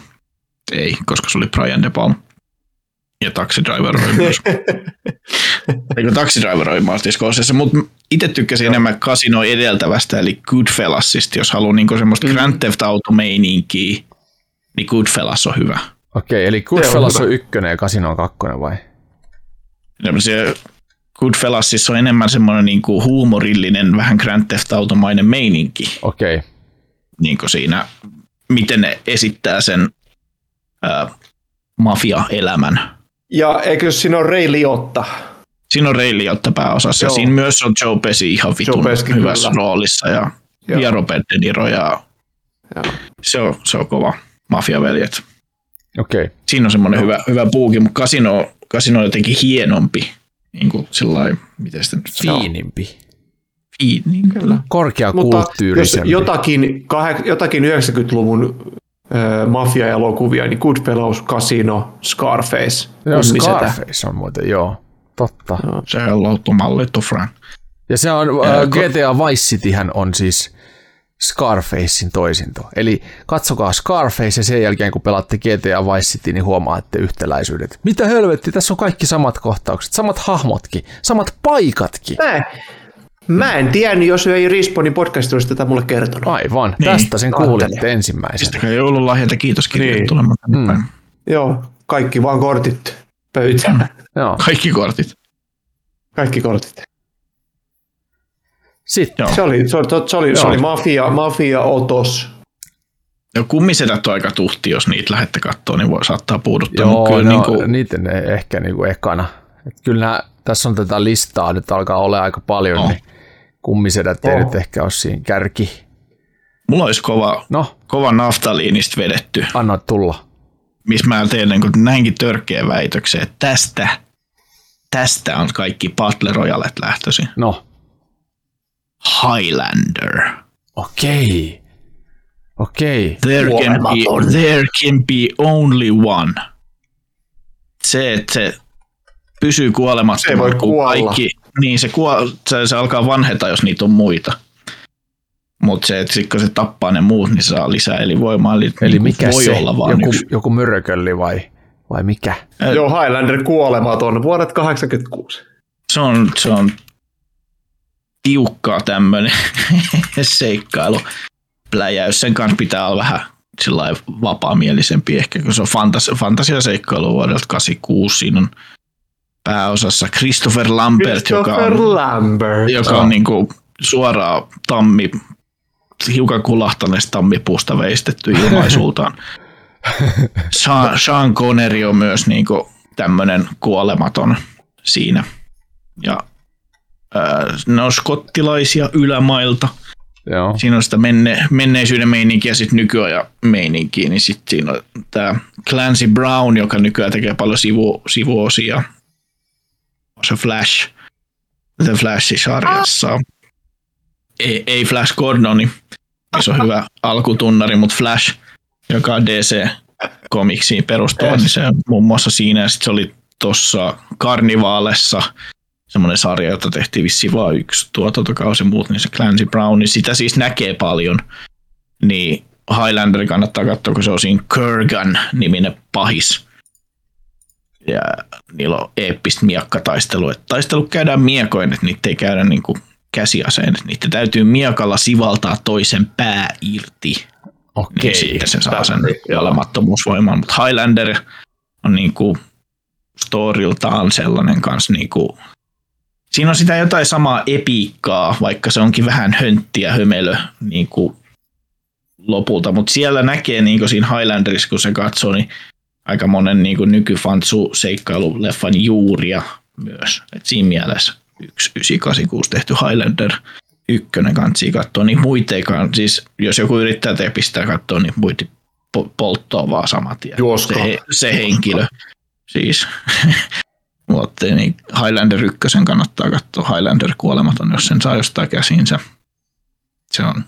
ei, 0.73 0.97
koska 1.07 1.29
se 1.31 1.39
oli 1.39 1.47
Brian 1.47 1.83
De 1.83 1.91
Palma. 1.91 2.15
Ja 3.25 3.31
Taxi 3.31 3.65
Driver 3.65 3.97
oli 4.05 4.13
myös. 4.13 4.37
Eikö 5.97 6.13
Taxi 6.15 6.41
Driver 6.41 6.71
oli 6.71 6.81
Martin 6.81 7.13
Scorsese, 7.13 7.53
mutta 7.53 7.79
itse 8.11 8.29
tykkäsin 8.29 8.67
enemmän 8.67 9.01
Casino 9.01 9.43
edeltävästä, 9.43 10.19
eli 10.19 10.41
Goodfellasista, 10.47 11.39
jos 11.39 11.51
haluaa 11.51 11.73
niinku 11.73 11.99
semmoista 11.99 12.27
mm. 12.27 12.33
Grand 12.33 12.59
Theft 12.59 12.83
Auto-meininkiä, 12.83 14.03
niin 14.77 14.87
Goodfellas 14.87 15.47
on 15.47 15.57
hyvä. 15.57 15.79
Okei, 16.15 16.47
eli 16.47 16.63
Goodfellas 16.63 17.15
hyvä. 17.15 17.27
on 17.27 17.33
ykkönen 17.33 17.71
ja 17.71 17.77
Casino 17.77 18.11
on 18.11 18.17
kakkonen 18.17 18.61
vai? 18.61 18.77
Se 20.19 20.55
Goodfellasissa 21.19 21.93
on 21.93 21.99
enemmän 21.99 22.29
semmoinen 22.29 22.65
niinku 22.65 23.03
huumorillinen, 23.03 23.97
vähän 23.97 24.17
Grand 24.17 24.45
Theft 24.49 24.73
Automainen 24.73 25.27
meininki 25.27 25.99
Okei, 26.03 26.41
niinku 27.21 27.49
siinä, 27.49 27.87
miten 28.49 28.81
ne 28.81 28.99
esittää 29.07 29.61
sen 29.61 29.89
ää, 30.83 31.09
mafia-elämän. 31.77 32.98
Ja 33.33 33.61
eikö 33.63 33.91
siinä 33.93 34.19
ole 34.19 34.27
Ray 34.27 34.53
Liotta? 34.53 35.05
Siinä 35.71 35.89
on 35.89 35.97
Ray 35.97 36.19
Liotta 36.19 36.53
pääosassa 36.53 37.07
ja 37.07 37.09
Joo. 37.09 37.15
siinä 37.15 37.33
myös 37.33 37.63
on 37.63 37.73
Joe 37.85 37.99
Pesci 38.03 38.33
ihan 38.35 38.55
vitun 38.59 38.85
Pesci, 38.85 39.15
hyvässä 39.15 39.49
kyllä. 39.49 39.63
roolissa 39.63 40.09
ja, 40.09 40.31
Joo. 40.69 40.81
ja 40.81 40.91
Robert 40.91 41.23
De 41.33 41.39
Niro 41.39 41.69
ja 41.69 42.03
Joo. 42.77 42.85
se 43.23 43.41
on, 43.41 43.55
se 43.65 43.79
on 43.79 43.87
kova 43.87 44.15
mafiaveljet. 44.51 45.23
okei. 45.99 46.31
Siinä 46.49 46.67
on 46.67 46.71
semmoinen 46.71 47.01
hyvä, 47.01 47.19
hyvä 47.29 47.47
puuki, 47.53 47.81
mutta 47.81 47.95
kasino, 48.01 48.51
kasino 48.69 48.99
on 48.99 49.05
jotenkin 49.05 49.37
hienompi. 49.43 50.11
Niin 50.53 50.69
kuin 50.69 50.89
sellainen, 50.91 51.39
miten 51.59 51.85
sitä 51.85 51.97
nyt? 51.97 52.11
Fiinimpi. 52.23 52.99
Fi, 53.83 54.03
niin, 54.07 54.29
Kyllä. 54.29 54.41
Mutta 54.47 54.55
jos 54.55 54.65
Korkeakulttuurisempi. 54.69 56.11
jotakin, 56.11 56.87
jotakin 57.25 57.65
90-luvun 57.65 58.57
ö, 58.67 58.71
mafia-elokuvia, 59.47 60.47
niin 60.47 60.59
Goodfellas, 60.59 61.23
Casino, 61.25 61.95
Scarface, 62.03 62.89
Joo. 63.07 63.23
Scarface 63.23 64.09
on 64.09 64.15
muuten, 64.17 64.49
joo. 64.49 64.77
Totta. 65.17 65.59
Se 65.87 65.99
on 65.99 66.23
louttumalli, 66.23 66.87
Fran. 67.03 67.29
Ja 67.89 67.99
se 67.99 68.11
on, 68.13 68.29
äh, 68.29 68.63
ko- 68.63 68.67
GTA 68.69 69.19
Vice 69.19 69.43
Cityhän 69.43 69.91
on 69.95 70.15
siis 70.15 70.55
Scarfacein 71.23 72.13
toisinto. 72.13 72.69
Eli 72.77 73.03
katsokaa 73.27 73.73
Scarface 73.73 74.41
ja 74.41 74.45
sen 74.45 74.63
jälkeen 74.63 74.93
kun 74.93 75.03
pelaatte 75.03 75.39
GTA 75.39 75.85
Vice 75.87 76.07
City, 76.13 76.33
niin 76.33 76.45
huomaatte 76.45 76.99
yhtäläisyydet. 76.99 77.81
Mitä 77.85 78.07
helvetti, 78.07 78.53
tässä 78.53 78.73
on 78.75 78.79
kaikki 78.79 79.07
samat 79.07 79.39
kohtaukset, 79.39 79.93
samat 79.93 80.19
hahmotkin, 80.19 80.85
samat 81.03 81.35
paikatkin. 81.43 82.17
Mä, 82.25 82.43
mä 83.29 83.55
en 83.55 83.69
tiennyt, 83.69 84.09
jos 84.09 84.27
ei 84.27 84.49
Respawnin 84.49 84.95
podcast 84.95 85.33
olisi 85.33 85.49
tätä 85.49 85.65
mulle 85.65 85.83
kertonut. 85.87 86.27
Aivan, 86.27 86.77
Niin, 86.79 86.91
tästä 86.91 87.19
sen 87.19 87.33
kuulitte 87.33 87.93
ensimmäisenä. 87.93 88.39
Pistäkää 88.51 88.71
joululahjat 88.71 89.31
ja 89.31 89.37
kiitoskirjat 89.37 89.91
Niin. 89.91 89.99
niin. 89.99 90.09
tulemaan 90.09 90.37
tänne 90.41 90.67
päin. 90.67 90.85
Joo, 91.27 91.65
kaikki 91.87 92.23
vaan 92.23 92.41
kortit 92.41 92.97
pöytään. 93.33 93.89
Joo. 94.17 94.37
Kaikki 94.45 94.71
kortit. 94.71 95.13
Kaikki 96.15 96.41
kortit. 96.41 96.83
Sitten, 98.85 99.25
Joo. 99.25 99.35
Se 99.35 99.43
oli, 99.43 99.69
se 99.69 99.77
oli, 99.77 99.87
se 100.09 100.17
oli, 100.17 100.37
se 100.37 100.47
oli 100.47 100.59
mafia, 100.59 101.11
mafia 101.11 101.61
otos. 101.61 102.29
Ja 103.35 103.45
kummisedät 103.45 104.07
on 104.07 104.13
aika 104.15 104.31
tuhti, 104.31 104.71
jos 104.71 104.89
niitä 104.89 105.15
lähdette 105.15 105.41
katsoa, 105.41 105.77
niin 105.77 105.91
voi 105.91 106.05
saattaa 106.05 106.39
puuduttaa. 106.39 106.87
joo, 106.87 107.07
kyllä 107.07 107.23
no, 107.23 107.29
niin 107.31 107.43
kuin, 107.43 107.73
niitä 107.73 107.99
ne 107.99 108.11
ehkä 108.19 108.61
niinku 108.61 108.85
ekana. 108.85 109.29
Et 109.67 109.75
kyllä 109.85 110.21
tässä 110.45 110.69
on 110.69 110.75
tätä 110.75 111.05
listaa, 111.05 111.53
nyt 111.53 111.71
alkaa 111.73 111.99
olla 111.99 112.21
aika 112.21 112.41
paljon, 112.47 112.79
Oh. 112.79 112.89
niin 112.89 113.01
kummisedät 113.69 114.25
ei 114.25 114.33
Oh. 114.35 114.39
nyt 114.45 114.55
ehkä 114.55 114.83
ole 114.83 114.91
siinä 114.91 115.21
kärki. 115.25 115.85
mulla 116.71 116.85
olisi 116.85 117.03
kova, 117.03 117.47
No, 117.51 117.79
kova 117.87 118.13
naftaliinista 118.13 119.01
vedetty, 119.01 119.47
anna 119.55 119.79
tulla. 119.79 120.25
missä 120.89 121.07
mä 121.09 121.27
teen 121.27 121.49
niin 121.49 121.63
näinkin 121.77 122.15
törkeä 122.15 122.69
väitöksen, 122.69 123.23
että 123.23 123.35
tästä, 123.39 123.89
tästä 124.91 125.37
on 125.37 125.49
kaikki 125.55 125.89
Battle 125.97 126.33
Royalet 126.33 126.73
lähtöisin. 126.81 127.29
No, 127.37 127.67
Highlander. 129.23 130.31
okei. 130.77 131.63
Okei. 132.59 133.19
There 133.21 133.51
can, 133.51 133.73
be, 133.83 134.31
there 134.33 134.65
can 134.83 135.05
be 135.07 135.29
only 135.39 135.91
one. 135.91 136.33
Se, 137.85 138.15
että 138.15 138.33
se 138.35 138.55
pysyy 139.41 139.73
kuolemattomana. 139.73 140.19
Se 140.19 140.29
ei 140.33 140.39
voi 140.39 140.51
kun 140.51 140.59
kuolla. 140.59 141.05
Kaikki, 141.13 141.29
niin 141.61 141.79
se, 141.79 141.89
kuo, 141.89 142.27
se, 142.51 142.67
se, 142.67 142.77
alkaa 142.77 143.07
vanheta, 143.07 143.49
jos 143.49 143.63
niitä 143.63 143.85
on 143.85 143.91
muita. 143.91 144.33
Mutta 145.63 145.87
se, 145.87 146.01
että 146.01 146.13
sit 146.15 146.29
kun 146.31 146.41
se 146.41 146.49
tappaa 146.49 146.91
ne 146.91 147.01
muut, 147.01 147.31
niin 147.31 147.43
se 147.43 147.49
saa 147.49 147.71
lisää 147.71 147.97
elinvoimaa. 147.97 148.55
Eli, 148.55 148.73
Eli 148.83 148.91
niin 148.93 149.03
mikä 149.03 149.31
voi 149.33 149.45
se? 149.45 149.51
olla 149.53 149.77
vaan 149.77 149.91
Joku, 149.91 150.09
yksi. 150.09 150.27
joku 150.31 150.51
mörkölli 150.51 151.19
vai, 151.19 151.41
vai 151.91 152.03
mikä? 152.03 152.35
Ä- 152.63 152.73
Joo, 152.73 153.01
Highlander 153.01 153.43
kuolematon 153.43 154.23
vuodet 154.23 154.53
86. 154.53 155.43
Se 155.93 156.01
on, 156.01 156.31
se 156.37 156.51
on 156.51 156.73
tiukkaa 158.23 158.81
tämmöinen 158.81 159.33
seikkailu. 160.23 161.01
Pläjäys. 161.71 162.21
Sen 162.21 162.35
kanssa 162.35 162.57
pitää 162.57 162.89
olla 162.89 163.03
vähän 163.03 163.21
sillä 163.61 163.95
vapaamielisempi 164.09 165.17
ehkä, 165.17 165.43
kun 165.43 165.55
se 165.55 165.63
on 165.63 165.69
fantasia, 165.69 166.15
fantasiaseikkailu 166.15 167.13
vuodelta 167.15 167.45
86. 167.49 168.19
Siinä 168.19 168.39
on 168.41 168.49
pääosassa 169.49 170.09
Christopher 170.09 170.67
Lambert, 170.69 171.31
joka 171.31 171.53
Christopher 171.53 171.83
on, 171.83 171.95
Lambert. 171.95 172.71
joka 172.71 172.99
on 172.99 173.09
niin 173.09 173.25
kuin 173.25 173.49
suoraan 173.81 174.43
tammi, 174.67 175.11
hiukan 176.15 176.43
kulahtaneesta 176.43 177.11
tammipuusta 177.11 177.79
veistetty 177.79 178.31
ilmaisultaan. 178.31 179.19
Sean, 180.51 180.99
Sean 180.99 181.35
Connery 181.35 181.85
on 181.85 181.97
myös 181.97 182.27
niin 182.27 182.45
kuin 182.45 182.63
tämmöinen 182.97 183.49
kuolematon 183.61 184.37
siinä. 184.85 185.25
Ja 186.03 186.19
ää, 187.15 187.47
ne 187.67 187.83
on 187.83 187.93
skottilaisia 187.93 188.91
ylämailta. 188.93 189.69
Joo. 190.31 190.59
Siinä 190.59 190.77
on 190.77 190.83
sitä 190.83 190.97
menne, 190.97 191.47
menneisyyden 191.51 192.09
meininkiä 192.09 192.51
ja 192.51 192.55
sitten 192.55 192.77
nykyajan 192.77 193.27
meininkiä, 193.45 194.09
niin 194.09 194.21
sitten 194.21 194.51
siinä 194.51 194.73
on 194.73 194.83
tämä 195.11 195.35
Clancy 195.71 196.07
Brown, 196.07 196.57
joka 196.57 196.79
nykyään 196.79 197.13
tekee 197.13 197.35
paljon 197.35 197.59
sivu, 197.59 198.03
sivuosia. 198.09 198.83
Se 200.25 200.35
Flash, 200.35 200.89
The 201.85 201.93
Flash-sarjassa. 201.93 203.19
Ei, 204.41 204.63
ei 204.67 204.85
Flash 204.85 205.15
Gordoni, 205.15 205.71
se 206.41 206.51
on 206.51 206.63
hyvä 206.65 206.87
alkutunnari, 207.03 207.77
mutta 207.77 207.95
Flash, 207.99 208.35
joka 208.89 209.15
on 209.15 209.27
DC-komiksiin 209.27 210.85
perustuva, 210.87 211.31
Yes. 211.31 211.41
niin 211.41 211.51
se 211.51 211.67
on 211.67 211.75
muun 211.89 212.05
muassa 212.05 212.31
siinä. 212.31 212.61
Ja 212.61 212.69
se 212.69 212.91
oli 212.91 213.15
tuossa 213.39 213.99
Karnivaalessa, 214.19 215.23
semmoinen 215.89 216.19
sarja, 216.19 216.51
jota 216.51 216.71
tehtiin 216.71 217.05
vissiin 217.05 217.33
vain 217.33 217.59
yksi 217.59 217.89
tuotantokausi 217.93 218.65
muut, 218.65 218.91
niin 218.91 219.01
se 219.01 219.09
Clancy 219.09 219.47
Brown, 219.47 219.79
niin 219.79 219.89
sitä 219.89 220.15
siis 220.15 220.37
näkee 220.37 220.75
paljon. 220.75 221.19
Niin 222.03 222.45
Highlander 222.85 223.27
kannattaa 223.27 223.65
katsoa, 223.65 223.95
kun 223.95 224.03
se 224.03 224.11
on 224.11 224.19
siinä 224.19 224.43
Kurgan-niminen 224.55 225.77
pahis. 225.93 226.48
Ja 227.89 228.01
niillä 228.53 228.77
on 228.77 228.91
eeppistä 228.97 229.47
miekkataistelua. 229.47 230.33
Että 230.33 230.45
taistelu 230.49 230.87
käydään 230.87 231.21
miekoin, 231.21 231.73
että 231.73 231.87
niitä 231.87 232.09
ei 232.09 232.17
käydä 232.17 232.45
niin 232.45 232.63
kuin 232.63 232.79
käsiaseen. 233.13 233.69
Että 233.69 233.85
niitä 233.87 234.09
täytyy 234.09 234.45
miekalla 234.45 234.97
sivaltaa 234.97 235.57
toisen 235.65 236.07
pää 236.17 236.49
irti. 236.61 237.27
Okei. 237.75 238.11
Niin 238.11 238.17
sitten 238.17 238.49
se 238.49 238.61
saa 238.61 238.85
sen 238.85 239.01
olemattomuusvoiman. 239.39 240.39
Mutta 240.39 240.65
Highlander 240.65 241.15
on 241.85 241.95
niin 241.95 242.13
kuin 242.13 242.37
storiltaan 243.25 244.13
sellainen 244.13 244.61
kanssa 244.61 244.93
niin 244.93 245.09
kuin 245.09 245.29
Siinä 246.31 246.51
on 246.51 246.57
sitä 246.57 246.77
jotain 246.77 247.07
samaa 247.07 247.43
epiikkaa, 247.47 248.37
vaikka 248.41 248.71
se 248.71 248.81
onkin 248.81 249.07
vähän 249.07 249.33
hönttiä 249.33 249.93
hömelö 249.93 250.37
niin 250.61 250.89
kuin 250.89 251.17
lopulta, 252.19 252.73
mutta 252.73 252.93
siellä 252.93 253.23
näkee 253.23 253.63
niin 253.63 253.79
kuin 253.79 253.89
siinä 253.89 254.19
Highlanderissa, 254.19 254.69
kun 254.69 254.79
se 254.79 254.93
katsoo, 254.93 255.33
niin 255.33 255.49
aika 256.09 256.27
monen 256.27 256.63
niin 256.63 256.77
kuin 256.77 256.93
nykyfantsu 256.93 257.71
seikkailuleffan 257.75 258.81
juuria 258.81 259.43
myös. 259.77 260.23
Et 260.33 260.47
siinä 260.47 260.69
mielessä 260.69 261.13
1986 261.13 262.51
tehty 262.51 262.75
Highlander 262.75 263.33
ykkönen 263.89 264.35
kansi 264.35 264.73
katsoa, 264.73 265.05
niin 265.05 265.21
muita 265.21 265.55
ei 265.55 265.63
kann- 265.63 265.95
siis 265.95 266.25
jos 266.39 266.59
joku 266.59 266.79
yrittää 266.79 267.15
te 267.15 267.31
pistää 267.31 267.67
katsoa, 267.67 268.01
niin 268.01 268.13
muita 268.17 268.45
po- 268.99 269.11
polttoa 269.17 269.71
vaan 269.71 269.89
saman 269.89 270.17
tien. 270.21 270.39
Juosko. 270.39 270.75
Se, 270.75 270.99
se 271.11 271.35
henkilö. 271.35 271.87
Siis. 272.49 272.87
Mutta 274.11 274.47
niin 274.47 274.77
Highlander 275.05 275.45
ykkösen 275.45 275.85
kannattaa 275.85 276.31
katsoa. 276.31 276.69
Highlander 276.69 277.15
kuolematon, 277.19 277.73
jos 277.73 277.87
sen 277.87 278.03
saa 278.03 278.17
jostain 278.17 278.49
käsiinsä. 278.49 278.99
Se 280.11 280.23
on 280.23 280.45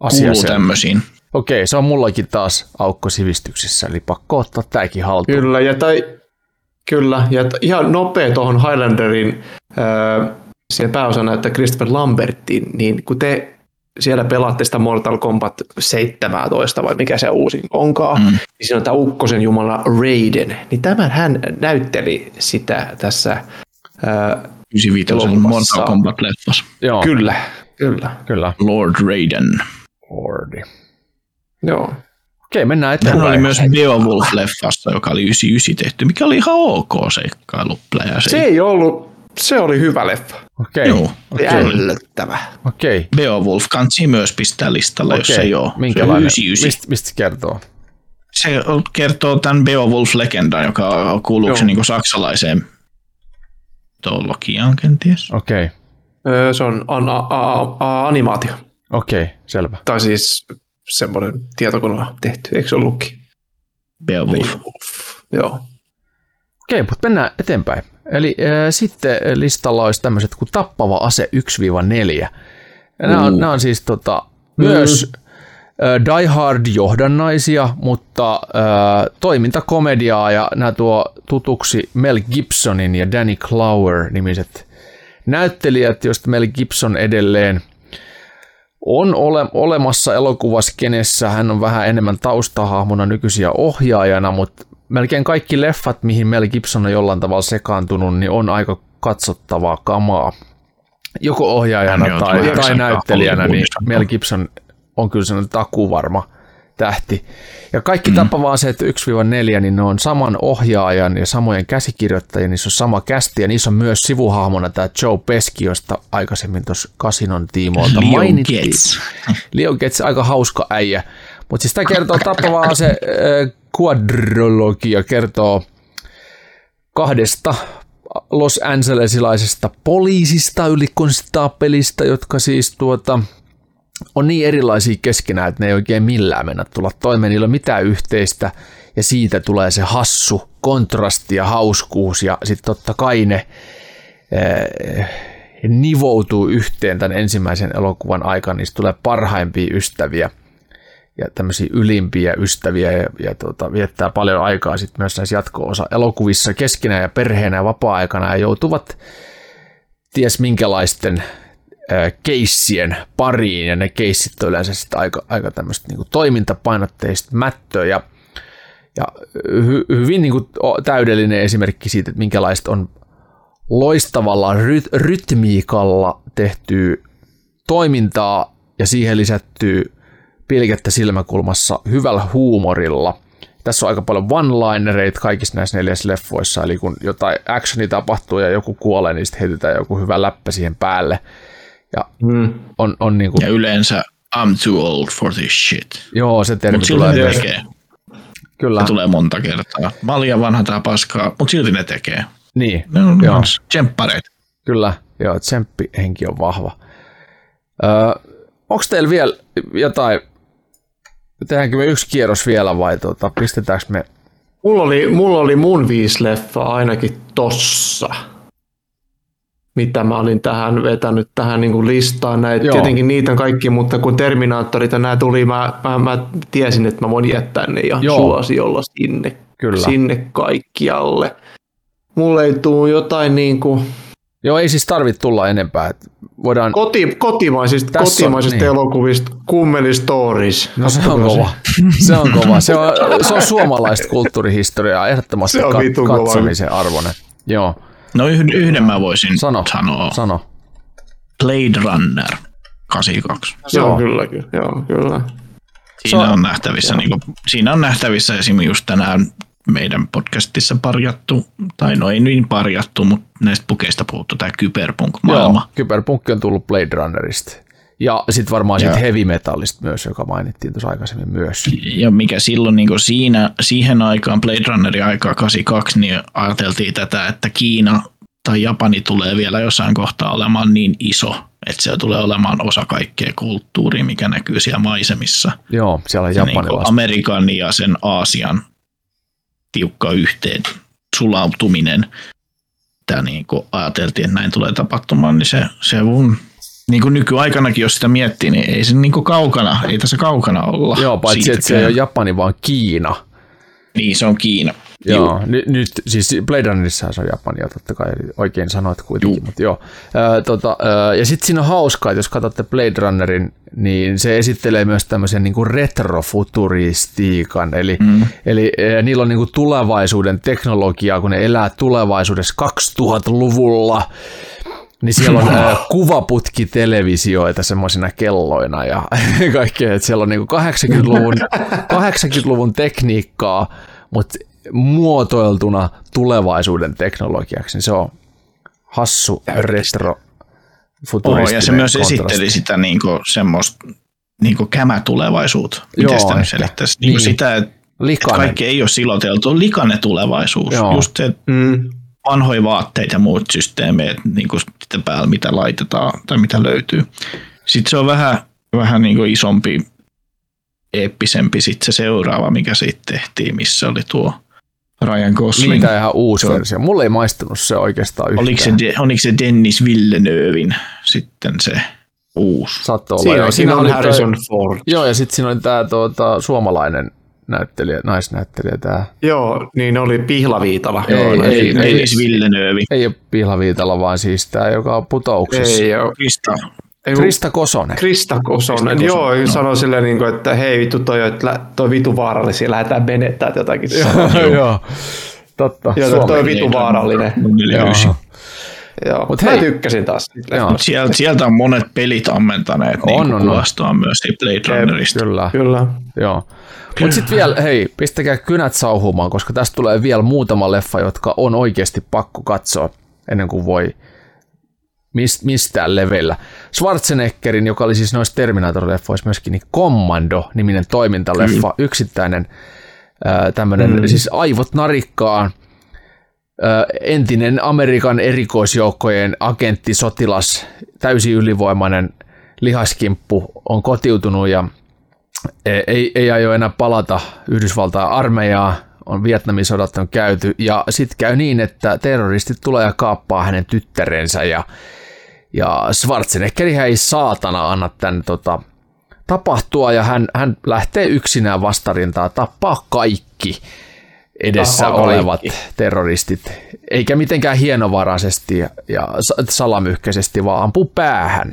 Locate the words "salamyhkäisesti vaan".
459.48-460.62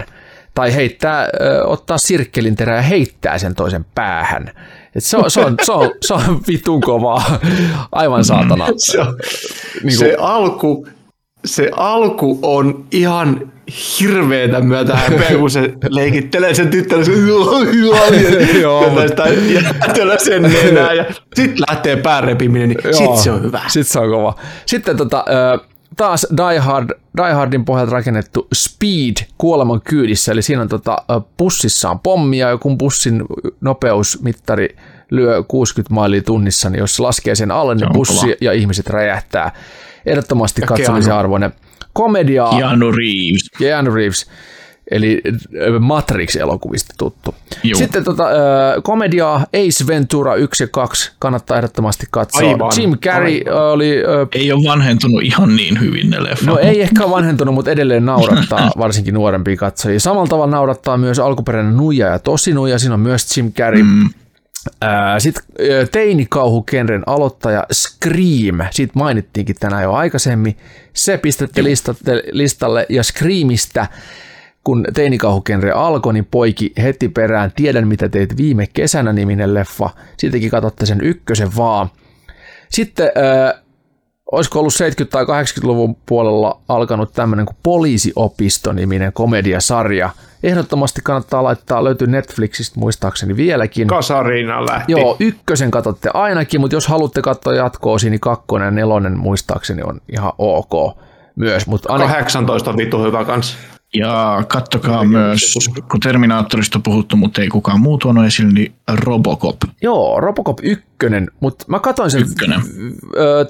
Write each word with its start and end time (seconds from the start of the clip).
Tai 0.54 0.76
heittää, 0.76 1.24
ö, 1.42 1.64
ottaa 1.66 1.98
sirkkelin 1.98 2.56
terää 2.56 2.76
ja 2.76 2.82
heittää 2.82 3.38
sen 3.38 3.56
toisen 3.56 3.86
päähän. 3.96 4.52
Et 4.96 5.04
se, 5.04 5.18
on, 5.18 5.32
se, 5.32 5.42
on, 5.42 5.56
se, 5.64 5.72
on, 5.72 5.92
se 6.02 6.14
on 6.14 6.42
vitun 6.48 6.82
kovaa. 6.82 7.40
Aivan 7.92 8.26
saatana. 8.26 8.68
Se, 8.78 9.00
on, 9.00 9.18
Niin 9.84 9.98
se, 9.98 10.16
alku, 10.20 10.88
se 11.46 11.70
alku 11.78 12.40
on 12.42 12.86
ihan 12.92 13.52
hirveetä 14.00 14.62
myötä 14.62 14.96
häpeä, 14.96 15.38
kun 15.40 15.52
se 15.52 15.74
leikittelee 15.90 16.54
sen 16.54 16.68
tyttären, 16.68 17.06
se 17.06 17.12
jättelee 19.88 20.20
sen 20.20 20.42
nenää 20.42 20.94
ja 20.94 21.06
sitten 21.36 21.64
lähtee 21.70 21.96
päärepiminen, 21.96 22.70
niin 22.70 22.80
sit 22.96 23.18
se 23.18 23.32
on 23.32 23.44
hyvä. 23.44 23.62
Sitten 23.68 23.94
se 23.94 24.00
on 24.00 24.10
kova. 24.10 24.36
Sitten 24.66 24.98
tota, 24.98 25.26
taas 25.98 26.28
Die, 26.38 26.60
Hard, 26.60 26.90
Die 27.18 27.34
Hardin 27.34 27.66
pohjalta 27.66 27.92
rakennettu 27.92 28.48
Speed 28.54 29.28
kuoleman 29.38 29.82
kyydissä, 29.82 30.32
eli 30.32 30.42
siinä 30.42 30.62
on 30.62 30.70
tota, 30.70 30.98
pussissa 31.38 31.90
on 31.90 32.00
pommia, 32.00 32.50
ja 32.50 32.58
kun 32.58 32.78
bussin 32.78 33.24
nopeusmittari 33.62 34.76
lyö 35.12 35.44
60 35.48 35.94
mailia 35.94 36.22
tunnissa, 36.22 36.70
niin 36.70 36.80
jos 36.80 36.96
se 36.96 37.02
laskee 37.02 37.36
sen 37.36 37.52
alle, 37.52 37.76
niin 37.76 37.94
bussi 37.94 38.26
kova. 38.26 38.36
ja 38.42 38.54
ihmiset 38.54 38.88
räjähtää. 38.88 39.52
Ehdottomasti 40.06 40.62
katsomisen 40.62 41.14
arvoinen. 41.14 41.52
Komediaa. 41.94 42.58
Keanu 42.58 42.92
Reeves. 42.92 43.50
Keanu 43.58 43.92
Reeves, 43.94 44.26
eli 44.92 45.22
ö, 45.56 45.80
Matrix-elokuvista 45.80 46.94
tuttu. 46.98 47.36
Juu. 47.64 47.78
Sitten 47.78 48.04
tota, 48.04 48.28
ö, 48.30 48.82
komediaa 48.84 49.36
Ace 49.54 49.88
Ventura 49.88 50.36
1 50.36 50.64
ja 50.64 50.68
2 50.68 51.12
kannattaa 51.20 51.58
ehdottomasti 51.58 52.06
katsoa. 52.12 52.48
Aivan, 52.50 52.72
Jim 52.78 52.98
Carrey 52.98 53.42
aivan. 53.48 53.64
oli, 53.64 53.98
ö, 53.98 54.28
Ei 54.32 54.52
ole 54.52 54.64
vanhentunut 54.70 55.24
ihan 55.24 55.56
niin 55.56 55.80
hyvin 55.80 56.10
ne 56.10 56.24
leffat. 56.24 56.46
no 56.48 56.58
ei 56.58 56.82
ehkä 56.82 57.10
vanhentunut, 57.10 57.54
mutta 57.56 57.72
edelleen 57.72 58.06
naurattaa 58.06 58.72
varsinkin 58.78 59.14
nuorempia 59.14 59.56
katsojia. 59.56 60.00
Samalla 60.00 60.28
tavalla 60.28 60.52
naurattaa 60.56 60.98
myös 60.98 61.20
alkuperäinen 61.20 61.78
Nuija 61.78 62.08
ja 62.08 62.20
Tosinuija, 62.20 62.80
siinä 62.80 62.94
on 62.94 63.00
myös 63.00 63.38
Jim 63.38 63.52
Carrey. 63.54 63.84
Mm. 63.84 64.10
Sitten 65.20 65.44
teinikauhukenren 65.92 67.04
aloittaja 67.06 67.66
Scream, 67.74 68.68
siitä 68.72 68.94
mainittiinkin 68.96 69.56
tänään 69.60 69.84
jo 69.84 69.92
aikaisemmin. 69.94 70.58
Se 70.94 71.18
pistettiin 71.18 71.64
listatte, 71.64 72.24
listalle 72.32 72.86
ja 72.90 73.04
Screamista, 73.04 73.88
kun 74.64 74.86
teinikauhukenre 74.94 75.72
alkoi, 75.72 76.14
niin 76.14 76.28
poiki 76.32 76.74
heti 76.82 77.10
perään 77.10 77.52
Tiedän 77.56 77.88
mitä 77.88 78.10
teit 78.10 78.38
viime 78.38 78.68
kesänä 78.68 79.14
niminen 79.14 79.54
leffa. 79.54 79.90
Siitäkin 80.18 80.50
katsotte 80.52 80.86
sen 80.86 81.02
ykkösen 81.02 81.56
vaan. 81.56 81.90
Sitten 82.70 83.06
äh, 83.18 83.62
olisiko 84.32 84.60
ollut 84.60 84.74
70- 85.04 85.06
tai 85.06 85.24
80-luvun 85.24 85.96
puolella 86.06 86.62
alkanut 86.68 87.14
tämmöinen 87.14 87.46
kuin 87.46 87.58
Poliisiopisto-niminen 87.64 89.14
komediasarja. 89.14 90.10
Ehdottomasti 90.44 91.02
kannattaa 91.04 91.44
laittaa, 91.44 91.84
löytyy 91.84 92.08
Netflixistä 92.08 92.80
muistaakseni 92.80 93.36
vieläkin. 93.36 93.88
Kasarina 93.88 94.66
lähti. 94.66 94.92
Joo, 94.92 95.16
ykkösen 95.20 95.72
katsotte 95.72 96.10
ainakin, 96.14 96.62
mutta 96.62 96.76
jos 96.76 96.88
haluatte 96.88 97.22
katsoa 97.22 97.54
jatkoa, 97.54 97.98
niin 98.04 98.20
kakkonen 98.20 98.66
ja 98.66 98.72
nelonen 98.72 99.18
muistaakseni 99.18 99.82
on 99.84 100.02
ihan 100.12 100.32
ok 100.38 100.98
myös. 101.36 101.68
Mutta 101.68 101.94
aina, 101.94 102.08
18 102.08 102.70
on 102.70 102.78
vitu 102.78 103.04
hyvä 103.04 103.26
kans. 103.26 103.58
Ja 103.94 104.44
kattokaa 104.48 105.04
myös, 105.04 105.56
kun 105.92 106.00
Terminaattorista 106.00 106.78
on 106.78 106.84
puhuttu, 106.84 107.16
mutta 107.16 107.42
ei 107.42 107.48
kukaan 107.48 107.82
muu 107.82 107.98
tuonut 107.98 108.26
esille, 108.26 108.52
niin 108.52 108.74
Robocop. 108.94 109.58
joo, 109.82 110.20
Robocop 110.20 110.58
1, 110.62 110.86
mutta 111.40 111.66
mä 111.68 111.80
katsoin 111.80 112.12
sen 112.12 112.22
Ykkönen. 112.22 112.62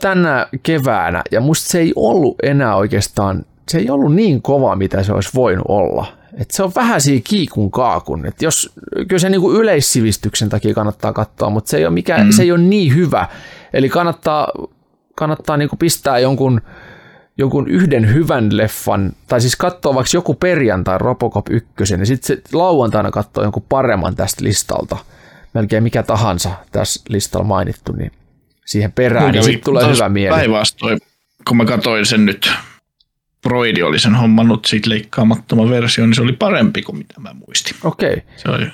tänä 0.02 0.48
keväänä, 0.64 1.24
ja 1.32 1.42
musta 1.42 1.70
se 1.70 1.80
ei 1.80 1.94
ollut 1.96 2.36
enää 2.44 2.76
oikeastaan, 2.76 3.46
se 3.70 3.78
ei 3.78 3.90
ollut 3.90 4.16
niin 4.16 4.42
kova, 4.42 4.76
mitä 4.76 5.04
se 5.04 5.14
olisi 5.14 5.30
voinut 5.36 5.66
olla. 5.68 6.06
Et 6.38 6.52
se 6.52 6.64
on 6.64 6.72
vähän 6.76 7.02
siinä 7.02 7.22
kiikun 7.24 7.72
kaakun. 7.72 8.26
Et 8.26 8.42
jos, 8.42 8.74
kyllä 9.08 9.20
se 9.20 9.30
niinku 9.30 9.54
yleissivistyksen 9.54 10.50
takia 10.50 10.74
kannattaa 10.74 11.14
katsoa, 11.14 11.50
mutta 11.50 11.70
se 11.70 11.78
ei 11.78 11.86
ole, 11.86 11.94
mikään, 11.94 12.26
mm. 12.26 12.32
se 12.32 12.44
ei 12.44 12.52
ole 12.52 12.62
niin 12.62 12.96
hyvä. 12.96 13.28
Eli 13.74 13.90
kannattaa, 13.90 14.48
kannattaa 15.16 15.58
niinku 15.58 15.76
pistää 15.76 16.20
jonkun, 16.20 16.62
jonkun 17.38 17.68
yhden 17.68 18.14
hyvän 18.14 18.58
leffan, 18.58 19.14
tai 19.28 19.42
siis 19.42 19.56
katsoa 19.56 19.96
vaikka 19.96 20.10
joku 20.14 20.34
perjantai 20.34 20.98
Robocop 20.98 21.46
1, 21.50 21.74
ja 22.00 22.06
sitten 22.06 22.38
se 22.38 22.42
lauantaina 22.54 23.12
katsoa 23.12 23.44
jonkun 23.44 23.66
paremman 23.70 24.16
tästä 24.16 24.44
listalta. 24.44 24.98
Melkein 25.54 25.84
mikä 25.84 26.04
tahansa 26.04 26.52
tässä 26.72 27.02
listalla 27.10 27.46
mainittu, 27.46 27.92
niin 27.92 28.12
siihen 28.66 28.92
perään, 28.92 29.26
niin 29.26 29.34
Kävi 29.34 29.44
sitten 29.44 29.64
tulee 29.64 29.94
hyvä 29.94 30.10
mieli. 30.10 30.36
Päinvastoin, 30.36 31.00
kun 31.48 31.58
mä 31.58 31.66
katsoin 31.66 32.06
sen 32.06 32.26
nyt, 32.26 32.52
Broidi 33.42 33.84
oli 33.84 34.00
sen 34.00 34.16
hommannut 34.16 34.66
siitä 34.66 34.90
leikkaamattoman 34.90 35.70
version, 35.70 36.10
niin 36.10 36.16
se 36.16 36.22
oli 36.22 36.34
parempi 36.34 36.82
kuin 36.82 36.98
mitä 36.98 37.20
mä 37.20 37.34
muistin. 37.48 37.76
Okei. 37.84 38.22
Se, 38.38 38.50
oli, 38.50 38.66
se 38.66 38.72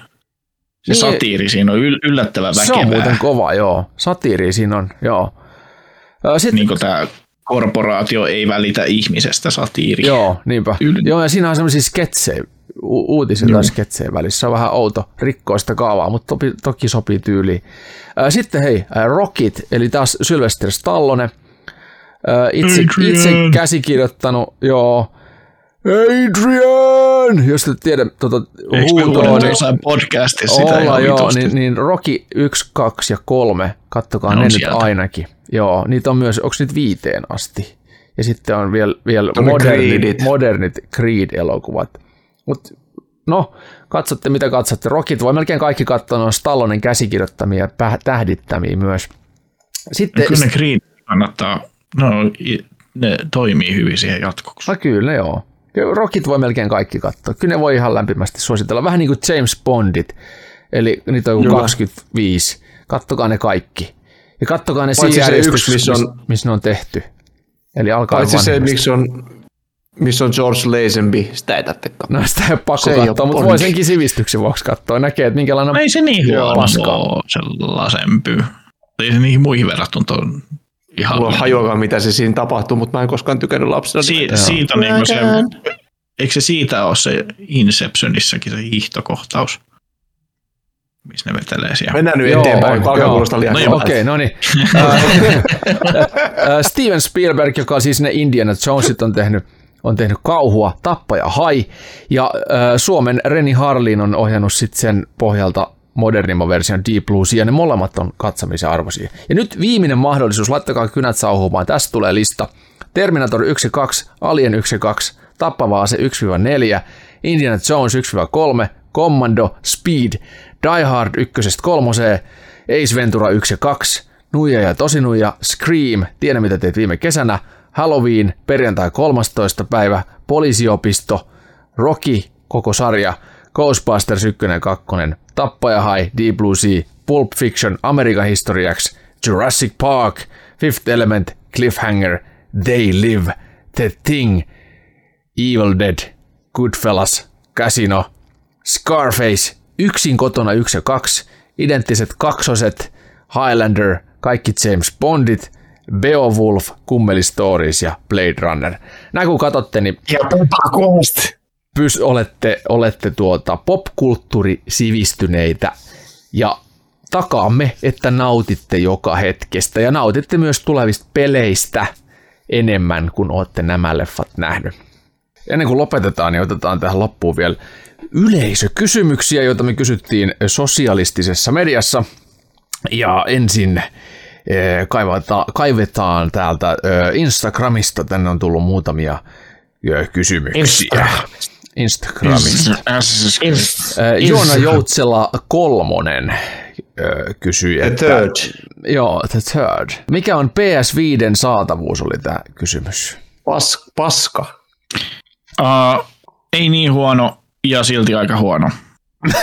Niin- 0.87 0.95
satiiri 0.95 1.49
siinä 1.49 1.71
on 1.71 1.79
yl- 1.79 1.99
yllättävän 2.03 2.55
Se 2.55 2.61
väkevää. 2.61 2.79
on 2.81 2.87
muuten 2.87 3.17
kova, 3.17 3.53
joo. 3.53 3.91
Satiiri 3.97 4.53
siinä 4.53 4.77
on, 4.77 4.89
joo. 5.01 5.33
Sitten, 6.37 6.55
niin 6.55 6.67
kuin 6.67 6.79
tämä 6.79 7.07
korporaatio 7.47 8.25
ei 8.25 8.47
välitä 8.47 8.83
ihmisestä 8.83 9.49
satiiri. 9.51 10.07
Joo, 10.07 10.37
niinpä. 10.45 10.75
Yl- 10.83 11.01
Joo, 11.03 11.21
ja 11.23 11.29
siinä 11.29 11.49
on 11.49 11.55
semmoisia 11.55 11.81
sketsejä, 11.81 12.43
u- 12.83 13.15
uutisia 13.17 13.47
tai 13.53 13.63
sketsejä 13.63 14.13
välissä. 14.13 14.39
Se 14.39 14.47
on 14.47 14.53
vähän 14.53 14.71
outo, 14.71 15.09
rikkoo 15.19 15.57
sitä 15.57 15.75
kaavaa, 15.75 16.09
mutta 16.09 16.27
toki, 16.27 16.53
toki 16.63 16.87
sopii 16.89 17.19
tyyliin. 17.19 17.63
Sitten 18.29 18.63
hei, 18.63 18.85
ää, 18.95 19.07
Rockit, 19.07 19.61
eli 19.71 19.89
taas 19.89 20.17
Sylvester 20.21 20.71
Stallone. 20.71 21.29
Itse, 22.53 22.81
Adrian. 22.81 23.15
itse 23.15 23.29
käsikirjoittanut, 23.53 24.53
joo. 24.61 25.11
Adrian! 25.85 27.47
Jos 27.47 27.67
et 27.67 27.77
tiedä 27.79 28.05
tuota 28.19 28.41
huutoa, 28.91 29.39
niin 29.39 29.49
jossain 29.49 29.79
podcastissa 29.83 30.55
sitä 30.55 30.77
olla 30.77 30.99
joo, 30.99 31.29
niin, 31.35 31.55
niin 31.55 31.77
Rocky 31.77 32.25
1, 32.35 32.69
2 32.73 33.13
ja 33.13 33.17
3, 33.25 33.75
kattokaa 33.89 34.35
Ne 34.35 34.41
ne, 34.41 34.47
nyt 34.47 34.67
ainakin. 34.69 35.27
Joo, 35.51 35.85
niitä 35.87 36.09
on 36.09 36.17
myös, 36.17 36.39
onko 36.39 36.55
niitä 36.59 36.75
viiteen 36.75 37.23
asti? 37.29 37.77
Ja 38.17 38.23
sitten 38.23 38.57
on 38.57 38.71
vielä, 38.71 38.95
vielä 39.05 39.31
modernit, 39.41 39.87
Creedit. 39.89 40.21
modernit 40.21 40.73
Creed-elokuvat. 40.95 42.01
Mut, 42.45 42.73
no, 43.27 43.53
katsotte 43.89 44.29
mitä 44.29 44.49
katsotte. 44.49 44.89
Rockit 44.89 45.21
voi 45.21 45.33
melkein 45.33 45.59
kaikki 45.59 45.85
katsoa, 45.85 46.17
ne 46.17 46.23
on 46.23 46.33
Stallonen 46.33 46.81
käsikirjoittamia 46.81 47.59
ja 47.59 47.67
päh- 47.67 47.99
tähdittämiä 48.03 48.75
myös. 48.75 49.09
Sitten, 49.91 50.27
Kyllä 50.27 50.45
ne 50.45 50.51
Green 50.51 50.79
kannattaa, 51.05 51.61
no, 51.97 52.09
ne 52.93 53.17
toimii 53.33 53.75
hyvin 53.75 53.97
siihen 53.97 54.21
jatkoksi. 54.21 54.71
No 54.71 54.77
kyllä, 54.81 55.13
joo. 55.13 55.43
Rockit 55.95 56.27
voi 56.27 56.37
melkein 56.37 56.69
kaikki 56.69 56.99
katsoa. 56.99 57.33
Kyllä 57.33 57.53
ne 57.55 57.59
voi 57.59 57.75
ihan 57.75 57.93
lämpimästi 57.93 58.41
suositella. 58.41 58.83
Vähän 58.83 58.99
niin 58.99 59.07
kuin 59.07 59.19
James 59.27 59.61
Bondit. 59.65 60.15
Eli 60.73 61.03
niitä 61.11 61.31
on 61.31 61.37
joku 61.37 61.43
Kyllä. 61.43 61.59
25. 61.61 62.63
Kattokaa 62.87 63.27
ne 63.27 63.37
kaikki. 63.37 63.95
Ja 64.41 64.47
kattokaa 64.47 64.85
ne 64.85 64.93
siinä 64.93 65.27
yksi, 65.27 65.71
missä 65.71 65.91
on- 65.91 66.21
missä 66.27 66.49
ne 66.49 66.53
on 66.53 66.61
tehty. 66.61 67.03
Eli 67.75 67.91
alkaa 67.91 68.17
Paitsi 68.19 68.37
se, 68.39 68.59
miksi 68.59 68.89
on, 68.89 69.29
missä 69.99 70.25
on 70.25 70.31
George 70.35 70.59
Lazenby, 70.65 71.27
sitä 71.33 71.57
ei 71.57 71.63
tarvitse 71.63 71.89
katsoa. 71.89 72.19
No 72.19 72.27
sitä 72.27 72.43
ei 72.45 72.51
ole 72.51 72.59
pakko 72.65 72.77
Se 72.77 72.91
ei 72.93 73.07
katsoa, 73.07 73.23
ole 73.25 73.31
mutta 73.33 73.45
voi 73.45 73.59
senkin 73.59 73.85
sivistyksen 73.85 74.41
vuoksi 74.41 74.63
katsoa. 74.63 74.99
Näkee, 74.99 75.27
että 75.27 75.35
minkälainen 75.35 75.73
No 75.73 75.79
ei 75.79 75.89
se 75.89 76.01
niin 76.01 76.27
huono 76.27 76.55
paskaa. 76.55 76.97
ole, 76.97 77.23
se 77.27 77.39
lasempy. 77.59 78.43
Ei 78.99 79.11
se 79.11 79.19
niihin 79.19 79.41
muihin 79.41 79.67
verrattuna 79.67 80.05
on 80.21 80.43
ihan... 80.97 81.15
Mulla 81.17 81.27
on 81.29 81.33
hajuakaan, 81.37 81.79
mitä 81.79 81.99
se 81.99 82.11
siinä 82.11 82.33
tapahtuu, 82.33 82.77
mutta 82.77 82.97
mä 82.97 83.01
en 83.01 83.07
koskaan 83.07 83.39
tykännyt 83.39 83.69
lapsena. 83.69 84.01
Si- 84.03 84.27
siitä 84.33 84.73
on 84.73 84.79
niinku 84.79 85.05
se, 85.05 85.15
eikö 86.19 86.33
se 86.33 86.41
siitä 86.41 86.85
ole 86.85 86.95
se 86.95 87.25
Inceptionissakin 87.47 88.51
se 88.53 88.61
hiihtokohtaus, 88.61 89.59
missä 91.07 91.29
ne 91.29 91.39
vetelee 91.39 91.75
siellä? 91.75 91.93
Mennään 91.93 92.17
nyt 92.17 92.31
Joo, 92.31 92.41
eteenpäin, 92.41 92.73
on, 92.73 92.79
alkaa 92.79 92.97
joo. 92.97 93.09
kuulostaa 93.09 93.39
liian 93.39 93.53
No 93.53 93.59
hyvältä. 93.59 93.83
Okei, 93.83 94.03
no 94.03 94.17
niin. 94.17 94.31
Äh, 94.75 94.95
äh, 94.95 96.61
Steven 96.61 97.01
Spielberg, 97.01 97.57
joka 97.57 97.79
siis 97.79 98.01
ne 98.01 98.09
Indiana 98.11 98.53
Jonesit 98.67 99.01
on 99.01 99.13
tehnyt, 99.13 99.43
on 99.83 99.95
tehnyt 99.95 100.17
kauhua, 100.23 100.77
Tappaja 100.81 101.25
Hai, 101.25 101.65
ja 102.09 102.31
äh, 102.35 102.73
Suomen 102.77 103.21
Reni 103.25 103.51
Harlin 103.51 104.01
on 104.01 104.15
ohjannut 104.15 104.53
sitten 104.53 104.79
sen 104.79 105.07
pohjalta 105.17 105.71
modernimman 105.93 106.49
version 106.49 106.81
Deep 106.91 107.05
Blues, 107.05 107.33
ja 107.33 107.45
ne 107.45 107.51
molemmat 107.51 107.97
on 107.97 108.13
katsomisen 108.17 108.69
arvoisia. 108.69 109.09
Ja 109.29 109.35
nyt 109.35 109.59
viimeinen 109.59 109.97
mahdollisuus, 109.97 110.49
laittakaa 110.49 110.87
kynät 110.87 111.17
sauhumaan, 111.17 111.65
tästä 111.65 111.91
tulee 111.91 112.13
lista. 112.13 112.47
Terminator 112.93 113.43
1 113.43 113.69
2, 113.71 114.09
Alien 114.21 114.53
1 114.53 114.79
2, 114.79 115.13
Tappava 115.37 115.81
ase 115.81 115.97
1-4, 115.97 116.79
Indiana 117.23 117.57
Jones 117.69 117.95
1-3, 117.95 118.67
Commando, 118.97 119.55
Speed, 119.65 120.13
Die 120.63 120.83
Hard 120.83 121.13
1-3, 121.17 121.21
Ace 122.69 122.95
Ventura 122.95 123.29
1 123.29 123.53
ja 123.53 123.57
2, 123.57 124.09
Nuija 124.33 124.61
ja 124.61 124.75
Tosinuija, 124.75 125.33
Scream, 125.43 126.05
Tiedä 126.19 126.39
mitä 126.39 126.57
teet 126.57 126.77
viime 126.77 126.97
kesänä, 126.97 127.39
Halloween, 127.71 128.33
perjantai 128.47 128.91
13. 128.91 129.63
päivä, 129.63 130.03
Poliisiopisto, 130.27 131.27
Rocky, 131.75 132.21
koko 132.47 132.73
sarja, 132.73 133.13
Ghostbusters 133.53 134.23
1 134.23 134.45
ja 134.45 134.59
2, 134.59 134.85
Tappaja 135.35 135.81
High, 135.81 136.11
Deep 136.17 136.37
Blue 136.37 136.55
Sea, 136.55 136.81
Pulp 137.05 137.27
Fiction, 137.35 137.77
American 137.83 138.25
History 138.25 138.63
X, 138.73 138.97
Jurassic 139.27 139.73
Park, 139.77 140.21
Fifth 140.59 140.89
Element, 140.89 141.31
Cliffhanger, 141.55 142.19
They 142.63 143.01
Live, 143.01 143.33
The 143.75 143.91
Thing, 144.03 144.41
Evil 145.37 145.79
Dead, 145.79 146.15
Goodfellas, 146.55 147.29
Casino, 147.55 148.05
Scarface, 148.67 149.55
Yksin 149.79 150.17
kotona 150.17 150.53
1 150.53 150.77
ja 150.77 150.81
2, 150.81 151.25
identtiset 151.57 152.09
kaksoset, 152.17 152.93
Highlander, 153.35 153.97
kaikki 154.19 154.53
James 154.65 154.95
Bondit, 154.99 155.51
Beowulf, 155.99 156.71
Kummeli 156.85 157.23
Stories 157.23 157.81
ja 157.81 157.97
Blade 158.09 158.35
Runner. 158.39 158.73
Nämä 159.13 159.25
kun 159.25 159.37
katsotte, 159.37 159.81
niin 159.81 159.97
Ja 160.11 160.19
pys, 161.75 162.01
olette, 162.01 162.61
olette 162.69 163.11
tuota 163.11 163.57
popkulttuurisivistyneitä 163.57 165.71
ja 166.33 166.57
takaamme, 167.11 167.77
että 167.83 168.11
nautitte 168.11 168.77
joka 168.77 169.15
hetkestä 169.15 169.81
ja 169.81 169.91
nautitte 169.91 170.37
myös 170.37 170.59
tulevista 170.59 171.05
peleistä 171.13 171.85
enemmän 172.49 173.11
kuin 173.13 173.31
olette 173.31 173.61
nämä 173.61 173.97
leffat 173.97 174.29
nähnyt. 174.37 174.75
Ennen 175.49 175.67
kuin 175.67 175.77
lopetetaan, 175.77 176.33
niin 176.33 176.41
otetaan 176.41 176.79
tähän 176.79 176.99
loppuun 176.99 177.37
vielä 177.37 177.55
yleisökysymyksiä, 178.11 179.43
joita 179.43 179.63
me 179.63 179.73
kysyttiin 179.73 180.33
sosialistisessa 180.47 181.51
mediassa. 181.51 182.03
Ja 182.91 183.25
ensin 183.27 183.77
eh, 184.47 184.87
kaivetaan, 184.89 185.45
kaivetaan 185.53 186.31
täältä 186.31 186.71
eh, 186.71 187.21
Instagramista, 187.21 188.03
tänne 188.03 188.29
on 188.29 188.39
tullut 188.39 188.63
muutamia 188.63 189.23
eh, 189.95 190.09
kysymyksiä. 190.11 191.07
Instagramista. 191.75 192.71
Eh, 193.41 194.27
Joona 194.27 194.55
Joutsela 194.55 195.29
kolmonen 195.47 196.33
kysyi, 197.39 197.77
The 197.77 197.87
että, 197.87 198.05
third. 198.05 198.63
Joo, 198.93 199.21
the 199.31 199.39
third. 199.51 199.89
Mikä 200.11 200.37
on 200.37 200.49
PS5 200.49 201.31
saatavuus, 201.35 202.01
oli 202.01 202.17
tämä 202.23 202.39
kysymys. 202.55 203.17
Pas, 203.45 203.91
paska. 203.95 204.45
Uh, 205.61 206.05
ei 206.53 206.69
niin 206.69 206.93
huono 206.93 207.43
ja 207.69 207.83
silti 207.83 208.15
aika 208.15 208.37
huono. 208.37 208.69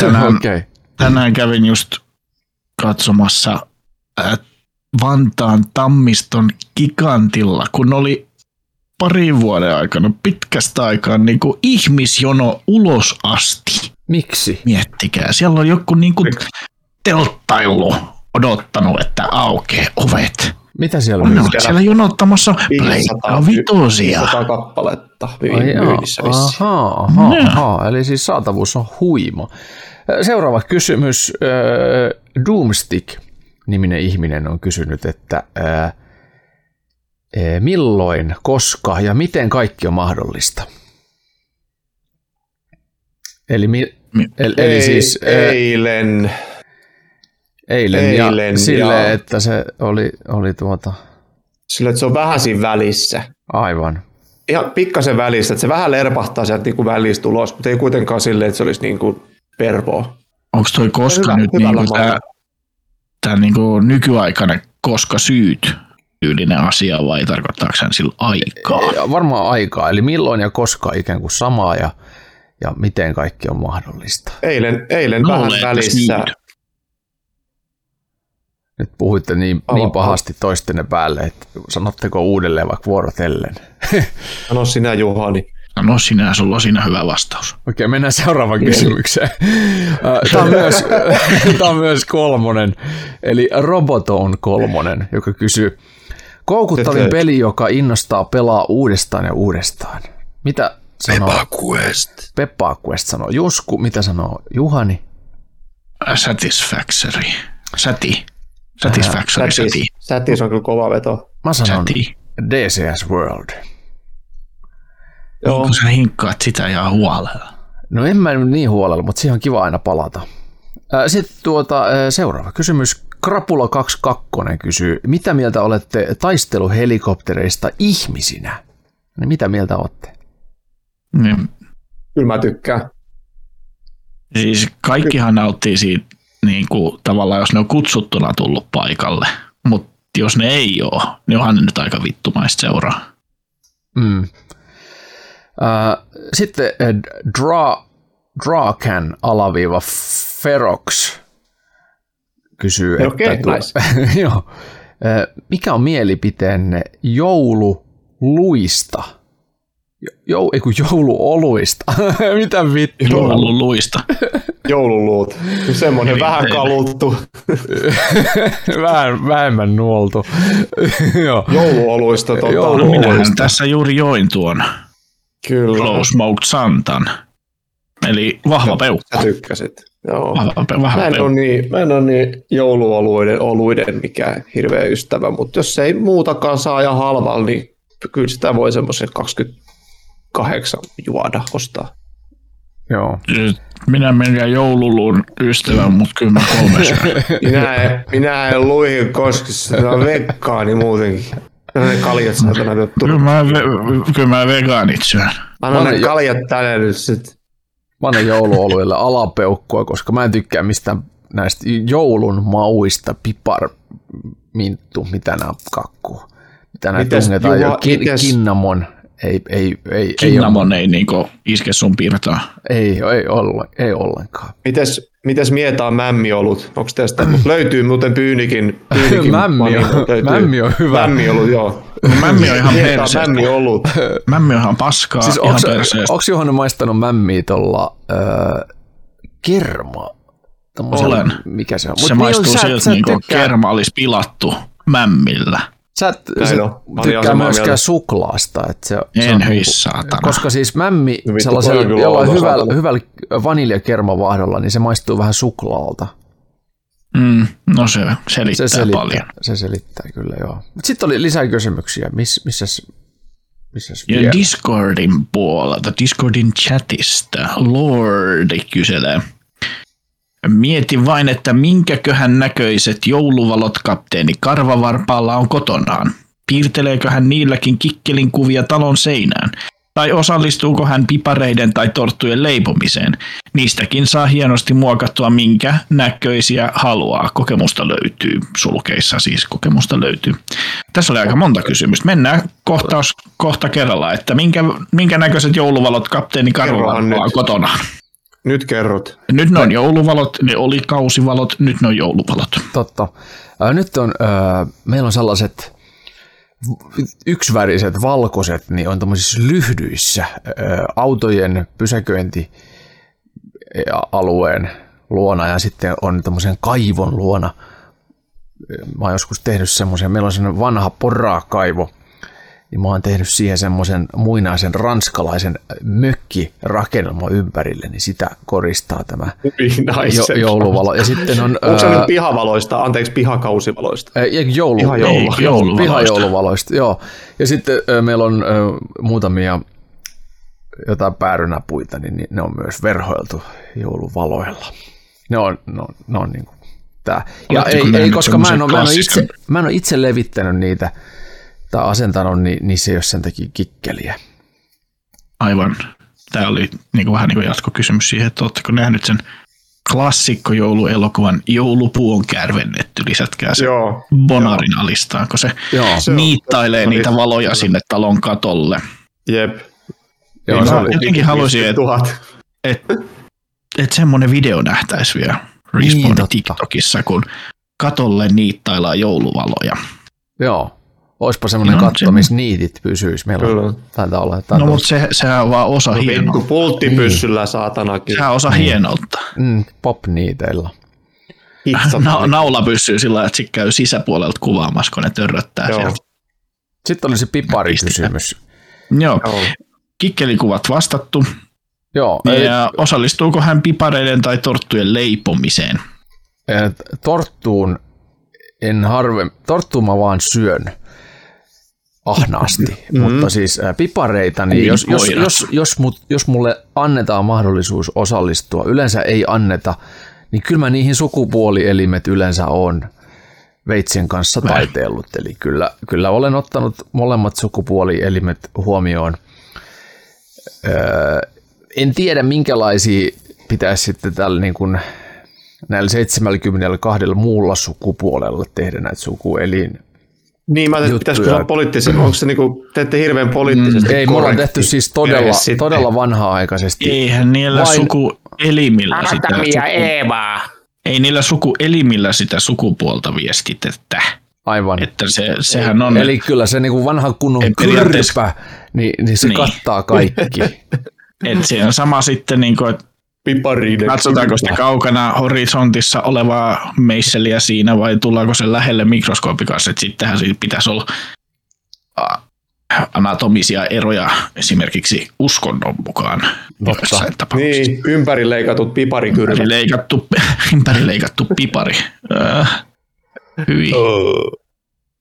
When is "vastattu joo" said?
400.71-402.21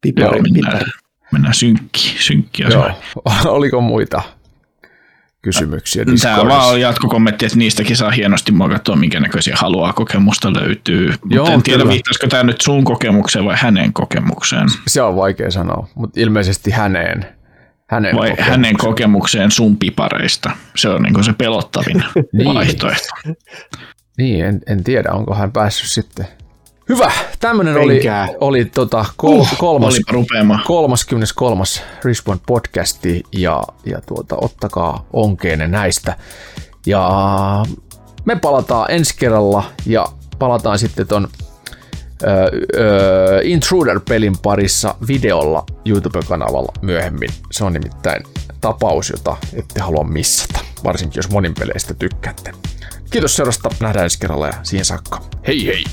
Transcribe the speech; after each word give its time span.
Pipari, 0.01 0.41
mennään, 0.41 0.77
pipari. 0.77 0.91
mennään 1.31 1.53
synkkiin. 1.53 2.15
synkkiä 2.19 2.67
Joo. 2.67 2.91
Oliko 3.45 3.81
muita 3.81 4.21
kysymyksiä 5.43 6.05
Tämä 6.05 6.13
Discordissa? 6.13 6.47
vaan 6.57 6.69
on 6.73 6.81
jatkokommentti, 6.81 7.45
että 7.45 7.57
niistäkin 7.57 7.97
saa 7.97 8.11
hienosti 8.11 8.51
mua 8.51 8.69
katsoa, 8.69 8.95
minkä 8.95 9.19
näköisiä 9.19 9.55
haluaa 9.57 9.93
kokemusta 9.93 10.53
löytyy. 10.53 11.13
Joo, 11.29 11.43
Mutta 11.45 11.53
en 11.53 11.63
tiedä, 11.63 11.87
viittaisiko 11.87 12.27
tämä 12.27 12.43
nyt 12.43 12.61
sun 12.61 12.83
kokemukseen 12.83 13.45
vai 13.45 13.55
hänen 13.59 13.93
kokemukseen. 13.93 14.67
Se 14.87 15.01
on 15.01 15.15
vaikea 15.15 15.51
sanoa, 15.51 15.87
mutta 15.95 16.19
ilmeisesti 16.19 16.71
häneen. 16.71 17.25
Hänen 17.89 18.15
Vai 18.15 18.29
kokemukseen. 18.29 18.51
hänen 18.51 18.77
kokemukseen 18.77 19.51
sun 19.51 19.77
pipareista. 19.77 20.51
Se 20.75 20.89
on 20.89 21.01
niin 21.03 21.23
se 21.23 21.33
pelottavin 21.33 22.03
Niin. 22.33 22.53
vaihtoehto. 22.53 23.07
Niin, 24.17 24.45
en, 24.45 24.61
en 24.67 24.83
tiedä, 24.83 25.09
onko 25.11 25.35
hän 25.35 25.51
päässyt 25.51 25.89
sitten. 25.91 26.27
Hyvä, 26.89 27.11
tämmöinen 27.39 27.77
oli, 27.77 28.01
oli 28.39 28.65
tota 28.65 29.05
kol, 29.17 29.39
Uh, 29.39 29.57
kolmas, 29.57 29.93
Olipa 29.93 30.11
rupeamaan. 30.11 30.63
33. 30.67 31.63
Respawn 32.03 32.39
podcasti 32.47 33.23
ja, 33.31 33.63
ja 33.85 34.01
tuota, 34.01 34.35
ottakaa 34.41 35.05
onkeenne 35.13 35.67
näistä. 35.67 36.17
Ja 36.85 37.09
me 38.25 38.35
palataan 38.35 38.91
ensi 38.91 39.13
kerralla 39.17 39.63
ja 39.85 40.05
palataan 40.39 40.79
sitten 40.79 41.07
ton 41.07 41.27
ö, 42.23 42.27
ö, 42.77 43.41
Intruder-pelin 43.43 44.37
parissa 44.43 44.95
videolla 45.07 45.65
YouTube-kanavalla 45.85 46.71
myöhemmin. 46.81 47.29
Se 47.51 47.63
on 47.63 47.73
nimittäin 47.73 48.23
tapaus, 48.61 49.09
jota 49.09 49.37
ette 49.53 49.79
halua 49.79 50.03
missata, 50.03 50.59
varsinkin 50.83 51.17
jos 51.19 51.29
monin 51.29 51.53
peleistä 51.59 51.93
tykkäätte. 51.93 52.51
Kiitos 53.11 53.35
seurasta, 53.35 53.69
nähdään 53.79 54.03
ensi 54.03 54.19
kerralla 54.19 54.47
ja 54.47 54.53
siihen 54.63 54.85
saakka. 54.85 55.21
Hei 55.47 55.65
hei! 55.67 55.83